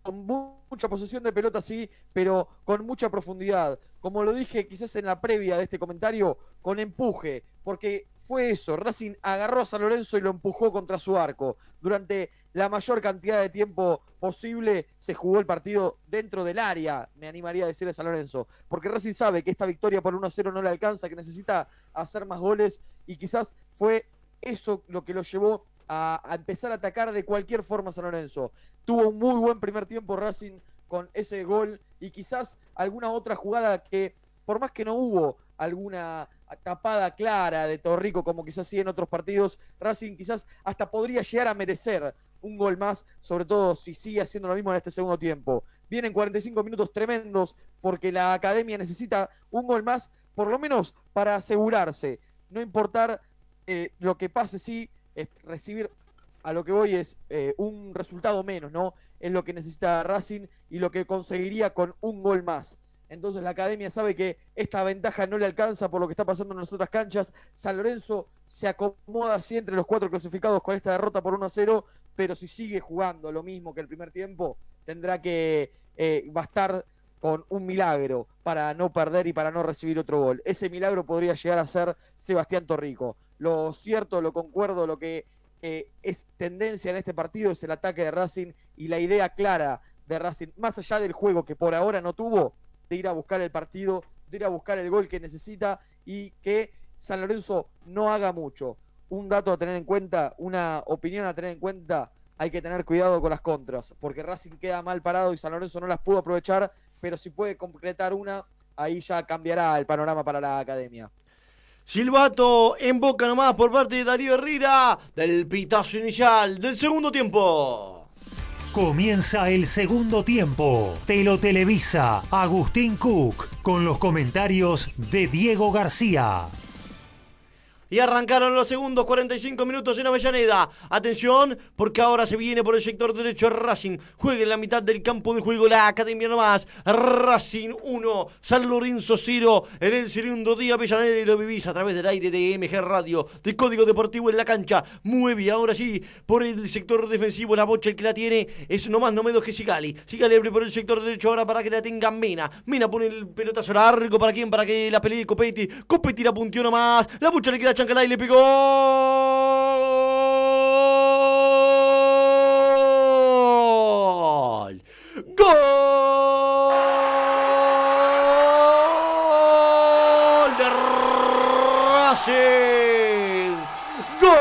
con 0.00 0.24
mucha 0.24 0.88
posesión 0.88 1.24
de 1.24 1.32
pelota, 1.32 1.60
sí, 1.60 1.90
pero 2.12 2.46
con 2.62 2.86
mucha 2.86 3.10
profundidad. 3.10 3.80
Como 3.98 4.22
lo 4.22 4.32
dije 4.32 4.68
quizás 4.68 4.94
en 4.94 5.06
la 5.06 5.20
previa 5.20 5.56
de 5.56 5.64
este 5.64 5.76
comentario, 5.76 6.38
con 6.62 6.78
empuje, 6.78 7.42
porque 7.64 8.06
fue 8.28 8.50
eso. 8.50 8.76
Racing 8.76 9.14
agarró 9.20 9.62
a 9.62 9.66
San 9.66 9.82
Lorenzo 9.82 10.16
y 10.16 10.20
lo 10.20 10.30
empujó 10.30 10.70
contra 10.70 11.00
su 11.00 11.18
arco. 11.18 11.56
Durante 11.80 12.30
la 12.52 12.68
mayor 12.68 13.00
cantidad 13.00 13.40
de 13.40 13.50
tiempo 13.50 14.02
posible 14.24 14.86
se 14.96 15.12
jugó 15.12 15.38
el 15.38 15.44
partido 15.44 15.98
dentro 16.06 16.44
del 16.44 16.58
área, 16.58 17.10
me 17.16 17.28
animaría 17.28 17.64
a 17.64 17.66
decirle 17.66 17.90
a 17.90 17.92
San 17.92 18.06
Lorenzo, 18.06 18.48
porque 18.68 18.88
Racing 18.88 19.12
sabe 19.12 19.42
que 19.42 19.50
esta 19.50 19.66
victoria 19.66 20.00
por 20.00 20.14
1-0 20.14 20.50
no 20.50 20.62
le 20.62 20.70
alcanza, 20.70 21.10
que 21.10 21.14
necesita 21.14 21.68
hacer 21.92 22.24
más 22.24 22.40
goles 22.40 22.80
y 23.06 23.18
quizás 23.18 23.52
fue 23.76 24.06
eso 24.40 24.82
lo 24.88 25.04
que 25.04 25.12
lo 25.12 25.20
llevó 25.20 25.66
a, 25.88 26.22
a 26.24 26.36
empezar 26.36 26.70
a 26.70 26.76
atacar 26.76 27.12
de 27.12 27.26
cualquier 27.26 27.62
forma 27.62 27.90
a 27.90 27.92
San 27.92 28.04
Lorenzo. 28.04 28.50
Tuvo 28.86 29.10
un 29.10 29.18
muy 29.18 29.34
buen 29.34 29.60
primer 29.60 29.84
tiempo 29.84 30.16
Racing 30.16 30.58
con 30.88 31.10
ese 31.12 31.44
gol 31.44 31.78
y 32.00 32.10
quizás 32.10 32.56
alguna 32.74 33.10
otra 33.10 33.36
jugada 33.36 33.82
que 33.82 34.14
por 34.46 34.58
más 34.58 34.70
que 34.70 34.86
no 34.86 34.94
hubo 34.94 35.36
alguna 35.58 36.30
tapada 36.62 37.14
clara 37.14 37.66
de 37.66 37.76
Torrico 37.76 38.24
como 38.24 38.42
quizás 38.42 38.66
sí 38.66 38.80
en 38.80 38.88
otros 38.88 39.06
partidos, 39.06 39.58
Racing 39.78 40.16
quizás 40.16 40.46
hasta 40.64 40.90
podría 40.90 41.20
llegar 41.20 41.48
a 41.48 41.52
merecer 41.52 42.14
un 42.44 42.56
gol 42.56 42.76
más, 42.76 43.04
sobre 43.20 43.44
todo 43.44 43.74
si 43.74 43.94
sigue 43.94 44.20
haciendo 44.20 44.48
lo 44.48 44.54
mismo 44.54 44.70
en 44.70 44.76
este 44.76 44.90
segundo 44.90 45.18
tiempo. 45.18 45.64
Vienen 45.90 46.12
45 46.12 46.62
minutos 46.62 46.92
tremendos 46.92 47.56
porque 47.80 48.12
la 48.12 48.34
academia 48.34 48.78
necesita 48.78 49.30
un 49.50 49.66
gol 49.66 49.82
más, 49.82 50.10
por 50.34 50.48
lo 50.48 50.58
menos 50.58 50.94
para 51.12 51.36
asegurarse, 51.36 52.20
no 52.50 52.60
importar 52.60 53.20
eh, 53.66 53.90
lo 53.98 54.16
que 54.16 54.28
pase, 54.28 54.58
sí, 54.58 54.88
es 55.14 55.28
recibir 55.42 55.90
a 56.42 56.52
lo 56.52 56.64
que 56.64 56.72
voy 56.72 56.94
es 56.94 57.16
eh, 57.30 57.54
un 57.56 57.94
resultado 57.94 58.44
menos, 58.44 58.70
¿no? 58.70 58.94
Es 59.18 59.32
lo 59.32 59.44
que 59.44 59.54
necesita 59.54 60.02
Racing 60.02 60.46
y 60.70 60.78
lo 60.78 60.90
que 60.90 61.06
conseguiría 61.06 61.72
con 61.72 61.94
un 62.00 62.22
gol 62.22 62.42
más. 62.42 62.78
Entonces 63.08 63.42
la 63.42 63.50
academia 63.50 63.90
sabe 63.90 64.14
que 64.14 64.38
esta 64.54 64.82
ventaja 64.84 65.26
no 65.26 65.38
le 65.38 65.46
alcanza 65.46 65.90
por 65.90 66.00
lo 66.00 66.06
que 66.06 66.12
está 66.12 66.24
pasando 66.24 66.52
en 66.52 66.60
las 66.60 66.72
otras 66.72 66.90
canchas. 66.90 67.32
San 67.54 67.76
Lorenzo 67.76 68.28
se 68.46 68.68
acomoda 68.68 69.34
así 69.34 69.56
entre 69.56 69.74
los 69.74 69.86
cuatro 69.86 70.10
clasificados 70.10 70.62
con 70.62 70.74
esta 70.74 70.92
derrota 70.92 71.22
por 71.22 71.34
1 71.34 71.46
a 71.46 71.50
0, 71.50 71.84
pero 72.16 72.34
si 72.34 72.46
sigue 72.46 72.80
jugando 72.80 73.32
lo 73.32 73.42
mismo 73.42 73.74
que 73.74 73.80
el 73.80 73.88
primer 73.88 74.10
tiempo, 74.10 74.56
tendrá 74.84 75.20
que 75.20 75.72
eh, 75.96 76.24
bastar 76.30 76.84
con 77.20 77.44
un 77.48 77.64
milagro 77.64 78.26
para 78.42 78.74
no 78.74 78.92
perder 78.92 79.26
y 79.26 79.32
para 79.32 79.50
no 79.50 79.62
recibir 79.62 79.98
otro 79.98 80.20
gol. 80.20 80.42
Ese 80.44 80.68
milagro 80.68 81.06
podría 81.06 81.34
llegar 81.34 81.58
a 81.58 81.66
ser 81.66 81.96
Sebastián 82.16 82.66
Torrico. 82.66 83.16
Lo 83.38 83.72
cierto, 83.72 84.20
lo 84.20 84.32
concuerdo, 84.32 84.86
lo 84.86 84.98
que 84.98 85.26
eh, 85.62 85.88
es 86.02 86.26
tendencia 86.36 86.90
en 86.90 86.98
este 86.98 87.14
partido 87.14 87.50
es 87.50 87.62
el 87.62 87.70
ataque 87.70 88.04
de 88.04 88.10
Racing 88.10 88.52
y 88.76 88.88
la 88.88 88.98
idea 88.98 89.30
clara 89.30 89.80
de 90.06 90.18
Racing, 90.18 90.48
más 90.58 90.76
allá 90.76 91.00
del 91.00 91.12
juego 91.12 91.46
que 91.46 91.56
por 91.56 91.74
ahora 91.74 92.02
no 92.02 92.12
tuvo, 92.12 92.54
de 92.90 92.96
ir 92.96 93.08
a 93.08 93.12
buscar 93.12 93.40
el 93.40 93.50
partido, 93.50 94.04
de 94.30 94.36
ir 94.36 94.44
a 94.44 94.48
buscar 94.48 94.78
el 94.78 94.90
gol 94.90 95.08
que 95.08 95.20
necesita 95.20 95.80
y 96.04 96.30
que 96.42 96.72
San 96.98 97.22
Lorenzo 97.22 97.70
no 97.86 98.12
haga 98.12 98.32
mucho. 98.32 98.76
Un 99.08 99.28
dato 99.28 99.52
a 99.52 99.56
tener 99.56 99.76
en 99.76 99.84
cuenta, 99.84 100.34
una 100.38 100.82
opinión 100.86 101.26
a 101.26 101.34
tener 101.34 101.52
en 101.52 101.60
cuenta, 101.60 102.10
hay 102.36 102.50
que 102.50 102.62
tener 102.62 102.84
cuidado 102.84 103.20
con 103.20 103.30
las 103.30 103.40
contras, 103.40 103.94
porque 104.00 104.22
Racing 104.22 104.56
queda 104.58 104.82
mal 104.82 105.02
parado 105.02 105.32
y 105.32 105.36
San 105.36 105.52
Lorenzo 105.52 105.80
no 105.80 105.86
las 105.86 106.00
pudo 106.00 106.18
aprovechar, 106.18 106.72
pero 107.00 107.16
si 107.16 107.30
puede 107.30 107.56
concretar 107.56 108.12
una, 108.12 108.44
ahí 108.76 109.00
ya 109.00 109.22
cambiará 109.22 109.78
el 109.78 109.86
panorama 109.86 110.24
para 110.24 110.40
la 110.40 110.58
academia. 110.58 111.10
Silbato 111.84 112.76
en 112.78 112.98
boca 112.98 113.28
nomás 113.28 113.54
por 113.54 113.70
parte 113.70 113.96
de 113.96 114.04
Darío 114.04 114.34
Herrera 114.34 114.98
del 115.14 115.46
pitazo 115.46 115.98
inicial 115.98 116.58
del 116.58 116.76
segundo 116.76 117.12
tiempo. 117.12 118.08
Comienza 118.72 119.50
el 119.50 119.66
segundo 119.66 120.24
tiempo. 120.24 120.98
Te 121.06 121.22
lo 121.22 121.38
televisa 121.38 122.22
Agustín 122.30 122.96
Cook 122.96 123.62
con 123.62 123.84
los 123.84 123.98
comentarios 123.98 124.90
de 124.96 125.28
Diego 125.28 125.70
García. 125.70 126.46
Y 127.94 128.00
arrancaron 128.00 128.56
los 128.56 128.66
segundos 128.66 129.04
45 129.04 129.64
minutos 129.64 129.96
en 130.00 130.08
Avellaneda. 130.08 130.68
Atención, 130.90 131.56
porque 131.76 132.02
ahora 132.02 132.26
se 132.26 132.36
viene 132.36 132.64
por 132.64 132.74
el 132.74 132.82
sector 132.82 133.14
derecho 133.14 133.48
Racing. 133.48 133.98
Juega 134.16 134.42
en 134.42 134.48
la 134.48 134.56
mitad 134.56 134.82
del 134.82 135.00
campo 135.00 135.32
de 135.32 135.40
juego 135.40 135.68
la 135.68 135.86
Academia 135.86 136.26
nomás. 136.26 136.66
Racing 136.84 137.70
1, 137.84 138.26
San 138.40 138.68
Lorenzo 138.68 139.16
0. 139.16 139.62
En 139.78 139.94
el 139.94 140.10
segundo 140.10 140.56
día 140.56 140.74
Avellaneda 140.74 141.16
y 141.20 141.24
lo 141.24 141.38
vivís 141.38 141.68
a 141.68 141.72
través 141.72 141.94
del 141.94 142.08
aire 142.08 142.32
de 142.32 142.58
MG 142.58 142.80
Radio, 142.80 143.28
de 143.40 143.54
Código 143.54 143.84
Deportivo 143.84 144.28
en 144.28 144.38
la 144.38 144.44
cancha. 144.44 144.82
Mueve 145.04 145.48
ahora 145.52 145.72
sí 145.72 146.02
por 146.26 146.42
el 146.42 146.68
sector 146.68 147.08
defensivo. 147.08 147.54
La 147.54 147.62
bocha 147.62 147.90
el 147.90 147.94
que 147.94 148.02
la 148.02 148.12
tiene 148.12 148.48
es 148.68 148.88
nomás 148.88 149.12
no 149.12 149.22
menos 149.22 149.40
que 149.40 149.52
Sigali. 149.52 149.96
Sigali 150.04 150.34
abre 150.34 150.50
por 150.50 150.64
el 150.64 150.72
sector 150.72 151.00
derecho 151.00 151.28
ahora 151.28 151.46
para 151.46 151.62
que 151.62 151.70
la 151.70 151.80
tenga 151.80 152.10
Mena. 152.10 152.50
Mena 152.66 152.90
pone 152.90 153.06
el 153.06 153.28
pelotazo 153.28 153.72
largo 153.72 154.18
para 154.18 154.32
quién, 154.32 154.50
para 154.50 154.66
que 154.66 154.90
la 154.90 155.00
pelee 155.00 155.24
Copetti. 155.24 155.68
Copetti 155.86 156.24
la 156.24 156.34
puntió 156.34 156.60
nomás. 156.60 157.06
La 157.20 157.30
bocha 157.30 157.52
le 157.52 157.60
queda 157.60 157.70
a 157.70 157.83
¡Gol! 157.86 158.00
¡Gol 165.36 165.54
de 170.58 170.66
Racing! 171.92 173.54
¡Gol 174.20 174.32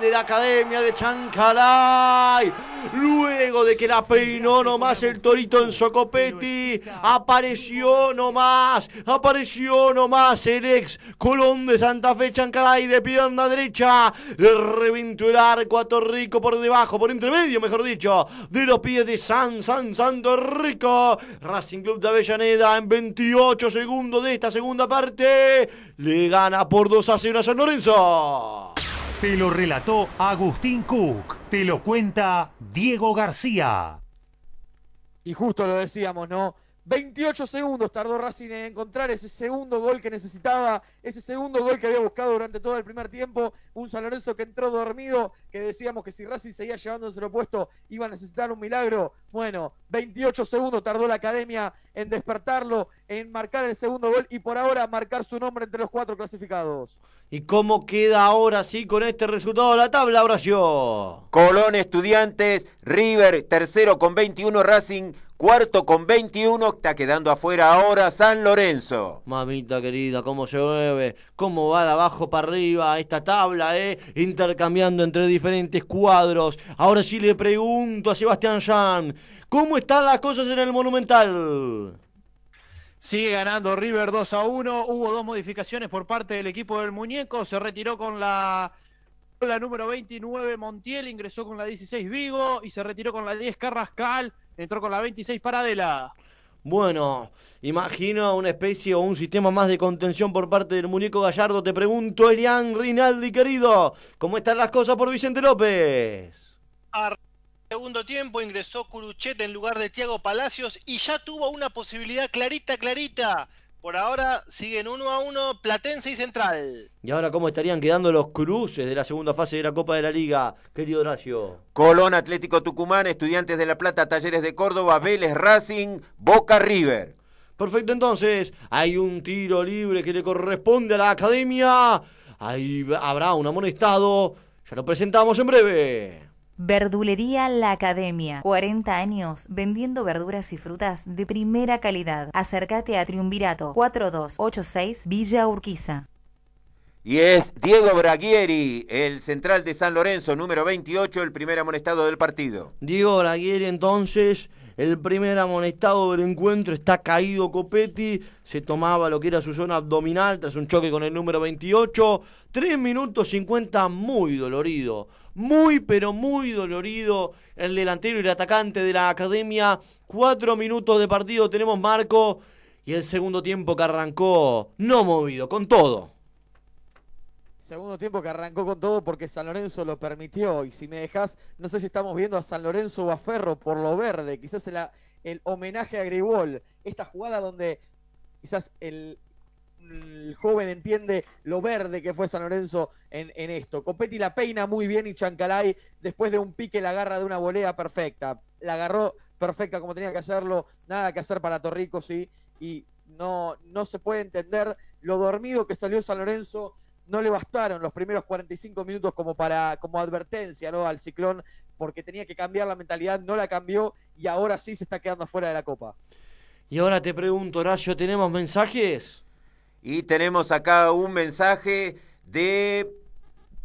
de 0.00 0.08
la 0.10 0.11
Academia 0.22 0.80
de 0.80 0.94
Chancalay! 0.94 2.52
Luego 2.94 3.64
de 3.64 3.76
que 3.76 3.86
la 3.86 4.06
peinó 4.06 4.62
nomás 4.62 5.02
el 5.02 5.20
torito 5.20 5.62
en 5.62 5.72
Socopetti, 5.72 6.80
apareció 7.02 8.12
nomás, 8.12 8.88
apareció 9.06 9.94
nomás 9.94 10.46
el 10.46 10.64
ex 10.64 10.98
Colón 11.16 11.66
de 11.66 11.78
Santa 11.78 12.14
Fe 12.14 12.32
Chancalay 12.32 12.86
de 12.86 13.00
pierna 13.00 13.48
derecha. 13.48 14.12
Le 14.36 14.54
reventó 14.54 15.30
el 15.30 15.36
arco 15.36 15.78
a 15.78 15.84
Torrico 15.84 16.40
por 16.40 16.58
debajo, 16.58 16.98
por 16.98 17.10
entre 17.10 17.30
medio, 17.30 17.60
mejor 17.60 17.82
dicho, 17.82 18.26
de 18.50 18.66
los 18.66 18.80
pies 18.80 19.06
de 19.06 19.18
San 19.18 19.62
San 19.62 19.94
Santo 19.94 20.36
Rico. 20.36 21.18
Racing 21.40 21.82
Club 21.82 22.00
de 22.00 22.08
Avellaneda 22.08 22.76
en 22.76 22.88
28 22.88 23.70
segundos 23.70 24.24
de 24.24 24.34
esta 24.34 24.50
segunda 24.50 24.88
parte. 24.88 25.68
Le 25.98 26.28
gana 26.28 26.68
por 26.68 26.88
2 26.88 27.08
a 27.08 27.18
0 27.18 27.38
a 27.38 27.42
San 27.42 27.56
Lorenzo. 27.56 28.74
Te 29.22 29.36
lo 29.36 29.50
relató 29.50 30.08
Agustín 30.18 30.82
Cook. 30.82 31.48
Te 31.48 31.64
lo 31.64 31.80
cuenta 31.84 32.50
Diego 32.58 33.14
García. 33.14 34.00
Y 35.22 35.32
justo 35.32 35.64
lo 35.64 35.76
decíamos, 35.76 36.28
¿no? 36.28 36.56
28 36.84 37.46
segundos 37.46 37.92
tardó 37.92 38.18
Racing 38.18 38.50
en 38.50 38.64
encontrar 38.72 39.12
ese 39.12 39.28
segundo 39.28 39.78
gol 39.78 40.00
que 40.00 40.10
necesitaba, 40.10 40.82
ese 41.00 41.20
segundo 41.20 41.62
gol 41.62 41.78
que 41.78 41.86
había 41.86 42.00
buscado 42.00 42.32
durante 42.32 42.58
todo 42.58 42.76
el 42.76 42.82
primer 42.82 43.08
tiempo. 43.08 43.54
Un 43.74 43.88
San 43.88 44.10
que 44.10 44.42
entró 44.42 44.72
dormido, 44.72 45.32
que 45.52 45.60
decíamos 45.60 46.02
que 46.02 46.10
si 46.10 46.26
Racing 46.26 46.52
seguía 46.52 46.74
llevándose 46.74 47.20
lo 47.20 47.30
puesto 47.30 47.68
iba 47.90 48.06
a 48.06 48.08
necesitar 48.08 48.50
un 48.50 48.58
milagro. 48.58 49.12
Bueno, 49.30 49.72
28 49.90 50.44
segundos 50.44 50.82
tardó 50.82 51.06
la 51.06 51.14
academia 51.14 51.72
en 51.94 52.08
despertarlo, 52.08 52.88
en 53.06 53.30
marcar 53.30 53.66
el 53.66 53.76
segundo 53.76 54.10
gol 54.10 54.26
y 54.30 54.40
por 54.40 54.58
ahora 54.58 54.88
marcar 54.88 55.24
su 55.24 55.38
nombre 55.38 55.64
entre 55.66 55.80
los 55.80 55.90
cuatro 55.90 56.16
clasificados. 56.16 56.98
¿Y 57.34 57.46
cómo 57.46 57.86
queda 57.86 58.26
ahora 58.26 58.62
sí 58.62 58.84
con 58.84 59.02
este 59.02 59.26
resultado 59.26 59.74
la 59.74 59.90
tabla, 59.90 60.22
Horacio? 60.22 61.28
Colón 61.30 61.74
Estudiantes, 61.74 62.66
River, 62.82 63.42
tercero 63.44 63.98
con 63.98 64.14
21, 64.14 64.62
Racing, 64.62 65.14
cuarto 65.38 65.86
con 65.86 66.06
21, 66.06 66.68
está 66.68 66.94
quedando 66.94 67.30
afuera 67.30 67.72
ahora 67.72 68.10
San 68.10 68.44
Lorenzo. 68.44 69.22
Mamita 69.24 69.80
querida, 69.80 70.22
cómo 70.22 70.46
se 70.46 70.58
mueve, 70.58 71.16
cómo 71.34 71.70
va 71.70 71.86
de 71.86 71.92
abajo 71.92 72.28
para 72.28 72.48
arriba 72.48 73.00
esta 73.00 73.24
tabla, 73.24 73.78
¿eh? 73.78 73.98
Intercambiando 74.14 75.02
entre 75.02 75.26
diferentes 75.26 75.82
cuadros. 75.84 76.58
Ahora 76.76 77.02
sí 77.02 77.18
le 77.18 77.34
pregunto 77.34 78.10
a 78.10 78.14
Sebastián 78.14 78.60
Jan, 78.60 79.14
¿cómo 79.48 79.78
están 79.78 80.04
las 80.04 80.20
cosas 80.20 80.48
en 80.48 80.58
el 80.58 80.70
Monumental? 80.70 81.98
Sigue 83.02 83.32
ganando 83.32 83.74
River 83.74 84.12
2 84.12 84.32
a 84.32 84.44
1. 84.44 84.86
Hubo 84.86 85.10
dos 85.10 85.24
modificaciones 85.24 85.88
por 85.88 86.06
parte 86.06 86.34
del 86.34 86.46
equipo 86.46 86.80
del 86.80 86.92
muñeco. 86.92 87.44
Se 87.44 87.58
retiró 87.58 87.98
con 87.98 88.20
la, 88.20 88.70
la 89.40 89.58
número 89.58 89.88
29 89.88 90.56
Montiel, 90.56 91.08
ingresó 91.08 91.44
con 91.44 91.58
la 91.58 91.64
16 91.64 92.08
Vigo 92.08 92.60
y 92.62 92.70
se 92.70 92.80
retiró 92.84 93.12
con 93.12 93.24
la 93.24 93.34
10 93.34 93.56
Carrascal. 93.56 94.32
Entró 94.56 94.80
con 94.80 94.92
la 94.92 95.00
26 95.00 95.40
Paradela. 95.40 96.14
Bueno, 96.62 97.32
imagino 97.60 98.36
una 98.36 98.50
especie 98.50 98.94
o 98.94 99.00
un 99.00 99.16
sistema 99.16 99.50
más 99.50 99.66
de 99.66 99.78
contención 99.78 100.32
por 100.32 100.48
parte 100.48 100.76
del 100.76 100.86
muñeco 100.86 101.22
Gallardo. 101.22 101.60
Te 101.60 101.74
pregunto, 101.74 102.30
Elian 102.30 102.78
Rinaldi, 102.78 103.32
querido, 103.32 103.94
¿cómo 104.16 104.38
están 104.38 104.58
las 104.58 104.70
cosas 104.70 104.94
por 104.94 105.10
Vicente 105.10 105.42
López? 105.42 106.56
Ar 106.92 107.16
segundo 107.72 108.04
tiempo 108.04 108.42
ingresó 108.42 108.84
Curuchet 108.84 109.40
en 109.40 109.54
lugar 109.54 109.78
de 109.78 109.88
Tiago 109.88 110.18
Palacios 110.18 110.78
y 110.84 110.98
ya 110.98 111.18
tuvo 111.18 111.48
una 111.48 111.70
posibilidad 111.70 112.30
clarita, 112.30 112.76
clarita. 112.76 113.48
Por 113.80 113.96
ahora 113.96 114.42
siguen 114.46 114.88
uno 114.88 115.08
a 115.08 115.20
uno 115.20 115.58
Platense 115.62 116.10
y 116.10 116.14
Central. 116.14 116.90
¿Y 117.02 117.10
ahora 117.12 117.30
cómo 117.30 117.48
estarían 117.48 117.80
quedando 117.80 118.12
los 118.12 118.28
cruces 118.28 118.86
de 118.86 118.94
la 118.94 119.04
segunda 119.04 119.32
fase 119.32 119.56
de 119.56 119.62
la 119.62 119.72
Copa 119.72 119.96
de 119.96 120.02
la 120.02 120.10
Liga, 120.10 120.54
querido 120.74 121.00
Horacio? 121.00 121.60
Colón 121.72 122.12
Atlético 122.12 122.62
Tucumán, 122.62 123.06
Estudiantes 123.06 123.56
de 123.56 123.64
La 123.64 123.78
Plata, 123.78 124.06
Talleres 124.06 124.42
de 124.42 124.54
Córdoba, 124.54 124.98
Vélez 124.98 125.32
Racing, 125.32 126.00
Boca 126.18 126.58
River. 126.58 127.16
Perfecto, 127.56 127.94
entonces, 127.94 128.52
hay 128.68 128.98
un 128.98 129.22
tiro 129.22 129.64
libre 129.64 130.02
que 130.02 130.12
le 130.12 130.22
corresponde 130.22 130.96
a 130.96 130.98
la 130.98 131.10
academia. 131.12 132.02
Ahí 132.38 132.86
habrá 133.00 133.32
un 133.32 133.46
amonestado. 133.46 134.36
Ya 134.68 134.76
lo 134.76 134.84
presentamos 134.84 135.38
en 135.38 135.46
breve. 135.46 136.31
Verdulería 136.56 137.48
La 137.48 137.72
Academia. 137.72 138.40
40 138.42 138.94
años 138.94 139.46
vendiendo 139.48 140.04
verduras 140.04 140.52
y 140.52 140.58
frutas 140.58 141.04
de 141.06 141.26
primera 141.26 141.80
calidad. 141.80 142.30
Acércate 142.34 142.98
a 142.98 143.06
Triunvirato 143.06 143.72
4286 143.72 145.04
Villa 145.06 145.48
Urquiza. 145.48 146.06
Y 147.04 147.18
es 147.18 147.52
Diego 147.60 147.96
Braguieri, 147.96 148.86
el 148.88 149.18
central 149.18 149.64
de 149.64 149.74
San 149.74 149.94
Lorenzo, 149.94 150.36
número 150.36 150.64
28, 150.64 151.22
el 151.22 151.32
primer 151.32 151.58
amonestado 151.58 152.06
del 152.06 152.16
partido. 152.16 152.74
Diego 152.80 153.18
Braguieri 153.18 153.64
entonces, 153.64 154.50
el 154.82 154.98
primer 154.98 155.38
amonestado 155.38 156.10
del 156.10 156.28
encuentro, 156.28 156.74
está 156.74 156.98
caído 156.98 157.52
Copetti, 157.52 158.20
se 158.42 158.60
tomaba 158.60 159.08
lo 159.08 159.20
que 159.20 159.28
era 159.28 159.40
su 159.40 159.54
zona 159.54 159.76
abdominal 159.76 160.40
tras 160.40 160.56
un 160.56 160.66
choque 160.66 160.90
con 160.90 161.04
el 161.04 161.14
número 161.14 161.38
28, 161.38 162.22
3 162.50 162.78
minutos 162.78 163.28
50 163.28 163.86
muy 163.86 164.36
dolorido, 164.36 165.06
muy 165.34 165.78
pero 165.78 166.12
muy 166.12 166.50
dolorido 166.50 167.32
el 167.54 167.76
delantero 167.76 168.16
y 168.16 168.22
el 168.22 168.30
atacante 168.30 168.82
de 168.82 168.92
la 168.92 169.10
academia, 169.10 169.78
4 170.08 170.56
minutos 170.56 170.98
de 170.98 171.06
partido 171.06 171.48
tenemos 171.48 171.78
Marco 171.78 172.40
y 172.84 172.94
el 172.94 173.04
segundo 173.04 173.40
tiempo 173.40 173.76
que 173.76 173.84
arrancó 173.84 174.72
no 174.78 175.04
movido, 175.04 175.48
con 175.48 175.68
todo. 175.68 176.10
Segundo 177.72 177.96
tiempo 177.96 178.20
que 178.20 178.28
arrancó 178.28 178.66
con 178.66 178.78
todo 178.78 179.02
porque 179.02 179.26
San 179.26 179.46
Lorenzo 179.46 179.82
lo 179.86 179.98
permitió. 179.98 180.66
Y 180.66 180.72
si 180.72 180.88
me 180.88 180.98
dejas, 180.98 181.38
no 181.56 181.70
sé 181.70 181.80
si 181.80 181.86
estamos 181.86 182.14
viendo 182.14 182.36
a 182.36 182.42
San 182.42 182.62
Lorenzo 182.62 183.06
o 183.06 183.10
a 183.10 183.16
Ferro 183.16 183.58
por 183.58 183.78
lo 183.78 183.96
verde. 183.96 184.38
Quizás 184.38 184.68
el, 185.24 185.40
homenaje 185.44 185.98
a 185.98 186.04
Gribol. 186.04 186.62
Esta 186.84 187.06
jugada 187.06 187.40
donde 187.40 187.80
quizás 188.42 188.72
el, 188.78 189.18
joven 190.38 190.68
entiende 190.68 191.24
lo 191.44 191.62
verde 191.62 192.02
que 192.02 192.12
fue 192.12 192.28
San 192.28 192.42
Lorenzo 192.42 192.90
en, 193.10 193.32
en, 193.36 193.50
esto. 193.50 193.82
Copetti 193.82 194.18
la 194.18 194.34
peina 194.34 194.66
muy 194.66 194.86
bien 194.86 195.06
y 195.06 195.14
Chancalay, 195.14 195.74
después 195.98 196.30
de 196.30 196.38
un 196.38 196.52
pique, 196.52 196.82
la 196.82 196.90
agarra 196.90 197.20
de 197.20 197.24
una 197.24 197.38
volea 197.38 197.74
perfecta. 197.74 198.38
La 198.60 198.74
agarró 198.74 199.14
perfecta 199.38 199.80
como 199.80 199.94
tenía 199.94 200.12
que 200.12 200.18
hacerlo. 200.18 200.66
Nada 200.88 201.14
que 201.14 201.20
hacer 201.20 201.40
para 201.40 201.62
Torrico, 201.62 202.02
sí. 202.02 202.28
Y 202.60 202.84
no, 203.06 203.56
no 203.64 203.86
se 203.86 203.98
puede 203.98 204.20
entender 204.20 204.76
lo 205.00 205.16
dormido 205.16 205.66
que 205.66 205.74
salió 205.74 206.02
San 206.02 206.18
Lorenzo 206.18 206.74
no 207.06 207.22
le 207.22 207.30
bastaron 207.30 207.82
los 207.82 207.92
primeros 207.92 208.24
45 208.24 208.84
minutos 208.84 209.14
como 209.14 209.34
para 209.34 209.76
como 209.80 209.98
advertencia 209.98 210.70
¿no? 210.70 210.86
al 210.86 210.98
ciclón 210.98 211.42
porque 211.76 212.02
tenía 212.02 212.26
que 212.26 212.36
cambiar 212.36 212.68
la 212.68 212.76
mentalidad, 212.76 213.20
no 213.20 213.34
la 213.34 213.48
cambió 213.48 213.94
y 214.16 214.26
ahora 214.28 214.58
sí 214.58 214.76
se 214.76 214.84
está 214.84 215.00
quedando 215.00 215.26
fuera 215.26 215.48
de 215.48 215.54
la 215.54 215.62
copa. 215.62 215.96
Y 216.68 216.78
ahora 216.78 217.02
te 217.02 217.12
pregunto, 217.12 217.58
Horacio, 217.58 217.96
¿tenemos 217.96 218.30
mensajes? 218.30 219.24
Y 219.82 220.04
tenemos 220.04 220.52
acá 220.52 220.92
un 220.92 221.12
mensaje 221.12 222.00
de 222.24 222.88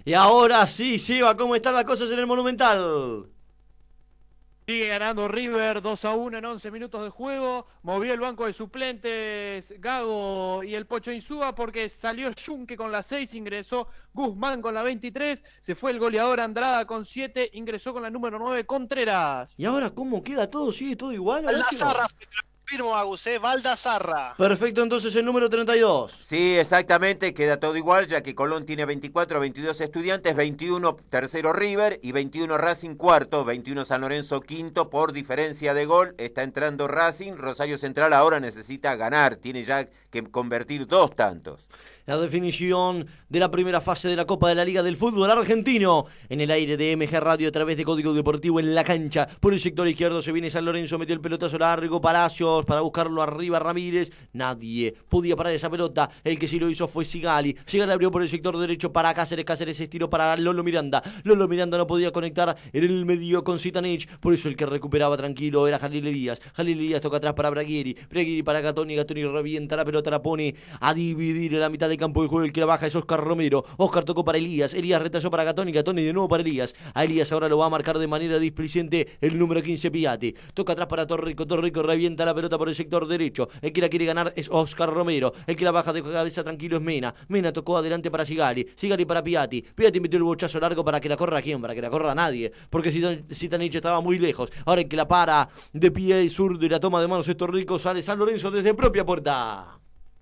Y 0.05 0.13
ahora 0.13 0.65
sí, 0.65 0.97
Seba, 0.97 1.35
¿cómo 1.35 1.55
están 1.55 1.75
las 1.75 1.83
cosas 1.83 2.09
en 2.11 2.19
el 2.19 2.25
Monumental? 2.25 3.27
Sigue 4.69 4.89
ganando 4.89 5.27
River 5.27 5.81
2 5.81 6.05
a 6.05 6.13
1 6.13 6.37
en 6.37 6.45
11 6.45 6.69
minutos 6.69 7.03
de 7.03 7.09
juego. 7.09 7.65
Movió 7.81 8.13
el 8.13 8.19
banco 8.19 8.45
de 8.45 8.53
suplentes 8.53 9.73
Gago 9.79 10.63
y 10.63 10.75
el 10.75 10.85
Pocho 10.85 11.11
Insúa 11.11 11.55
porque 11.55 11.89
salió 11.89 12.29
Junque 12.45 12.77
con 12.77 12.91
la 12.91 13.01
6, 13.01 13.33
ingresó 13.33 13.87
Guzmán 14.13 14.61
con 14.61 14.75
la 14.75 14.83
23, 14.83 15.43
se 15.59 15.73
fue 15.73 15.89
el 15.89 15.97
goleador 15.97 16.39
Andrada 16.39 16.85
con 16.85 17.03
7, 17.03 17.49
ingresó 17.53 17.93
con 17.93 18.03
la 18.03 18.11
número 18.11 18.37
9 18.37 18.67
Contreras. 18.67 19.51
¿Y 19.57 19.65
ahora 19.65 19.89
cómo 19.89 20.21
queda 20.21 20.47
todo? 20.47 20.71
¿Sigue 20.71 20.95
todo 20.95 21.13
igual? 21.13 21.45
Baldazarra, 21.45 22.07
firmo 22.07 22.48
Agus, 22.71 23.25
eh, 23.25 23.39
Baldazarra. 23.39 24.35
Perfecto, 24.37 24.83
entonces 24.83 25.15
el 25.15 25.25
número 25.25 25.49
32. 25.49 26.15
Sí, 26.23 26.55
exactamente, 26.57 27.33
queda 27.33 27.59
todo 27.59 27.75
igual, 27.75 28.07
ya 28.07 28.21
que 28.21 28.35
Colón 28.35 28.65
tiene 28.65 28.85
24, 28.85 29.39
22 29.39 29.81
estudiantes, 29.81 30.35
21 30.35 30.95
tercero 31.09 31.51
River 31.51 31.99
y 32.03 32.11
21 32.11 32.57
Racing 32.57 32.95
cuarto, 32.95 33.43
21 33.43 33.85
San 33.85 34.01
Lorenzo 34.01 34.41
quinto 34.41 34.89
por 34.89 35.13
diferencia 35.13 35.73
de 35.73 35.85
gol. 35.85 36.13
Está 36.19 36.43
entrando 36.43 36.87
Racing, 36.87 37.33
Rosario 37.37 37.77
Central 37.79 38.13
ahora 38.13 38.39
necesita 38.39 38.95
ganar, 38.95 39.37
tiene 39.37 39.63
ya 39.63 39.87
que 40.11 40.23
convertir 40.23 40.85
dos 40.85 41.15
tantos 41.15 41.68
la 42.09 42.17
definición 42.17 43.05
de 43.29 43.39
la 43.39 43.51
primera 43.51 43.81
fase 43.81 44.07
de 44.07 44.15
la 44.15 44.25
Copa 44.25 44.49
de 44.49 44.55
la 44.55 44.65
Liga 44.65 44.81
del 44.81 44.97
Fútbol 44.97 45.29
Argentino. 45.29 46.07
En 46.27 46.41
el 46.41 46.49
aire 46.49 46.75
de 46.75 46.97
MG 46.97 47.19
Radio 47.19 47.49
a 47.49 47.51
través 47.51 47.77
de 47.77 47.85
Código 47.85 48.15
Deportivo 48.15 48.59
en 48.59 48.73
la 48.73 48.83
cancha. 48.83 49.27
Por 49.39 49.53
el 49.53 49.59
sector 49.59 49.87
izquierdo 49.87 50.23
se 50.23 50.31
viene 50.31 50.49
San 50.49 50.65
Lorenzo, 50.65 50.97
metió 50.97 51.13
el 51.13 51.21
pelotazo 51.21 51.59
largo, 51.59 52.01
Palacios 52.01 52.65
para 52.65 52.81
buscarlo 52.81 53.21
arriba 53.21 53.59
Ramírez. 53.59 54.11
Nadie 54.33 54.95
podía 55.07 55.35
parar 55.35 55.53
esa 55.53 55.69
pelota. 55.69 56.09
El 56.23 56.39
que 56.39 56.47
sí 56.47 56.57
lo 56.57 56.67
hizo 56.67 56.87
fue 56.87 57.05
Sigali. 57.05 57.55
Sigali 57.67 57.91
abrió 57.91 58.09
por 58.09 58.23
el 58.23 58.29
sector 58.29 58.57
derecho 58.57 58.91
para 58.91 59.13
Cáceres. 59.13 59.45
Cáceres 59.45 59.79
estiró 59.79 60.09
para 60.09 60.35
Lolo 60.35 60.63
Miranda. 60.63 61.03
Lolo 61.21 61.47
Miranda 61.47 61.77
no 61.77 61.85
podía 61.85 62.11
conectar 62.11 62.57
en 62.73 62.83
el 62.83 63.05
medio 63.05 63.43
con 63.43 63.59
Zitanich. 63.59 64.09
Por 64.17 64.33
eso 64.33 64.49
el 64.49 64.55
que 64.55 64.65
recuperaba 64.65 65.15
tranquilo 65.15 65.67
era 65.67 65.77
Jalil 65.77 66.07
Elías. 66.07 66.41
Jalil 66.55 66.79
Elías 66.79 67.01
toca 67.01 67.17
atrás 67.17 67.35
para 67.35 67.51
Braguieri. 67.51 67.95
Braguieri 68.09 68.41
para 68.41 68.61
Gatoni. 68.61 68.95
Gatoni 68.95 69.25
revienta 69.25 69.75
la 69.75 69.85
pelota, 69.85 70.09
la 70.09 70.23
pone 70.23 70.55
a 70.79 70.91
dividir 70.95 71.53
la 71.53 71.69
mitad 71.69 71.87
de 71.87 71.98
campo 71.99 72.21
del 72.21 72.29
juego. 72.29 72.45
El 72.45 72.53
que 72.53 72.59
la 72.59 72.65
baja 72.65 72.87
es 72.87 72.95
Oscar 72.95 73.19
Romero. 73.23 73.63
Oscar 73.77 74.03
tocó 74.03 74.23
para 74.25 74.37
Elías. 74.37 74.73
Elías 74.73 75.01
retalló 75.01 75.29
para 75.29 75.43
Gatoni. 75.43 75.71
Gatoni 75.71 76.01
de 76.01 76.13
nuevo 76.13 76.27
para 76.27 76.41
Elías. 76.41 76.73
A 76.93 77.03
Elías 77.03 77.31
ahora 77.31 77.47
lo 77.49 77.57
va 77.57 77.67
a 77.67 77.69
marcar 77.69 77.99
de 77.99 78.07
manera 78.07 78.39
displicente 78.39 79.17
el 79.21 79.37
número 79.37 79.61
15 79.61 79.91
Piatti. 79.91 80.35
Toca 80.53 80.73
atrás 80.73 80.87
para 80.87 81.05
Torrico. 81.05 81.45
Torrico 81.45 81.83
revienta 81.83 82.25
la 82.25 82.33
pelota 82.33 82.57
por 82.57 82.69
el 82.69 82.75
sector 82.75 83.07
derecho. 83.07 83.49
El 83.61 83.71
que 83.71 83.81
la 83.81 83.89
quiere 83.89 84.05
ganar 84.05 84.33
es 84.35 84.49
Oscar 84.49 84.91
Romero. 84.91 85.33
El 85.45 85.55
que 85.55 85.65
la 85.65 85.71
baja 85.71 85.93
de 85.93 86.01
cabeza 86.01 86.43
tranquilo 86.43 86.77
es 86.77 86.83
Mena. 86.83 87.13
Mena 87.27 87.51
tocó 87.51 87.77
adelante 87.77 88.09
para 88.09 88.25
Sigali. 88.25 88.67
Sigali 88.75 89.05
para 89.05 89.23
Piatti. 89.23 89.61
Piatti 89.61 89.99
metió 89.99 90.17
el 90.17 90.23
bochazo 90.23 90.59
largo 90.59 90.83
para 90.83 90.99
que 90.99 91.09
la 91.09 91.17
corra 91.17 91.41
quién, 91.41 91.61
para 91.61 91.75
que 91.75 91.81
la 91.81 91.89
corra 91.89 92.15
nadie. 92.15 92.51
Porque 92.69 92.91
Zitanich 92.91 93.75
estaba 93.75 94.01
muy 94.01 94.19
lejos. 94.19 94.49
Ahora 94.65 94.81
el 94.81 94.87
que 94.87 94.95
la 94.95 95.07
para 95.07 95.47
de 95.73 95.91
pie 95.91 96.23
y 96.23 96.29
sur 96.29 96.57
de 96.57 96.69
la 96.69 96.79
toma 96.79 97.01
de 97.01 97.07
manos 97.07 97.27
es 97.27 97.37
Torrico. 97.37 97.79
Sale 97.79 98.01
San 98.01 98.19
Lorenzo 98.19 98.51
desde 98.51 98.73
propia 98.73 99.05
puerta. 99.05 99.78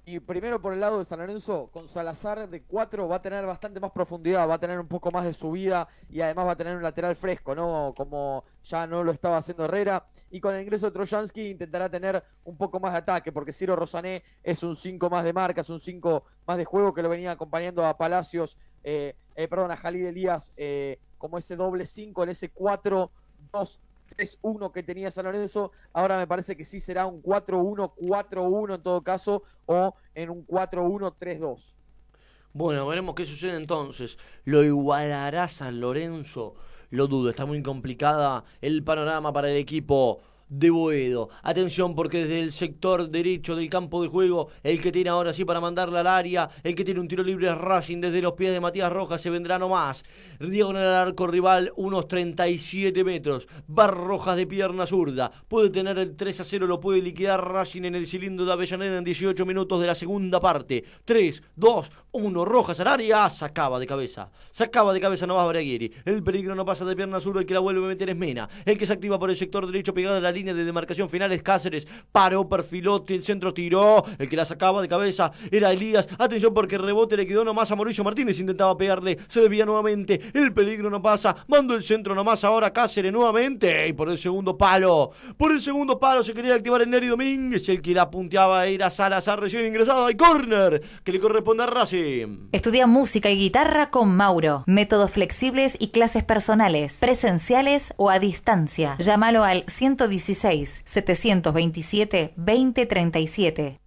Y 0.10 0.22
primero 0.22 0.62
por 0.62 0.72
el 0.72 0.80
lado 0.80 1.00
de 1.00 1.04
San 1.04 1.20
Lorenzo, 1.20 1.70
con 1.70 1.90
Salazar 1.90 2.48
de 2.48 2.64
4 2.64 3.10
va 3.10 3.18
a 3.18 3.22
tener 3.22 3.46
bastante 3.46 3.82
más 3.82 3.92
profundidad, 3.92 4.48
va 4.48 4.54
a 4.54 4.58
tener 4.58 4.80
un 4.80 4.88
poco 4.88 5.12
más 5.12 5.26
de 5.26 5.34
subida 5.34 5.86
y 6.10 6.22
además 6.22 6.48
va 6.48 6.52
a 6.52 6.56
tener 6.56 6.78
un 6.78 6.82
lateral 6.82 7.18
fresco, 7.18 7.54
¿no? 7.54 7.94
Como 7.94 8.46
ya 8.64 8.88
no 8.88 9.04
lo 9.04 9.12
estaba 9.12 9.36
haciendo 9.36 9.66
Herrera. 9.66 10.08
Y 10.32 10.40
con 10.40 10.56
el 10.56 10.62
ingreso 10.62 10.86
de 10.86 10.94
Trojansky 10.94 11.50
intentará 11.50 11.90
tener 11.90 12.24
un 12.46 12.56
poco 12.56 12.80
más 12.80 12.94
de 12.94 13.00
ataque, 13.00 13.34
porque 13.34 13.52
Ciro 13.52 13.76
Rosané 13.76 14.24
es 14.44 14.64
un 14.64 14.78
5 14.78 15.10
más 15.10 15.26
de 15.26 15.34
marca, 15.34 15.60
es 15.60 15.70
un 15.70 15.82
5 15.82 16.24
más 16.46 16.58
de 16.58 16.64
juego 16.64 16.94
que 16.94 17.02
lo 17.02 17.10
venía 17.10 17.32
acompañando 17.32 17.86
a 17.86 17.98
Palacios, 17.98 18.58
eh, 18.86 19.14
eh, 19.36 19.50
perdón, 19.50 19.72
a 19.72 19.76
Jalid 19.76 20.06
Elías, 20.06 20.54
eh, 20.56 21.02
como 21.18 21.38
ese 21.38 21.58
doble 21.58 21.86
5 21.86 22.24
en 22.24 22.30
ese 22.30 22.54
4-2 22.54 23.10
3-1 24.08 24.72
que 24.72 24.84
tenía 24.84 25.12
San 25.12 25.26
Lorenzo, 25.26 25.72
ahora 25.94 26.18
me 26.18 26.28
parece 26.28 26.56
que 26.56 26.66
sí 26.66 26.80
será 26.80 27.06
un 27.06 27.22
4-1-4-1 27.22 28.76
en 28.76 28.82
todo 28.82 29.02
caso, 29.04 29.44
o 29.66 29.96
en 30.16 30.30
un 30.30 30.48
4-1-3-2. 30.48 31.74
Bueno, 32.54 32.88
veremos 32.88 33.14
qué 33.14 33.26
sucede 33.26 33.56
entonces. 33.56 34.18
¿Lo 34.44 34.64
igualará 34.64 35.48
San 35.48 35.80
Lorenzo? 35.80 36.56
Lo 36.90 37.08
dudo, 37.08 37.30
está 37.30 37.46
muy 37.46 37.62
complicada 37.62 38.46
el 38.62 38.84
panorama 38.84 39.32
para 39.34 39.50
el 39.50 39.58
equipo 39.58 40.22
de 40.50 40.70
Boedo. 40.70 41.30
Atención 41.44 41.96
porque 41.96 42.26
desde 42.26 42.40
el 42.40 42.52
sector 42.52 43.10
derecho 43.10 43.56
del 43.56 43.70
campo 43.70 44.02
de 44.02 44.08
juego, 44.08 44.50
el 44.64 44.82
que 44.82 44.92
tiene 44.92 45.10
ahora 45.10 45.34
sí 45.34 45.46
para 45.46 45.62
mandarla 45.62 46.02
al 46.02 46.08
área, 46.08 46.50
el 46.64 46.76
que 46.76 46.84
tiene 46.84 47.00
un 47.00 47.08
tiro 47.08 47.24
libre 47.24 47.50
es 47.50 47.58
Racing 47.58 48.02
desde 48.02 48.22
los 48.22 48.34
pies 48.34 48.52
de 48.52 48.60
Matías 48.60 48.92
Rojas, 48.92 49.22
se 49.22 49.30
vendrá 49.30 49.60
nomás. 49.60 50.04
Diagonal 50.40 50.84
al 50.84 51.08
arco 51.08 51.28
rival, 51.28 51.72
unos 51.76 52.08
37 52.08 53.04
metros. 53.04 53.48
Bar 53.68 53.96
Rojas 53.96 54.38
de 54.38 54.48
pierna 54.48 54.86
zurda. 54.86 55.32
Puede 55.48 55.70
tener 55.70 55.98
el 55.98 56.16
3 56.16 56.42
a 56.42 56.44
0, 56.44 56.68
lo 56.68 56.80
puede 56.80 57.02
liquidar 57.02 57.52
Racing 57.52 57.84
en 57.84 57.96
el 57.96 58.08
cilindro 58.08 58.46
de 58.46 58.54
Avellaneda 58.54 58.98
en 58.98 59.04
18 59.04 59.46
minutos 59.46 59.82
de 59.82 59.88
la 59.88 59.96
segunda 59.96 60.40
parte. 60.40 60.84
3, 61.06 61.42
2, 61.56 61.92
1, 62.18 62.46
Rojas 62.46 62.80
al 62.80 62.88
área, 62.88 63.30
sacaba 63.30 63.80
de 63.80 63.86
cabeza. 63.86 64.30
Sacaba 64.52 64.92
de 64.92 65.00
cabeza 65.00 65.28
Novas 65.28 65.48
Braguieri. 65.48 65.94
El 66.04 66.24
peligro 66.24 66.56
no 66.56 66.66
pasa 66.66 66.84
de 66.84 66.96
pierna 66.96 67.20
zurda, 67.20 67.42
el 67.42 67.46
que 67.46 67.54
la 67.54 67.60
vuelve 67.60 67.86
a 67.86 67.88
meter 67.88 68.10
es 68.10 68.16
Mena. 68.16 68.50
El 68.66 68.78
que 68.78 68.88
se 68.88 68.94
activa 68.94 69.20
por 69.20 69.30
el 69.30 69.38
sector 69.38 69.68
derecho 69.68 69.94
pegado 69.94 70.18
a 70.18 70.20
la 70.20 70.32
línea 70.32 70.56
de 70.56 70.66
demarcación 70.66 71.10
final 71.10 71.32
es 71.32 71.44
Cáceres. 71.44 71.88
Paró, 72.12 72.50
perfiló, 72.50 73.06
el 73.08 73.24
centro 73.24 73.54
tiró. 73.54 74.04
El 74.18 74.28
que 74.28 74.36
la 74.36 74.46
sacaba 74.46 74.82
de 74.82 74.88
cabeza 74.88 75.32
era 75.52 75.72
Elías. 75.72 76.08
Atención 76.18 76.54
porque 76.54 76.80
rebote 76.80 77.16
le 77.16 77.28
quedó 77.28 77.44
nomás 77.44 77.70
a 77.72 77.76
Mauricio 77.76 78.04
Martínez. 78.04 78.40
Intentaba 78.40 78.76
pegarle. 78.76 79.20
Se 79.28 79.42
debía 79.42 79.66
nuevamente. 79.66 80.20
El 80.34 80.54
peligro 80.54 80.90
no 80.90 81.02
pasa. 81.02 81.36
Mando 81.48 81.76
el 81.76 81.84
centro 81.84 82.16
nomás 82.16 82.44
ahora 82.44 82.74
Cáceres 82.74 83.14
nuevamente. 83.14 83.88
Y 83.88 83.94
por 83.94 84.10
el 84.10 84.18
segundo 84.18 84.58
palo. 84.58 85.12
Por 85.38 85.52
el 85.52 85.62
segundo 85.62 86.00
palo 86.00 86.24
se 86.24 86.34
quería 86.34 86.56
activar 86.56 86.82
el 86.82 86.90
Neri 86.90 87.08
Domínguez. 87.08 87.70
El 87.70 87.82
que 87.82 87.94
la 87.94 88.10
punteaba 88.10 88.66
era 88.66 88.90
Salazar 88.90 89.40
recién 89.40 89.66
ingresado. 89.66 90.08
Hay 90.08 90.16
corner 90.16 90.82
que 91.04 91.12
le 91.12 91.20
corresponde 91.20 91.64
a 91.64 91.68
Racing. 91.68 92.07
Estudia 92.52 92.88
música 92.88 93.30
y 93.30 93.38
guitarra 93.38 93.90
con 93.90 94.16
Mauro. 94.16 94.64
Métodos 94.66 95.12
flexibles 95.12 95.78
y 95.80 95.90
clases 95.90 96.24
personales. 96.24 96.98
Presenciales 97.00 97.94
o 97.98 98.10
a 98.10 98.20
distancia. 98.20 98.96
Llámalo 99.00 99.44
al 99.44 99.64
116 99.68 100.82
727 100.86 102.34
2037. 102.36 103.87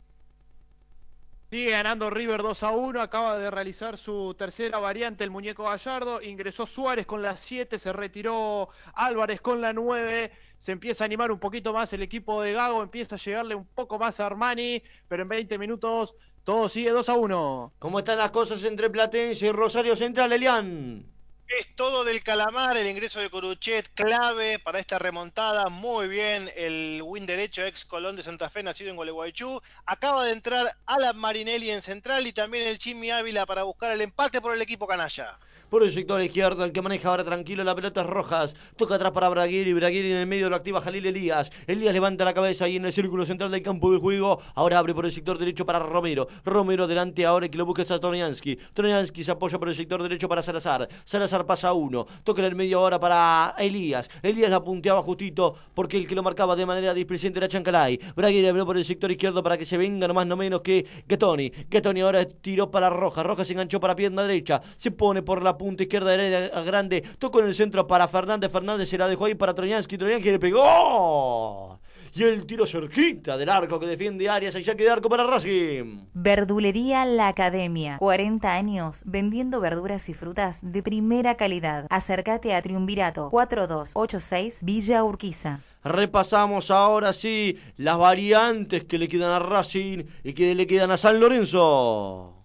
Sigue 1.51 1.71
ganando 1.71 2.11
River 2.11 2.43
2 2.43 2.63
a 2.63 2.71
1, 2.73 3.01
acaba 3.01 3.39
de 3.39 3.51
realizar 3.51 3.97
su 3.97 4.35
tercera 4.39 4.79
variante 4.81 5.25
el 5.25 5.31
muñeco 5.31 5.65
Gallardo, 5.65 6.21
ingresó 6.21 6.67
Suárez 6.67 7.07
con 7.07 7.23
la 7.23 7.39
7, 7.39 7.79
se 7.79 7.91
retiró 7.95 8.69
Álvarez 8.93 9.41
con 9.41 9.63
la 9.63 9.73
9, 9.73 10.31
se 10.59 10.73
empieza 10.73 11.05
a 11.05 11.07
animar 11.07 11.33
un 11.33 11.39
poquito 11.39 11.73
más 11.73 11.91
el 11.95 12.03
equipo 12.03 12.43
de 12.43 12.53
Gago, 12.53 12.83
empieza 12.83 13.15
a 13.15 13.19
llegarle 13.19 13.55
un 13.55 13.65
poco 13.65 13.99
más 13.99 14.21
a 14.21 14.27
Armani, 14.27 14.83
pero 15.09 15.23
en 15.23 15.31
20 15.31 15.57
minutos 15.57 16.15
todo 16.45 16.69
sigue 16.69 16.91
2 16.91 17.09
a 17.09 17.15
1. 17.15 17.73
¿Cómo 17.79 17.99
están 18.01 18.19
las 18.19 18.31
cosas 18.31 18.63
entre 18.63 18.91
Platense 18.91 19.47
y 19.47 19.53
Rosario 19.53 19.97
Central, 19.97 20.33
Elian? 20.33 21.16
Es 21.49 21.75
todo 21.77 22.03
del 22.03 22.25
calamar, 22.25 22.77
el 22.77 22.89
ingreso 22.89 23.21
de 23.21 23.31
Coruchet, 23.31 23.89
clave 23.95 24.59
para 24.59 24.81
esta 24.81 24.99
remontada. 24.99 25.69
Muy 25.69 26.09
bien, 26.09 26.51
el 26.57 27.01
win 27.05 27.25
derecho 27.25 27.65
ex 27.65 27.85
Colón 27.85 28.17
de 28.17 28.25
Santa 28.25 28.51
Fe, 28.51 28.65
nacido 28.65 28.91
en 28.91 28.97
Gualeguaychú. 28.97 29.63
Acaba 29.87 30.25
de 30.25 30.33
entrar 30.33 30.67
Alan 30.87 31.17
Marinelli 31.17 31.71
en 31.71 31.83
central 31.83 32.27
y 32.27 32.33
también 32.33 32.67
el 32.67 32.79
Chimi 32.79 33.11
Ávila 33.13 33.47
para 33.47 33.63
buscar 33.63 33.93
el 33.93 34.01
empate 34.01 34.41
por 34.41 34.55
el 34.55 34.61
equipo 34.61 34.89
canalla. 34.89 35.39
Por 35.69 35.83
el 35.83 35.91
sector 35.91 36.23
izquierdo, 36.23 36.65
el 36.65 36.71
que 36.71 36.81
maneja 36.81 37.09
ahora 37.09 37.25
tranquilo 37.25 37.65
la 37.65 37.75
pelota 37.75 38.03
es 38.03 38.07
Rojas. 38.07 38.55
Toca 38.77 38.95
atrás 38.95 39.11
para 39.11 39.29
Braguiri. 39.29 39.73
Braguiri 39.73 40.13
en 40.13 40.19
el 40.19 40.27
medio 40.27 40.49
lo 40.49 40.55
activa 40.55 40.81
Jalil 40.81 41.05
Elías. 41.07 41.51
Elías 41.67 41.93
levanta 41.93 42.25
la 42.25 42.33
cabeza 42.33 42.67
ahí 42.67 42.77
en 42.77 42.85
el 42.85 42.93
círculo 42.93 43.27
central 43.27 43.51
del 43.51 43.63
campo 43.63 43.91
de 43.93 43.99
juego. 43.99 44.41
Ahora 44.55 44.79
abre 44.79 44.95
por 44.95 45.07
el 45.07 45.13
sector 45.13 45.39
derecho 45.39 45.67
para 45.67 45.81
Romero. 45.81 46.29
Romero 46.45 46.87
delante 46.87 47.27
ahora 47.27 47.49
que 47.49 47.59
lo 47.59 47.67
busca 47.67 47.83
a 47.83 47.99
Troniansky. 47.99 49.25
Se 49.25 49.31
apoya 49.33 49.59
por 49.59 49.69
el 49.69 49.75
sector 49.75 50.01
derecho 50.03 50.29
para 50.29 50.41
Salazar. 50.41 50.89
Salazar 51.05 51.45
pasa 51.45 51.73
uno. 51.73 52.07
Toca 52.23 52.43
en 52.43 52.47
el 52.47 52.55
medio 52.55 52.79
ahora 52.79 53.01
para 53.01 53.57
Elías. 53.59 54.09
Elías 54.23 54.51
la 54.51 54.63
punteaba 54.63 55.03
justito 55.03 55.57
porque 55.75 55.97
el 55.97 56.07
que 56.07 56.15
lo 56.15 56.23
marcaba 56.23 56.55
de 56.55 56.65
manera 56.65 56.95
displicente 56.95 57.41
era 57.41 57.49
Chancalay. 57.49 57.99
Braguiri 58.15 58.47
abrió 58.47 58.65
por 58.65 58.77
el 58.77 58.85
sector 58.85 59.11
izquierdo 59.11 59.43
para 59.43 59.59
que 59.59 59.67
se 59.67 59.77
venga 59.77 60.07
no 60.07 60.15
más 60.15 60.29
no 60.29 60.37
menos 60.37 60.61
que 60.61 60.87
Getoni. 61.09 61.51
Getoni 61.69 62.03
ahora 62.03 62.25
tiró 62.25 62.71
para 62.71 62.89
Rojas. 62.89 63.27
Rojas 63.27 63.49
se 63.49 63.55
enganchó 63.55 63.81
para 63.81 63.97
pierna 63.97 64.23
derecha. 64.23 64.63
Se 64.77 64.93
pone 64.93 65.23
por 65.23 65.43
la 65.43 65.56
punta 65.57 65.83
izquierda 65.83 66.11
derecha 66.11 66.63
grande. 66.63 67.03
Tocó 67.19 67.41
en 67.41 67.47
el 67.47 67.55
centro 67.55 67.87
para 67.87 68.09
Fernández. 68.09 68.51
Fernández 68.51 68.89
se 68.89 68.99
la 68.99 69.09
dejó 69.09 69.27
ahí 69.27 69.35
para 69.35 69.55
Troyansky. 69.55 69.99
Troyansky 69.99 70.31
le 70.31 70.39
pegó. 70.39 71.81
Y 72.15 72.23
el 72.23 72.47
tiro 72.47 72.65
cerquita 72.67 73.37
del 73.37 73.51
arco 73.51 73.79
que 73.79 73.87
defiende 73.87 74.29
Arias. 74.29 74.55
Ahí 74.55 74.65
saque 74.65 74.85
de 74.85 74.91
arco 74.91 75.11
para 75.11 75.25
Racing. 75.25 76.07
Verdulería 76.15 77.05
La 77.05 77.29
Academia. 77.29 77.99
40 77.99 78.55
años 78.55 79.03
vendiendo 79.05 79.61
verduras 79.61 80.09
y 80.09 80.15
frutas 80.15 80.61
de 80.63 80.83
primera 80.83 81.37
calidad. 81.37 81.87
Acércate 81.91 82.55
a 82.55 82.63
Triunvirato 82.63 83.29
4286 83.29 84.61
Villa 84.63 85.05
Urquiza. 85.05 85.61
Repasamos 85.85 86.71
ahora 86.71 87.13
sí 87.13 87.59
las 87.77 87.99
variantes 87.99 88.85
que 88.85 88.99
le 88.99 89.09
quedan 89.09 89.33
a 89.33 89.39
Racing 89.39 90.05
y 90.25 90.33
que 90.33 90.55
le 90.55 90.67
quedan 90.67 90.91
a 90.91 90.97
San 90.97 91.21
Lorenzo. 91.21 92.36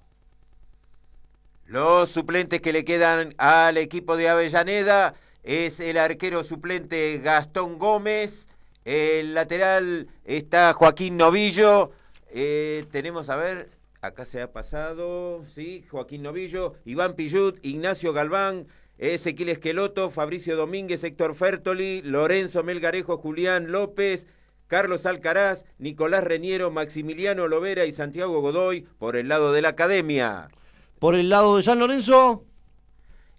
Los 1.71 2.09
suplentes 2.09 2.59
que 2.59 2.73
le 2.73 2.83
quedan 2.83 3.33
al 3.37 3.77
equipo 3.77 4.17
de 4.17 4.27
Avellaneda 4.27 5.13
es 5.41 5.79
el 5.79 5.97
arquero 5.97 6.43
suplente 6.43 7.21
Gastón 7.23 7.79
Gómez, 7.79 8.49
el 8.83 9.33
lateral 9.33 10.09
está 10.25 10.73
Joaquín 10.73 11.15
Novillo, 11.15 11.91
eh, 12.33 12.83
tenemos 12.91 13.29
a 13.29 13.37
ver, 13.37 13.69
acá 14.01 14.25
se 14.25 14.41
ha 14.41 14.51
pasado, 14.51 15.45
sí, 15.55 15.85
Joaquín 15.89 16.23
Novillo, 16.23 16.73
Iván 16.83 17.13
Pillut, 17.13 17.57
Ignacio 17.65 18.11
Galván, 18.11 18.67
Ezequiel 18.97 19.47
Esqueloto, 19.47 20.09
Fabricio 20.09 20.57
Domínguez, 20.57 21.05
Héctor 21.05 21.35
Fertoli, 21.35 22.01
Lorenzo 22.01 22.63
Melgarejo, 22.65 23.17
Julián 23.17 23.71
López, 23.71 24.27
Carlos 24.67 25.05
Alcaraz, 25.05 25.63
Nicolás 25.77 26.25
Reñero, 26.25 26.69
Maximiliano 26.69 27.47
Lovera 27.47 27.85
y 27.85 27.93
Santiago 27.93 28.41
Godoy 28.41 28.81
por 28.99 29.15
el 29.15 29.29
lado 29.29 29.53
de 29.53 29.61
la 29.61 29.69
academia. 29.69 30.49
Por 31.01 31.15
el 31.15 31.29
lado 31.29 31.57
de 31.57 31.63
San 31.63 31.79
Lorenzo. 31.79 32.45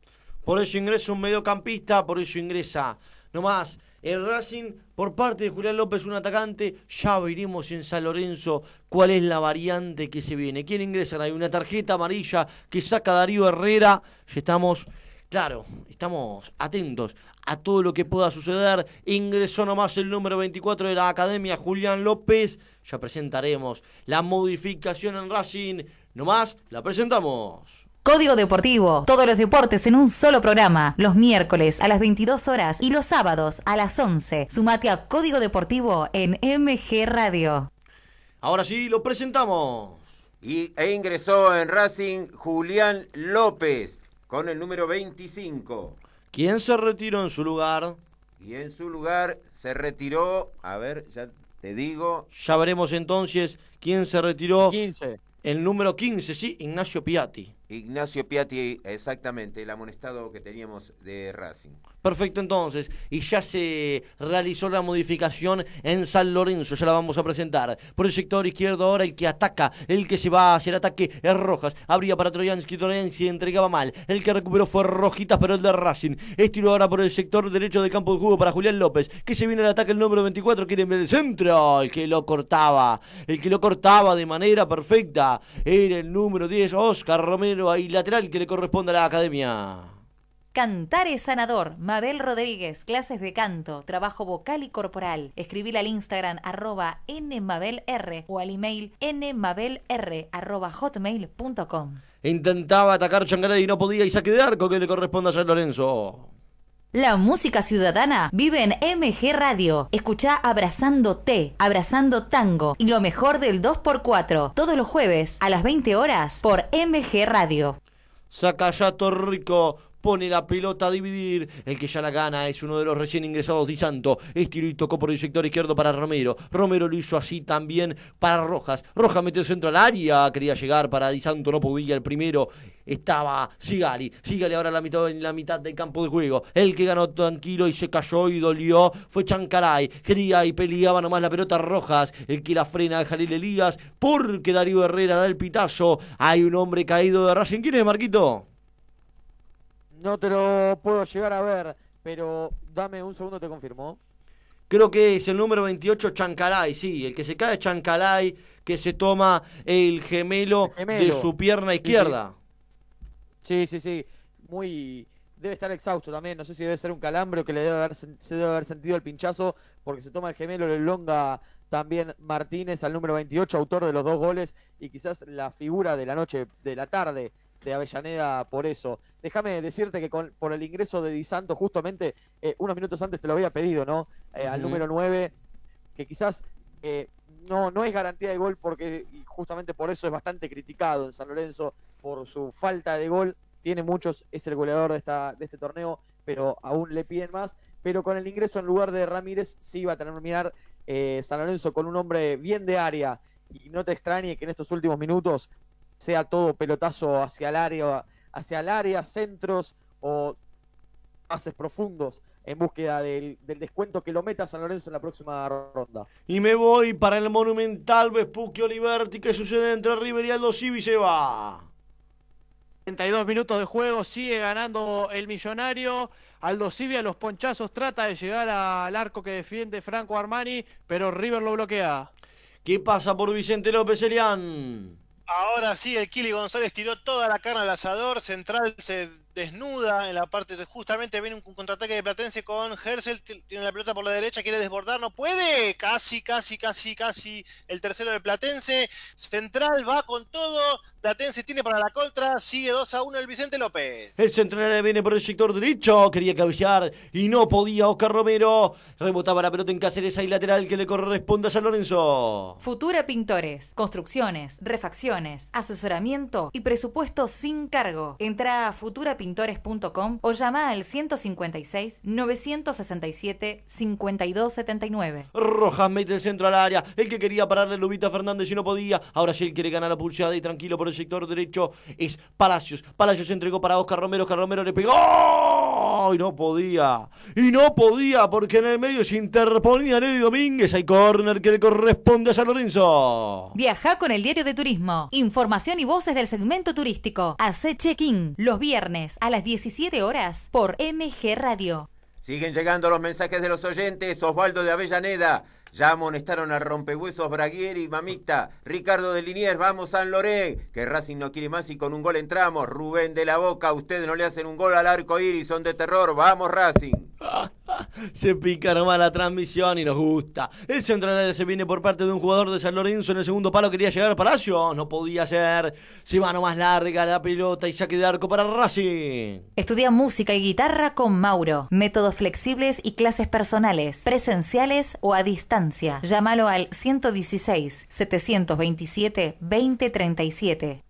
Por 0.44 0.58
eso 0.58 0.78
ingresa 0.78 1.12
un 1.12 1.20
mediocampista, 1.20 2.04
por 2.06 2.18
eso 2.18 2.38
ingresa 2.38 2.98
nomás 3.32 3.78
el 4.02 4.26
Racing 4.26 4.72
por 4.94 5.14
parte 5.14 5.44
de 5.44 5.50
Julián 5.50 5.76
López, 5.76 6.04
un 6.04 6.14
atacante. 6.14 6.76
Ya 6.88 7.18
veremos 7.18 7.70
en 7.70 7.84
San 7.84 8.04
Lorenzo 8.04 8.62
cuál 8.88 9.10
es 9.10 9.22
la 9.22 9.38
variante 9.38 10.10
que 10.10 10.22
se 10.22 10.36
viene. 10.36 10.64
¿Quién 10.64 10.82
ingresa? 10.82 11.20
Hay 11.22 11.32
una 11.32 11.50
tarjeta 11.50 11.94
amarilla 11.94 12.46
que 12.68 12.80
saca 12.80 13.12
Darío 13.12 13.48
Herrera. 13.48 14.02
Ya 14.26 14.38
estamos 14.38 14.86
Claro, 15.30 15.64
estamos 15.88 16.52
atentos 16.58 17.14
a 17.46 17.56
todo 17.56 17.84
lo 17.84 17.92
que 17.92 18.04
pueda 18.04 18.32
suceder. 18.32 18.84
Ingresó 19.04 19.64
nomás 19.64 19.96
el 19.96 20.10
número 20.10 20.36
24 20.36 20.88
de 20.88 20.96
la 20.96 21.08
Academia, 21.08 21.56
Julián 21.56 22.02
López. 22.02 22.58
Ya 22.84 22.98
presentaremos 22.98 23.84
la 24.06 24.22
modificación 24.22 25.14
en 25.14 25.30
Racing. 25.30 25.84
Nomás 26.14 26.56
la 26.70 26.82
presentamos. 26.82 27.89
Código 28.02 28.34
Deportivo, 28.34 29.04
todos 29.06 29.26
los 29.26 29.36
deportes 29.36 29.86
en 29.86 29.94
un 29.94 30.08
solo 30.08 30.40
programa, 30.40 30.94
los 30.96 31.14
miércoles 31.16 31.82
a 31.82 31.88
las 31.88 32.00
22 32.00 32.48
horas 32.48 32.80
y 32.80 32.88
los 32.88 33.04
sábados 33.04 33.60
a 33.66 33.76
las 33.76 33.98
11. 33.98 34.46
Sumate 34.48 34.88
a 34.88 35.06
Código 35.06 35.38
Deportivo 35.38 36.08
en 36.14 36.38
MG 36.40 37.04
Radio. 37.04 37.70
Ahora 38.40 38.64
sí, 38.64 38.88
lo 38.88 39.02
presentamos. 39.02 39.98
Y, 40.40 40.72
e 40.78 40.92
ingresó 40.92 41.54
en 41.54 41.68
Racing 41.68 42.28
Julián 42.28 43.06
López 43.12 44.00
con 44.28 44.48
el 44.48 44.58
número 44.58 44.86
25. 44.86 45.96
¿Quién 46.30 46.58
se 46.58 46.78
retiró 46.78 47.22
en 47.22 47.28
su 47.28 47.44
lugar? 47.44 47.96
Y 48.40 48.54
en 48.54 48.70
su 48.70 48.88
lugar 48.88 49.38
se 49.52 49.74
retiró, 49.74 50.52
a 50.62 50.78
ver, 50.78 51.04
ya 51.10 51.28
te 51.60 51.74
digo. 51.74 52.28
Ya 52.46 52.56
veremos 52.56 52.92
entonces 52.92 53.58
quién 53.78 54.06
se 54.06 54.22
retiró. 54.22 54.70
15. 54.70 55.20
El 55.42 55.62
número 55.62 55.96
15, 55.96 56.34
sí, 56.34 56.56
Ignacio 56.60 57.04
Piatti. 57.04 57.59
Ignacio 57.70 58.26
Piatti, 58.26 58.80
exactamente, 58.82 59.62
el 59.62 59.70
amonestado 59.70 60.32
que 60.32 60.40
teníamos 60.40 60.92
de 61.02 61.30
Racing. 61.30 61.76
Perfecto 62.02 62.40
entonces, 62.40 62.90
y 63.10 63.20
ya 63.20 63.42
se 63.42 64.02
realizó 64.18 64.68
la 64.70 64.80
modificación 64.80 65.64
en 65.82 66.06
San 66.06 66.32
Lorenzo, 66.32 66.74
ya 66.74 66.86
la 66.86 66.92
vamos 66.92 67.18
a 67.18 67.22
presentar. 67.22 67.76
Por 67.94 68.06
el 68.06 68.12
sector 68.12 68.46
izquierdo 68.46 68.84
ahora 68.84 69.04
el 69.04 69.14
que 69.14 69.28
ataca, 69.28 69.70
el 69.86 70.08
que 70.08 70.16
se 70.16 70.30
va 70.30 70.54
hacia 70.54 70.70
el 70.70 70.76
ataque 70.76 71.10
es 71.22 71.34
Rojas. 71.34 71.76
Abría 71.86 72.16
para 72.16 72.30
Troyansky, 72.30 72.78
Troyansky 72.78 73.28
entregaba 73.28 73.68
mal. 73.68 73.92
El 74.08 74.24
que 74.24 74.32
recuperó 74.32 74.64
fue 74.64 74.84
Rojitas, 74.84 75.38
pero 75.38 75.54
el 75.54 75.62
de 75.62 75.72
Racing. 75.72 76.16
Estiró 76.36 76.70
ahora 76.70 76.88
por 76.88 77.02
el 77.02 77.10
sector 77.10 77.50
derecho 77.50 77.82
de 77.82 77.90
campo 77.90 78.14
de 78.14 78.20
juego 78.20 78.38
para 78.38 78.52
Julián 78.52 78.78
López, 78.78 79.10
que 79.24 79.34
se 79.34 79.46
viene 79.46 79.62
al 79.62 79.68
ataque 79.68 79.92
el 79.92 79.98
número 79.98 80.22
24, 80.22 80.66
quiere 80.66 80.86
ver 80.86 81.00
el 81.00 81.08
centro, 81.08 81.82
el 81.82 81.90
que 81.90 82.06
lo 82.06 82.24
cortaba, 82.24 83.00
el 83.26 83.40
que 83.40 83.50
lo 83.50 83.60
cortaba 83.60 84.16
de 84.16 84.24
manera 84.24 84.66
perfecta. 84.66 85.40
Era 85.64 85.98
el 85.98 86.10
número 86.10 86.48
10, 86.48 86.72
Oscar 86.72 87.22
Romero, 87.22 87.70
ahí 87.70 87.88
lateral 87.88 88.30
que 88.30 88.38
le 88.38 88.46
corresponde 88.46 88.90
a 88.92 88.94
la 88.94 89.04
academia. 89.04 89.99
Cantar 90.52 91.06
es 91.06 91.22
sanador. 91.22 91.78
Mabel 91.78 92.18
Rodríguez, 92.18 92.84
clases 92.84 93.20
de 93.20 93.32
canto, 93.32 93.84
trabajo 93.86 94.24
vocal 94.24 94.64
y 94.64 94.68
corporal. 94.68 95.30
Escribir 95.36 95.78
al 95.78 95.86
Instagram 95.86 96.38
arroba 96.42 97.02
nmabelr 97.06 98.24
o 98.26 98.40
al 98.40 98.50
email 98.50 98.92
nmabelr 99.00 100.28
arroba 100.32 100.72
hotmail.com. 100.72 102.00
Intentaba 102.24 102.94
atacar 102.94 103.26
Changalay 103.26 103.62
y 103.62 103.66
no 103.68 103.78
podía 103.78 104.04
y 104.04 104.10
saque 104.10 104.32
de 104.32 104.42
arco 104.42 104.68
que 104.68 104.80
le 104.80 104.88
corresponde 104.88 105.30
a 105.30 105.32
San 105.32 105.46
Lorenzo. 105.46 106.30
La 106.90 107.16
música 107.16 107.62
ciudadana 107.62 108.28
vive 108.32 108.64
en 108.64 108.70
MG 108.98 109.32
Radio. 109.32 109.88
Escucha 109.92 110.34
Abrazando 110.34 111.18
T, 111.18 111.54
Abrazando 111.58 112.26
Tango 112.26 112.74
y 112.76 112.86
lo 112.86 113.00
mejor 113.00 113.38
del 113.38 113.62
2x4 113.62 114.54
todos 114.54 114.76
los 114.76 114.88
jueves 114.88 115.38
a 115.38 115.48
las 115.48 115.62
20 115.62 115.94
horas 115.94 116.40
por 116.42 116.64
MG 116.72 117.24
Radio. 117.24 117.78
Saca 118.28 118.72
ya 118.72 118.90
Torrico. 118.92 119.78
Pone 120.00 120.28
la 120.28 120.46
pelota 120.46 120.86
a 120.86 120.90
dividir. 120.90 121.48
El 121.64 121.78
que 121.78 121.86
ya 121.86 122.00
la 122.00 122.10
gana 122.10 122.48
es 122.48 122.62
uno 122.62 122.78
de 122.78 122.84
los 122.84 122.96
recién 122.96 123.24
ingresados 123.24 123.68
Di 123.68 123.76
Santo. 123.76 124.18
Estiró 124.34 124.66
y 124.66 124.74
tocó 124.74 124.98
por 124.98 125.10
el 125.10 125.18
sector 125.18 125.44
izquierdo 125.44 125.76
para 125.76 125.92
Romero. 125.92 126.36
Romero 126.50 126.88
lo 126.88 126.96
hizo 126.96 127.16
así 127.16 127.42
también 127.42 127.96
para 128.18 128.44
Rojas. 128.44 128.84
Rojas 128.94 129.22
metió 129.22 129.44
centro 129.44 129.68
al 129.68 129.76
área. 129.76 130.30
Quería 130.32 130.54
llegar 130.54 130.88
para 130.88 131.10
Di 131.10 131.20
Santo. 131.20 131.52
No 131.52 131.60
podía 131.60 131.94
el 131.94 132.02
primero. 132.02 132.48
Estaba 132.86 133.50
Sigali. 133.58 134.12
Sigali 134.22 134.54
ahora 134.54 134.70
la 134.70 134.80
mitad, 134.80 135.08
en 135.08 135.22
la 135.22 135.32
mitad 135.32 135.60
del 135.60 135.74
campo 135.74 136.02
de 136.02 136.08
juego. 136.08 136.44
El 136.54 136.74
que 136.74 136.84
ganó 136.86 137.10
tranquilo 137.10 137.68
y 137.68 137.72
se 137.72 137.90
cayó 137.90 138.28
y 138.28 138.40
dolió 138.40 138.92
fue 139.10 139.24
Chancaray. 139.24 139.88
Quería 139.88 140.44
y 140.44 140.52
peleaba 140.52 141.00
nomás 141.00 141.22
la 141.22 141.30
pelota 141.30 141.58
Rojas. 141.58 142.12
El 142.26 142.42
que 142.42 142.54
la 142.54 142.64
frena 142.64 143.04
Jalil 143.04 143.32
Elías. 143.32 143.78
Porque 143.98 144.52
Darío 144.52 144.84
Herrera 144.84 145.16
da 145.16 145.26
el 145.26 145.36
pitazo. 145.36 146.00
Hay 146.18 146.42
un 146.42 146.54
hombre 146.54 146.84
caído 146.84 147.26
de 147.26 147.34
Racing. 147.34 147.60
¿Quién 147.60 147.74
es, 147.76 147.84
Marquito? 147.84 148.49
No 150.00 150.18
te 150.18 150.30
lo 150.30 150.80
puedo 150.82 151.04
llegar 151.04 151.32
a 151.32 151.42
ver, 151.42 151.76
pero 152.02 152.50
dame 152.72 153.02
un 153.02 153.14
segundo, 153.14 153.38
te 153.38 153.48
confirmo. 153.48 153.98
Creo 154.66 154.90
que 154.90 155.16
es 155.16 155.28
el 155.28 155.36
número 155.36 155.62
28, 155.64 156.10
Chancalay, 156.10 156.74
sí. 156.74 157.04
El 157.04 157.14
que 157.14 157.24
se 157.24 157.36
cae 157.36 157.54
es 157.54 157.58
Chancalay, 157.58 158.34
que 158.64 158.78
se 158.78 158.94
toma 158.94 159.42
el 159.64 160.02
gemelo, 160.02 160.66
El 160.68 160.72
gemelo. 160.74 161.14
de 161.16 161.20
su 161.20 161.36
pierna 161.36 161.74
izquierda. 161.74 162.34
Sí, 163.42 163.66
sí, 163.66 163.80
sí. 163.80 164.06
Muy. 164.48 165.06
Debe 165.36 165.54
estar 165.54 165.70
exhausto 165.70 166.10
también. 166.10 166.38
No 166.38 166.44
sé 166.44 166.54
si 166.54 166.62
debe 166.64 166.76
ser 166.76 166.92
un 166.92 167.00
calambre 167.00 167.40
o 167.40 167.44
que 167.44 167.52
le 167.52 167.60
debe 167.60 167.76
haber, 167.76 167.94
se 167.94 168.34
debe 168.34 168.48
haber 168.50 168.64
sentido 168.64 168.96
el 168.96 169.02
pinchazo 169.02 169.54
porque 169.82 170.02
se 170.02 170.10
toma 170.10 170.30
el 170.30 170.34
gemelo, 170.34 170.68
le 170.68 170.78
longa 170.78 171.40
también 171.68 172.14
Martínez 172.18 172.84
al 172.84 172.92
número 172.92 173.14
28, 173.14 173.56
autor 173.56 173.86
de 173.86 173.92
los 173.92 174.04
dos 174.04 174.18
goles 174.18 174.54
y 174.78 174.90
quizás 174.90 175.24
la 175.26 175.50
figura 175.50 175.96
de 175.96 176.06
la 176.06 176.14
noche, 176.14 176.46
de 176.62 176.76
la 176.76 176.86
tarde 176.86 177.32
de 177.64 177.74
Avellaneda 177.74 178.48
por 178.48 178.66
eso. 178.66 179.00
Déjame 179.22 179.60
decirte 179.60 180.00
que 180.00 180.08
con, 180.08 180.32
por 180.38 180.52
el 180.52 180.62
ingreso 180.62 181.02
de 181.02 181.10
Di 181.10 181.24
Santo, 181.24 181.54
justamente 181.54 182.14
eh, 182.40 182.54
unos 182.58 182.74
minutos 182.74 183.00
antes 183.02 183.20
te 183.20 183.28
lo 183.28 183.34
había 183.34 183.50
pedido, 183.50 183.84
¿no? 183.84 184.08
Eh, 184.34 184.46
Al 184.46 184.62
número 184.62 184.86
9, 184.86 185.32
que 185.94 186.06
quizás 186.06 186.42
eh, 186.82 187.08
no, 187.48 187.70
no 187.70 187.84
es 187.84 187.92
garantía 187.92 188.30
de 188.30 188.38
gol 188.38 188.56
porque 188.56 189.06
justamente 189.26 189.74
por 189.74 189.90
eso 189.90 190.06
es 190.06 190.12
bastante 190.12 190.48
criticado 190.48 191.06
en 191.06 191.12
San 191.12 191.28
Lorenzo 191.28 191.74
por 192.00 192.26
su 192.26 192.52
falta 192.52 192.96
de 192.96 193.08
gol. 193.08 193.36
Tiene 193.62 193.82
muchos, 193.82 194.24
es 194.32 194.46
el 194.46 194.54
goleador 194.54 194.92
de, 194.92 194.98
esta, 194.98 195.34
de 195.34 195.44
este 195.44 195.58
torneo, 195.58 196.00
pero 196.24 196.56
aún 196.62 196.94
le 196.94 197.04
piden 197.04 197.30
más. 197.30 197.56
Pero 197.82 198.02
con 198.02 198.16
el 198.16 198.26
ingreso 198.26 198.58
en 198.58 198.66
lugar 198.66 198.90
de 198.90 199.04
Ramírez, 199.04 199.56
sí 199.58 199.84
va 199.84 199.94
a 199.94 199.96
terminar 199.96 200.54
San 201.22 201.38
Lorenzo 201.38 201.72
con 201.72 201.86
un 201.86 201.96
hombre 201.96 202.36
bien 202.36 202.66
de 202.66 202.78
área. 202.78 203.20
Y 203.50 203.68
no 203.68 203.84
te 203.84 203.92
extrañe 203.92 204.36
que 204.36 204.44
en 204.44 204.50
estos 204.50 204.70
últimos 204.70 204.98
minutos 204.98 205.50
sea 206.00 206.24
todo 206.24 206.54
pelotazo 206.54 207.22
hacia 207.22 207.50
el 207.50 207.56
área, 207.56 208.06
hacia 208.32 208.60
el 208.60 208.70
área, 208.70 209.04
centros 209.04 209.74
o 210.00 210.34
pases 211.28 211.52
profundos 211.52 212.22
en 212.42 212.58
búsqueda 212.58 213.02
del, 213.02 213.36
del 213.42 213.58
descuento 213.58 214.02
que 214.02 214.10
lo 214.10 214.22
meta 214.22 214.46
San 214.46 214.62
Lorenzo 214.62 214.88
en 214.88 214.94
la 214.94 215.00
próxima 215.00 215.46
ronda. 215.46 216.06
Y 216.26 216.40
me 216.40 216.54
voy 216.54 216.94
para 216.94 217.18
el 217.18 217.28
Monumental 217.28 218.10
Vespucci 218.10 218.62
Oliverti. 218.62 219.20
¿Qué 219.20 219.34
sucede 219.34 219.74
entre 219.74 219.94
River 219.94 220.24
y 220.24 220.30
Aldo 220.30 220.54
Civi? 220.54 220.80
Se 220.80 220.96
va. 220.96 221.62
32 222.84 223.26
minutos 223.26 223.58
de 223.58 223.66
juego, 223.66 224.02
sigue 224.02 224.38
ganando 224.38 225.10
el 225.12 225.28
millonario. 225.28 226.10
Aldo 226.40 226.70
Civi 226.70 226.96
a 226.96 227.02
los 227.02 227.16
ponchazos 227.16 227.74
trata 227.74 228.06
de 228.06 228.14
llegar 228.14 228.48
al 228.48 228.96
arco 228.96 229.22
que 229.22 229.32
defiende 229.32 229.82
Franco 229.82 230.18
Armani, 230.18 230.64
pero 230.86 231.10
River 231.10 231.42
lo 231.42 231.52
bloquea. 231.52 232.10
¿Qué 232.64 232.80
pasa 232.80 233.14
por 233.14 233.34
Vicente 233.34 233.70
López 233.70 234.00
Elián? 234.00 234.99
Ahora 235.32 235.76
sí, 235.76 235.96
el 235.96 236.08
Kili 236.10 236.32
González 236.32 236.72
tiró 236.72 236.98
toda 236.98 237.28
la 237.28 237.38
carne 237.38 237.60
al 237.60 237.70
asador. 237.70 238.20
Central 238.20 238.74
se 238.78 239.08
desnuda 239.40 240.08
en 240.08 240.14
la 240.14 240.26
parte 240.26 240.56
de. 240.56 240.64
Justamente 240.64 241.20
viene 241.20 241.36
un 241.36 241.54
contraataque 241.54 241.94
de 241.94 242.02
Platense 242.02 242.44
con 242.44 242.72
Hersel. 242.84 243.22
Tiene 243.22 243.64
la 243.64 243.72
pelota 243.72 243.94
por 243.94 244.04
la 244.04 244.10
derecha, 244.10 244.42
quiere 244.42 244.58
desbordar, 244.58 245.00
no 245.00 245.10
puede. 245.10 245.74
Casi, 245.76 246.22
casi, 246.22 246.58
casi, 246.58 246.94
casi. 246.94 247.44
El 247.68 247.80
tercero 247.80 248.10
de 248.10 248.20
Platense. 248.20 248.88
Central 249.16 249.88
va 249.88 250.02
con 250.02 250.26
todo. 250.26 250.60
Platense 251.00 251.42
tiene 251.44 251.64
para 251.64 251.78
la 251.78 251.90
contra. 251.90 252.38
Sigue 252.38 252.70
2 252.70 252.94
a 252.94 253.02
1 253.02 253.18
el 253.18 253.26
Vicente 253.26 253.56
López. 253.58 254.18
El 254.18 254.30
central 254.30 254.82
viene 254.82 255.02
por 255.02 255.14
el 255.14 255.22
sector 255.22 255.52
derecho. 255.52 256.10
Quería 256.10 256.34
cabecear 256.34 256.92
y 257.12 257.28
no 257.28 257.48
podía. 257.48 257.88
Oscar 257.88 258.12
Romero 258.12 258.74
rebotaba 258.98 259.42
la 259.42 259.50
pelota 259.50 259.72
en 259.72 259.78
Cáceres. 259.78 260.18
Ahí 260.18 260.26
lateral 260.26 260.68
que 260.68 260.76
le 260.76 260.86
corresponde 260.86 261.48
a 261.48 261.50
San 261.50 261.64
Lorenzo. 261.64 262.56
Futura 262.60 263.06
Pintores, 263.06 263.72
construcciones, 263.74 264.58
refacciones, 264.60 265.48
asesoramiento 265.52 266.50
y 266.52 266.60
presupuesto 266.60 267.28
sin 267.28 267.68
cargo. 267.68 268.16
Entra 268.18 268.68
a 268.68 268.72
futurapintores.com 269.34 270.18
o 270.22 270.32
llama 270.32 270.70
al 270.70 270.84
156 270.84 272.00
967 272.04 273.62
5279. 273.66 275.26
Rojas 275.32 275.90
mete 275.90 276.14
el 276.14 276.20
centro 276.20 276.46
al 276.46 276.54
área. 276.54 276.84
El 276.96 277.08
que 277.08 277.18
quería 277.18 277.48
pararle 277.48 277.76
Lubita 277.76 278.10
Fernández 278.10 278.50
y 278.50 278.54
no 278.54 278.64
podía. 278.64 279.00
Ahora 279.14 279.34
sí 279.34 279.44
él 279.44 279.54
quiere 279.54 279.70
ganar 279.70 279.90
la 279.90 279.96
pulseada 279.96 280.34
y 280.34 280.40
tranquilo 280.40 280.76
por 280.76 280.88
el 280.88 280.94
sector 280.94 281.26
derecho 281.26 281.72
es 281.96 282.18
Palacios. 282.36 282.82
Palacios 282.96 283.26
se 283.26 283.32
entregó 283.32 283.60
para 283.60 283.78
Oscar 283.78 284.00
Romero. 284.00 284.24
Oscar 284.24 284.38
Romero 284.38 284.64
le 284.64 284.72
pegó. 284.72 284.92
Y 286.12 286.18
no 286.18 286.34
podía. 286.34 287.08
Y 287.36 287.52
no 287.52 287.74
podía 287.74 288.28
porque 288.28 288.58
en 288.58 288.66
el 288.66 288.78
medio 288.78 289.04
se 289.04 289.16
interponía 289.16 290.00
Nelly 290.00 290.18
Domínguez. 290.18 290.74
Hay 290.74 290.84
córner 290.84 291.40
que 291.40 291.52
le 291.52 291.60
corresponde 291.60 292.30
a 292.30 292.34
San 292.34 292.46
Lorenzo. 292.46 293.52
Viaja 293.54 293.98
con 293.98 294.10
el 294.10 294.22
diario 294.22 294.44
de 294.44 294.54
turismo. 294.54 295.08
Información 295.12 295.78
y 295.78 295.84
voces 295.84 296.14
del 296.14 296.26
segmento 296.26 296.74
turístico. 296.74 297.36
Hace 297.38 297.76
check-in 297.76 298.34
los 298.36 298.58
viernes 298.58 299.09
a 299.20 299.30
las 299.30 299.44
17 299.44 300.02
horas 300.02 300.48
por 300.52 300.76
MG 300.78 301.34
Radio. 301.36 301.90
Siguen 302.20 302.52
llegando 302.52 302.90
los 302.90 303.00
mensajes 303.00 303.40
de 303.40 303.48
los 303.48 303.64
oyentes. 303.64 304.22
Osvaldo 304.22 304.62
de 304.62 304.70
Avellaneda. 304.70 305.44
Ya 305.72 305.92
amonestaron 305.92 306.50
al 306.52 306.60
rompehuesos 306.60 307.30
Braguieri, 307.30 307.88
Mamita. 307.88 308.50
Ricardo 308.64 309.12
de 309.12 309.22
Liniers, 309.22 309.58
vamos 309.58 309.90
San 309.90 310.10
Loré. 310.10 310.68
Que 310.72 310.84
Racing 310.84 311.16
no 311.16 311.30
quiere 311.32 311.48
más 311.48 311.70
y 311.70 311.76
con 311.76 311.94
un 311.94 312.02
gol 312.02 312.16
entramos. 312.16 312.68
Rubén 312.68 313.14
de 313.14 313.24
la 313.24 313.36
Boca, 313.36 313.72
ustedes 313.72 314.06
no 314.06 314.16
le 314.16 314.24
hacen 314.24 314.46
un 314.46 314.56
gol 314.56 314.74
al 314.74 314.86
arco 314.86 315.20
iris, 315.20 315.46
son 315.46 315.62
de 315.62 315.74
terror. 315.74 316.14
Vamos 316.14 316.50
Racing. 316.50 316.92
Se 318.12 318.34
pica 318.34 318.74
nomás 318.74 318.98
la 318.98 319.10
transmisión 319.10 319.78
y 319.78 319.84
nos 319.84 319.96
gusta. 319.96 320.50
El 320.66 320.82
central 320.82 321.34
se 321.34 321.44
viene 321.44 321.66
por 321.66 321.82
parte 321.82 322.04
de 322.04 322.12
un 322.12 322.20
jugador 322.20 322.50
de 322.50 322.60
San 322.60 322.74
Lorenzo. 322.74 323.12
En 323.12 323.18
el 323.18 323.24
segundo 323.24 323.50
palo 323.50 323.70
quería 323.70 323.90
llegar 323.90 324.10
al 324.10 324.16
Palacio. 324.16 324.74
No 324.74 324.88
podía 324.88 325.26
ser. 325.26 325.74
Se 326.02 326.18
va 326.18 326.32
nomás 326.32 326.56
larga 326.56 327.06
la 327.06 327.22
pelota 327.22 327.68
y 327.68 327.72
saque 327.72 327.96
de 327.96 328.06
arco 328.06 328.28
para 328.28 328.44
Racing. 328.44 329.40
Estudia 329.56 329.90
música 329.90 330.34
y 330.34 330.42
guitarra 330.42 330.94
con 330.94 331.18
Mauro. 331.18 331.68
Métodos 331.70 332.16
flexibles 332.16 332.80
y 332.82 332.92
clases 332.92 333.28
personales, 333.28 334.02
presenciales 334.04 334.98
o 335.00 335.14
a 335.14 335.22
distancia. 335.22 336.00
Llámalo 336.02 336.48
al 336.48 336.68
116 336.70 337.86
727 337.88 339.36
2037. 339.40 340.89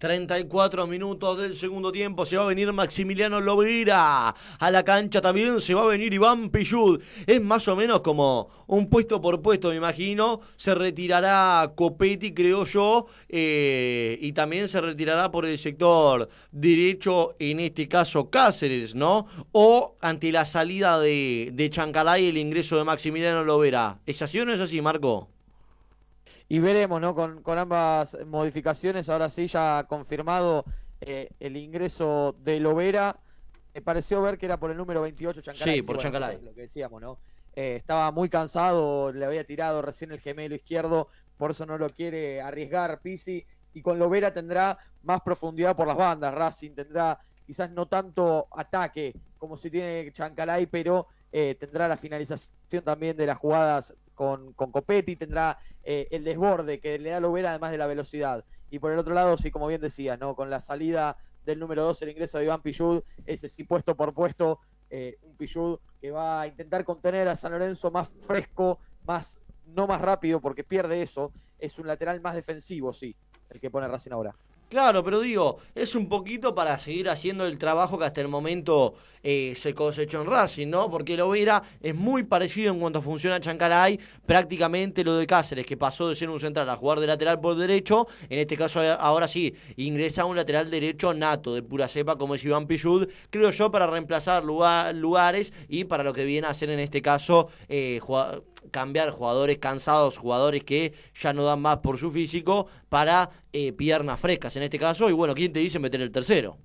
34 0.00 0.86
minutos 0.86 1.38
del 1.38 1.54
segundo 1.54 1.92
tiempo. 1.92 2.24
Se 2.24 2.38
va 2.38 2.44
a 2.44 2.46
venir 2.46 2.72
Maximiliano 2.72 3.38
Lovera. 3.38 4.34
A 4.58 4.70
la 4.70 4.82
cancha 4.82 5.20
también 5.20 5.60
se 5.60 5.74
va 5.74 5.82
a 5.82 5.88
venir 5.88 6.14
Iván 6.14 6.48
Pillud. 6.48 7.02
Es 7.26 7.42
más 7.42 7.68
o 7.68 7.76
menos 7.76 8.00
como 8.00 8.48
un 8.66 8.88
puesto 8.88 9.20
por 9.20 9.42
puesto, 9.42 9.68
me 9.68 9.76
imagino. 9.76 10.40
Se 10.56 10.74
retirará 10.74 11.74
Copetti, 11.76 12.32
creo 12.32 12.64
yo. 12.64 13.08
eh, 13.28 14.18
y 14.22 14.32
también 14.32 14.70
se 14.70 14.80
retirará 14.80 15.30
por 15.30 15.44
el 15.44 15.58
sector 15.58 16.30
derecho, 16.50 17.36
en 17.38 17.60
este 17.60 17.86
caso 17.86 18.30
Cáceres, 18.30 18.94
¿no? 18.94 19.26
O 19.52 19.96
ante 20.00 20.32
la 20.32 20.46
salida 20.46 20.98
de, 20.98 21.50
de 21.52 21.68
Chancalay 21.68 22.26
el 22.28 22.38
ingreso 22.38 22.78
de 22.78 22.84
Maximiliano 22.84 23.44
Lovera. 23.44 23.98
¿Es 24.06 24.22
así 24.22 24.40
o 24.40 24.46
no 24.46 24.54
es 24.54 24.60
así, 24.60 24.80
Marco? 24.80 25.28
Y 26.52 26.58
veremos, 26.58 27.00
¿no? 27.00 27.14
Con, 27.14 27.44
con 27.44 27.58
ambas 27.58 28.18
modificaciones, 28.26 29.08
ahora 29.08 29.30
sí 29.30 29.46
ya 29.46 29.86
confirmado 29.88 30.64
eh, 31.00 31.28
el 31.38 31.56
ingreso 31.56 32.34
de 32.40 32.58
Lovera. 32.58 33.20
Me 33.72 33.80
pareció 33.82 34.20
ver 34.20 34.36
que 34.36 34.46
era 34.46 34.58
por 34.58 34.72
el 34.72 34.76
número 34.76 35.00
28 35.02 35.42
Chancalay. 35.42 35.76
Sí, 35.76 35.82
por 35.82 35.98
Chancalay. 35.98 36.42
Lo 36.42 36.52
que 36.52 36.62
decíamos, 36.62 37.00
¿no? 37.00 37.20
Eh, 37.54 37.76
estaba 37.76 38.10
muy 38.10 38.28
cansado, 38.28 39.12
le 39.12 39.24
había 39.24 39.44
tirado 39.44 39.80
recién 39.80 40.10
el 40.10 40.18
gemelo 40.18 40.56
izquierdo, 40.56 41.06
por 41.36 41.52
eso 41.52 41.66
no 41.66 41.78
lo 41.78 41.88
quiere 41.88 42.42
arriesgar 42.42 43.00
Pisi. 43.00 43.46
Y 43.72 43.80
con 43.80 44.00
Lovera 44.00 44.34
tendrá 44.34 44.76
más 45.04 45.20
profundidad 45.20 45.76
por 45.76 45.86
las 45.86 45.96
bandas. 45.96 46.34
Racing 46.34 46.72
tendrá 46.72 47.16
quizás 47.46 47.70
no 47.70 47.86
tanto 47.86 48.48
ataque 48.50 49.14
como 49.38 49.56
si 49.56 49.70
tiene 49.70 50.10
Chancalay, 50.10 50.66
pero 50.66 51.06
eh, 51.30 51.56
tendrá 51.60 51.86
la 51.86 51.96
finalización 51.96 52.82
también 52.84 53.16
de 53.16 53.26
las 53.26 53.38
jugadas 53.38 53.94
con, 54.20 54.52
con 54.52 54.70
Copetti, 54.70 55.16
tendrá 55.16 55.58
eh, 55.82 56.06
el 56.10 56.24
desborde 56.24 56.78
que 56.78 56.98
le 56.98 57.08
da 57.08 57.20
Lovera 57.20 57.48
además 57.48 57.70
de 57.70 57.78
la 57.78 57.86
velocidad. 57.86 58.44
Y 58.68 58.78
por 58.78 58.92
el 58.92 58.98
otro 58.98 59.14
lado, 59.14 59.38
sí, 59.38 59.50
como 59.50 59.66
bien 59.66 59.80
decía, 59.80 60.18
¿no? 60.18 60.36
Con 60.36 60.50
la 60.50 60.60
salida 60.60 61.16
del 61.46 61.58
número 61.58 61.84
2, 61.84 62.02
el 62.02 62.10
ingreso 62.10 62.36
de 62.36 62.44
Iván 62.44 62.60
Pillud, 62.60 63.02
ese 63.24 63.48
sí 63.48 63.64
puesto 63.64 63.96
por 63.96 64.12
puesto, 64.12 64.60
eh, 64.90 65.16
un 65.22 65.38
Pillud 65.38 65.78
que 65.98 66.10
va 66.10 66.42
a 66.42 66.46
intentar 66.46 66.84
contener 66.84 67.28
a 67.28 67.34
San 67.34 67.52
Lorenzo 67.52 67.90
más 67.90 68.10
fresco, 68.20 68.78
más 69.06 69.40
no 69.64 69.86
más 69.86 70.02
rápido, 70.02 70.38
porque 70.38 70.64
pierde 70.64 71.00
eso. 71.00 71.32
Es 71.58 71.78
un 71.78 71.86
lateral 71.86 72.20
más 72.20 72.34
defensivo, 72.34 72.92
sí, 72.92 73.16
el 73.48 73.58
que 73.58 73.70
pone 73.70 73.88
Racing 73.88 74.12
ahora. 74.12 74.36
Claro, 74.70 75.02
pero 75.02 75.18
digo, 75.18 75.58
es 75.74 75.96
un 75.96 76.08
poquito 76.08 76.54
para 76.54 76.78
seguir 76.78 77.08
haciendo 77.08 77.44
el 77.44 77.58
trabajo 77.58 77.98
que 77.98 78.04
hasta 78.04 78.20
el 78.20 78.28
momento 78.28 78.94
eh, 79.20 79.52
se 79.56 79.74
cosechó 79.74 80.20
en 80.22 80.28
Racing, 80.28 80.68
¿no? 80.68 80.88
Porque 80.88 81.16
Lovera 81.16 81.60
es 81.82 81.92
muy 81.92 82.22
parecido 82.22 82.72
en 82.72 82.78
cuanto 82.78 83.02
funciona 83.02 83.40
Chancalay, 83.40 83.98
prácticamente 84.24 85.02
lo 85.02 85.16
de 85.16 85.26
Cáceres, 85.26 85.66
que 85.66 85.76
pasó 85.76 86.08
de 86.08 86.14
ser 86.14 86.30
un 86.30 86.38
central 86.38 86.70
a 86.70 86.76
jugar 86.76 87.00
de 87.00 87.08
lateral 87.08 87.40
por 87.40 87.56
derecho, 87.56 88.06
en 88.28 88.38
este 88.38 88.56
caso 88.56 88.80
eh, 88.80 88.94
ahora 88.96 89.26
sí, 89.26 89.52
ingresa 89.76 90.24
un 90.24 90.36
lateral 90.36 90.70
derecho 90.70 91.12
nato, 91.14 91.52
de 91.52 91.64
pura 91.64 91.88
cepa, 91.88 92.14
como 92.16 92.36
es 92.36 92.44
Iván 92.44 92.68
Pillud, 92.68 93.08
creo 93.28 93.50
yo, 93.50 93.72
para 93.72 93.88
reemplazar 93.88 94.44
lugar- 94.44 94.94
lugares 94.94 95.52
y 95.68 95.82
para 95.82 96.04
lo 96.04 96.12
que 96.12 96.24
viene 96.24 96.46
a 96.46 96.50
hacer 96.50 96.70
en 96.70 96.78
este 96.78 97.02
caso, 97.02 97.48
eh, 97.68 97.98
cambiar 98.70 99.10
jugadores 99.10 99.58
cansados, 99.58 100.18
jugadores 100.18 100.64
que 100.64 100.94
ya 101.14 101.32
no 101.32 101.44
dan 101.44 101.60
más 101.60 101.78
por 101.78 101.98
su 101.98 102.10
físico, 102.10 102.66
para 102.88 103.30
eh, 103.52 103.72
piernas 103.72 104.20
frescas 104.20 104.56
en 104.56 104.64
este 104.64 104.78
caso. 104.78 105.08
Y 105.08 105.12
bueno, 105.12 105.34
¿quién 105.34 105.52
te 105.52 105.60
dice 105.60 105.78
meter 105.78 106.00
el 106.00 106.12
tercero? 106.12 106.58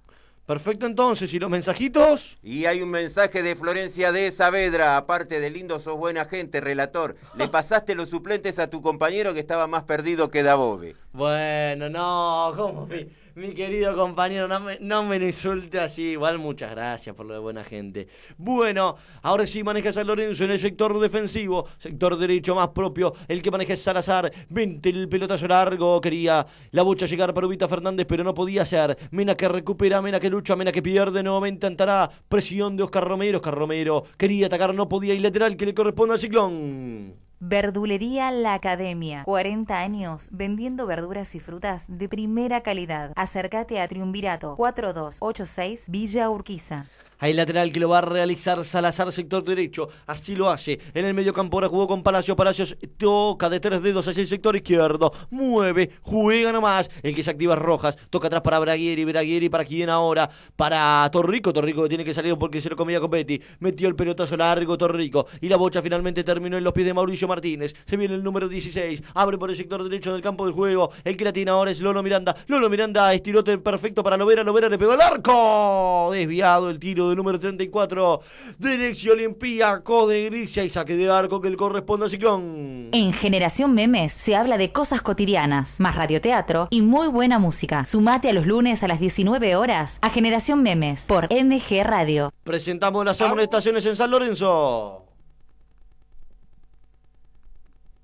Perfecto 0.45 0.87
entonces, 0.87 1.33
¿y 1.33 1.39
los 1.39 1.49
mensajitos? 1.49 2.37
Y 2.43 2.65
hay 2.65 2.81
un 2.81 2.89
mensaje 2.89 3.43
de 3.43 3.55
Florencia 3.55 4.11
de 4.11 4.29
Saavedra, 4.29 4.97
aparte 4.97 5.39
de 5.39 5.49
lindo 5.51 5.79
sos 5.79 5.95
buena 5.95 6.25
gente, 6.25 6.59
relator. 6.59 7.15
Le 7.37 7.47
pasaste 7.47 7.95
los 7.95 8.09
suplentes 8.09 8.59
a 8.59 8.69
tu 8.69 8.81
compañero 8.81 9.33
que 9.33 9.39
estaba 9.39 9.67
más 9.67 9.83
perdido 9.83 10.29
que 10.29 10.43
Dabove. 10.43 10.97
Bueno, 11.13 11.89
no, 11.89 12.51
¿cómo? 12.57 12.89
Mi, 13.33 13.53
querido 13.53 13.95
compañero, 13.95 14.45
no 14.47 14.59
me, 14.59 14.77
no 14.81 15.03
me 15.03 15.15
insulte 15.15 15.79
así. 15.79 16.11
Igual 16.11 16.37
muchas 16.37 16.71
gracias 16.71 17.15
por 17.15 17.25
lo 17.25 17.33
de 17.33 17.39
buena 17.39 17.63
gente. 17.63 18.07
Bueno, 18.37 18.97
ahora 19.21 19.47
sí 19.47 19.63
maneja 19.63 19.93
San 19.93 20.07
Lorenzo 20.07 20.43
en 20.43 20.51
el 20.51 20.59
sector 20.59 20.99
defensivo, 20.99 21.67
sector 21.77 22.17
derecho 22.17 22.55
más 22.55 22.69
propio, 22.69 23.13
el 23.29 23.41
que 23.41 23.49
maneja 23.49 23.77
Salazar. 23.77 24.31
Vente 24.49 24.89
el 24.89 25.07
pelotazo 25.07 25.47
largo, 25.47 26.01
quería 26.01 26.45
la 26.71 26.83
bocha 26.83 27.05
llegar 27.05 27.33
para 27.33 27.47
Ubita 27.47 27.69
Fernández, 27.69 28.05
pero 28.07 28.23
no 28.23 28.33
podía 28.33 28.65
ser. 28.65 28.97
Mena 29.11 29.35
que 29.35 29.47
recupera, 29.47 30.01
Mena 30.01 30.19
que 30.19 30.29
lucha, 30.29 30.57
Mena 30.57 30.73
que 30.73 30.81
pierde, 30.81 31.23
nuevamente 31.23 31.67
entrará. 31.67 32.09
Presión 32.27 32.75
de 32.75 32.83
Oscar 32.83 33.07
Romero, 33.07 33.37
Oscar 33.37 33.55
Romero 33.55 34.03
quería 34.17 34.47
atacar, 34.47 34.75
no 34.75 34.89
podía, 34.89 35.13
y 35.13 35.19
lateral 35.19 35.55
que 35.55 35.65
le 35.65 35.73
corresponde 35.73 36.15
al 36.15 36.19
ciclón. 36.19 37.30
Verdulería 37.43 38.29
La 38.29 38.53
Academia. 38.53 39.23
40 39.23 39.75
años 39.75 40.29
vendiendo 40.31 40.85
verduras 40.85 41.33
y 41.33 41.39
frutas 41.39 41.87
de 41.89 42.07
primera 42.07 42.61
calidad. 42.61 43.13
Acércate 43.15 43.81
a 43.81 43.87
Triunvirato 43.87 44.55
4286 44.55 45.85
Villa 45.89 46.29
Urquiza. 46.29 46.85
Hay 47.21 47.33
lateral 47.33 47.71
que 47.71 47.79
lo 47.79 47.87
va 47.87 47.99
a 47.99 48.01
realizar 48.01 48.65
Salazar, 48.65 49.11
sector 49.11 49.43
derecho. 49.43 49.89
Así 50.07 50.35
lo 50.35 50.49
hace. 50.49 50.79
En 50.95 51.05
el 51.05 51.13
medio 51.13 51.33
campo 51.33 51.57
ahora 51.57 51.67
jugó 51.67 51.87
con 51.87 52.01
Palacio. 52.01 52.35
Palacios 52.35 52.75
toca 52.97 53.47
de 53.47 53.59
tres 53.59 53.83
dedos 53.83 54.07
hacia 54.07 54.21
el 54.21 54.27
sector 54.27 54.55
izquierdo. 54.55 55.13
Mueve, 55.29 55.91
juega 56.01 56.51
nomás. 56.51 56.89
El 57.03 57.13
que 57.13 57.21
se 57.21 57.29
activa 57.29 57.55
Rojas. 57.55 57.95
Toca 58.09 58.25
atrás 58.25 58.41
para 58.41 58.57
Braguieri. 58.57 59.05
Braguieri 59.05 59.49
para 59.49 59.63
quién 59.63 59.89
ahora. 59.89 60.31
Para 60.55 61.07
Torrico. 61.11 61.53
Torrico 61.53 61.83
que 61.83 61.89
tiene 61.89 62.03
que 62.03 62.15
salir 62.15 62.35
porque 62.39 62.59
se 62.59 62.71
lo 62.71 62.75
comía 62.75 62.99
Copetti. 62.99 63.39
Metió 63.59 63.87
el 63.87 63.95
pelotazo 63.95 64.35
largo 64.35 64.75
Torrico. 64.75 65.27
Y 65.41 65.47
la 65.47 65.57
bocha 65.57 65.83
finalmente 65.83 66.23
terminó 66.23 66.57
en 66.57 66.63
los 66.63 66.73
pies 66.73 66.87
de 66.87 66.95
Mauricio 66.95 67.27
Martínez. 67.27 67.75
Se 67.85 67.97
viene 67.97 68.15
el 68.15 68.23
número 68.23 68.49
16. 68.49 69.03
Abre 69.13 69.37
por 69.37 69.51
el 69.51 69.55
sector 69.55 69.83
derecho 69.83 70.11
del 70.11 70.23
campo 70.23 70.45
del 70.45 70.55
juego. 70.55 70.91
El 71.03 71.15
que 71.15 71.25
la 71.25 71.31
tiene 71.31 71.51
ahora 71.51 71.69
es 71.69 71.81
Lolo 71.81 72.01
Miranda. 72.01 72.35
Lolo 72.47 72.67
Miranda 72.67 73.13
estirote 73.13 73.59
perfecto 73.59 74.03
para 74.03 74.17
Lovera. 74.17 74.43
Lovera 74.43 74.69
le 74.69 74.79
pegó 74.79 74.93
al 74.93 75.01
arco. 75.01 76.09
Desviado 76.13 76.71
el 76.71 76.79
tiro 76.79 77.10
número 77.15 77.39
34. 77.39 78.21
Dirección 78.57 79.17
Olímpico 79.17 80.07
de 80.07 80.25
Grecia 80.25 80.63
y 80.63 80.69
saque 80.69 80.95
de 80.95 81.09
arco 81.09 81.41
que 81.41 81.49
le 81.49 81.57
corresponde 81.57 82.05
a 82.05 82.09
Ciclón. 82.09 82.89
En 82.91 83.13
Generación 83.13 83.73
Memes 83.73 84.13
se 84.13 84.35
habla 84.35 84.57
de 84.57 84.71
cosas 84.71 85.01
cotidianas, 85.01 85.79
más 85.79 85.95
radioteatro 85.95 86.67
y 86.69 86.81
muy 86.81 87.07
buena 87.07 87.39
música. 87.39 87.85
Sumate 87.85 88.29
a 88.29 88.33
los 88.33 88.45
lunes 88.45 88.83
a 88.83 88.87
las 88.87 88.99
19 88.99 89.55
horas 89.55 89.99
a 90.01 90.09
Generación 90.09 90.63
Memes 90.63 91.05
por 91.07 91.27
MG 91.31 91.83
Radio. 91.83 92.31
Presentamos 92.43 93.05
las 93.05 93.19
amonestaciones 93.21 93.85
en 93.85 93.95
San 93.95 94.11
Lorenzo. 94.11 95.05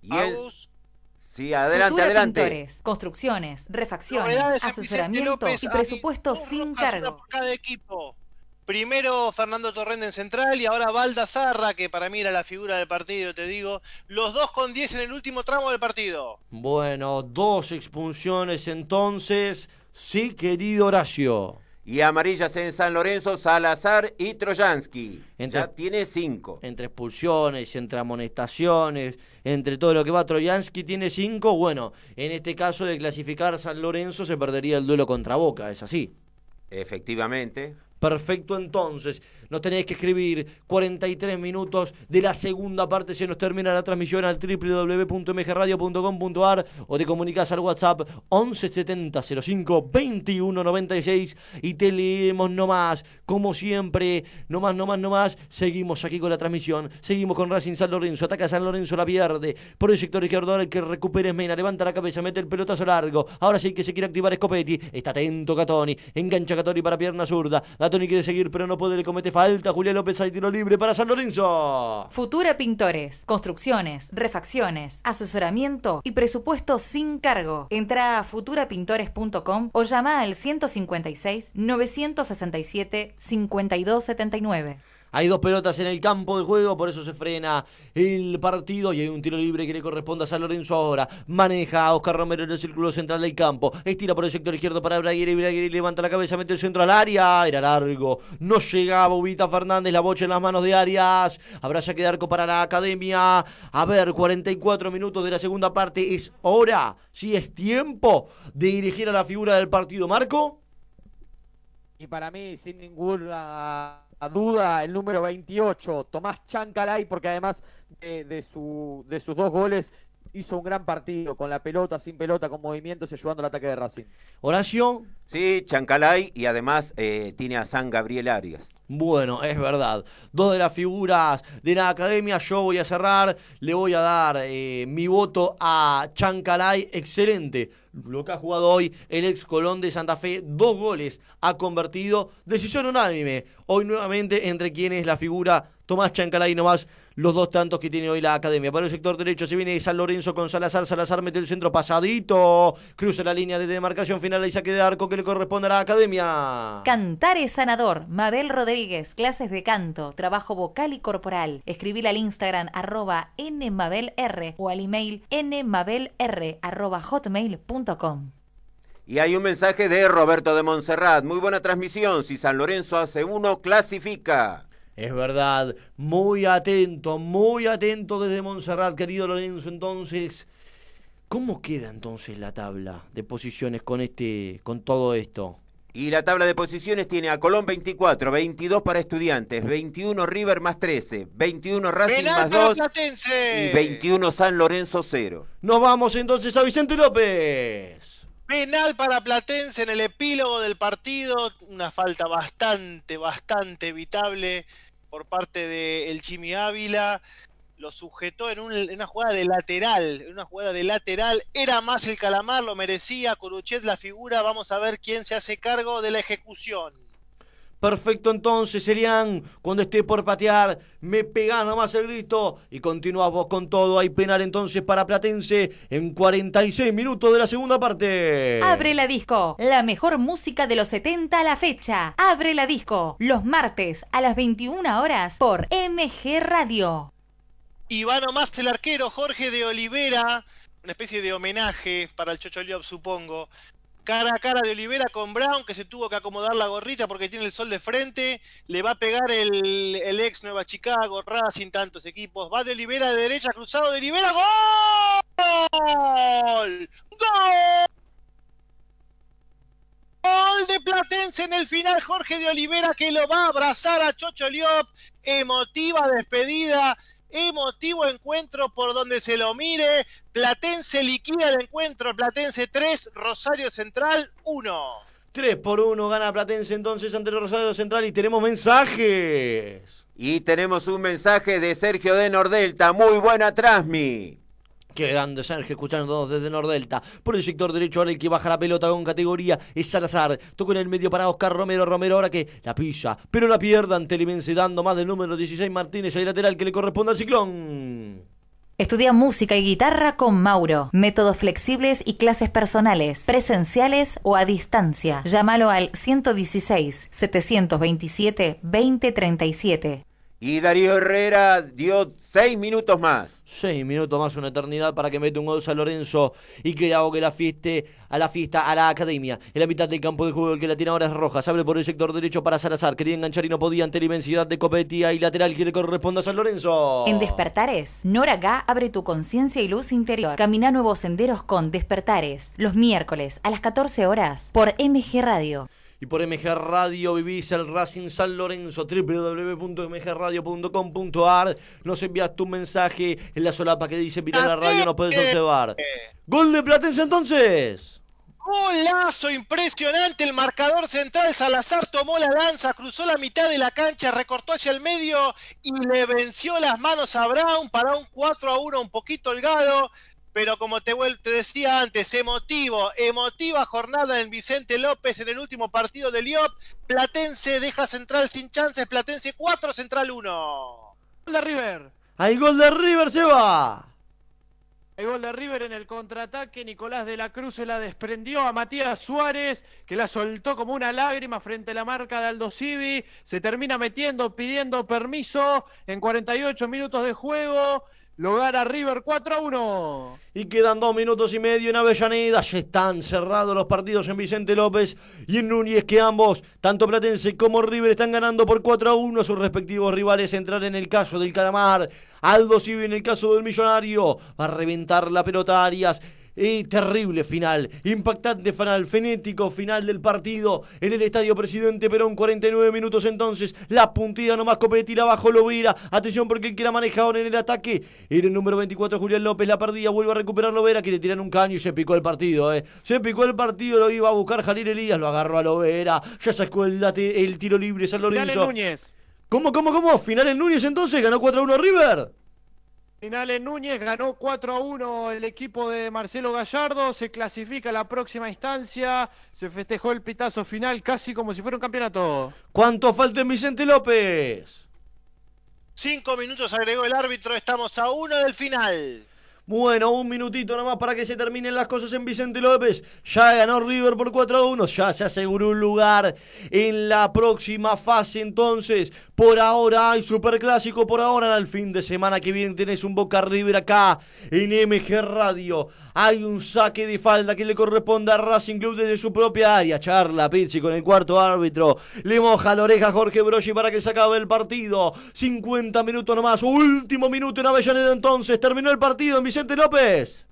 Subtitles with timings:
[0.01, 0.35] Y el...
[1.38, 2.41] Sí, adelante, Futura adelante.
[2.41, 7.17] Pintores, construcciones, refacciones, asesoramiento López, y presupuesto sin cargo.
[7.17, 8.15] por cada equipo.
[8.68, 12.85] Primero Fernando Torrente en central y ahora Baldazarra, que para mí era la figura del
[12.85, 13.81] partido, te digo.
[14.10, 16.38] Los dos con 10 en el último tramo del partido.
[16.49, 19.69] Bueno, dos expulsiones entonces.
[19.94, 21.60] Sí, querido Horacio.
[21.85, 25.23] Y amarillas en San Lorenzo, Salazar y Trojansky.
[25.38, 26.60] Entre- Ya tiene cinco.
[26.61, 31.56] Entre expulsiones, entre amonestaciones, entre todo lo que va, Troyansky tiene cinco.
[31.56, 35.81] Bueno, en este caso de clasificar San Lorenzo se perdería el duelo contra Boca, es
[35.84, 36.14] así.
[36.69, 37.77] Efectivamente.
[37.99, 39.22] Perfecto, entonces.
[39.49, 43.15] Nos tenéis que escribir 43 minutos de la segunda parte.
[43.15, 48.02] Se nos termina la transmisión al www.mgradio.com.ar o te comunicas al WhatsApp
[48.32, 53.06] 1170 05 21 96 y te leemos nomás.
[53.26, 55.38] Como siempre, nomás, nomás, nomás.
[55.49, 56.90] Seguimos aquí con la transmisión.
[57.02, 58.24] Seguimos con Racing San Lorenzo.
[58.26, 59.56] Ataca San Lorenzo, la pierde.
[59.78, 61.56] Por el sector izquierdo, el que recupere Mena.
[61.56, 63.28] Levanta la cabeza, mete el pelotazo largo.
[63.40, 64.80] Ahora sí que se quiere activar Scopetti.
[64.91, 65.98] Está atento Catoni.
[66.15, 67.61] Engancha Catoni para pierna zurda.
[67.78, 68.98] Catoni quiere seguir, pero no puede.
[68.98, 69.72] Le comete falta.
[69.72, 72.07] Julián López hay tiro libre para San Lorenzo.
[72.09, 77.68] Futura Pintores, construcciones, refacciones, asesoramiento y presupuesto sin cargo.
[77.69, 84.77] Entra a futurapintores.com o llama al 156 967 5279.
[85.18, 87.65] Hay dos pelotas en el campo de juego, por eso se frena
[87.95, 91.10] el partido y hay un tiro libre que le corresponde a San Lorenzo ahora.
[91.26, 93.73] Maneja a Oscar Romero en el círculo central del campo.
[93.84, 96.91] Estira por el sector izquierdo para Braguer y levanta la cabeza, mete el centro al
[96.91, 97.48] área.
[97.48, 98.19] Era largo.
[98.39, 101.39] No llegaba Ubita Fernández, la bocha en las manos de Arias.
[101.64, 103.44] Habrá ya que arco para la academia.
[103.72, 106.14] A ver, 44 minutos de la segunda parte.
[106.14, 110.07] Es hora, si es tiempo de dirigir a la figura del partido.
[110.07, 110.61] Marco.
[111.98, 117.64] Y para mí, sin ninguna duda, el número 28, Tomás Chancalay, porque además
[118.02, 119.91] de, su, de sus dos goles
[120.34, 123.76] hizo un gran partido, con la pelota, sin pelota, con movimientos, ayudando al ataque de
[123.76, 124.03] Racing.
[124.41, 125.03] Horacio.
[125.27, 128.61] Sí, Chancalay y además eh, tiene a San Gabriel Arias.
[128.89, 130.05] Bueno, es verdad.
[130.31, 132.38] Dos de las figuras de la academia.
[132.38, 133.35] Yo voy a cerrar.
[133.59, 136.89] Le voy a dar eh, mi voto a Chancalay.
[136.93, 137.69] Excelente.
[138.05, 140.41] Lo que ha jugado hoy el ex Colón de Santa Fe.
[140.41, 142.31] Dos goles ha convertido.
[142.45, 143.45] Decisión unánime.
[143.65, 146.88] Hoy nuevamente entre quienes la figura Tomás Chancalay nomás
[147.18, 148.72] los dos tantos que tiene hoy la academia.
[148.72, 150.85] Para el sector derecho se viene San Lorenzo con Salazar.
[150.85, 152.76] Salazar mete el centro pasadito.
[152.95, 155.80] Cruza la línea de demarcación final y saque de arco que le corresponde a la
[155.80, 156.81] academia.
[156.85, 158.07] Cantar es sanador.
[158.07, 161.64] Mabel Rodríguez, clases de canto, trabajo vocal y corporal.
[161.65, 166.11] Escribir al Instagram arroba nmabelr o al email nmabelr
[166.61, 168.31] arroba hotmail.com.
[169.07, 171.23] Y hay un mensaje de Roberto de Montserrat.
[171.23, 172.23] Muy buena transmisión.
[172.23, 174.68] Si San Lorenzo hace uno, clasifica.
[174.98, 179.69] Es verdad, muy atento, muy atento desde Montserrat, querido Lorenzo.
[179.69, 180.48] Entonces,
[181.28, 185.60] ¿cómo queda entonces la tabla de posiciones con este, con todo esto?
[185.94, 190.80] Y la tabla de posiciones tiene a Colón 24, 22 para Estudiantes, 21 River más
[190.80, 192.78] 13, 21 Racing más 2
[193.28, 195.48] y 21 San Lorenzo 0.
[195.61, 198.18] Nos vamos entonces a Vicente López.
[198.48, 201.36] Penal para Platense en el epílogo del partido,
[201.68, 204.65] una falta bastante, bastante evitable
[205.18, 207.23] por parte de el Jimmy Ávila.
[207.77, 211.41] Lo sujetó en, una jugada de lateral, en una jugada de lateral.
[211.56, 213.35] Era más el calamar, lo merecía.
[213.35, 214.44] Coruchet la figura.
[214.44, 216.94] Vamos a ver quién se hace cargo de la ejecución.
[217.80, 223.70] Perfecto, entonces, serían cuando esté por patear, me pega nomás el grito y continuamos con
[223.70, 223.99] todo.
[223.99, 228.60] Hay penal entonces para Platense en 46 minutos de la segunda parte.
[228.64, 232.16] Abre la disco, la mejor música de los 70 a la fecha.
[232.18, 237.14] Abre la disco, los martes a las 21 horas por MG Radio.
[237.90, 240.45] Y va nomás el arquero Jorge de Olivera,
[240.84, 243.49] una especie de homenaje para el Chocho Liop, supongo
[244.07, 247.27] cara a cara de Olivera con Brown, que se tuvo que acomodar la gorrita porque
[247.27, 248.41] tiene el sol de frente.
[248.67, 252.49] Le va a pegar el, ex Nueva Chicago, Racing, tantos equipos.
[252.51, 254.31] Va de Olivera de derecha, cruzado de Olivera.
[254.31, 254.45] ¡Gol!
[257.09, 257.88] ¡Gol!
[260.23, 261.99] Gol de Platense en el final.
[261.99, 264.88] Jorge de Olivera que lo va a abrazar a Chocho Liop.
[265.21, 266.97] Emotiva despedida
[267.30, 270.06] emotivo encuentro por donde se lo mire.
[270.32, 274.86] Platense liquida el encuentro, Platense 3, Rosario Central 1.
[275.32, 280.06] 3 por 1 gana Platense entonces ante el Rosario Central y tenemos mensajes.
[280.16, 282.91] Y tenemos un mensaje de Sergio de Nordelta.
[282.91, 284.47] Muy buena Transmi.
[285.06, 287.03] Grande Sergio, escuchando todos desde Nordelta.
[287.22, 290.40] Por el sector derecho, ahora el que baja la pelota con categoría es Salazar.
[290.56, 291.86] Toca en el medio para Oscar Romero.
[291.86, 295.69] Romero ahora que la pisa, pero la pierde ante Limense, dando más del número 16
[295.69, 298.24] Martínez, el lateral que le corresponde al ciclón.
[298.80, 300.91] Estudia música y guitarra con Mauro.
[300.94, 305.24] Métodos flexibles y clases personales, presenciales o a distancia.
[305.26, 310.06] Llámalo al 116 727 2037.
[310.39, 313.41] Y Darío Herrera dio seis minutos más.
[313.43, 317.11] Seis minutos más, una eternidad para que mete un gol San Lorenzo y que hago
[317.11, 319.39] que la fieste a la fiesta, a la academia.
[319.51, 321.47] En la mitad del campo de juego, el que la tiene ahora es Rojas.
[321.47, 322.95] Abre por el sector derecho para Salazar.
[322.95, 326.19] Quería enganchar y no podía ante la inmensidad de Copetia y lateral que le corresponde
[326.19, 327.07] a San Lorenzo.
[327.07, 330.35] En Despertares, Nora Gá abre tu conciencia y luz interior.
[330.35, 332.53] Camina nuevos senderos con Despertares.
[332.57, 335.68] Los miércoles a las 14 horas por MG Radio.
[335.99, 341.57] Y por MG Radio vivís el Racing San Lorenzo, www.mgradio.com.ar.
[341.84, 345.76] Nos envías tu mensaje en la solapa que dice Mira la radio, no puedes observar.
[346.28, 347.99] Gol de Platense entonces.
[348.48, 351.36] Golazo impresionante el marcador central.
[351.36, 355.74] Salazar tomó la lanza, cruzó la mitad de la cancha, recortó hacia el medio y
[355.86, 359.91] le venció las manos a Brown para un 4 a 1 un poquito holgado
[360.38, 360.93] pero como te,
[361.23, 366.51] te decía antes, emotivo, emotiva jornada en Vicente López en el último partido de Liop.
[366.85, 370.95] Platense deja Central sin chances, Platense 4, Central 1.
[371.26, 371.91] Gol de River.
[372.18, 373.88] Hay gol de River, se va.
[374.95, 378.53] El gol de River en el contraataque, Nicolás de la Cruz se la desprendió a
[378.53, 383.03] Matías Suárez, que la soltó como una lágrima frente a la marca de Aldo Civi.
[383.23, 387.85] Se termina metiendo, pidiendo permiso en 48 minutos de juego.
[388.19, 390.19] Lo gana River 4 a 1.
[390.34, 392.41] Y quedan dos minutos y medio en Avellaneda.
[392.41, 397.38] Ya están cerrados los partidos en Vicente López y en Núñez, que ambos, tanto Platense
[397.38, 400.34] como River, están ganando por 4 a 1 a sus respectivos rivales.
[400.34, 401.89] Entrar en el caso del Calamar.
[402.21, 404.18] Aldo Civi en el caso del Millonario.
[404.39, 406.02] Va a reventar la pelota Arias.
[406.38, 413.06] Terrible final, impactante final, fenético final del partido en el estadio Presidente Perón, 49 minutos
[413.06, 417.22] entonces, la puntilla nomás Copetti, la bajo Lovera, atención porque el que la maneja ahora
[417.22, 420.84] en el ataque era el número 24 Julián López, la perdía, vuelve a recuperar Lovera,
[420.84, 422.64] que le tiran un caño y se picó el partido, eh.
[422.84, 426.34] se picó el partido, lo iba a buscar Jalil Elías, lo agarró a Lovera, ya
[426.34, 428.41] sacó el, el tiro libre San Lorenzo.
[428.44, 428.94] En Núñez.
[429.28, 429.98] ¿Cómo, cómo, cómo?
[429.98, 432.12] Final en Núñez entonces, ganó 4 a 1 River.
[432.99, 437.73] Final en Núñez, ganó 4 a 1 el equipo de Marcelo Gallardo, se clasifica a
[437.73, 442.34] la próxima instancia, se festejó el pitazo final casi como si fuera un campeonato.
[442.51, 444.65] ¿Cuánto falta en Vicente López?
[445.76, 449.05] Cinco minutos agregó el árbitro, estamos a uno del final.
[449.49, 452.84] Bueno, un minutito nomás para que se terminen las cosas en Vicente López.
[453.05, 454.65] Ya ganó River por 4 a 1.
[454.65, 456.15] Ya se aseguró un lugar
[456.51, 458.19] en la próxima fase.
[458.19, 460.85] Entonces, por ahora hay superclásico.
[460.85, 463.99] Por ahora, al fin de semana que viene tenés un Boca River acá
[464.31, 465.69] en MG Radio.
[465.99, 469.79] Hay un saque de falda que le corresponde a Racing Club desde su propia área.
[469.79, 471.79] Charla Pizzi con el cuarto árbitro.
[472.03, 474.93] Le moja la oreja a Jorge Broggi para que se acabe el partido.
[475.13, 476.43] 50 minutos nomás.
[476.43, 478.39] Último minuto en Avellaneda entonces.
[478.39, 480.23] Terminó el partido en Vicente López.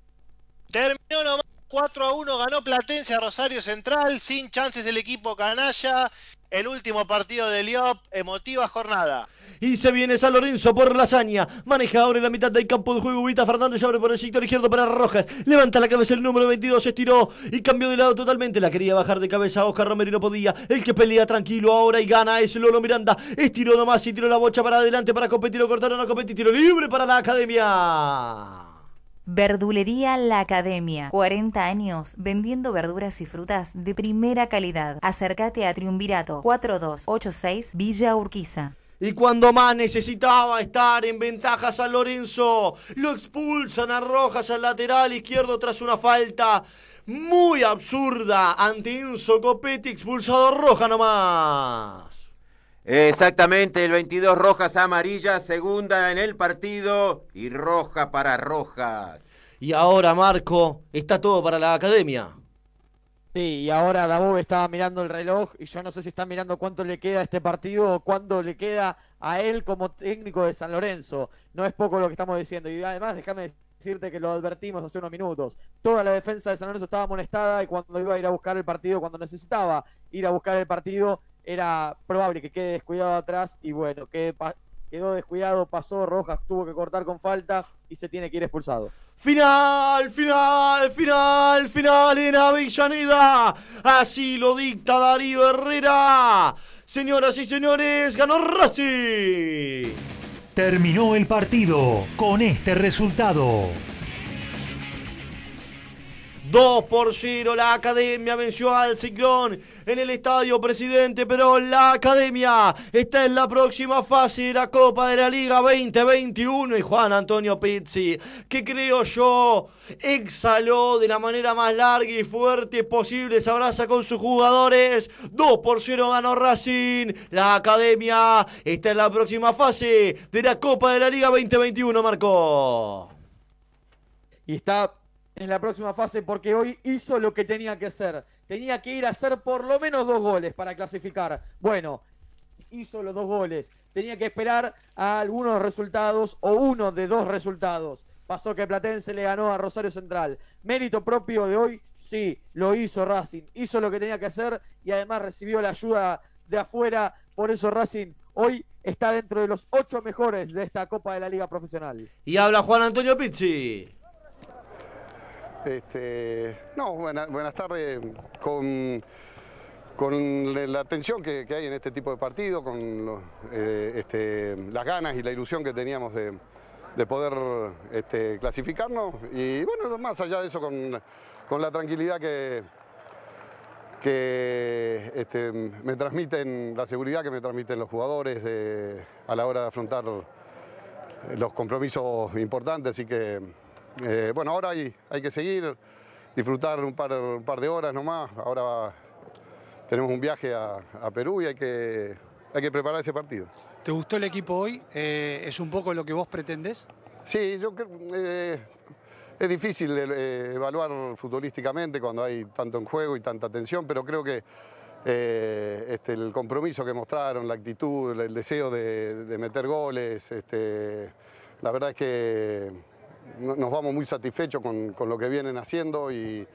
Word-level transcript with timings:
Terminó 0.70 1.24
nomás. 1.24 1.42
4 1.68 2.04
a 2.04 2.12
1 2.12 2.38
ganó 2.38 2.62
Platense 2.62 3.14
a 3.14 3.18
Rosario 3.18 3.60
Central, 3.60 4.20
sin 4.20 4.48
chances 4.50 4.86
el 4.86 4.96
equipo 4.96 5.34
canalla. 5.34 6.12
El 6.56 6.68
último 6.68 7.06
partido 7.06 7.50
de 7.50 7.62
Liop, 7.62 7.98
emotiva 8.10 8.66
jornada. 8.66 9.28
Y 9.60 9.76
se 9.76 9.92
viene 9.92 10.16
San 10.16 10.32
Lorenzo 10.32 10.74
por 10.74 10.96
la 10.96 11.02
hazaña. 11.02 11.46
Maneja 11.66 12.00
ahora 12.00 12.16
en 12.16 12.22
la 12.22 12.30
mitad 12.30 12.50
del 12.50 12.66
campo 12.66 12.94
de 12.94 13.02
juego. 13.02 13.20
Ubita 13.20 13.44
Fernández 13.44 13.82
abre 13.82 14.00
por 14.00 14.10
el 14.10 14.18
sector 14.18 14.42
izquierdo 14.42 14.70
para 14.70 14.86
Rojas. 14.86 15.26
Levanta 15.44 15.78
la 15.80 15.86
cabeza 15.86 16.14
el 16.14 16.22
número 16.22 16.46
22. 16.46 16.82
Se 16.82 16.88
estiró 16.88 17.28
y 17.52 17.60
cambió 17.60 17.90
de 17.90 17.98
lado 17.98 18.14
totalmente. 18.14 18.58
La 18.58 18.70
quería 18.70 18.94
bajar 18.94 19.20
de 19.20 19.28
cabeza. 19.28 19.66
Oscar 19.66 19.86
Romero 19.86 20.08
y 20.08 20.12
no 20.12 20.20
podía. 20.20 20.54
El 20.66 20.82
que 20.82 20.94
pelea 20.94 21.26
tranquilo 21.26 21.74
ahora 21.74 22.00
y 22.00 22.06
gana 22.06 22.40
es 22.40 22.56
Lolo 22.56 22.80
Miranda. 22.80 23.18
Estiró 23.36 23.76
nomás 23.76 24.06
y 24.06 24.14
tiró 24.14 24.26
la 24.26 24.38
bocha 24.38 24.62
para 24.62 24.78
adelante 24.78 25.12
para 25.12 25.28
competir. 25.28 25.60
Lo 25.60 25.68
cortaron 25.68 26.00
a 26.00 26.06
competir. 26.06 26.34
Tiro 26.34 26.52
libre 26.52 26.88
para 26.88 27.04
la 27.04 27.18
academia. 27.18 28.65
Verdulería 29.28 30.16
La 30.16 30.38
Academia. 30.38 31.10
40 31.10 31.64
años 31.64 32.14
vendiendo 32.16 32.70
verduras 32.70 33.20
y 33.20 33.26
frutas 33.26 33.72
de 33.74 33.92
primera 33.92 34.48
calidad. 34.48 34.98
Acércate 35.02 35.66
a 35.66 35.74
Triunvirato 35.74 36.42
4286 36.42 37.72
Villa 37.74 38.14
Urquiza. 38.14 38.76
Y 39.00 39.12
cuando 39.12 39.52
más 39.52 39.74
necesitaba 39.74 40.60
estar 40.60 41.04
en 41.04 41.18
ventaja 41.18 41.72
San 41.72 41.90
Lorenzo, 41.90 42.76
lo 42.94 43.10
expulsan 43.10 43.90
a 43.90 43.98
Rojas 43.98 44.48
al 44.50 44.62
lateral 44.62 45.12
izquierdo 45.12 45.58
tras 45.58 45.82
una 45.82 45.98
falta 45.98 46.62
muy 47.06 47.64
absurda 47.64 48.52
ante 48.52 49.04
un 49.04 49.18
Copetti 49.42 49.88
expulsado 49.88 50.52
roja 50.52 50.86
nomás. 50.86 52.15
Exactamente, 52.88 53.84
el 53.84 53.90
22 53.90 54.38
rojas 54.38 54.76
amarillas, 54.76 55.44
segunda 55.44 56.12
en 56.12 56.18
el 56.18 56.36
partido 56.36 57.24
y 57.34 57.50
roja 57.50 58.12
para 58.12 58.36
rojas. 58.36 59.24
Y 59.58 59.72
ahora, 59.72 60.14
Marco, 60.14 60.82
está 60.92 61.20
todo 61.20 61.42
para 61.42 61.58
la 61.58 61.74
academia. 61.74 62.30
Sí, 63.34 63.64
y 63.64 63.70
ahora 63.70 64.06
Dabov 64.06 64.38
estaba 64.38 64.68
mirando 64.68 65.02
el 65.02 65.08
reloj 65.08 65.52
y 65.58 65.64
yo 65.64 65.82
no 65.82 65.90
sé 65.90 66.00
si 66.00 66.10
está 66.10 66.26
mirando 66.26 66.58
cuánto 66.58 66.84
le 66.84 67.00
queda 67.00 67.18
a 67.20 67.22
este 67.24 67.40
partido 67.40 67.96
o 67.96 68.00
cuánto 68.00 68.40
le 68.40 68.56
queda 68.56 68.96
a 69.18 69.40
él 69.40 69.64
como 69.64 69.90
técnico 69.90 70.44
de 70.44 70.54
San 70.54 70.70
Lorenzo. 70.70 71.30
No 71.54 71.66
es 71.66 71.72
poco 71.72 71.98
lo 71.98 72.06
que 72.06 72.12
estamos 72.12 72.38
diciendo. 72.38 72.70
Y 72.70 72.84
además, 72.84 73.16
déjame 73.16 73.52
decirte 73.78 74.12
que 74.12 74.20
lo 74.20 74.30
advertimos 74.30 74.84
hace 74.84 74.98
unos 74.98 75.10
minutos. 75.10 75.58
Toda 75.82 76.04
la 76.04 76.12
defensa 76.12 76.50
de 76.50 76.56
San 76.56 76.68
Lorenzo 76.68 76.84
estaba 76.84 77.08
molestada 77.08 77.64
y 77.64 77.66
cuando 77.66 77.98
iba 77.98 78.14
a 78.14 78.18
ir 78.18 78.26
a 78.26 78.30
buscar 78.30 78.56
el 78.56 78.64
partido, 78.64 79.00
cuando 79.00 79.18
necesitaba 79.18 79.84
ir 80.12 80.24
a 80.24 80.30
buscar 80.30 80.56
el 80.56 80.68
partido, 80.68 81.20
era 81.46 81.96
probable 82.06 82.42
que 82.42 82.50
quede 82.50 82.72
descuidado 82.72 83.14
atrás 83.14 83.56
y 83.62 83.72
bueno, 83.72 84.06
que 84.06 84.34
quedó 84.90 85.14
descuidado, 85.14 85.64
pasó, 85.66 86.04
Rojas 86.04 86.40
tuvo 86.46 86.66
que 86.66 86.74
cortar 86.74 87.04
con 87.04 87.18
falta 87.20 87.66
y 87.88 87.96
se 87.96 88.08
tiene 88.08 88.30
que 88.30 88.36
ir 88.36 88.42
expulsado. 88.42 88.90
Final, 89.16 90.10
final, 90.10 90.90
final, 90.90 91.68
final 91.70 92.18
en 92.18 92.36
Avellaneda. 92.36 93.54
Así 93.82 94.36
lo 94.36 94.54
dicta 94.54 94.98
Darío 94.98 95.48
Herrera. 95.48 96.54
Señoras 96.84 97.38
y 97.38 97.46
señores, 97.46 98.14
ganó 98.14 98.38
Racing. 98.38 99.90
Terminó 100.52 101.14
el 101.14 101.26
partido 101.26 102.04
con 102.16 102.42
este 102.42 102.74
resultado. 102.74 103.68
2 106.56 106.84
por 106.84 107.14
0, 107.14 107.54
la 107.54 107.74
Academia 107.74 108.34
venció 108.34 108.74
al 108.74 108.96
Ciclón 108.96 109.60
en 109.84 109.98
el 109.98 110.08
Estadio 110.08 110.58
Presidente, 110.58 111.26
pero 111.26 111.60
la 111.60 111.92
Academia 111.92 112.74
está 112.92 113.26
en 113.26 113.34
la 113.34 113.46
próxima 113.46 114.02
fase 114.02 114.40
de 114.40 114.54
la 114.54 114.70
Copa 114.70 115.10
de 115.10 115.16
la 115.16 115.28
Liga 115.28 115.60
2021 115.60 116.78
y 116.78 116.80
Juan 116.80 117.12
Antonio 117.12 117.60
Pizzi, 117.60 118.18
que 118.48 118.64
creo 118.64 119.02
yo 119.02 119.68
exhaló 120.00 120.98
de 120.98 121.08
la 121.08 121.18
manera 121.18 121.52
más 121.52 121.74
larga 121.74 122.08
y 122.08 122.24
fuerte 122.24 122.84
posible, 122.84 123.42
se 123.42 123.50
abraza 123.50 123.86
con 123.86 124.02
sus 124.02 124.18
jugadores, 124.18 125.10
2 125.30 125.58
por 125.58 125.82
0 125.82 126.08
ganó 126.08 126.34
Racing, 126.34 127.12
la 127.32 127.56
Academia 127.56 128.46
está 128.64 128.92
en 128.92 128.96
la 128.96 129.10
próxima 129.10 129.52
fase 129.52 130.16
de 130.32 130.42
la 130.42 130.58
Copa 130.58 130.94
de 130.94 131.00
la 131.00 131.10
Liga 131.10 131.28
2021, 131.28 132.02
Marco. 132.02 133.10
Y 134.46 134.54
está 134.54 134.90
en 135.36 135.50
la 135.50 135.60
próxima 135.60 135.92
fase 135.92 136.22
porque 136.22 136.54
hoy 136.54 136.78
hizo 136.82 137.20
lo 137.20 137.32
que 137.32 137.44
tenía 137.44 137.78
que 137.78 137.86
hacer. 137.86 138.24
Tenía 138.46 138.80
que 138.80 138.94
ir 138.94 139.06
a 139.06 139.10
hacer 139.10 139.40
por 139.42 139.64
lo 139.64 139.78
menos 139.78 140.06
dos 140.06 140.20
goles 140.20 140.54
para 140.54 140.74
clasificar. 140.74 141.42
Bueno, 141.60 142.02
hizo 142.70 143.02
los 143.02 143.14
dos 143.14 143.26
goles. 143.26 143.70
Tenía 143.92 144.16
que 144.16 144.26
esperar 144.26 144.74
a 144.94 145.20
algunos 145.20 145.60
resultados 145.60 146.38
o 146.40 146.54
uno 146.54 146.90
de 146.90 147.06
dos 147.06 147.28
resultados. 147.28 148.06
Pasó 148.26 148.54
que 148.54 148.66
Platense 148.66 149.14
le 149.14 149.22
ganó 149.22 149.52
a 149.52 149.58
Rosario 149.58 149.90
Central. 149.90 150.38
Mérito 150.62 151.04
propio 151.04 151.46
de 151.46 151.56
hoy, 151.56 151.82
sí, 151.96 152.42
lo 152.54 152.74
hizo 152.74 153.04
Racing. 153.04 153.42
Hizo 153.54 153.80
lo 153.80 153.90
que 153.90 154.00
tenía 154.00 154.18
que 154.18 154.26
hacer 154.26 154.60
y 154.82 154.90
además 154.90 155.22
recibió 155.22 155.60
la 155.60 155.68
ayuda 155.68 156.20
de 156.46 156.58
afuera. 156.58 157.14
Por 157.34 157.50
eso 157.50 157.70
Racing 157.70 158.14
hoy 158.34 158.64
está 158.82 159.12
dentro 159.12 159.42
de 159.42 159.48
los 159.48 159.66
ocho 159.70 160.00
mejores 160.00 160.52
de 160.52 160.62
esta 160.62 160.86
Copa 160.86 161.14
de 161.14 161.20
la 161.20 161.28
Liga 161.28 161.46
Profesional. 161.46 162.10
Y 162.24 162.36
habla 162.36 162.62
Juan 162.62 162.82
Antonio 162.82 163.16
Pizzi. 163.16 163.96
Este, 165.66 166.56
no, 166.76 166.94
buenas 166.94 167.54
tardes. 167.54 168.00
Con, 168.40 169.02
con 169.96 170.72
la 170.72 170.84
tensión 170.84 171.20
que, 171.20 171.44
hay 171.50 171.66
en 171.66 171.72
este 171.72 171.90
tipo 171.90 172.12
de 172.12 172.16
partido, 172.16 172.62
con 172.62 173.20
eh, 173.50 173.94
este, 173.96 174.56
las 174.70 174.84
ganas 174.84 175.16
y 175.16 175.24
la 175.24 175.32
ilusión 175.32 175.64
que 175.64 175.74
teníamos 175.74 176.14
de, 176.14 177.06
poder 177.06 177.72
este, 177.90 178.38
clasificarnos. 178.38 179.16
Y 179.32 179.64
bueno, 179.64 179.98
más 179.98 180.20
allá 180.20 180.40
de 180.40 180.48
eso, 180.48 180.60
con, 180.60 180.92
la 181.60 181.70
tranquilidad 181.72 182.20
que, 182.20 182.62
que 184.00 185.72
me 185.82 185.96
transmiten, 185.96 186.74
la 186.76 186.86
seguridad 186.86 187.24
que 187.24 187.30
me 187.32 187.40
transmiten 187.40 187.76
los 187.80 187.90
jugadores 187.90 189.02
a 189.26 189.34
la 189.34 189.46
hora 189.46 189.62
de 189.62 189.66
afrontar 189.66 190.04
los 190.04 191.52
compromisos 191.54 192.36
importantes. 192.36 192.92
Así 192.92 193.04
que 193.04 193.65
Eh, 194.02 194.32
bueno, 194.34 194.50
ahora 194.50 194.70
hay, 194.70 194.94
hay 195.08 195.22
que 195.22 195.30
seguir, 195.30 195.76
disfrutar 196.34 196.84
un 196.84 196.94
par, 196.94 197.12
un 197.12 197.44
par 197.44 197.60
de 197.60 197.68
horas 197.68 197.94
nomás. 197.94 198.30
Ahora 198.36 198.92
tenemos 199.88 200.10
un 200.10 200.20
viaje 200.20 200.54
a, 200.54 200.78
a 201.02 201.10
Perú 201.10 201.40
y 201.42 201.46
hay 201.46 201.54
que, 201.54 202.14
hay 202.52 202.62
que 202.62 202.70
preparar 202.70 203.00
ese 203.00 203.12
partido. 203.12 203.46
¿Te 203.82 203.92
gustó 203.92 204.16
el 204.16 204.24
equipo 204.24 204.54
hoy? 204.54 204.82
Eh, 204.92 205.44
¿Es 205.44 205.60
un 205.60 205.70
poco 205.70 205.94
lo 205.94 206.04
que 206.04 206.12
vos 206.12 206.26
pretendés? 206.26 206.86
Sí, 207.26 207.58
yo 207.58 207.74
creo 207.74 207.88
eh, 208.14 208.58
es 209.38 209.48
difícil 209.48 209.96
evaluar 209.96 211.16
futbolísticamente 211.16 212.00
cuando 212.00 212.24
hay 212.24 212.44
tanto 212.46 212.78
en 212.78 212.84
juego 212.84 213.16
y 213.16 213.20
tanta 213.20 213.48
tensión, 213.48 213.86
pero 213.86 214.04
creo 214.04 214.22
que 214.22 214.42
eh, 215.04 215.86
este, 215.90 216.14
el 216.14 216.32
compromiso 216.32 216.84
que 216.84 216.92
mostraron, 216.92 217.46
la 217.46 217.54
actitud, 217.54 218.20
el 218.20 218.34
deseo 218.34 218.70
de, 218.70 219.24
de 219.24 219.38
meter 219.38 219.66
goles, 219.66 220.30
este, 220.30 221.12
la 221.62 221.70
verdad 221.70 221.90
es 221.90 221.96
que 221.96 222.72
nos 223.38 223.70
vamos 223.70 223.92
muy 223.94 224.06
satisfechos 224.06 224.62
con, 224.62 224.92
con 224.92 225.08
lo 225.08 225.18
que 225.18 225.28
vienen 225.28 225.56
haciendo 225.58 226.10
y, 226.10 226.46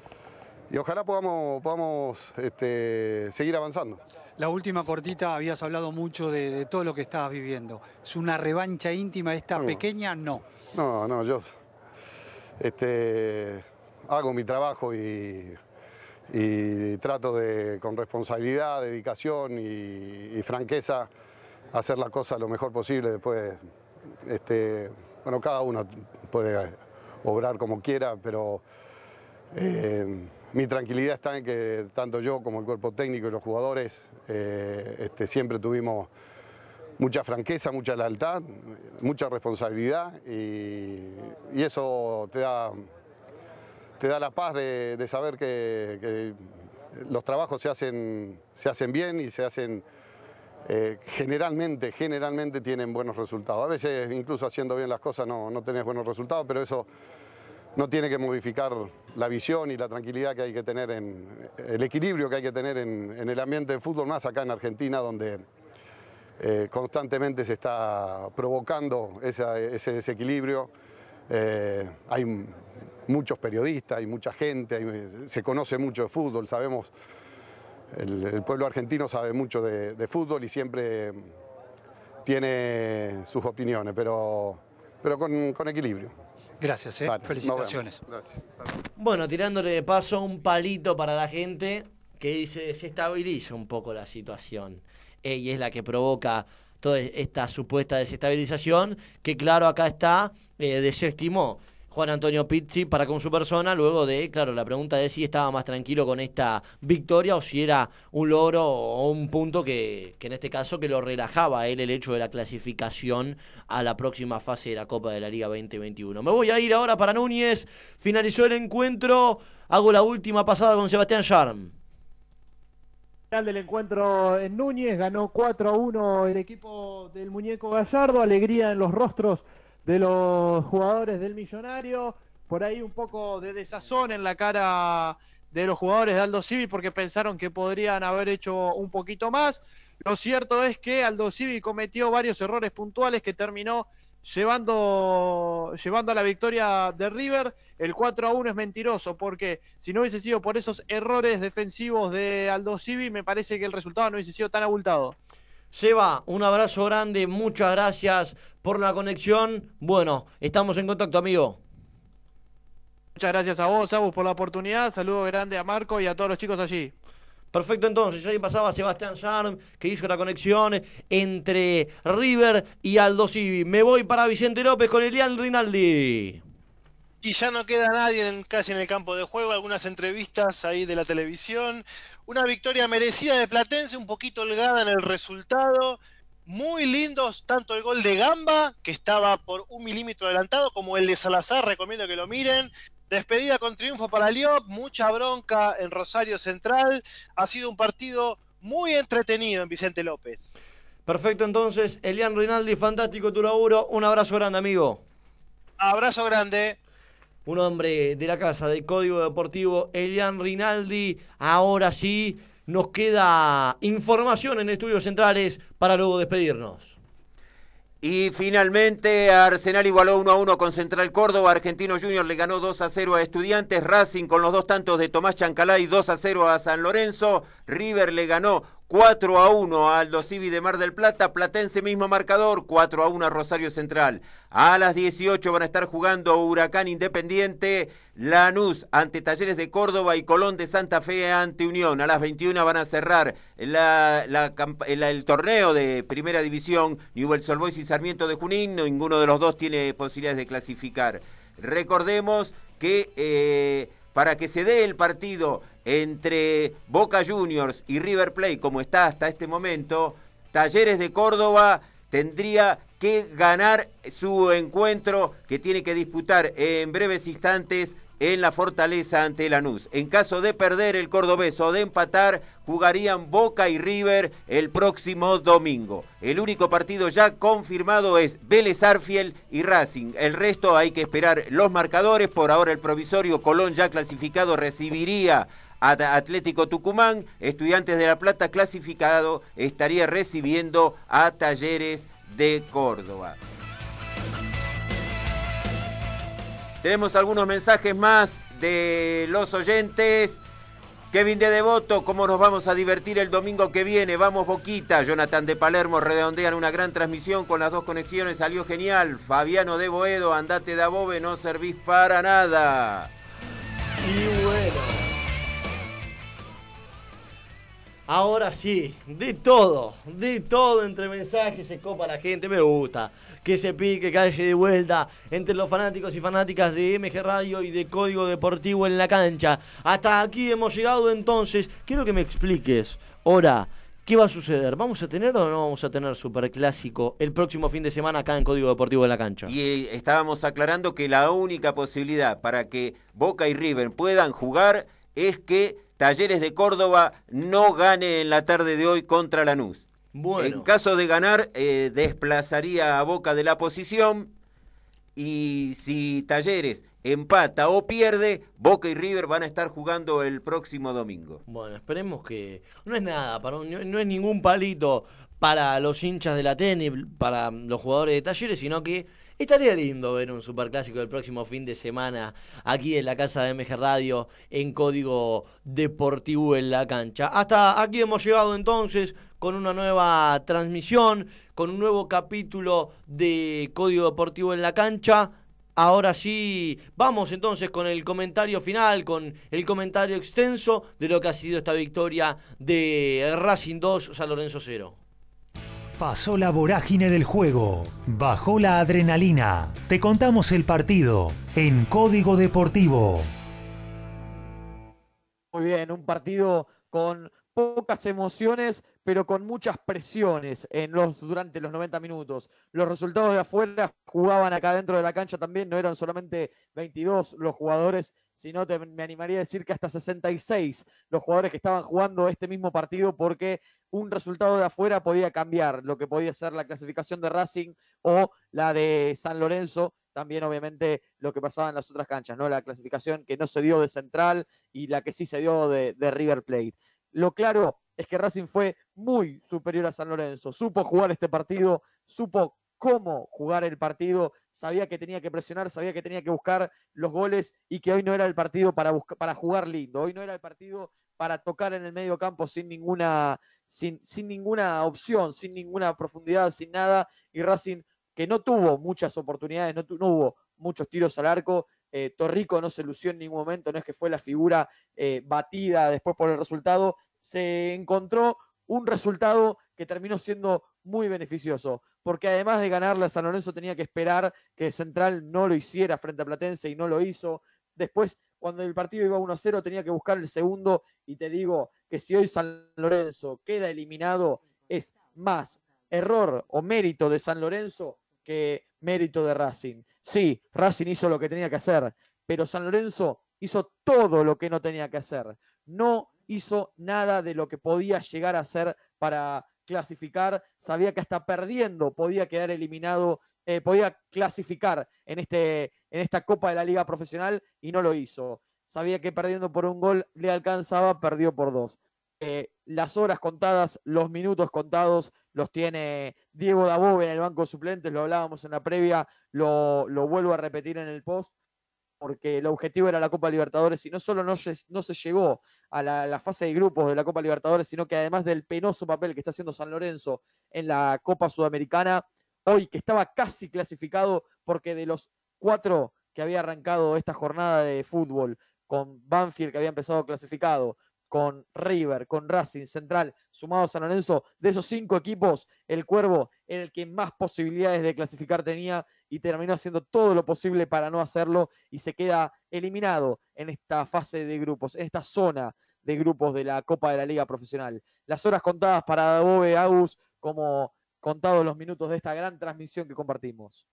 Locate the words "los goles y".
446.93-447.79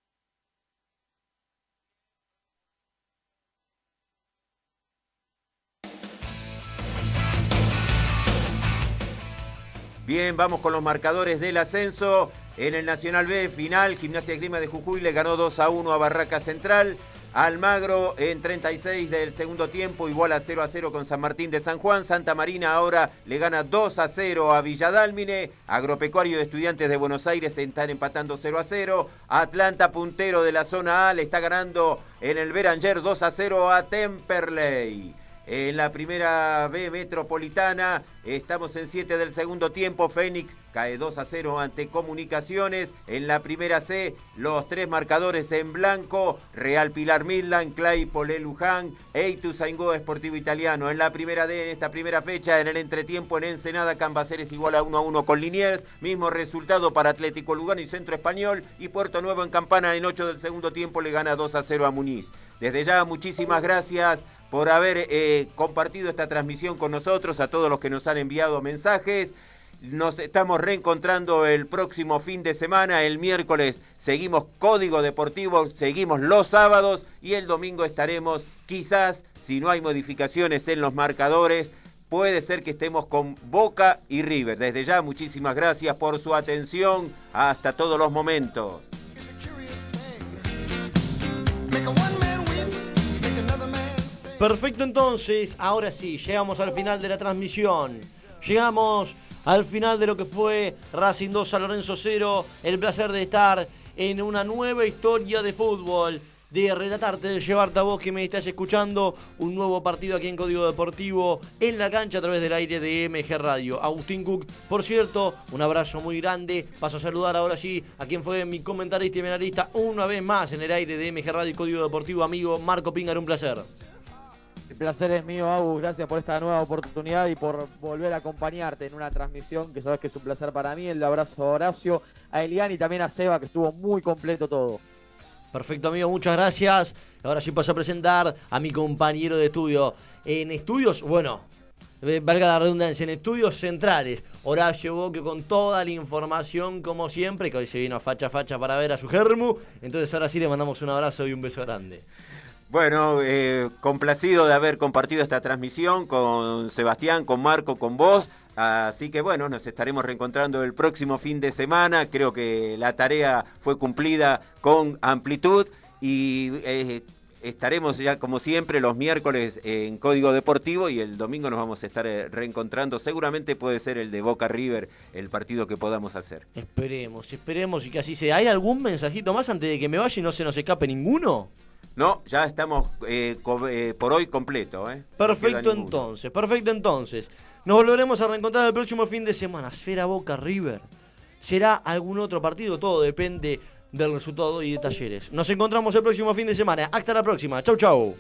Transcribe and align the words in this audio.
Bien, 10.09 10.39
vamos 10.39 10.61
con 10.61 10.73
los 10.73 10.83
marcadores 10.83 11.39
del 11.39 11.59
ascenso. 11.59 12.33
En 12.57 12.75
el 12.75 12.87
Nacional 12.87 13.27
B, 13.27 13.51
final, 13.51 13.95
Gimnasia 13.99 14.33
de 14.33 14.41
Grima 14.41 14.59
de 14.59 14.67
Jujuy 14.67 15.03
le 15.03 15.13
ganó 15.13 15.37
2 15.37 15.59
a 15.59 15.69
1 15.69 15.93
a 15.93 15.99
Barraca 15.99 16.41
Central. 16.41 16.97
Almagro 17.35 18.15
en 18.17 18.41
36 18.41 19.11
del 19.11 19.35
segundo 19.35 19.69
tiempo, 19.69 20.09
igual 20.09 20.33
a 20.33 20.41
0 20.41 20.63
a 20.63 20.69
0 20.69 20.93
con 20.93 21.05
San 21.05 21.21
Martín 21.21 21.51
de 21.51 21.61
San 21.61 21.77
Juan. 21.77 22.07
Santa 22.07 22.35
Marina 22.35 22.73
ahora 22.73 23.11
le 23.27 23.37
gana 23.37 23.65
2 23.65 23.99
a 23.99 24.09
0 24.09 24.55
a 24.55 24.63
Villadálmine. 24.63 25.51
Agropecuario 25.67 26.39
de 26.39 26.45
Estudiantes 26.45 26.89
de 26.89 26.97
Buenos 26.97 27.27
Aires 27.27 27.59
están 27.59 27.91
empatando 27.91 28.39
0 28.39 28.59
a 28.59 28.65
0. 28.65 29.11
Atlanta, 29.29 29.93
puntero 29.93 30.43
de 30.43 30.53
la 30.53 30.65
zona 30.65 31.11
A, 31.11 31.15
le 31.15 31.21
está 31.21 31.41
ganando 31.41 32.01
en 32.23 32.39
el 32.39 32.55
Beranger 32.55 33.03
2 33.03 33.23
a 33.23 33.31
0 33.31 33.71
a 33.71 33.83
Temperley. 33.83 35.15
En 35.51 35.79
la 35.79 35.93
primera 35.93 36.69
B 36.69 36.91
metropolitana 36.91 38.03
estamos 38.23 38.77
en 38.77 38.87
7 38.87 39.17
del 39.17 39.33
segundo 39.33 39.73
tiempo. 39.73 40.11
Fénix 40.11 40.59
cae 40.75 40.99
2 40.99 41.17
a 41.17 41.25
0 41.25 41.59
ante 41.59 41.89
Comunicaciones. 41.89 42.93
En 43.07 43.27
la 43.27 43.41
primera 43.41 43.81
C 43.81 44.15
los 44.37 44.69
tres 44.69 44.89
marcadores 44.89 45.51
en 45.53 45.73
blanco. 45.73 46.39
Real 46.53 46.91
Pilar 46.91 47.25
Midland, 47.25 47.75
Claypole 47.75 48.41
Luján 48.41 48.95
e 49.15 49.31
Ituzaingó 49.31 49.95
Esportivo 49.95 50.37
Italiano. 50.37 50.91
En 50.91 50.99
la 50.99 51.15
primera 51.15 51.47
D 51.47 51.63
en 51.63 51.69
esta 51.71 51.91
primera 51.91 52.21
fecha 52.21 52.61
en 52.61 52.69
el 52.69 52.77
entretiempo 52.77 53.39
en 53.39 53.45
Ensenada 53.45 53.97
Cambaceres 53.97 54.53
igual 54.53 54.75
a 54.75 54.83
1 54.83 54.99
a 54.99 55.01
1 55.01 55.25
con 55.25 55.41
Liniers. 55.41 55.87
Mismo 56.03 56.29
resultado 56.29 56.93
para 56.93 57.09
Atlético 57.09 57.55
Lugano 57.55 57.81
y 57.81 57.87
Centro 57.87 58.15
Español. 58.15 58.65
Y 58.79 58.89
Puerto 58.89 59.23
Nuevo 59.23 59.43
en 59.45 59.49
Campana 59.51 59.97
en 59.97 60.05
8 60.05 60.27
del 60.27 60.41
segundo 60.41 60.75
tiempo 60.75 61.01
le 61.01 61.11
gana 61.11 61.37
2 61.37 61.55
a 61.55 61.63
0 61.63 61.87
a 61.87 61.91
Muniz. 61.91 62.27
Desde 62.61 62.85
ya 62.85 63.05
muchísimas 63.05 63.63
gracias 63.63 64.25
por 64.51 64.69
haber 64.71 65.07
eh, 65.11 65.49
compartido 65.55 66.09
esta 66.09 66.29
transmisión 66.29 66.77
con 66.79 66.91
nosotros, 66.91 67.41
a 67.41 67.49
todos 67.49 67.69
los 67.69 67.81
que 67.81 67.91
nos 67.91 68.07
han 68.07 68.19
enviado 68.19 68.63
mensajes. 68.63 69.35
Nos 69.81 70.19
estamos 70.19 70.61
reencontrando 70.61 71.47
el 71.47 71.67
próximo 71.67 72.19
fin 72.19 72.43
de 72.43 72.55
semana, 72.55 73.05
el 73.05 73.19
miércoles 73.19 73.81
seguimos 73.97 74.47
Código 74.59 75.03
Deportivo, 75.03 75.69
seguimos 75.69 76.21
los 76.21 76.49
sábados 76.49 77.05
y 77.23 77.35
el 77.35 77.47
domingo 77.47 77.85
estaremos 77.85 78.43
quizás, 78.67 79.23
si 79.41 79.61
no 79.61 79.71
hay 79.71 79.81
modificaciones 79.81 80.67
en 80.67 80.81
los 80.81 80.95
marcadores, 80.95 81.71
puede 82.09 82.41
ser 82.41 82.65
que 82.65 82.71
estemos 82.71 83.07
con 83.07 83.37
Boca 83.51 84.01
y 84.09 84.23
River. 84.23 84.59
Desde 84.59 84.85
ya, 84.85 85.01
muchísimas 85.01 85.55
gracias 85.55 85.95
por 85.97 86.19
su 86.19 86.35
atención. 86.35 87.13
Hasta 87.33 87.73
todos 87.73 87.99
los 87.99 88.11
momentos. 88.11 88.83
Perfecto 94.39 94.85
entonces, 94.85 95.57
ahora 95.59 95.91
sí, 95.91 96.17
llegamos 96.17 96.61
al 96.61 96.73
final 96.73 97.03
de 97.03 97.09
la 97.09 97.19
transmisión. 97.19 97.99
Llegamos 98.47 99.17
al 99.45 99.65
final 99.65 99.99
de 99.99 100.07
lo 100.07 100.17
que 100.17 100.25
fue 100.25 100.77
Racing 100.93 101.31
2 101.31 101.55
a 101.55 101.59
Lorenzo 101.59 101.97
0. 101.97 102.45
El 102.63 102.79
placer 102.79 103.11
de 103.11 103.23
estar 103.23 103.67
en 103.97 104.23
una 104.23 104.45
nueva 104.45 104.87
historia 104.87 105.43
de 105.43 105.53
fútbol. 105.53 106.21
De 106.51 106.73
relatarte, 106.73 107.29
de 107.29 107.41
llevarte 107.41 107.81
a 107.81 107.83
vos 107.83 108.01
que 108.01 108.13
me 108.13 108.25
estás 108.25 108.47
escuchando 108.47 109.17
un 109.39 109.57
nuevo 109.57 109.83
partido 109.83 110.17
aquí 110.17 110.29
en 110.29 110.37
Código 110.37 110.67
Deportivo 110.67 111.41
en 111.59 111.77
la 111.77 111.91
cancha 111.91 112.19
a 112.19 112.23
través 112.23 112.41
del 112.41 112.53
aire 112.53 112.79
de 112.79 113.09
MG 113.09 113.37
Radio. 113.37 113.83
Agustín 113.83 114.23
Cook, 114.25 114.47
por 114.69 114.85
cierto, 114.85 115.35
un 115.51 115.61
abrazo 115.61 116.01
muy 116.01 116.21
grande. 116.21 116.67
Paso 116.79 116.99
a 116.99 117.01
saludar 117.01 117.37
ahora 117.37 117.57
sí 117.57 117.85
a 117.99 118.07
quien 118.07 118.23
fue 118.23 118.45
mi 118.45 118.61
comentarista 118.61 119.19
y 119.19 119.23
menalista 119.23 119.69
una 119.75 120.07
vez 120.07 120.23
más 120.23 120.53
en 120.53 120.63
el 120.63 120.71
aire 120.71 120.97
de 120.97 121.13
MG 121.13 121.27
Radio 121.33 121.51
y 121.51 121.55
Código 121.55 121.83
Deportivo, 121.83 122.23
amigo 122.23 122.59
Marco 122.61 122.95
Pingar, 122.95 123.19
un 123.19 123.27
placer. 123.27 123.59
El 124.71 124.77
placer 124.77 125.11
es 125.11 125.25
mío, 125.25 125.51
Agus. 125.51 125.81
Gracias 125.81 126.07
por 126.07 126.19
esta 126.19 126.39
nueva 126.41 126.61
oportunidad 126.61 127.27
y 127.27 127.35
por 127.35 127.67
volver 127.81 128.13
a 128.13 128.17
acompañarte 128.17 128.87
en 128.87 128.95
una 128.95 129.11
transmisión 129.11 129.73
que 129.73 129.81
sabes 129.81 129.99
que 129.99 130.09
es 130.09 130.17
un 130.17 130.23
placer 130.23 130.53
para 130.53 130.77
mí. 130.77 130.87
El 130.87 131.03
abrazo 131.03 131.43
a 131.43 131.53
Horacio, 131.53 132.03
a 132.31 132.43
Elian 132.43 132.71
y 132.71 132.79
también 132.79 133.03
a 133.03 133.09
Seba, 133.09 133.41
que 133.41 133.47
estuvo 133.47 133.73
muy 133.73 134.03
completo 134.03 134.47
todo. 134.47 134.79
Perfecto, 135.53 135.89
amigo, 135.89 136.11
muchas 136.11 136.37
gracias. 136.37 136.95
Ahora 137.23 137.41
sí 137.41 137.51
paso 137.51 137.73
a 137.73 137.75
presentar 137.75 138.37
a 138.51 138.61
mi 138.61 138.71
compañero 138.71 139.37
de 139.39 139.47
estudio. 139.47 139.95
En 140.25 140.51
estudios, 140.51 141.01
bueno, 141.01 141.41
eh, 142.03 142.21
valga 142.23 142.47
la 142.47 142.59
redundancia, 142.61 143.03
en 143.05 143.11
estudios 143.11 143.57
centrales, 143.57 144.23
Horacio 144.45 144.95
Boque 144.95 145.21
con 145.21 145.43
toda 145.43 145.85
la 145.85 145.91
información 145.91 146.83
como 146.83 147.09
siempre, 147.09 147.51
que 147.51 147.57
hoy 147.57 147.67
se 147.67 147.79
vino 147.79 147.97
a 147.97 148.01
facha 148.01 148.31
facha 148.31 148.59
para 148.59 148.77
ver 148.77 148.93
a 148.93 148.99
su 148.99 149.09
germu. 149.09 149.57
Entonces 149.83 150.13
ahora 150.15 150.29
sí 150.29 150.39
le 150.39 150.47
mandamos 150.47 150.81
un 150.83 150.91
abrazo 150.91 151.27
y 151.27 151.33
un 151.33 151.41
beso 151.41 151.63
grande. 151.63 152.05
Bueno, 152.71 153.23
eh, 153.23 153.71
complacido 153.81 154.47
de 154.47 154.53
haber 154.53 154.77
compartido 154.77 155.23
esta 155.23 155.41
transmisión 155.41 156.07
con 156.07 156.69
Sebastián, 156.69 157.25
con 157.25 157.41
Marco, 157.41 157.77
con 157.77 157.97
vos. 157.97 158.29
Así 158.57 159.09
que 159.09 159.23
bueno, 159.23 159.49
nos 159.49 159.67
estaremos 159.67 160.05
reencontrando 160.05 160.63
el 160.63 160.75
próximo 160.75 161.17
fin 161.17 161.41
de 161.41 161.51
semana. 161.51 162.11
Creo 162.11 162.35
que 162.35 162.77
la 162.77 162.93
tarea 162.95 163.47
fue 163.61 163.79
cumplida 163.79 164.43
con 164.61 164.99
amplitud 165.01 165.67
y 166.03 166.51
eh, 166.63 167.01
estaremos 167.43 167.97
ya 167.97 168.19
como 168.19 168.39
siempre 168.39 168.81
los 168.83 168.95
miércoles 168.97 169.61
en 169.65 169.97
Código 169.97 170.35
Deportivo 170.35 170.91
y 170.91 171.01
el 171.01 171.17
domingo 171.17 171.49
nos 171.49 171.61
vamos 171.61 171.83
a 171.83 171.87
estar 171.87 172.07
eh, 172.07 172.29
reencontrando. 172.29 172.99
Seguramente 172.99 173.57
puede 173.57 173.79
ser 173.79 173.97
el 173.97 174.11
de 174.11 174.21
Boca 174.21 174.47
River 174.47 174.91
el 175.15 175.31
partido 175.31 175.67
que 175.67 175.79
podamos 175.79 176.17
hacer. 176.17 176.47
Esperemos, 176.55 177.33
esperemos 177.33 177.87
y 177.87 177.91
que 177.91 178.01
así 178.01 178.15
sea. 178.15 178.37
¿Hay 178.37 178.47
algún 178.47 178.83
mensajito 178.83 179.33
más 179.33 179.49
antes 179.49 179.71
de 179.71 179.79
que 179.79 179.89
me 179.89 179.97
vaya 179.97 180.21
y 180.21 180.23
no 180.23 180.33
se 180.33 180.45
nos 180.45 180.55
escape 180.55 180.87
ninguno? 180.87 181.49
No, 181.99 182.23
ya 182.27 182.45
estamos 182.45 182.91
eh, 183.09 183.37
eh, 183.71 183.95
por 183.99 184.13
hoy 184.13 184.29
completo. 184.29 184.89
Eh. 184.89 185.03
Perfecto 185.17 185.73
entonces, 185.73 186.31
perfecto 186.31 186.71
entonces. 186.71 187.29
Nos 187.65 187.77
volveremos 187.77 188.21
a 188.21 188.29
reencontrar 188.29 188.69
el 188.69 188.73
próximo 188.73 189.05
fin 189.05 189.25
de 189.25 189.35
semana. 189.35 189.67
Esfera 189.67 190.07
Boca 190.07 190.37
River. 190.37 190.81
¿Será 191.43 191.75
algún 191.75 192.21
otro 192.21 192.41
partido? 192.41 192.79
Todo 192.79 193.03
depende 193.03 193.59
del 193.91 194.13
resultado 194.13 194.63
y 194.63 194.75
de 194.75 194.79
talleres. 194.79 195.33
Nos 195.33 195.51
encontramos 195.51 195.93
el 195.97 196.05
próximo 196.05 196.33
fin 196.35 196.47
de 196.47 196.55
semana. 196.55 196.89
Hasta 196.93 197.13
la 197.13 197.25
próxima. 197.25 197.61
Chau, 197.65 197.77
chau. 197.77 198.15